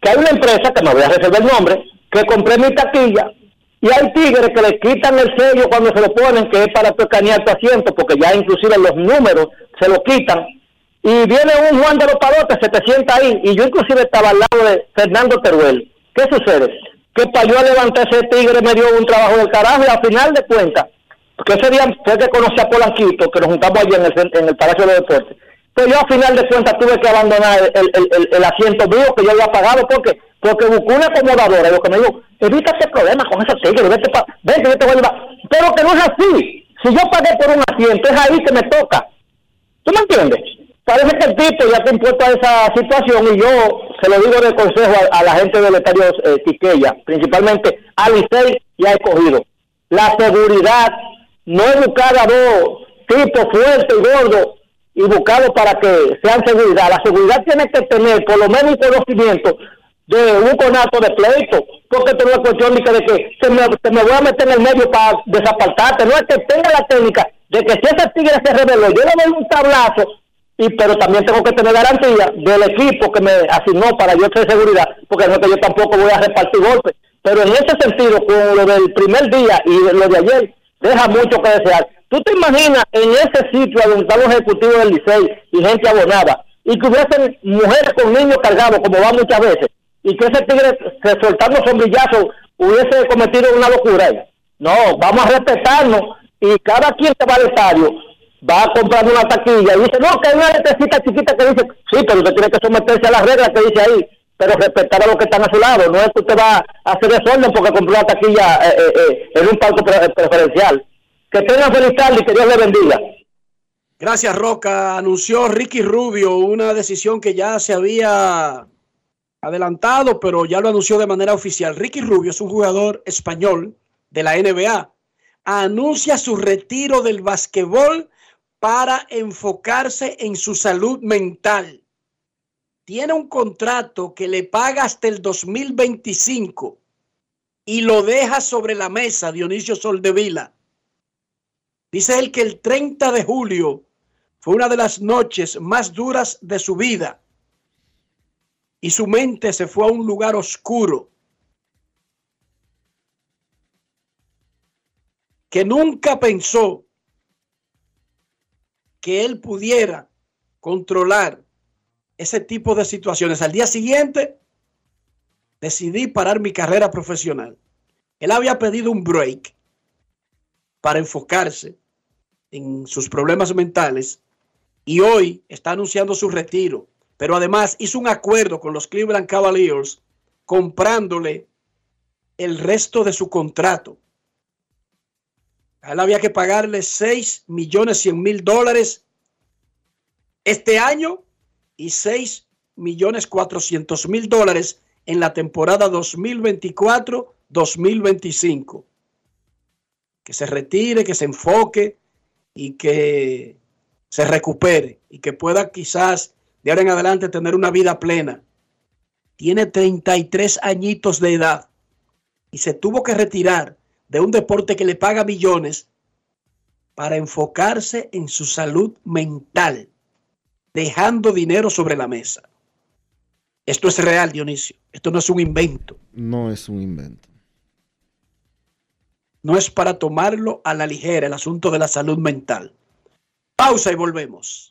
Que 0.01 0.09
hay 0.09 0.17
una 0.17 0.29
empresa, 0.29 0.73
que 0.73 0.81
me 0.83 0.93
voy 0.93 1.03
a 1.03 1.09
reservar 1.09 1.41
el 1.41 1.47
nombre, 1.47 1.83
que 2.11 2.23
compré 2.25 2.57
mi 2.57 2.73
taquilla 2.73 3.31
y 3.81 3.87
hay 3.91 4.13
tigres 4.13 4.49
que 4.55 4.61
le 4.61 4.79
quitan 4.79 5.17
el 5.19 5.33
sello 5.37 5.67
cuando 5.69 5.89
se 5.95 6.01
lo 6.01 6.13
ponen, 6.13 6.49
que 6.49 6.61
es 6.63 6.67
para 6.73 6.91
tu 6.91 7.03
escanear 7.03 7.43
tu 7.43 7.51
asiento, 7.51 7.93
porque 7.95 8.15
ya 8.21 8.33
inclusive 8.35 8.75
los 8.77 8.95
números 8.95 9.47
se 9.79 9.89
lo 9.89 10.01
quitan. 10.03 10.45
Y 11.03 11.25
viene 11.25 11.51
un 11.71 11.81
Juan 11.81 11.97
de 11.97 12.05
los 12.05 12.15
Palotes, 12.15 12.57
se 12.61 12.69
te 12.69 12.79
sienta 12.85 13.15
ahí, 13.15 13.39
y 13.43 13.55
yo 13.55 13.63
inclusive 13.63 14.01
estaba 14.01 14.29
al 14.29 14.39
lado 14.39 14.69
de 14.69 14.85
Fernando 14.95 15.37
Teruel. 15.41 15.91
¿Qué 16.13 16.23
sucede? 16.31 16.67
Que 17.15 17.25
para 17.33 17.47
yo 17.47 17.55
levantar 17.61 18.07
ese 18.09 18.21
tigre 18.27 18.61
me 18.61 18.73
dio 18.75 18.85
un 18.97 19.05
trabajo 19.05 19.37
del 19.37 19.49
carajo 19.49 19.81
y 19.85 19.89
al 19.89 20.05
final 20.05 20.31
de 20.33 20.45
cuentas, 20.45 20.85
porque 21.35 21.53
ese 21.53 21.71
día 21.71 21.85
fue 22.05 22.17
que 22.19 22.27
conocí 22.27 22.61
a 22.61 22.69
Polanquito, 22.69 23.31
que 23.31 23.39
nos 23.39 23.49
juntamos 23.49 23.79
allí 23.79 23.95
en 23.95 24.05
el, 24.05 24.13
en 24.39 24.47
el 24.49 24.55
Palacio 24.55 24.85
de 24.85 24.93
Deportes. 24.93 25.37
Pues 25.73 25.87
yo 25.87 25.95
al 25.99 26.07
final 26.13 26.35
de 26.35 26.47
cuentas 26.49 26.77
tuve 26.79 26.99
que 26.99 27.09
abandonar 27.09 27.59
el, 27.61 27.71
el- 27.95 28.09
el- 28.17 28.29
el 28.31 28.43
asiento 28.43 28.87
mío 28.89 29.13
que 29.15 29.23
yo 29.23 29.31
había 29.31 29.47
pagado 29.47 29.87
porque 29.87 30.19
porque 30.41 30.65
buscó 30.65 30.95
una 30.95 31.05
acomodadora 31.05 31.69
lo 31.69 31.79
que 31.79 31.89
me 31.89 31.97
dijo, 31.99 32.21
evita 32.39 32.71
este 32.71 32.89
problema 32.89 33.23
con 33.31 33.41
esos 33.41 33.61
tigres, 33.61 33.89
vete 33.89 34.09
pa, 34.09 34.25
ven 34.43 34.63
que 34.63 34.71
yo 34.71 34.77
te 34.77 34.85
voy 34.85 34.93
a 34.93 34.95
llevar. 34.97 35.27
Pero 35.49 35.73
que 35.73 35.83
no 35.83 35.93
es 35.93 36.01
así. 36.01 36.65
Si 36.83 36.93
yo 36.93 37.01
pagué 37.11 37.29
por 37.37 37.55
un 37.55 37.63
asiento, 37.71 38.09
es 38.09 38.19
ahí 38.19 38.43
que 38.43 38.53
me 38.53 38.63
toca. 38.63 39.07
¿Tú 39.83 39.93
me 39.93 39.99
entiendes? 39.99 40.39
Parece 40.83 41.15
que 41.17 41.25
el 41.25 41.35
tipo 41.35 41.65
ya 41.69 41.77
está 41.77 41.91
impuesto 41.91 42.25
a 42.25 42.29
esa 42.29 42.73
situación 42.75 43.35
y 43.35 43.39
yo 43.39 43.81
se 44.01 44.09
lo 44.09 44.19
digo 44.19 44.41
de 44.41 44.55
consejo 44.55 44.93
a, 45.11 45.23
la 45.23 45.35
gente 45.35 45.61
del 45.61 45.75
estadio 45.75 46.03
eh, 46.23 46.43
Quiqueya, 46.43 46.95
principalmente 47.05 47.79
a 47.95 48.09
Licey 48.09 48.57
y 48.77 48.87
a 48.87 48.93
Escogido. 48.93 49.43
La 49.89 50.15
seguridad 50.17 50.89
no 51.45 51.63
es 51.63 51.85
buscar 51.85 52.17
a 52.17 52.25
dos 52.25 52.87
tipos 53.07 53.45
fuertes 53.51 53.95
y 53.95 54.01
gordos 54.01 54.47
y 54.95 55.03
buscarlos 55.03 55.51
para 55.51 55.79
que 55.79 56.19
sean 56.23 56.43
seguridad. 56.45 56.89
La 56.89 57.01
seguridad 57.03 57.43
tiene 57.45 57.69
que 57.71 57.81
tener 57.83 58.25
por 58.25 58.39
lo 58.39 58.47
menos 58.47 58.71
un 58.71 58.77
conocimiento 58.77 59.57
de 60.11 60.33
un 60.33 60.57
conato 60.57 60.99
de 60.99 61.09
pleito, 61.11 61.65
porque 61.89 62.11
esto 62.11 62.25
no 62.25 62.31
es 62.31 62.39
cuestión 62.39 62.75
de 62.75 62.83
que, 62.83 62.91
de 62.91 63.05
que 63.05 63.37
se, 63.41 63.49
me, 63.49 63.61
se 63.61 63.91
me 63.91 64.03
voy 64.03 64.11
a 64.11 64.21
meter 64.21 64.47
en 64.47 64.53
el 64.55 64.59
medio 64.59 64.91
para 64.91 65.17
desapartarte, 65.25 66.05
no 66.05 66.11
es 66.11 66.23
que 66.23 66.37
tenga 66.49 66.69
la 66.69 66.85
técnica 66.85 67.25
de 67.47 67.59
que 67.63 67.73
si 67.73 67.95
ese 67.95 68.09
tigre 68.13 68.35
se 68.43 68.53
reveló, 68.53 68.87
yo 68.87 69.03
le 69.03 69.23
doy 69.23 69.33
un 69.37 69.47
tablazo, 69.47 70.03
y 70.57 70.69
pero 70.75 70.95
también 70.97 71.25
tengo 71.25 71.41
que 71.43 71.53
tener 71.53 71.73
garantía 71.73 72.29
del 72.35 72.63
equipo 72.71 73.09
que 73.11 73.21
me 73.21 73.31
asignó 73.49 73.97
para 73.97 74.13
yo 74.13 74.27
ser 74.35 74.49
seguridad, 74.49 74.85
porque 75.07 75.29
no 75.29 75.39
que 75.39 75.49
yo 75.49 75.57
tampoco 75.57 75.97
voy 75.97 76.11
a 76.11 76.19
repartir 76.19 76.61
golpes, 76.61 76.93
pero 77.21 77.43
en 77.43 77.53
ese 77.53 77.73
sentido, 77.79 78.19
con 78.25 78.57
lo 78.57 78.65
del 78.65 78.91
primer 78.93 79.29
día 79.29 79.61
y 79.65 79.95
lo 79.95 80.07
de 80.09 80.17
ayer, 80.17 80.53
deja 80.81 81.07
mucho 81.07 81.41
que 81.41 81.49
desear. 81.57 81.87
¿Tú 82.09 82.21
te 82.21 82.33
imaginas 82.33 82.83
en 82.91 83.11
ese 83.11 83.49
sitio 83.53 83.79
donde 83.85 84.01
están 84.01 84.19
los 84.19 84.29
ejecutivos 84.29 84.77
del 84.77 84.89
Licey 84.89 85.41
y 85.53 85.63
gente 85.63 85.87
abonada, 85.87 86.43
y 86.65 86.77
que 86.77 86.87
hubiesen 86.87 87.37
mujeres 87.43 87.93
con 87.93 88.13
niños 88.13 88.37
cargados, 88.43 88.79
como 88.83 88.99
va 88.99 89.13
muchas 89.13 89.39
veces, 89.39 89.67
y 90.03 90.17
que 90.17 90.25
ese 90.25 90.43
tigre 90.45 90.77
se 91.03 91.11
soltando 91.21 91.61
sombrillazos 91.65 92.25
hubiese 92.57 93.07
cometido 93.07 93.55
una 93.55 93.69
locura? 93.69 94.27
No, 94.59 94.97
vamos 94.99 95.25
a 95.25 95.29
respetarnos 95.29 96.01
y 96.39 96.57
cada 96.59 96.91
quien 96.93 97.13
que 97.17 97.25
va 97.25 97.35
al 97.35 97.47
estadio 97.47 97.91
va 98.49 98.63
a 98.63 98.73
comprar 98.73 99.05
una 99.05 99.21
taquilla 99.21 99.75
y 99.75 99.79
dice, 99.79 99.99
no, 99.99 100.19
que 100.19 100.29
hay 100.29 100.35
una 100.35 100.49
letrecita 100.49 100.99
chiquita 101.01 101.35
que 101.37 101.45
dice, 101.45 101.67
sí, 101.91 102.03
pero 102.07 102.19
usted 102.19 102.33
tiene 102.33 102.49
que 102.49 102.59
someterse 102.61 103.07
a 103.07 103.11
las 103.11 103.25
reglas 103.25 103.49
que 103.49 103.61
dice 103.61 103.81
ahí, 103.81 104.07
pero 104.37 104.53
respetar 104.53 105.03
a 105.03 105.07
los 105.07 105.15
que 105.17 105.25
están 105.25 105.43
a 105.43 105.53
su 105.53 105.59
lado. 105.59 105.91
No 105.91 105.99
es 105.99 106.09
que 106.15 106.21
usted 106.21 106.37
va 106.37 106.57
a 106.57 106.91
hacer 106.91 107.11
desorden 107.11 107.51
porque 107.51 107.71
compró 107.71 107.93
una 107.93 108.03
taquilla 108.03 108.55
eh, 108.67 108.75
eh, 108.77 108.93
eh, 108.95 109.29
en 109.35 109.47
un 109.47 109.57
palco 109.57 109.83
pre- 109.83 110.09
preferencial. 110.09 110.83
Que 111.31 111.41
tengan 111.43 111.71
feliz 111.71 111.95
tarde 111.95 112.17
y 112.21 112.25
que 112.25 112.33
Dios 112.33 112.47
le 112.47 112.57
bendiga. 112.57 112.99
Gracias, 113.99 114.35
Roca. 114.35 114.97
Anunció 114.97 115.47
Ricky 115.47 115.83
Rubio 115.83 116.37
una 116.37 116.73
decisión 116.73 117.21
que 117.21 117.35
ya 117.35 117.59
se 117.59 117.73
había 117.73 118.65
adelantado, 119.41 120.19
pero 120.19 120.45
ya 120.45 120.61
lo 120.61 120.69
anunció 120.69 120.97
de 120.97 121.07
manera 121.07 121.33
oficial. 121.33 121.75
Ricky 121.75 122.01
Rubio 122.01 122.31
es 122.31 122.41
un 122.41 122.49
jugador 122.49 123.01
español 123.05 123.75
de 124.11 124.23
la 124.23 124.37
NBA. 124.37 124.93
Anuncia 125.43 126.17
su 126.17 126.35
retiro 126.35 127.01
del 127.01 127.21
basquetbol 127.21 128.09
para 128.59 129.07
enfocarse 129.09 130.17
en 130.19 130.35
su 130.35 130.53
salud 130.53 130.99
mental. 131.01 131.83
Tiene 132.85 133.13
un 133.13 133.27
contrato 133.27 134.13
que 134.13 134.27
le 134.27 134.43
paga 134.43 134.83
hasta 134.83 135.07
el 135.07 135.21
2025 135.21 136.77
y 137.65 137.81
lo 137.81 138.03
deja 138.03 138.41
sobre 138.41 138.75
la 138.75 138.89
mesa 138.89 139.31
Dionisio 139.31 139.75
Soldevila. 139.75 140.53
Dice 141.91 142.19
él 142.19 142.31
que 142.31 142.41
el 142.41 142.59
30 142.59 143.11
de 143.11 143.23
julio 143.23 143.83
fue 144.39 144.55
una 144.55 144.69
de 144.69 144.77
las 144.77 145.01
noches 145.01 145.59
más 145.59 145.93
duras 145.93 146.37
de 146.41 146.59
su 146.59 146.75
vida 146.75 147.21
y 148.81 148.89
su 148.89 149.05
mente 149.07 149.53
se 149.53 149.67
fue 149.67 149.87
a 149.87 149.91
un 149.91 150.05
lugar 150.05 150.35
oscuro 150.35 151.09
que 155.49 155.63
nunca 155.63 156.19
pensó 156.19 156.83
que 158.99 159.23
él 159.23 159.39
pudiera 159.39 160.09
controlar 160.59 161.43
ese 162.17 162.39
tipo 162.39 162.73
de 162.73 162.85
situaciones. 162.85 163.41
Al 163.41 163.51
día 163.51 163.67
siguiente 163.67 164.39
decidí 165.59 166.07
parar 166.07 166.39
mi 166.39 166.51
carrera 166.51 166.89
profesional. 166.89 167.57
Él 168.19 168.31
había 168.31 168.57
pedido 168.59 168.91
un 168.91 169.03
break 169.03 169.55
para 170.79 170.99
enfocarse 170.99 171.77
en 172.51 172.87
sus 172.87 173.09
problemas 173.09 173.53
mentales 173.53 174.21
y 174.85 174.99
hoy 175.01 175.43
está 175.49 175.71
anunciando 175.71 176.15
su 176.15 176.29
retiro. 176.29 176.87
Pero 177.21 177.35
además 177.35 177.75
hizo 177.77 177.99
un 177.99 178.07
acuerdo 178.07 178.59
con 178.59 178.73
los 178.73 178.87
Cleveland 178.87 179.27
Cavaliers 179.27 180.01
comprándole 180.43 181.45
el 182.35 182.57
resto 182.57 183.03
de 183.03 183.13
su 183.13 183.29
contrato. 183.29 183.99
A 185.83 185.91
él 185.91 185.99
había 185.99 186.19
que 186.19 186.31
pagarle 186.31 186.81
6 186.81 187.43
millones 187.45 187.99
100 187.99 188.19
mil 188.19 188.43
dólares 188.43 189.05
este 190.45 190.79
año 190.79 191.21
y 191.77 191.91
6 191.91 192.47
millones 192.75 193.27
400 193.27 194.09
mil 194.09 194.27
dólares 194.27 194.81
en 195.05 195.19
la 195.19 195.31
temporada 195.31 195.91
2024-2025. 195.91 198.83
Que 200.23 200.33
se 200.33 200.47
retire, 200.47 201.03
que 201.03 201.13
se 201.13 201.25
enfoque 201.25 201.99
y 202.55 202.77
que 202.77 203.57
se 204.09 204.25
recupere 204.25 205.01
y 205.07 205.19
que 205.19 205.33
pueda 205.33 205.69
quizás 205.69 206.33
de 206.63 206.71
ahora 206.71 206.81
en 206.81 206.89
adelante 206.89 207.29
tener 207.29 207.55
una 207.55 207.71
vida 207.71 207.99
plena. 207.99 208.41
Tiene 209.35 209.65
33 209.65 210.59
añitos 210.61 211.19
de 211.19 211.33
edad 211.33 211.69
y 212.51 212.59
se 212.59 212.73
tuvo 212.73 213.03
que 213.03 213.13
retirar 213.13 213.77
de 214.09 214.19
un 214.19 214.31
deporte 214.31 214.75
que 214.75 214.85
le 214.85 214.95
paga 214.95 215.23
millones 215.23 215.87
para 216.95 217.15
enfocarse 217.15 218.09
en 218.11 218.27
su 218.27 218.45
salud 218.45 218.93
mental, 219.03 219.89
dejando 220.73 221.31
dinero 221.31 221.69
sobre 221.69 221.95
la 221.95 222.07
mesa. 222.07 222.43
Esto 223.65 223.87
es 223.87 223.97
real, 223.99 224.31
Dionisio. 224.31 224.75
Esto 224.91 225.11
no 225.11 225.19
es 225.19 225.29
un 225.29 225.39
invento. 225.39 225.97
No 226.11 226.51
es 226.51 226.67
un 226.67 226.81
invento. 226.81 227.29
No 229.43 229.57
es 229.57 229.71
para 229.71 229.97
tomarlo 229.97 230.61
a 230.63 230.73
la 230.73 230.85
ligera 230.85 231.27
el 231.27 231.33
asunto 231.33 231.71
de 231.71 231.79
la 231.79 231.87
salud 231.87 232.17
mental. 232.17 232.73
Pausa 233.55 233.91
y 233.91 233.95
volvemos. 233.95 234.70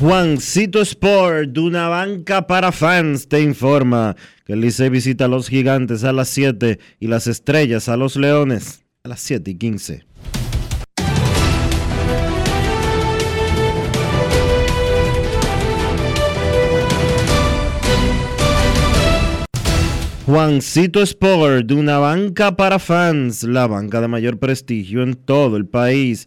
Juancito 0.00 0.80
Sport, 0.80 1.50
de 1.50 1.60
una 1.60 1.88
banca 1.88 2.48
para 2.48 2.72
fans, 2.72 3.28
te 3.28 3.40
informa 3.40 4.16
que 4.44 4.54
el 4.54 4.60
Licey 4.60 4.88
visita 4.88 5.26
a 5.26 5.28
los 5.28 5.48
gigantes 5.48 6.02
a 6.02 6.12
las 6.12 6.28
7 6.30 6.80
y 6.98 7.06
las 7.06 7.28
estrellas 7.28 7.88
a 7.88 7.96
los 7.96 8.16
leones 8.16 8.84
a 9.04 9.08
las 9.10 9.20
7 9.20 9.52
y 9.52 9.54
15. 9.54 10.04
Juancito 20.26 21.02
Sport, 21.02 21.66
de 21.66 21.74
una 21.74 21.98
banca 21.98 22.56
para 22.56 22.80
fans, 22.80 23.44
la 23.44 23.68
banca 23.68 24.00
de 24.00 24.08
mayor 24.08 24.38
prestigio 24.38 25.04
en 25.04 25.14
todo 25.14 25.56
el 25.56 25.66
país 25.66 26.26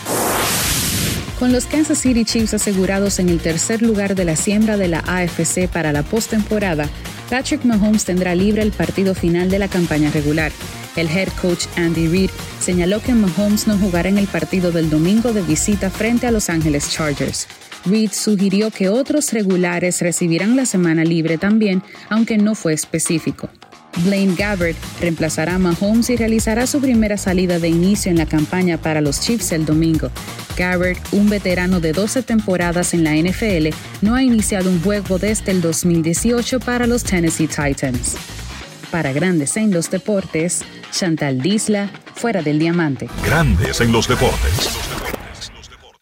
Con 1.39 1.51
los 1.51 1.65
Kansas 1.65 1.97
City 1.97 2.23
Chiefs 2.23 2.53
asegurados 2.53 3.17
en 3.17 3.27
el 3.29 3.39
tercer 3.39 3.81
lugar 3.81 4.13
de 4.13 4.25
la 4.25 4.35
siembra 4.35 4.77
de 4.77 4.87
la 4.87 4.99
AFC 4.99 5.67
para 5.67 5.91
la 5.91 6.03
postemporada, 6.03 6.87
Patrick 7.31 7.63
Mahomes 7.63 8.03
tendrá 8.03 8.35
libre 8.35 8.61
el 8.61 8.73
partido 8.73 9.15
final 9.15 9.49
de 9.49 9.57
la 9.57 9.69
campaña 9.69 10.11
regular. 10.11 10.51
El 10.97 11.07
head 11.07 11.29
coach 11.41 11.65
Andy 11.77 12.09
Reid 12.09 12.29
señaló 12.59 13.01
que 13.01 13.13
Mahomes 13.13 13.67
no 13.67 13.77
jugará 13.77 14.09
en 14.09 14.17
el 14.17 14.27
partido 14.27 14.73
del 14.73 14.89
domingo 14.89 15.31
de 15.31 15.41
visita 15.41 15.89
frente 15.89 16.27
a 16.27 16.31
Los 16.31 16.49
Angeles 16.49 16.91
Chargers. 16.91 17.47
Reid 17.85 18.11
sugirió 18.11 18.69
que 18.69 18.89
otros 18.89 19.31
regulares 19.31 20.01
recibirán 20.01 20.57
la 20.57 20.65
semana 20.65 21.05
libre 21.05 21.37
también, 21.37 21.81
aunque 22.09 22.37
no 22.37 22.53
fue 22.53 22.73
específico. 22.73 23.49
Blaine 23.97 24.35
Gabbert 24.35 24.77
reemplazará 24.99 25.55
a 25.55 25.59
Mahomes 25.59 26.09
y 26.09 26.15
realizará 26.15 26.65
su 26.67 26.79
primera 26.79 27.17
salida 27.17 27.59
de 27.59 27.69
inicio 27.69 28.11
en 28.11 28.17
la 28.17 28.25
campaña 28.25 28.77
para 28.77 29.01
los 29.01 29.21
Chiefs 29.21 29.51
el 29.51 29.65
domingo. 29.65 30.09
Gabbert, 30.57 30.99
un 31.11 31.29
veterano 31.29 31.79
de 31.79 31.93
12 31.93 32.23
temporadas 32.23 32.93
en 32.93 33.03
la 33.03 33.15
NFL, 33.15 33.75
no 34.01 34.15
ha 34.15 34.23
iniciado 34.23 34.69
un 34.69 34.81
juego 34.81 35.19
desde 35.19 35.51
el 35.51 35.61
2018 35.61 36.59
para 36.59 36.87
los 36.87 37.03
Tennessee 37.03 37.47
Titans. 37.47 38.15
Para 38.91 39.13
Grandes 39.13 39.55
en 39.57 39.71
los 39.71 39.89
Deportes, 39.89 40.63
Chantal 40.91 41.41
Disla, 41.41 41.89
fuera 42.13 42.41
del 42.41 42.59
diamante. 42.59 43.07
Grandes 43.25 43.79
en 43.81 43.91
los 43.91 44.07
deportes. 44.07 44.90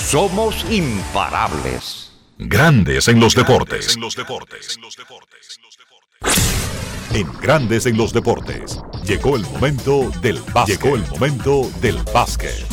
somos 0.00 0.64
imparables. 0.70 2.10
Grandes 2.38 3.06
en 3.08 3.20
los 3.20 3.34
deportes. 3.34 3.96
En 7.12 7.40
Grandes 7.40 7.86
en 7.86 7.96
los 7.96 8.12
deportes. 8.12 8.78
Llegó 9.04 9.36
el 9.36 9.42
momento 9.42 10.10
del 10.22 10.40
básquet. 10.52 10.80
Llegó 10.80 10.96
el 10.96 11.06
momento 11.08 11.70
del 11.80 11.96
básquet. 12.12 12.66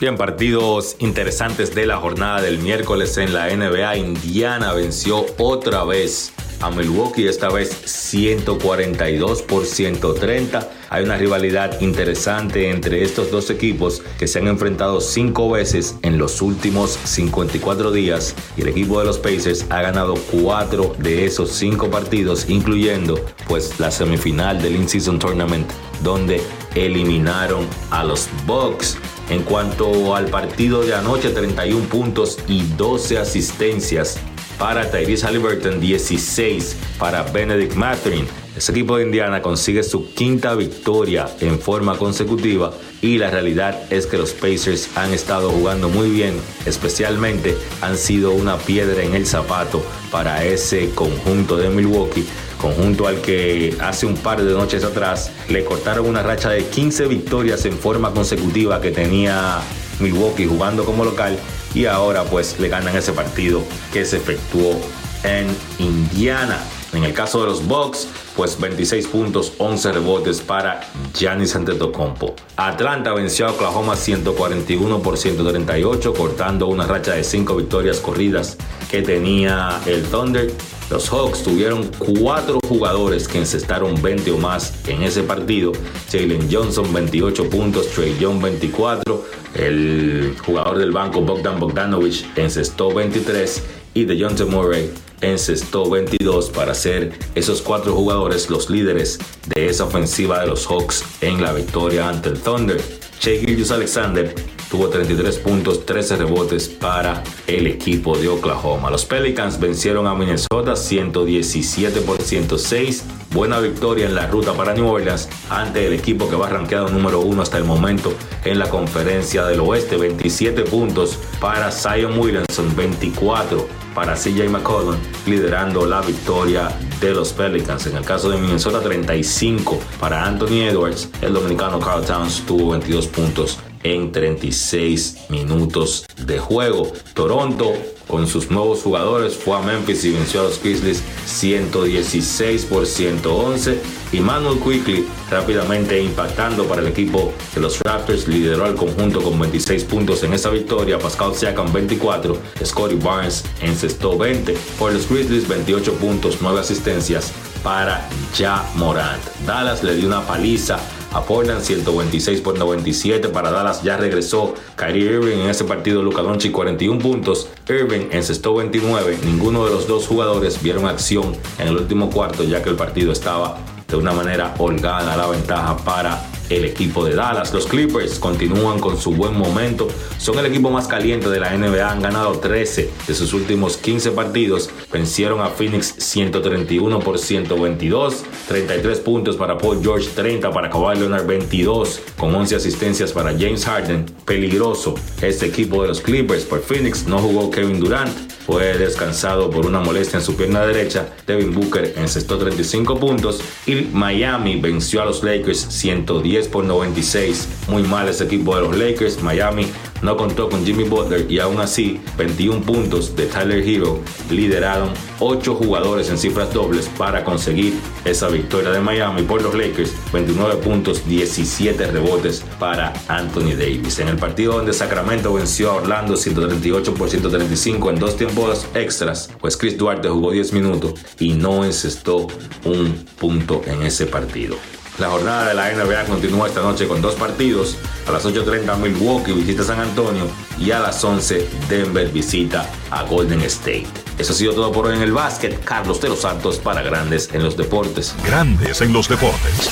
Bien, 0.00 0.16
partidos 0.16 0.96
interesantes 1.00 1.74
de 1.74 1.86
la 1.86 1.96
jornada 1.96 2.40
del 2.40 2.58
miércoles 2.58 3.16
en 3.16 3.32
la 3.32 3.48
NBA. 3.48 3.96
Indiana 3.96 4.72
venció 4.72 5.26
otra 5.38 5.82
vez 5.84 6.32
a 6.60 6.70
Milwaukee, 6.70 7.26
esta 7.26 7.48
vez 7.48 7.70
142 7.84 9.42
por 9.42 9.66
130. 9.66 10.70
Hay 10.90 11.04
una 11.04 11.16
rivalidad 11.16 11.80
interesante 11.80 12.70
entre 12.70 13.02
estos 13.02 13.30
dos 13.30 13.50
equipos 13.50 14.02
que 14.18 14.26
se 14.26 14.38
han 14.38 14.48
enfrentado 14.48 15.00
cinco 15.00 15.50
veces 15.50 15.96
en 16.02 16.18
los 16.18 16.40
últimos 16.42 16.98
54 17.04 17.92
días 17.92 18.34
y 18.56 18.62
el 18.62 18.68
equipo 18.68 18.98
de 18.98 19.06
los 19.06 19.18
Pacers 19.18 19.66
ha 19.70 19.82
ganado 19.82 20.14
cuatro 20.30 20.94
de 20.98 21.24
esos 21.26 21.50
cinco 21.50 21.90
partidos, 21.90 22.48
incluyendo 22.48 23.20
pues 23.46 23.78
la 23.78 23.90
semifinal 23.90 24.60
del 24.60 24.76
In-Season 24.76 25.18
Tournament 25.18 25.70
donde 26.02 26.40
eliminaron 26.74 27.66
a 27.90 28.04
los 28.04 28.28
Bucks. 28.46 28.96
En 29.30 29.42
cuanto 29.42 30.16
al 30.16 30.26
partido 30.26 30.82
de 30.82 30.94
anoche, 30.94 31.30
31 31.30 31.86
puntos 31.88 32.38
y 32.48 32.62
12 32.62 33.18
asistencias 33.18 34.18
para 34.58 34.90
Tyrese 34.90 35.26
Halliburton, 35.26 35.80
16 35.80 36.76
para 36.98 37.22
Benedict 37.22 37.74
Mathurin. 37.74 38.26
Ese 38.56 38.72
equipo 38.72 38.96
de 38.96 39.04
Indiana 39.04 39.40
consigue 39.40 39.84
su 39.84 40.12
quinta 40.14 40.54
victoria 40.56 41.28
en 41.40 41.60
forma 41.60 41.96
consecutiva 41.96 42.72
y 43.00 43.18
la 43.18 43.30
realidad 43.30 43.80
es 43.90 44.06
que 44.06 44.18
los 44.18 44.32
Pacers 44.32 44.90
han 44.96 45.14
estado 45.14 45.50
jugando 45.50 45.88
muy 45.88 46.10
bien, 46.10 46.34
especialmente 46.66 47.56
han 47.80 47.96
sido 47.96 48.32
una 48.32 48.56
piedra 48.56 49.04
en 49.04 49.14
el 49.14 49.26
zapato 49.26 49.80
para 50.10 50.44
ese 50.44 50.90
conjunto 50.90 51.56
de 51.56 51.70
Milwaukee, 51.70 52.26
conjunto 52.60 53.06
al 53.06 53.20
que 53.20 53.76
hace 53.80 54.06
un 54.06 54.16
par 54.16 54.42
de 54.42 54.52
noches 54.52 54.82
atrás 54.82 55.30
le 55.48 55.64
cortaron 55.64 56.06
una 56.06 56.24
racha 56.24 56.50
de 56.50 56.64
15 56.64 57.06
victorias 57.06 57.64
en 57.64 57.78
forma 57.78 58.12
consecutiva 58.12 58.80
que 58.80 58.90
tenía 58.90 59.60
Milwaukee 60.00 60.46
jugando 60.46 60.84
como 60.84 61.04
local 61.04 61.38
y 61.78 61.86
ahora 61.86 62.24
pues 62.24 62.58
le 62.58 62.68
ganan 62.68 62.96
ese 62.96 63.12
partido 63.12 63.62
que 63.92 64.04
se 64.04 64.16
efectuó 64.16 64.80
en 65.22 65.46
Indiana. 65.78 66.58
En 66.92 67.04
el 67.04 67.14
caso 67.14 67.40
de 67.40 67.46
los 67.46 67.64
Bucks, 67.68 68.08
pues 68.38 68.60
26 68.60 69.08
puntos, 69.08 69.54
11 69.58 69.90
rebotes 69.90 70.40
para 70.40 70.82
Giannis 71.12 71.56
Antetokounmpo. 71.56 72.36
Atlanta 72.54 73.12
venció 73.12 73.48
a 73.48 73.50
Oklahoma 73.50 73.96
141 73.96 75.02
por 75.02 75.18
138, 75.18 76.14
cortando 76.14 76.68
una 76.68 76.86
racha 76.86 77.14
de 77.14 77.24
5 77.24 77.56
victorias 77.56 77.98
corridas 77.98 78.56
que 78.92 79.02
tenía 79.02 79.80
el 79.86 80.04
Thunder. 80.04 80.52
Los 80.88 81.08
Hawks 81.08 81.42
tuvieron 81.42 81.90
cuatro 81.98 82.60
jugadores 82.68 83.26
que 83.26 83.38
encestaron 83.38 84.00
20 84.00 84.30
o 84.30 84.38
más 84.38 84.86
en 84.86 85.02
ese 85.02 85.24
partido. 85.24 85.72
Jalen 86.08 86.48
Johnson 86.48 86.92
28 86.92 87.50
puntos, 87.50 87.88
Trey 87.88 88.16
Young 88.20 88.40
24, 88.40 89.24
el 89.56 90.36
jugador 90.46 90.78
del 90.78 90.92
banco 90.92 91.22
Bogdan 91.22 91.58
Bogdanovich 91.58 92.24
encestó 92.36 92.94
23 92.94 93.64
y 93.94 94.04
DeJounte 94.04 94.44
Murray 94.44 94.92
encestó 95.20 95.88
22 95.88 96.50
para 96.50 96.74
ser 96.74 97.18
esos 97.34 97.62
cuatro 97.62 97.94
jugadores 97.94 98.50
los 98.50 98.70
líderes 98.70 99.18
de 99.46 99.68
esa 99.68 99.84
ofensiva 99.84 100.40
de 100.40 100.46
los 100.46 100.66
Hawks 100.66 101.04
en 101.20 101.42
la 101.42 101.52
victoria 101.52 102.08
ante 102.08 102.28
el 102.30 102.40
Thunder. 102.40 102.80
Shea 103.20 103.40
Gilgeous 103.40 103.72
Alexander 103.72 104.34
tuvo 104.70 104.88
33 104.88 105.38
puntos, 105.38 105.86
13 105.86 106.16
rebotes 106.16 106.68
para 106.68 107.22
el 107.46 107.66
equipo 107.66 108.16
de 108.16 108.28
Oklahoma. 108.28 108.90
Los 108.90 109.04
Pelicans 109.04 109.58
vencieron 109.58 110.06
a 110.06 110.14
Minnesota 110.14 110.76
117 110.76 112.00
por 112.02 112.20
106. 112.22 113.04
Buena 113.30 113.60
victoria 113.60 114.06
en 114.06 114.14
la 114.14 114.26
ruta 114.26 114.52
para 114.54 114.74
New 114.74 114.86
Orleans 114.86 115.28
ante 115.50 115.86
el 115.86 115.92
equipo 115.92 116.30
que 116.30 116.36
va 116.36 116.48
rankeado 116.48 116.88
número 116.88 117.20
uno 117.20 117.42
hasta 117.42 117.58
el 117.58 117.64
momento 117.64 118.12
en 118.44 118.58
la 118.58 118.68
conferencia 118.68 119.44
del 119.46 119.60
oeste. 119.60 119.96
27 119.96 120.62
puntos 120.62 121.18
para 121.40 121.70
Zion 121.70 122.18
Williamson, 122.18 122.74
24 122.76 123.87
para 123.98 124.14
CJ 124.14 124.48
McCollum, 124.48 124.94
liderando 125.26 125.84
la 125.84 126.00
victoria 126.00 126.68
de 127.00 127.12
los 127.12 127.32
Pelicans. 127.32 127.84
En 127.88 127.96
el 127.96 128.04
caso 128.04 128.30
de 128.30 128.38
Minnesota, 128.38 128.80
35 128.80 129.76
para 129.98 130.24
Anthony 130.24 130.68
Edwards. 130.68 131.10
El 131.20 131.32
dominicano 131.34 131.80
Carl 131.80 132.04
Towns 132.04 132.46
tuvo 132.46 132.70
22 132.70 133.08
puntos 133.08 133.58
en 133.82 134.12
36 134.12 135.30
minutos 135.30 136.06
de 136.16 136.38
juego. 136.38 136.92
Toronto 137.12 137.72
con 138.08 138.26
sus 138.26 138.50
nuevos 138.50 138.82
jugadores. 138.82 139.36
Fue 139.36 139.56
a 139.56 139.60
Memphis 139.60 140.04
y 140.04 140.10
venció 140.10 140.40
a 140.40 140.44
los 140.44 140.60
Grizzlies 140.60 141.02
116 141.26 142.64
por 142.64 142.86
111 142.86 143.80
y 144.12 144.20
Manuel 144.20 144.58
Quickly 144.58 145.06
rápidamente 145.30 146.02
impactando 146.02 146.64
para 146.64 146.80
el 146.80 146.88
equipo 146.88 147.32
de 147.54 147.60
los 147.60 147.78
Raptors 147.80 148.26
lideró 148.26 148.64
al 148.64 148.74
conjunto 148.74 149.22
con 149.22 149.38
26 149.38 149.84
puntos 149.84 150.22
en 150.22 150.32
esa 150.32 150.50
victoria. 150.50 150.98
Pascal 150.98 151.34
Siakam 151.34 151.72
24 151.72 152.36
Scotty 152.64 152.96
Barnes 152.96 153.44
encestó 153.60 154.16
20 154.16 154.56
por 154.78 154.92
los 154.92 155.08
Grizzlies 155.08 155.46
28 155.46 155.92
puntos 155.94 156.38
9 156.40 156.60
asistencias 156.60 157.32
para 157.62 158.08
Ja 158.36 158.68
Morant. 158.74 159.22
Dallas 159.46 159.82
le 159.82 159.94
dio 159.94 160.06
una 160.06 160.26
paliza 160.26 160.78
a 161.12 161.22
Portland 161.22 161.62
126 161.62 162.40
por 162.40 162.58
97 162.58 163.28
para 163.28 163.50
Dallas 163.50 163.82
ya 163.82 163.96
regresó 163.96 164.54
Kyrie 164.76 165.12
Irving 165.12 165.38
en 165.38 165.50
ese 165.50 165.64
partido 165.64 166.02
Luka 166.02 166.22
Doncic 166.22 166.52
41 166.52 166.98
puntos 166.98 167.48
Irving 167.68 168.08
encestó 168.10 168.54
29 168.54 169.18
ninguno 169.24 169.64
de 169.64 169.70
los 169.70 169.86
dos 169.86 170.06
jugadores 170.06 170.62
vieron 170.62 170.86
acción 170.86 171.36
en 171.58 171.68
el 171.68 171.76
último 171.76 172.10
cuarto 172.10 172.44
ya 172.44 172.62
que 172.62 172.70
el 172.70 172.76
partido 172.76 173.12
estaba 173.12 173.58
de 173.86 173.96
una 173.96 174.12
manera 174.12 174.54
holgada 174.58 175.16
la 175.16 175.26
ventaja 175.26 175.76
para 175.78 176.22
el 176.48 176.64
equipo 176.64 177.04
de 177.04 177.14
Dallas. 177.14 177.52
Los 177.52 177.66
Clippers 177.66 178.18
continúan 178.18 178.78
con 178.78 178.98
su 178.98 179.12
buen 179.12 179.36
momento. 179.36 179.88
Son 180.18 180.38
el 180.38 180.46
equipo 180.46 180.70
más 180.70 180.86
caliente 180.86 181.28
de 181.28 181.40
la 181.40 181.56
NBA. 181.56 181.90
Han 181.90 182.02
ganado 182.02 182.38
13 182.38 182.90
de 183.06 183.14
sus 183.14 183.32
últimos 183.32 183.76
15 183.76 184.12
partidos. 184.12 184.70
Vencieron 184.92 185.40
a 185.40 185.48
Phoenix 185.48 185.94
131 185.98 187.00
por 187.00 187.18
122. 187.18 188.24
33 188.48 189.00
puntos 189.00 189.36
para 189.36 189.58
Paul 189.58 189.80
George, 189.82 190.08
30 190.14 190.50
para 190.50 190.70
Kawhi 190.70 190.98
Leonard, 190.98 191.26
22 191.26 192.00
con 192.16 192.34
11 192.34 192.56
asistencias 192.56 193.12
para 193.12 193.32
James 193.32 193.64
Harden. 193.64 194.06
Peligroso 194.24 194.94
este 195.22 195.46
equipo 195.46 195.82
de 195.82 195.88
los 195.88 196.00
Clippers. 196.00 196.44
Por 196.44 196.60
Phoenix 196.60 197.06
no 197.06 197.18
jugó 197.18 197.50
Kevin 197.50 197.80
Durant. 197.80 198.37
Fue 198.48 198.78
descansado 198.78 199.50
por 199.50 199.66
una 199.66 199.80
molestia 199.80 200.18
en 200.18 200.24
su 200.24 200.34
pierna 200.34 200.64
derecha. 200.64 201.10
Devin 201.26 201.52
Booker 201.52 201.92
encestó 201.98 202.38
35 202.38 202.98
puntos. 202.98 203.42
Y 203.66 203.88
Miami 203.92 204.58
venció 204.58 205.02
a 205.02 205.04
los 205.04 205.22
Lakers 205.22 205.66
110 205.68 206.48
por 206.48 206.64
96. 206.64 207.46
Muy 207.68 207.82
mal 207.82 208.08
ese 208.08 208.24
equipo 208.24 208.56
de 208.56 208.62
los 208.62 208.74
Lakers. 208.74 209.22
Miami 209.22 209.66
no 210.02 210.16
contó 210.16 210.48
con 210.48 210.64
Jimmy 210.64 210.84
Butler 210.84 211.30
y 211.30 211.38
aún 211.38 211.60
así 211.60 212.00
21 212.16 212.62
puntos 212.62 213.16
de 213.16 213.26
Tyler 213.26 213.66
Hero 213.66 214.00
lideraron 214.30 214.90
8 215.20 215.54
jugadores 215.54 216.10
en 216.10 216.18
cifras 216.18 216.52
dobles 216.52 216.88
para 216.96 217.24
conseguir 217.24 217.74
esa 218.04 218.28
victoria 218.28 218.70
de 218.70 218.80
Miami 218.80 219.22
por 219.22 219.42
los 219.42 219.54
Lakers. 219.54 219.92
29 220.12 220.56
puntos, 220.56 221.06
17 221.08 221.86
rebotes 221.88 222.44
para 222.58 222.92
Anthony 223.08 223.54
Davis. 223.58 223.98
En 223.98 224.08
el 224.08 224.16
partido 224.16 224.54
donde 224.54 224.72
Sacramento 224.72 225.32
venció 225.32 225.70
a 225.70 225.74
Orlando 225.76 226.16
138 226.16 226.94
por 226.94 227.10
135 227.10 227.90
en 227.90 227.98
dos 227.98 228.16
tiempos 228.16 228.66
extras, 228.74 229.30
pues 229.40 229.56
Chris 229.56 229.76
Duarte 229.76 230.08
jugó 230.08 230.30
10 230.30 230.52
minutos 230.52 230.94
y 231.18 231.32
no 231.32 231.64
encestó 231.64 232.28
un 232.64 233.04
punto 233.18 233.62
en 233.66 233.82
ese 233.82 234.06
partido. 234.06 234.56
La 234.98 235.08
jornada 235.10 235.48
de 235.48 235.54
la 235.54 235.72
NBA 235.72 236.06
continúa 236.06 236.48
esta 236.48 236.60
noche 236.60 236.88
con 236.88 237.00
dos 237.00 237.14
partidos. 237.14 237.78
A 238.08 238.10
las 238.10 238.26
8.30 238.26 238.76
Milwaukee 238.78 239.32
visita 239.32 239.62
San 239.62 239.78
Antonio 239.78 240.26
y 240.58 240.72
a 240.72 240.80
las 240.80 241.04
11 241.04 241.48
Denver 241.68 242.08
visita 242.08 242.68
a 242.90 243.04
Golden 243.04 243.40
State. 243.42 243.86
Eso 244.18 244.32
ha 244.32 244.36
sido 244.36 244.54
todo 244.54 244.72
por 244.72 244.86
hoy 244.86 244.96
en 244.96 245.02
el 245.02 245.12
básquet. 245.12 245.62
Carlos 245.62 246.00
de 246.00 246.08
los 246.08 246.22
Santos 246.22 246.58
para 246.58 246.82
Grandes 246.82 247.32
en 247.32 247.44
los 247.44 247.56
Deportes. 247.56 248.12
Grandes 248.24 248.80
en 248.80 248.92
los 248.92 249.08
deportes. 249.08 249.70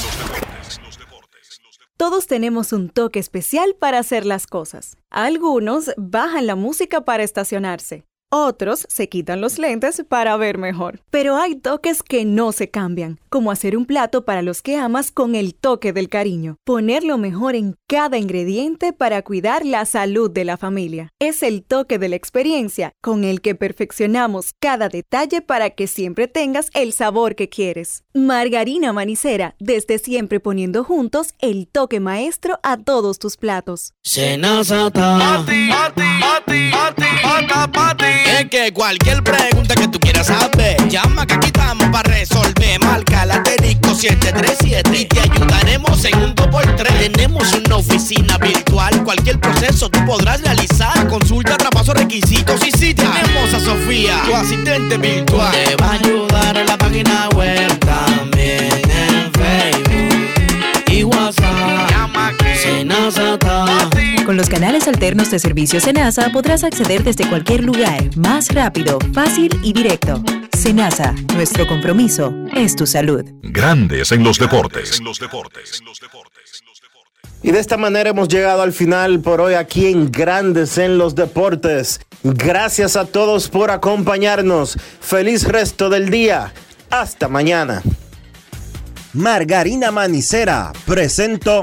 Todos 1.97 2.29
tenemos 2.29 2.73
un 2.73 2.89
toque 2.89 3.19
especial 3.19 3.75
para 3.77 3.99
hacer 3.99 4.27
las 4.27 4.47
cosas. 4.47 4.97
Algunos 5.11 5.91
bajan 5.97 6.47
la 6.47 6.55
música 6.55 7.01
para 7.01 7.25
estacionarse. 7.25 8.05
Otros 8.31 8.87
se 8.89 9.09
quitan 9.09 9.41
los 9.41 9.59
lentes 9.59 10.05
para 10.09 10.37
ver 10.37 10.59
mejor. 10.59 11.01
Pero 11.11 11.37
hay 11.37 11.55
toques 11.55 12.03
que 12.03 12.25
no 12.25 12.51
se 12.51 12.71
cambian, 12.71 13.21
como 13.29 13.53
hacer 13.53 13.77
un 13.77 13.87
plato 13.87 14.25
para 14.25 14.43
los 14.43 14.63
que 14.63 14.77
amas 14.77 15.13
con 15.13 15.37
el 15.37 15.55
toque 15.55 15.93
del 15.93 16.09
cariño. 16.09 16.57
Poner 16.65 17.05
lo 17.05 17.19
mejor 17.19 17.55
en 17.55 17.77
cada 17.87 18.19
ingrediente 18.19 18.93
para 18.93 19.23
cuidar 19.23 19.65
la 19.65 19.85
salud 19.85 20.29
de 20.29 20.45
la 20.45 20.57
familia. 20.57 21.11
Es 21.21 21.45
el 21.45 21.63
toque 21.63 21.99
de 21.99 22.09
la 22.09 22.17
experiencia 22.17 22.93
con 23.01 23.23
el 23.23 23.41
que 23.41 23.55
perfeccionamos 23.55 24.55
cada 24.61 24.89
detalle 24.89 25.41
para 25.41 25.71
que 25.71 25.87
siempre 25.87 26.27
tengas 26.27 26.71
el 26.75 26.93
sabor 26.93 27.37
que 27.37 27.49
quieres. 27.49 28.03
Margarina 28.17 28.95
Manicera, 28.95 29.57
desde 29.59 29.99
siempre 29.99 30.41
poniendo 30.41 30.85
juntos 30.85 31.35
el 31.39 31.69
toque 31.69 32.01
maestro 32.01 32.59
a 32.63 32.79
todos 32.79 33.19
tus 33.19 33.37
platos. 33.37 33.93
Senazata. 34.03 35.45
Es 38.41 38.49
que 38.49 38.73
cualquier 38.73 39.23
pregunta 39.23 39.75
que 39.75 39.89
tú 39.89 39.99
quieras 40.17 40.27
saber, 40.27 40.89
llama 40.89 41.27
que 41.27 41.35
aquí 41.35 41.47
estamos 41.47 41.89
para 41.91 42.11
resolver. 42.11 42.81
Marca 42.81 43.27
la 43.27 43.35
asterisco 43.35 43.95
737 43.95 44.99
y 45.01 45.05
te 45.05 45.21
ayudaremos 45.21 46.05
en 46.05 46.23
un 46.23 46.35
2x3. 46.35 47.13
Tenemos 47.13 47.53
una 47.53 47.77
oficina 47.77 48.39
virtual, 48.39 49.05
cualquier 49.05 49.39
proceso 49.41 49.89
tú 49.91 50.05
podrás 50.07 50.41
realizar. 50.43 51.07
Consulta, 51.09 51.57
traspaso, 51.57 51.95
requisitos 51.95 52.67
y 52.67 52.71
si 52.71 52.95
tenemos 52.95 53.53
a 53.55 53.61
Sofía, 53.61 54.23
tu 54.25 54.35
asistente 54.35 54.97
virtual. 54.97 55.53
Te 55.53 55.77
va 55.77 55.89
a 55.89 55.93
ayudar 55.93 56.57
en 56.57 56.67
la 56.67 56.79
página 56.79 57.29
web 57.35 57.79
también 57.81 58.71
en 58.73 59.33
Facebook 59.33 60.85
y 60.89 61.05
WhatsApp. 61.05 61.91
Llama 61.91 62.33
que. 62.39 62.47
Con 64.27 64.37
los 64.37 64.49
canales 64.49 64.89
alternos 64.89 65.31
de 65.31 65.39
servicio 65.39 65.79
Senasa 65.79 66.31
podrás 66.33 66.65
acceder 66.65 67.05
desde 67.05 67.29
cualquier 67.29 67.63
lugar, 67.63 68.11
más 68.17 68.53
rápido, 68.53 68.99
fácil 69.15 69.57
y 69.63 69.73
directo. 69.73 70.21
Senasa, 70.53 71.15
nuestro 71.33 71.65
compromiso 71.69 72.35
es 72.53 72.75
tu 72.75 72.89
salud. 72.89 73.25
Grandes 73.43 74.11
en 74.11 74.25
los 74.25 74.41
deportes. 74.41 75.01
Y 77.45 77.53
de 77.53 77.61
esta 77.61 77.77
manera 77.77 78.11
hemos 78.11 78.27
llegado 78.27 78.63
al 78.63 78.73
final 78.73 79.21
por 79.21 79.41
hoy 79.41 79.55
aquí 79.55 79.87
en 79.87 80.11
Grandes 80.11 80.77
en 80.77 80.99
los 80.99 81.15
Deportes. 81.15 82.01
Gracias 82.25 82.97
a 82.97 83.05
todos 83.05 83.49
por 83.49 83.71
acompañarnos. 83.71 84.77
Feliz 85.01 85.45
resto 85.45 85.89
del 85.89 86.11
día. 86.11 86.53
Hasta 86.91 87.29
mañana. 87.29 87.81
Margarina 89.13 89.93
Manicera 89.93 90.73
presento. 90.85 91.63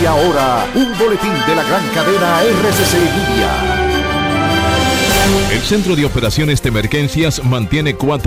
Y 0.00 0.06
ahora, 0.06 0.66
un 0.74 0.98
boletín 0.98 1.32
de 1.46 1.54
la 1.54 1.62
gran 1.62 1.86
cadena 1.94 2.42
RCC 2.42 2.94
Media. 2.94 3.86
El 5.50 5.60
Centro 5.60 5.96
de 5.96 6.04
Operaciones 6.04 6.62
de 6.62 6.68
Emergencias 6.68 7.42
mantiene 7.44 7.94
cuatro 7.94 8.24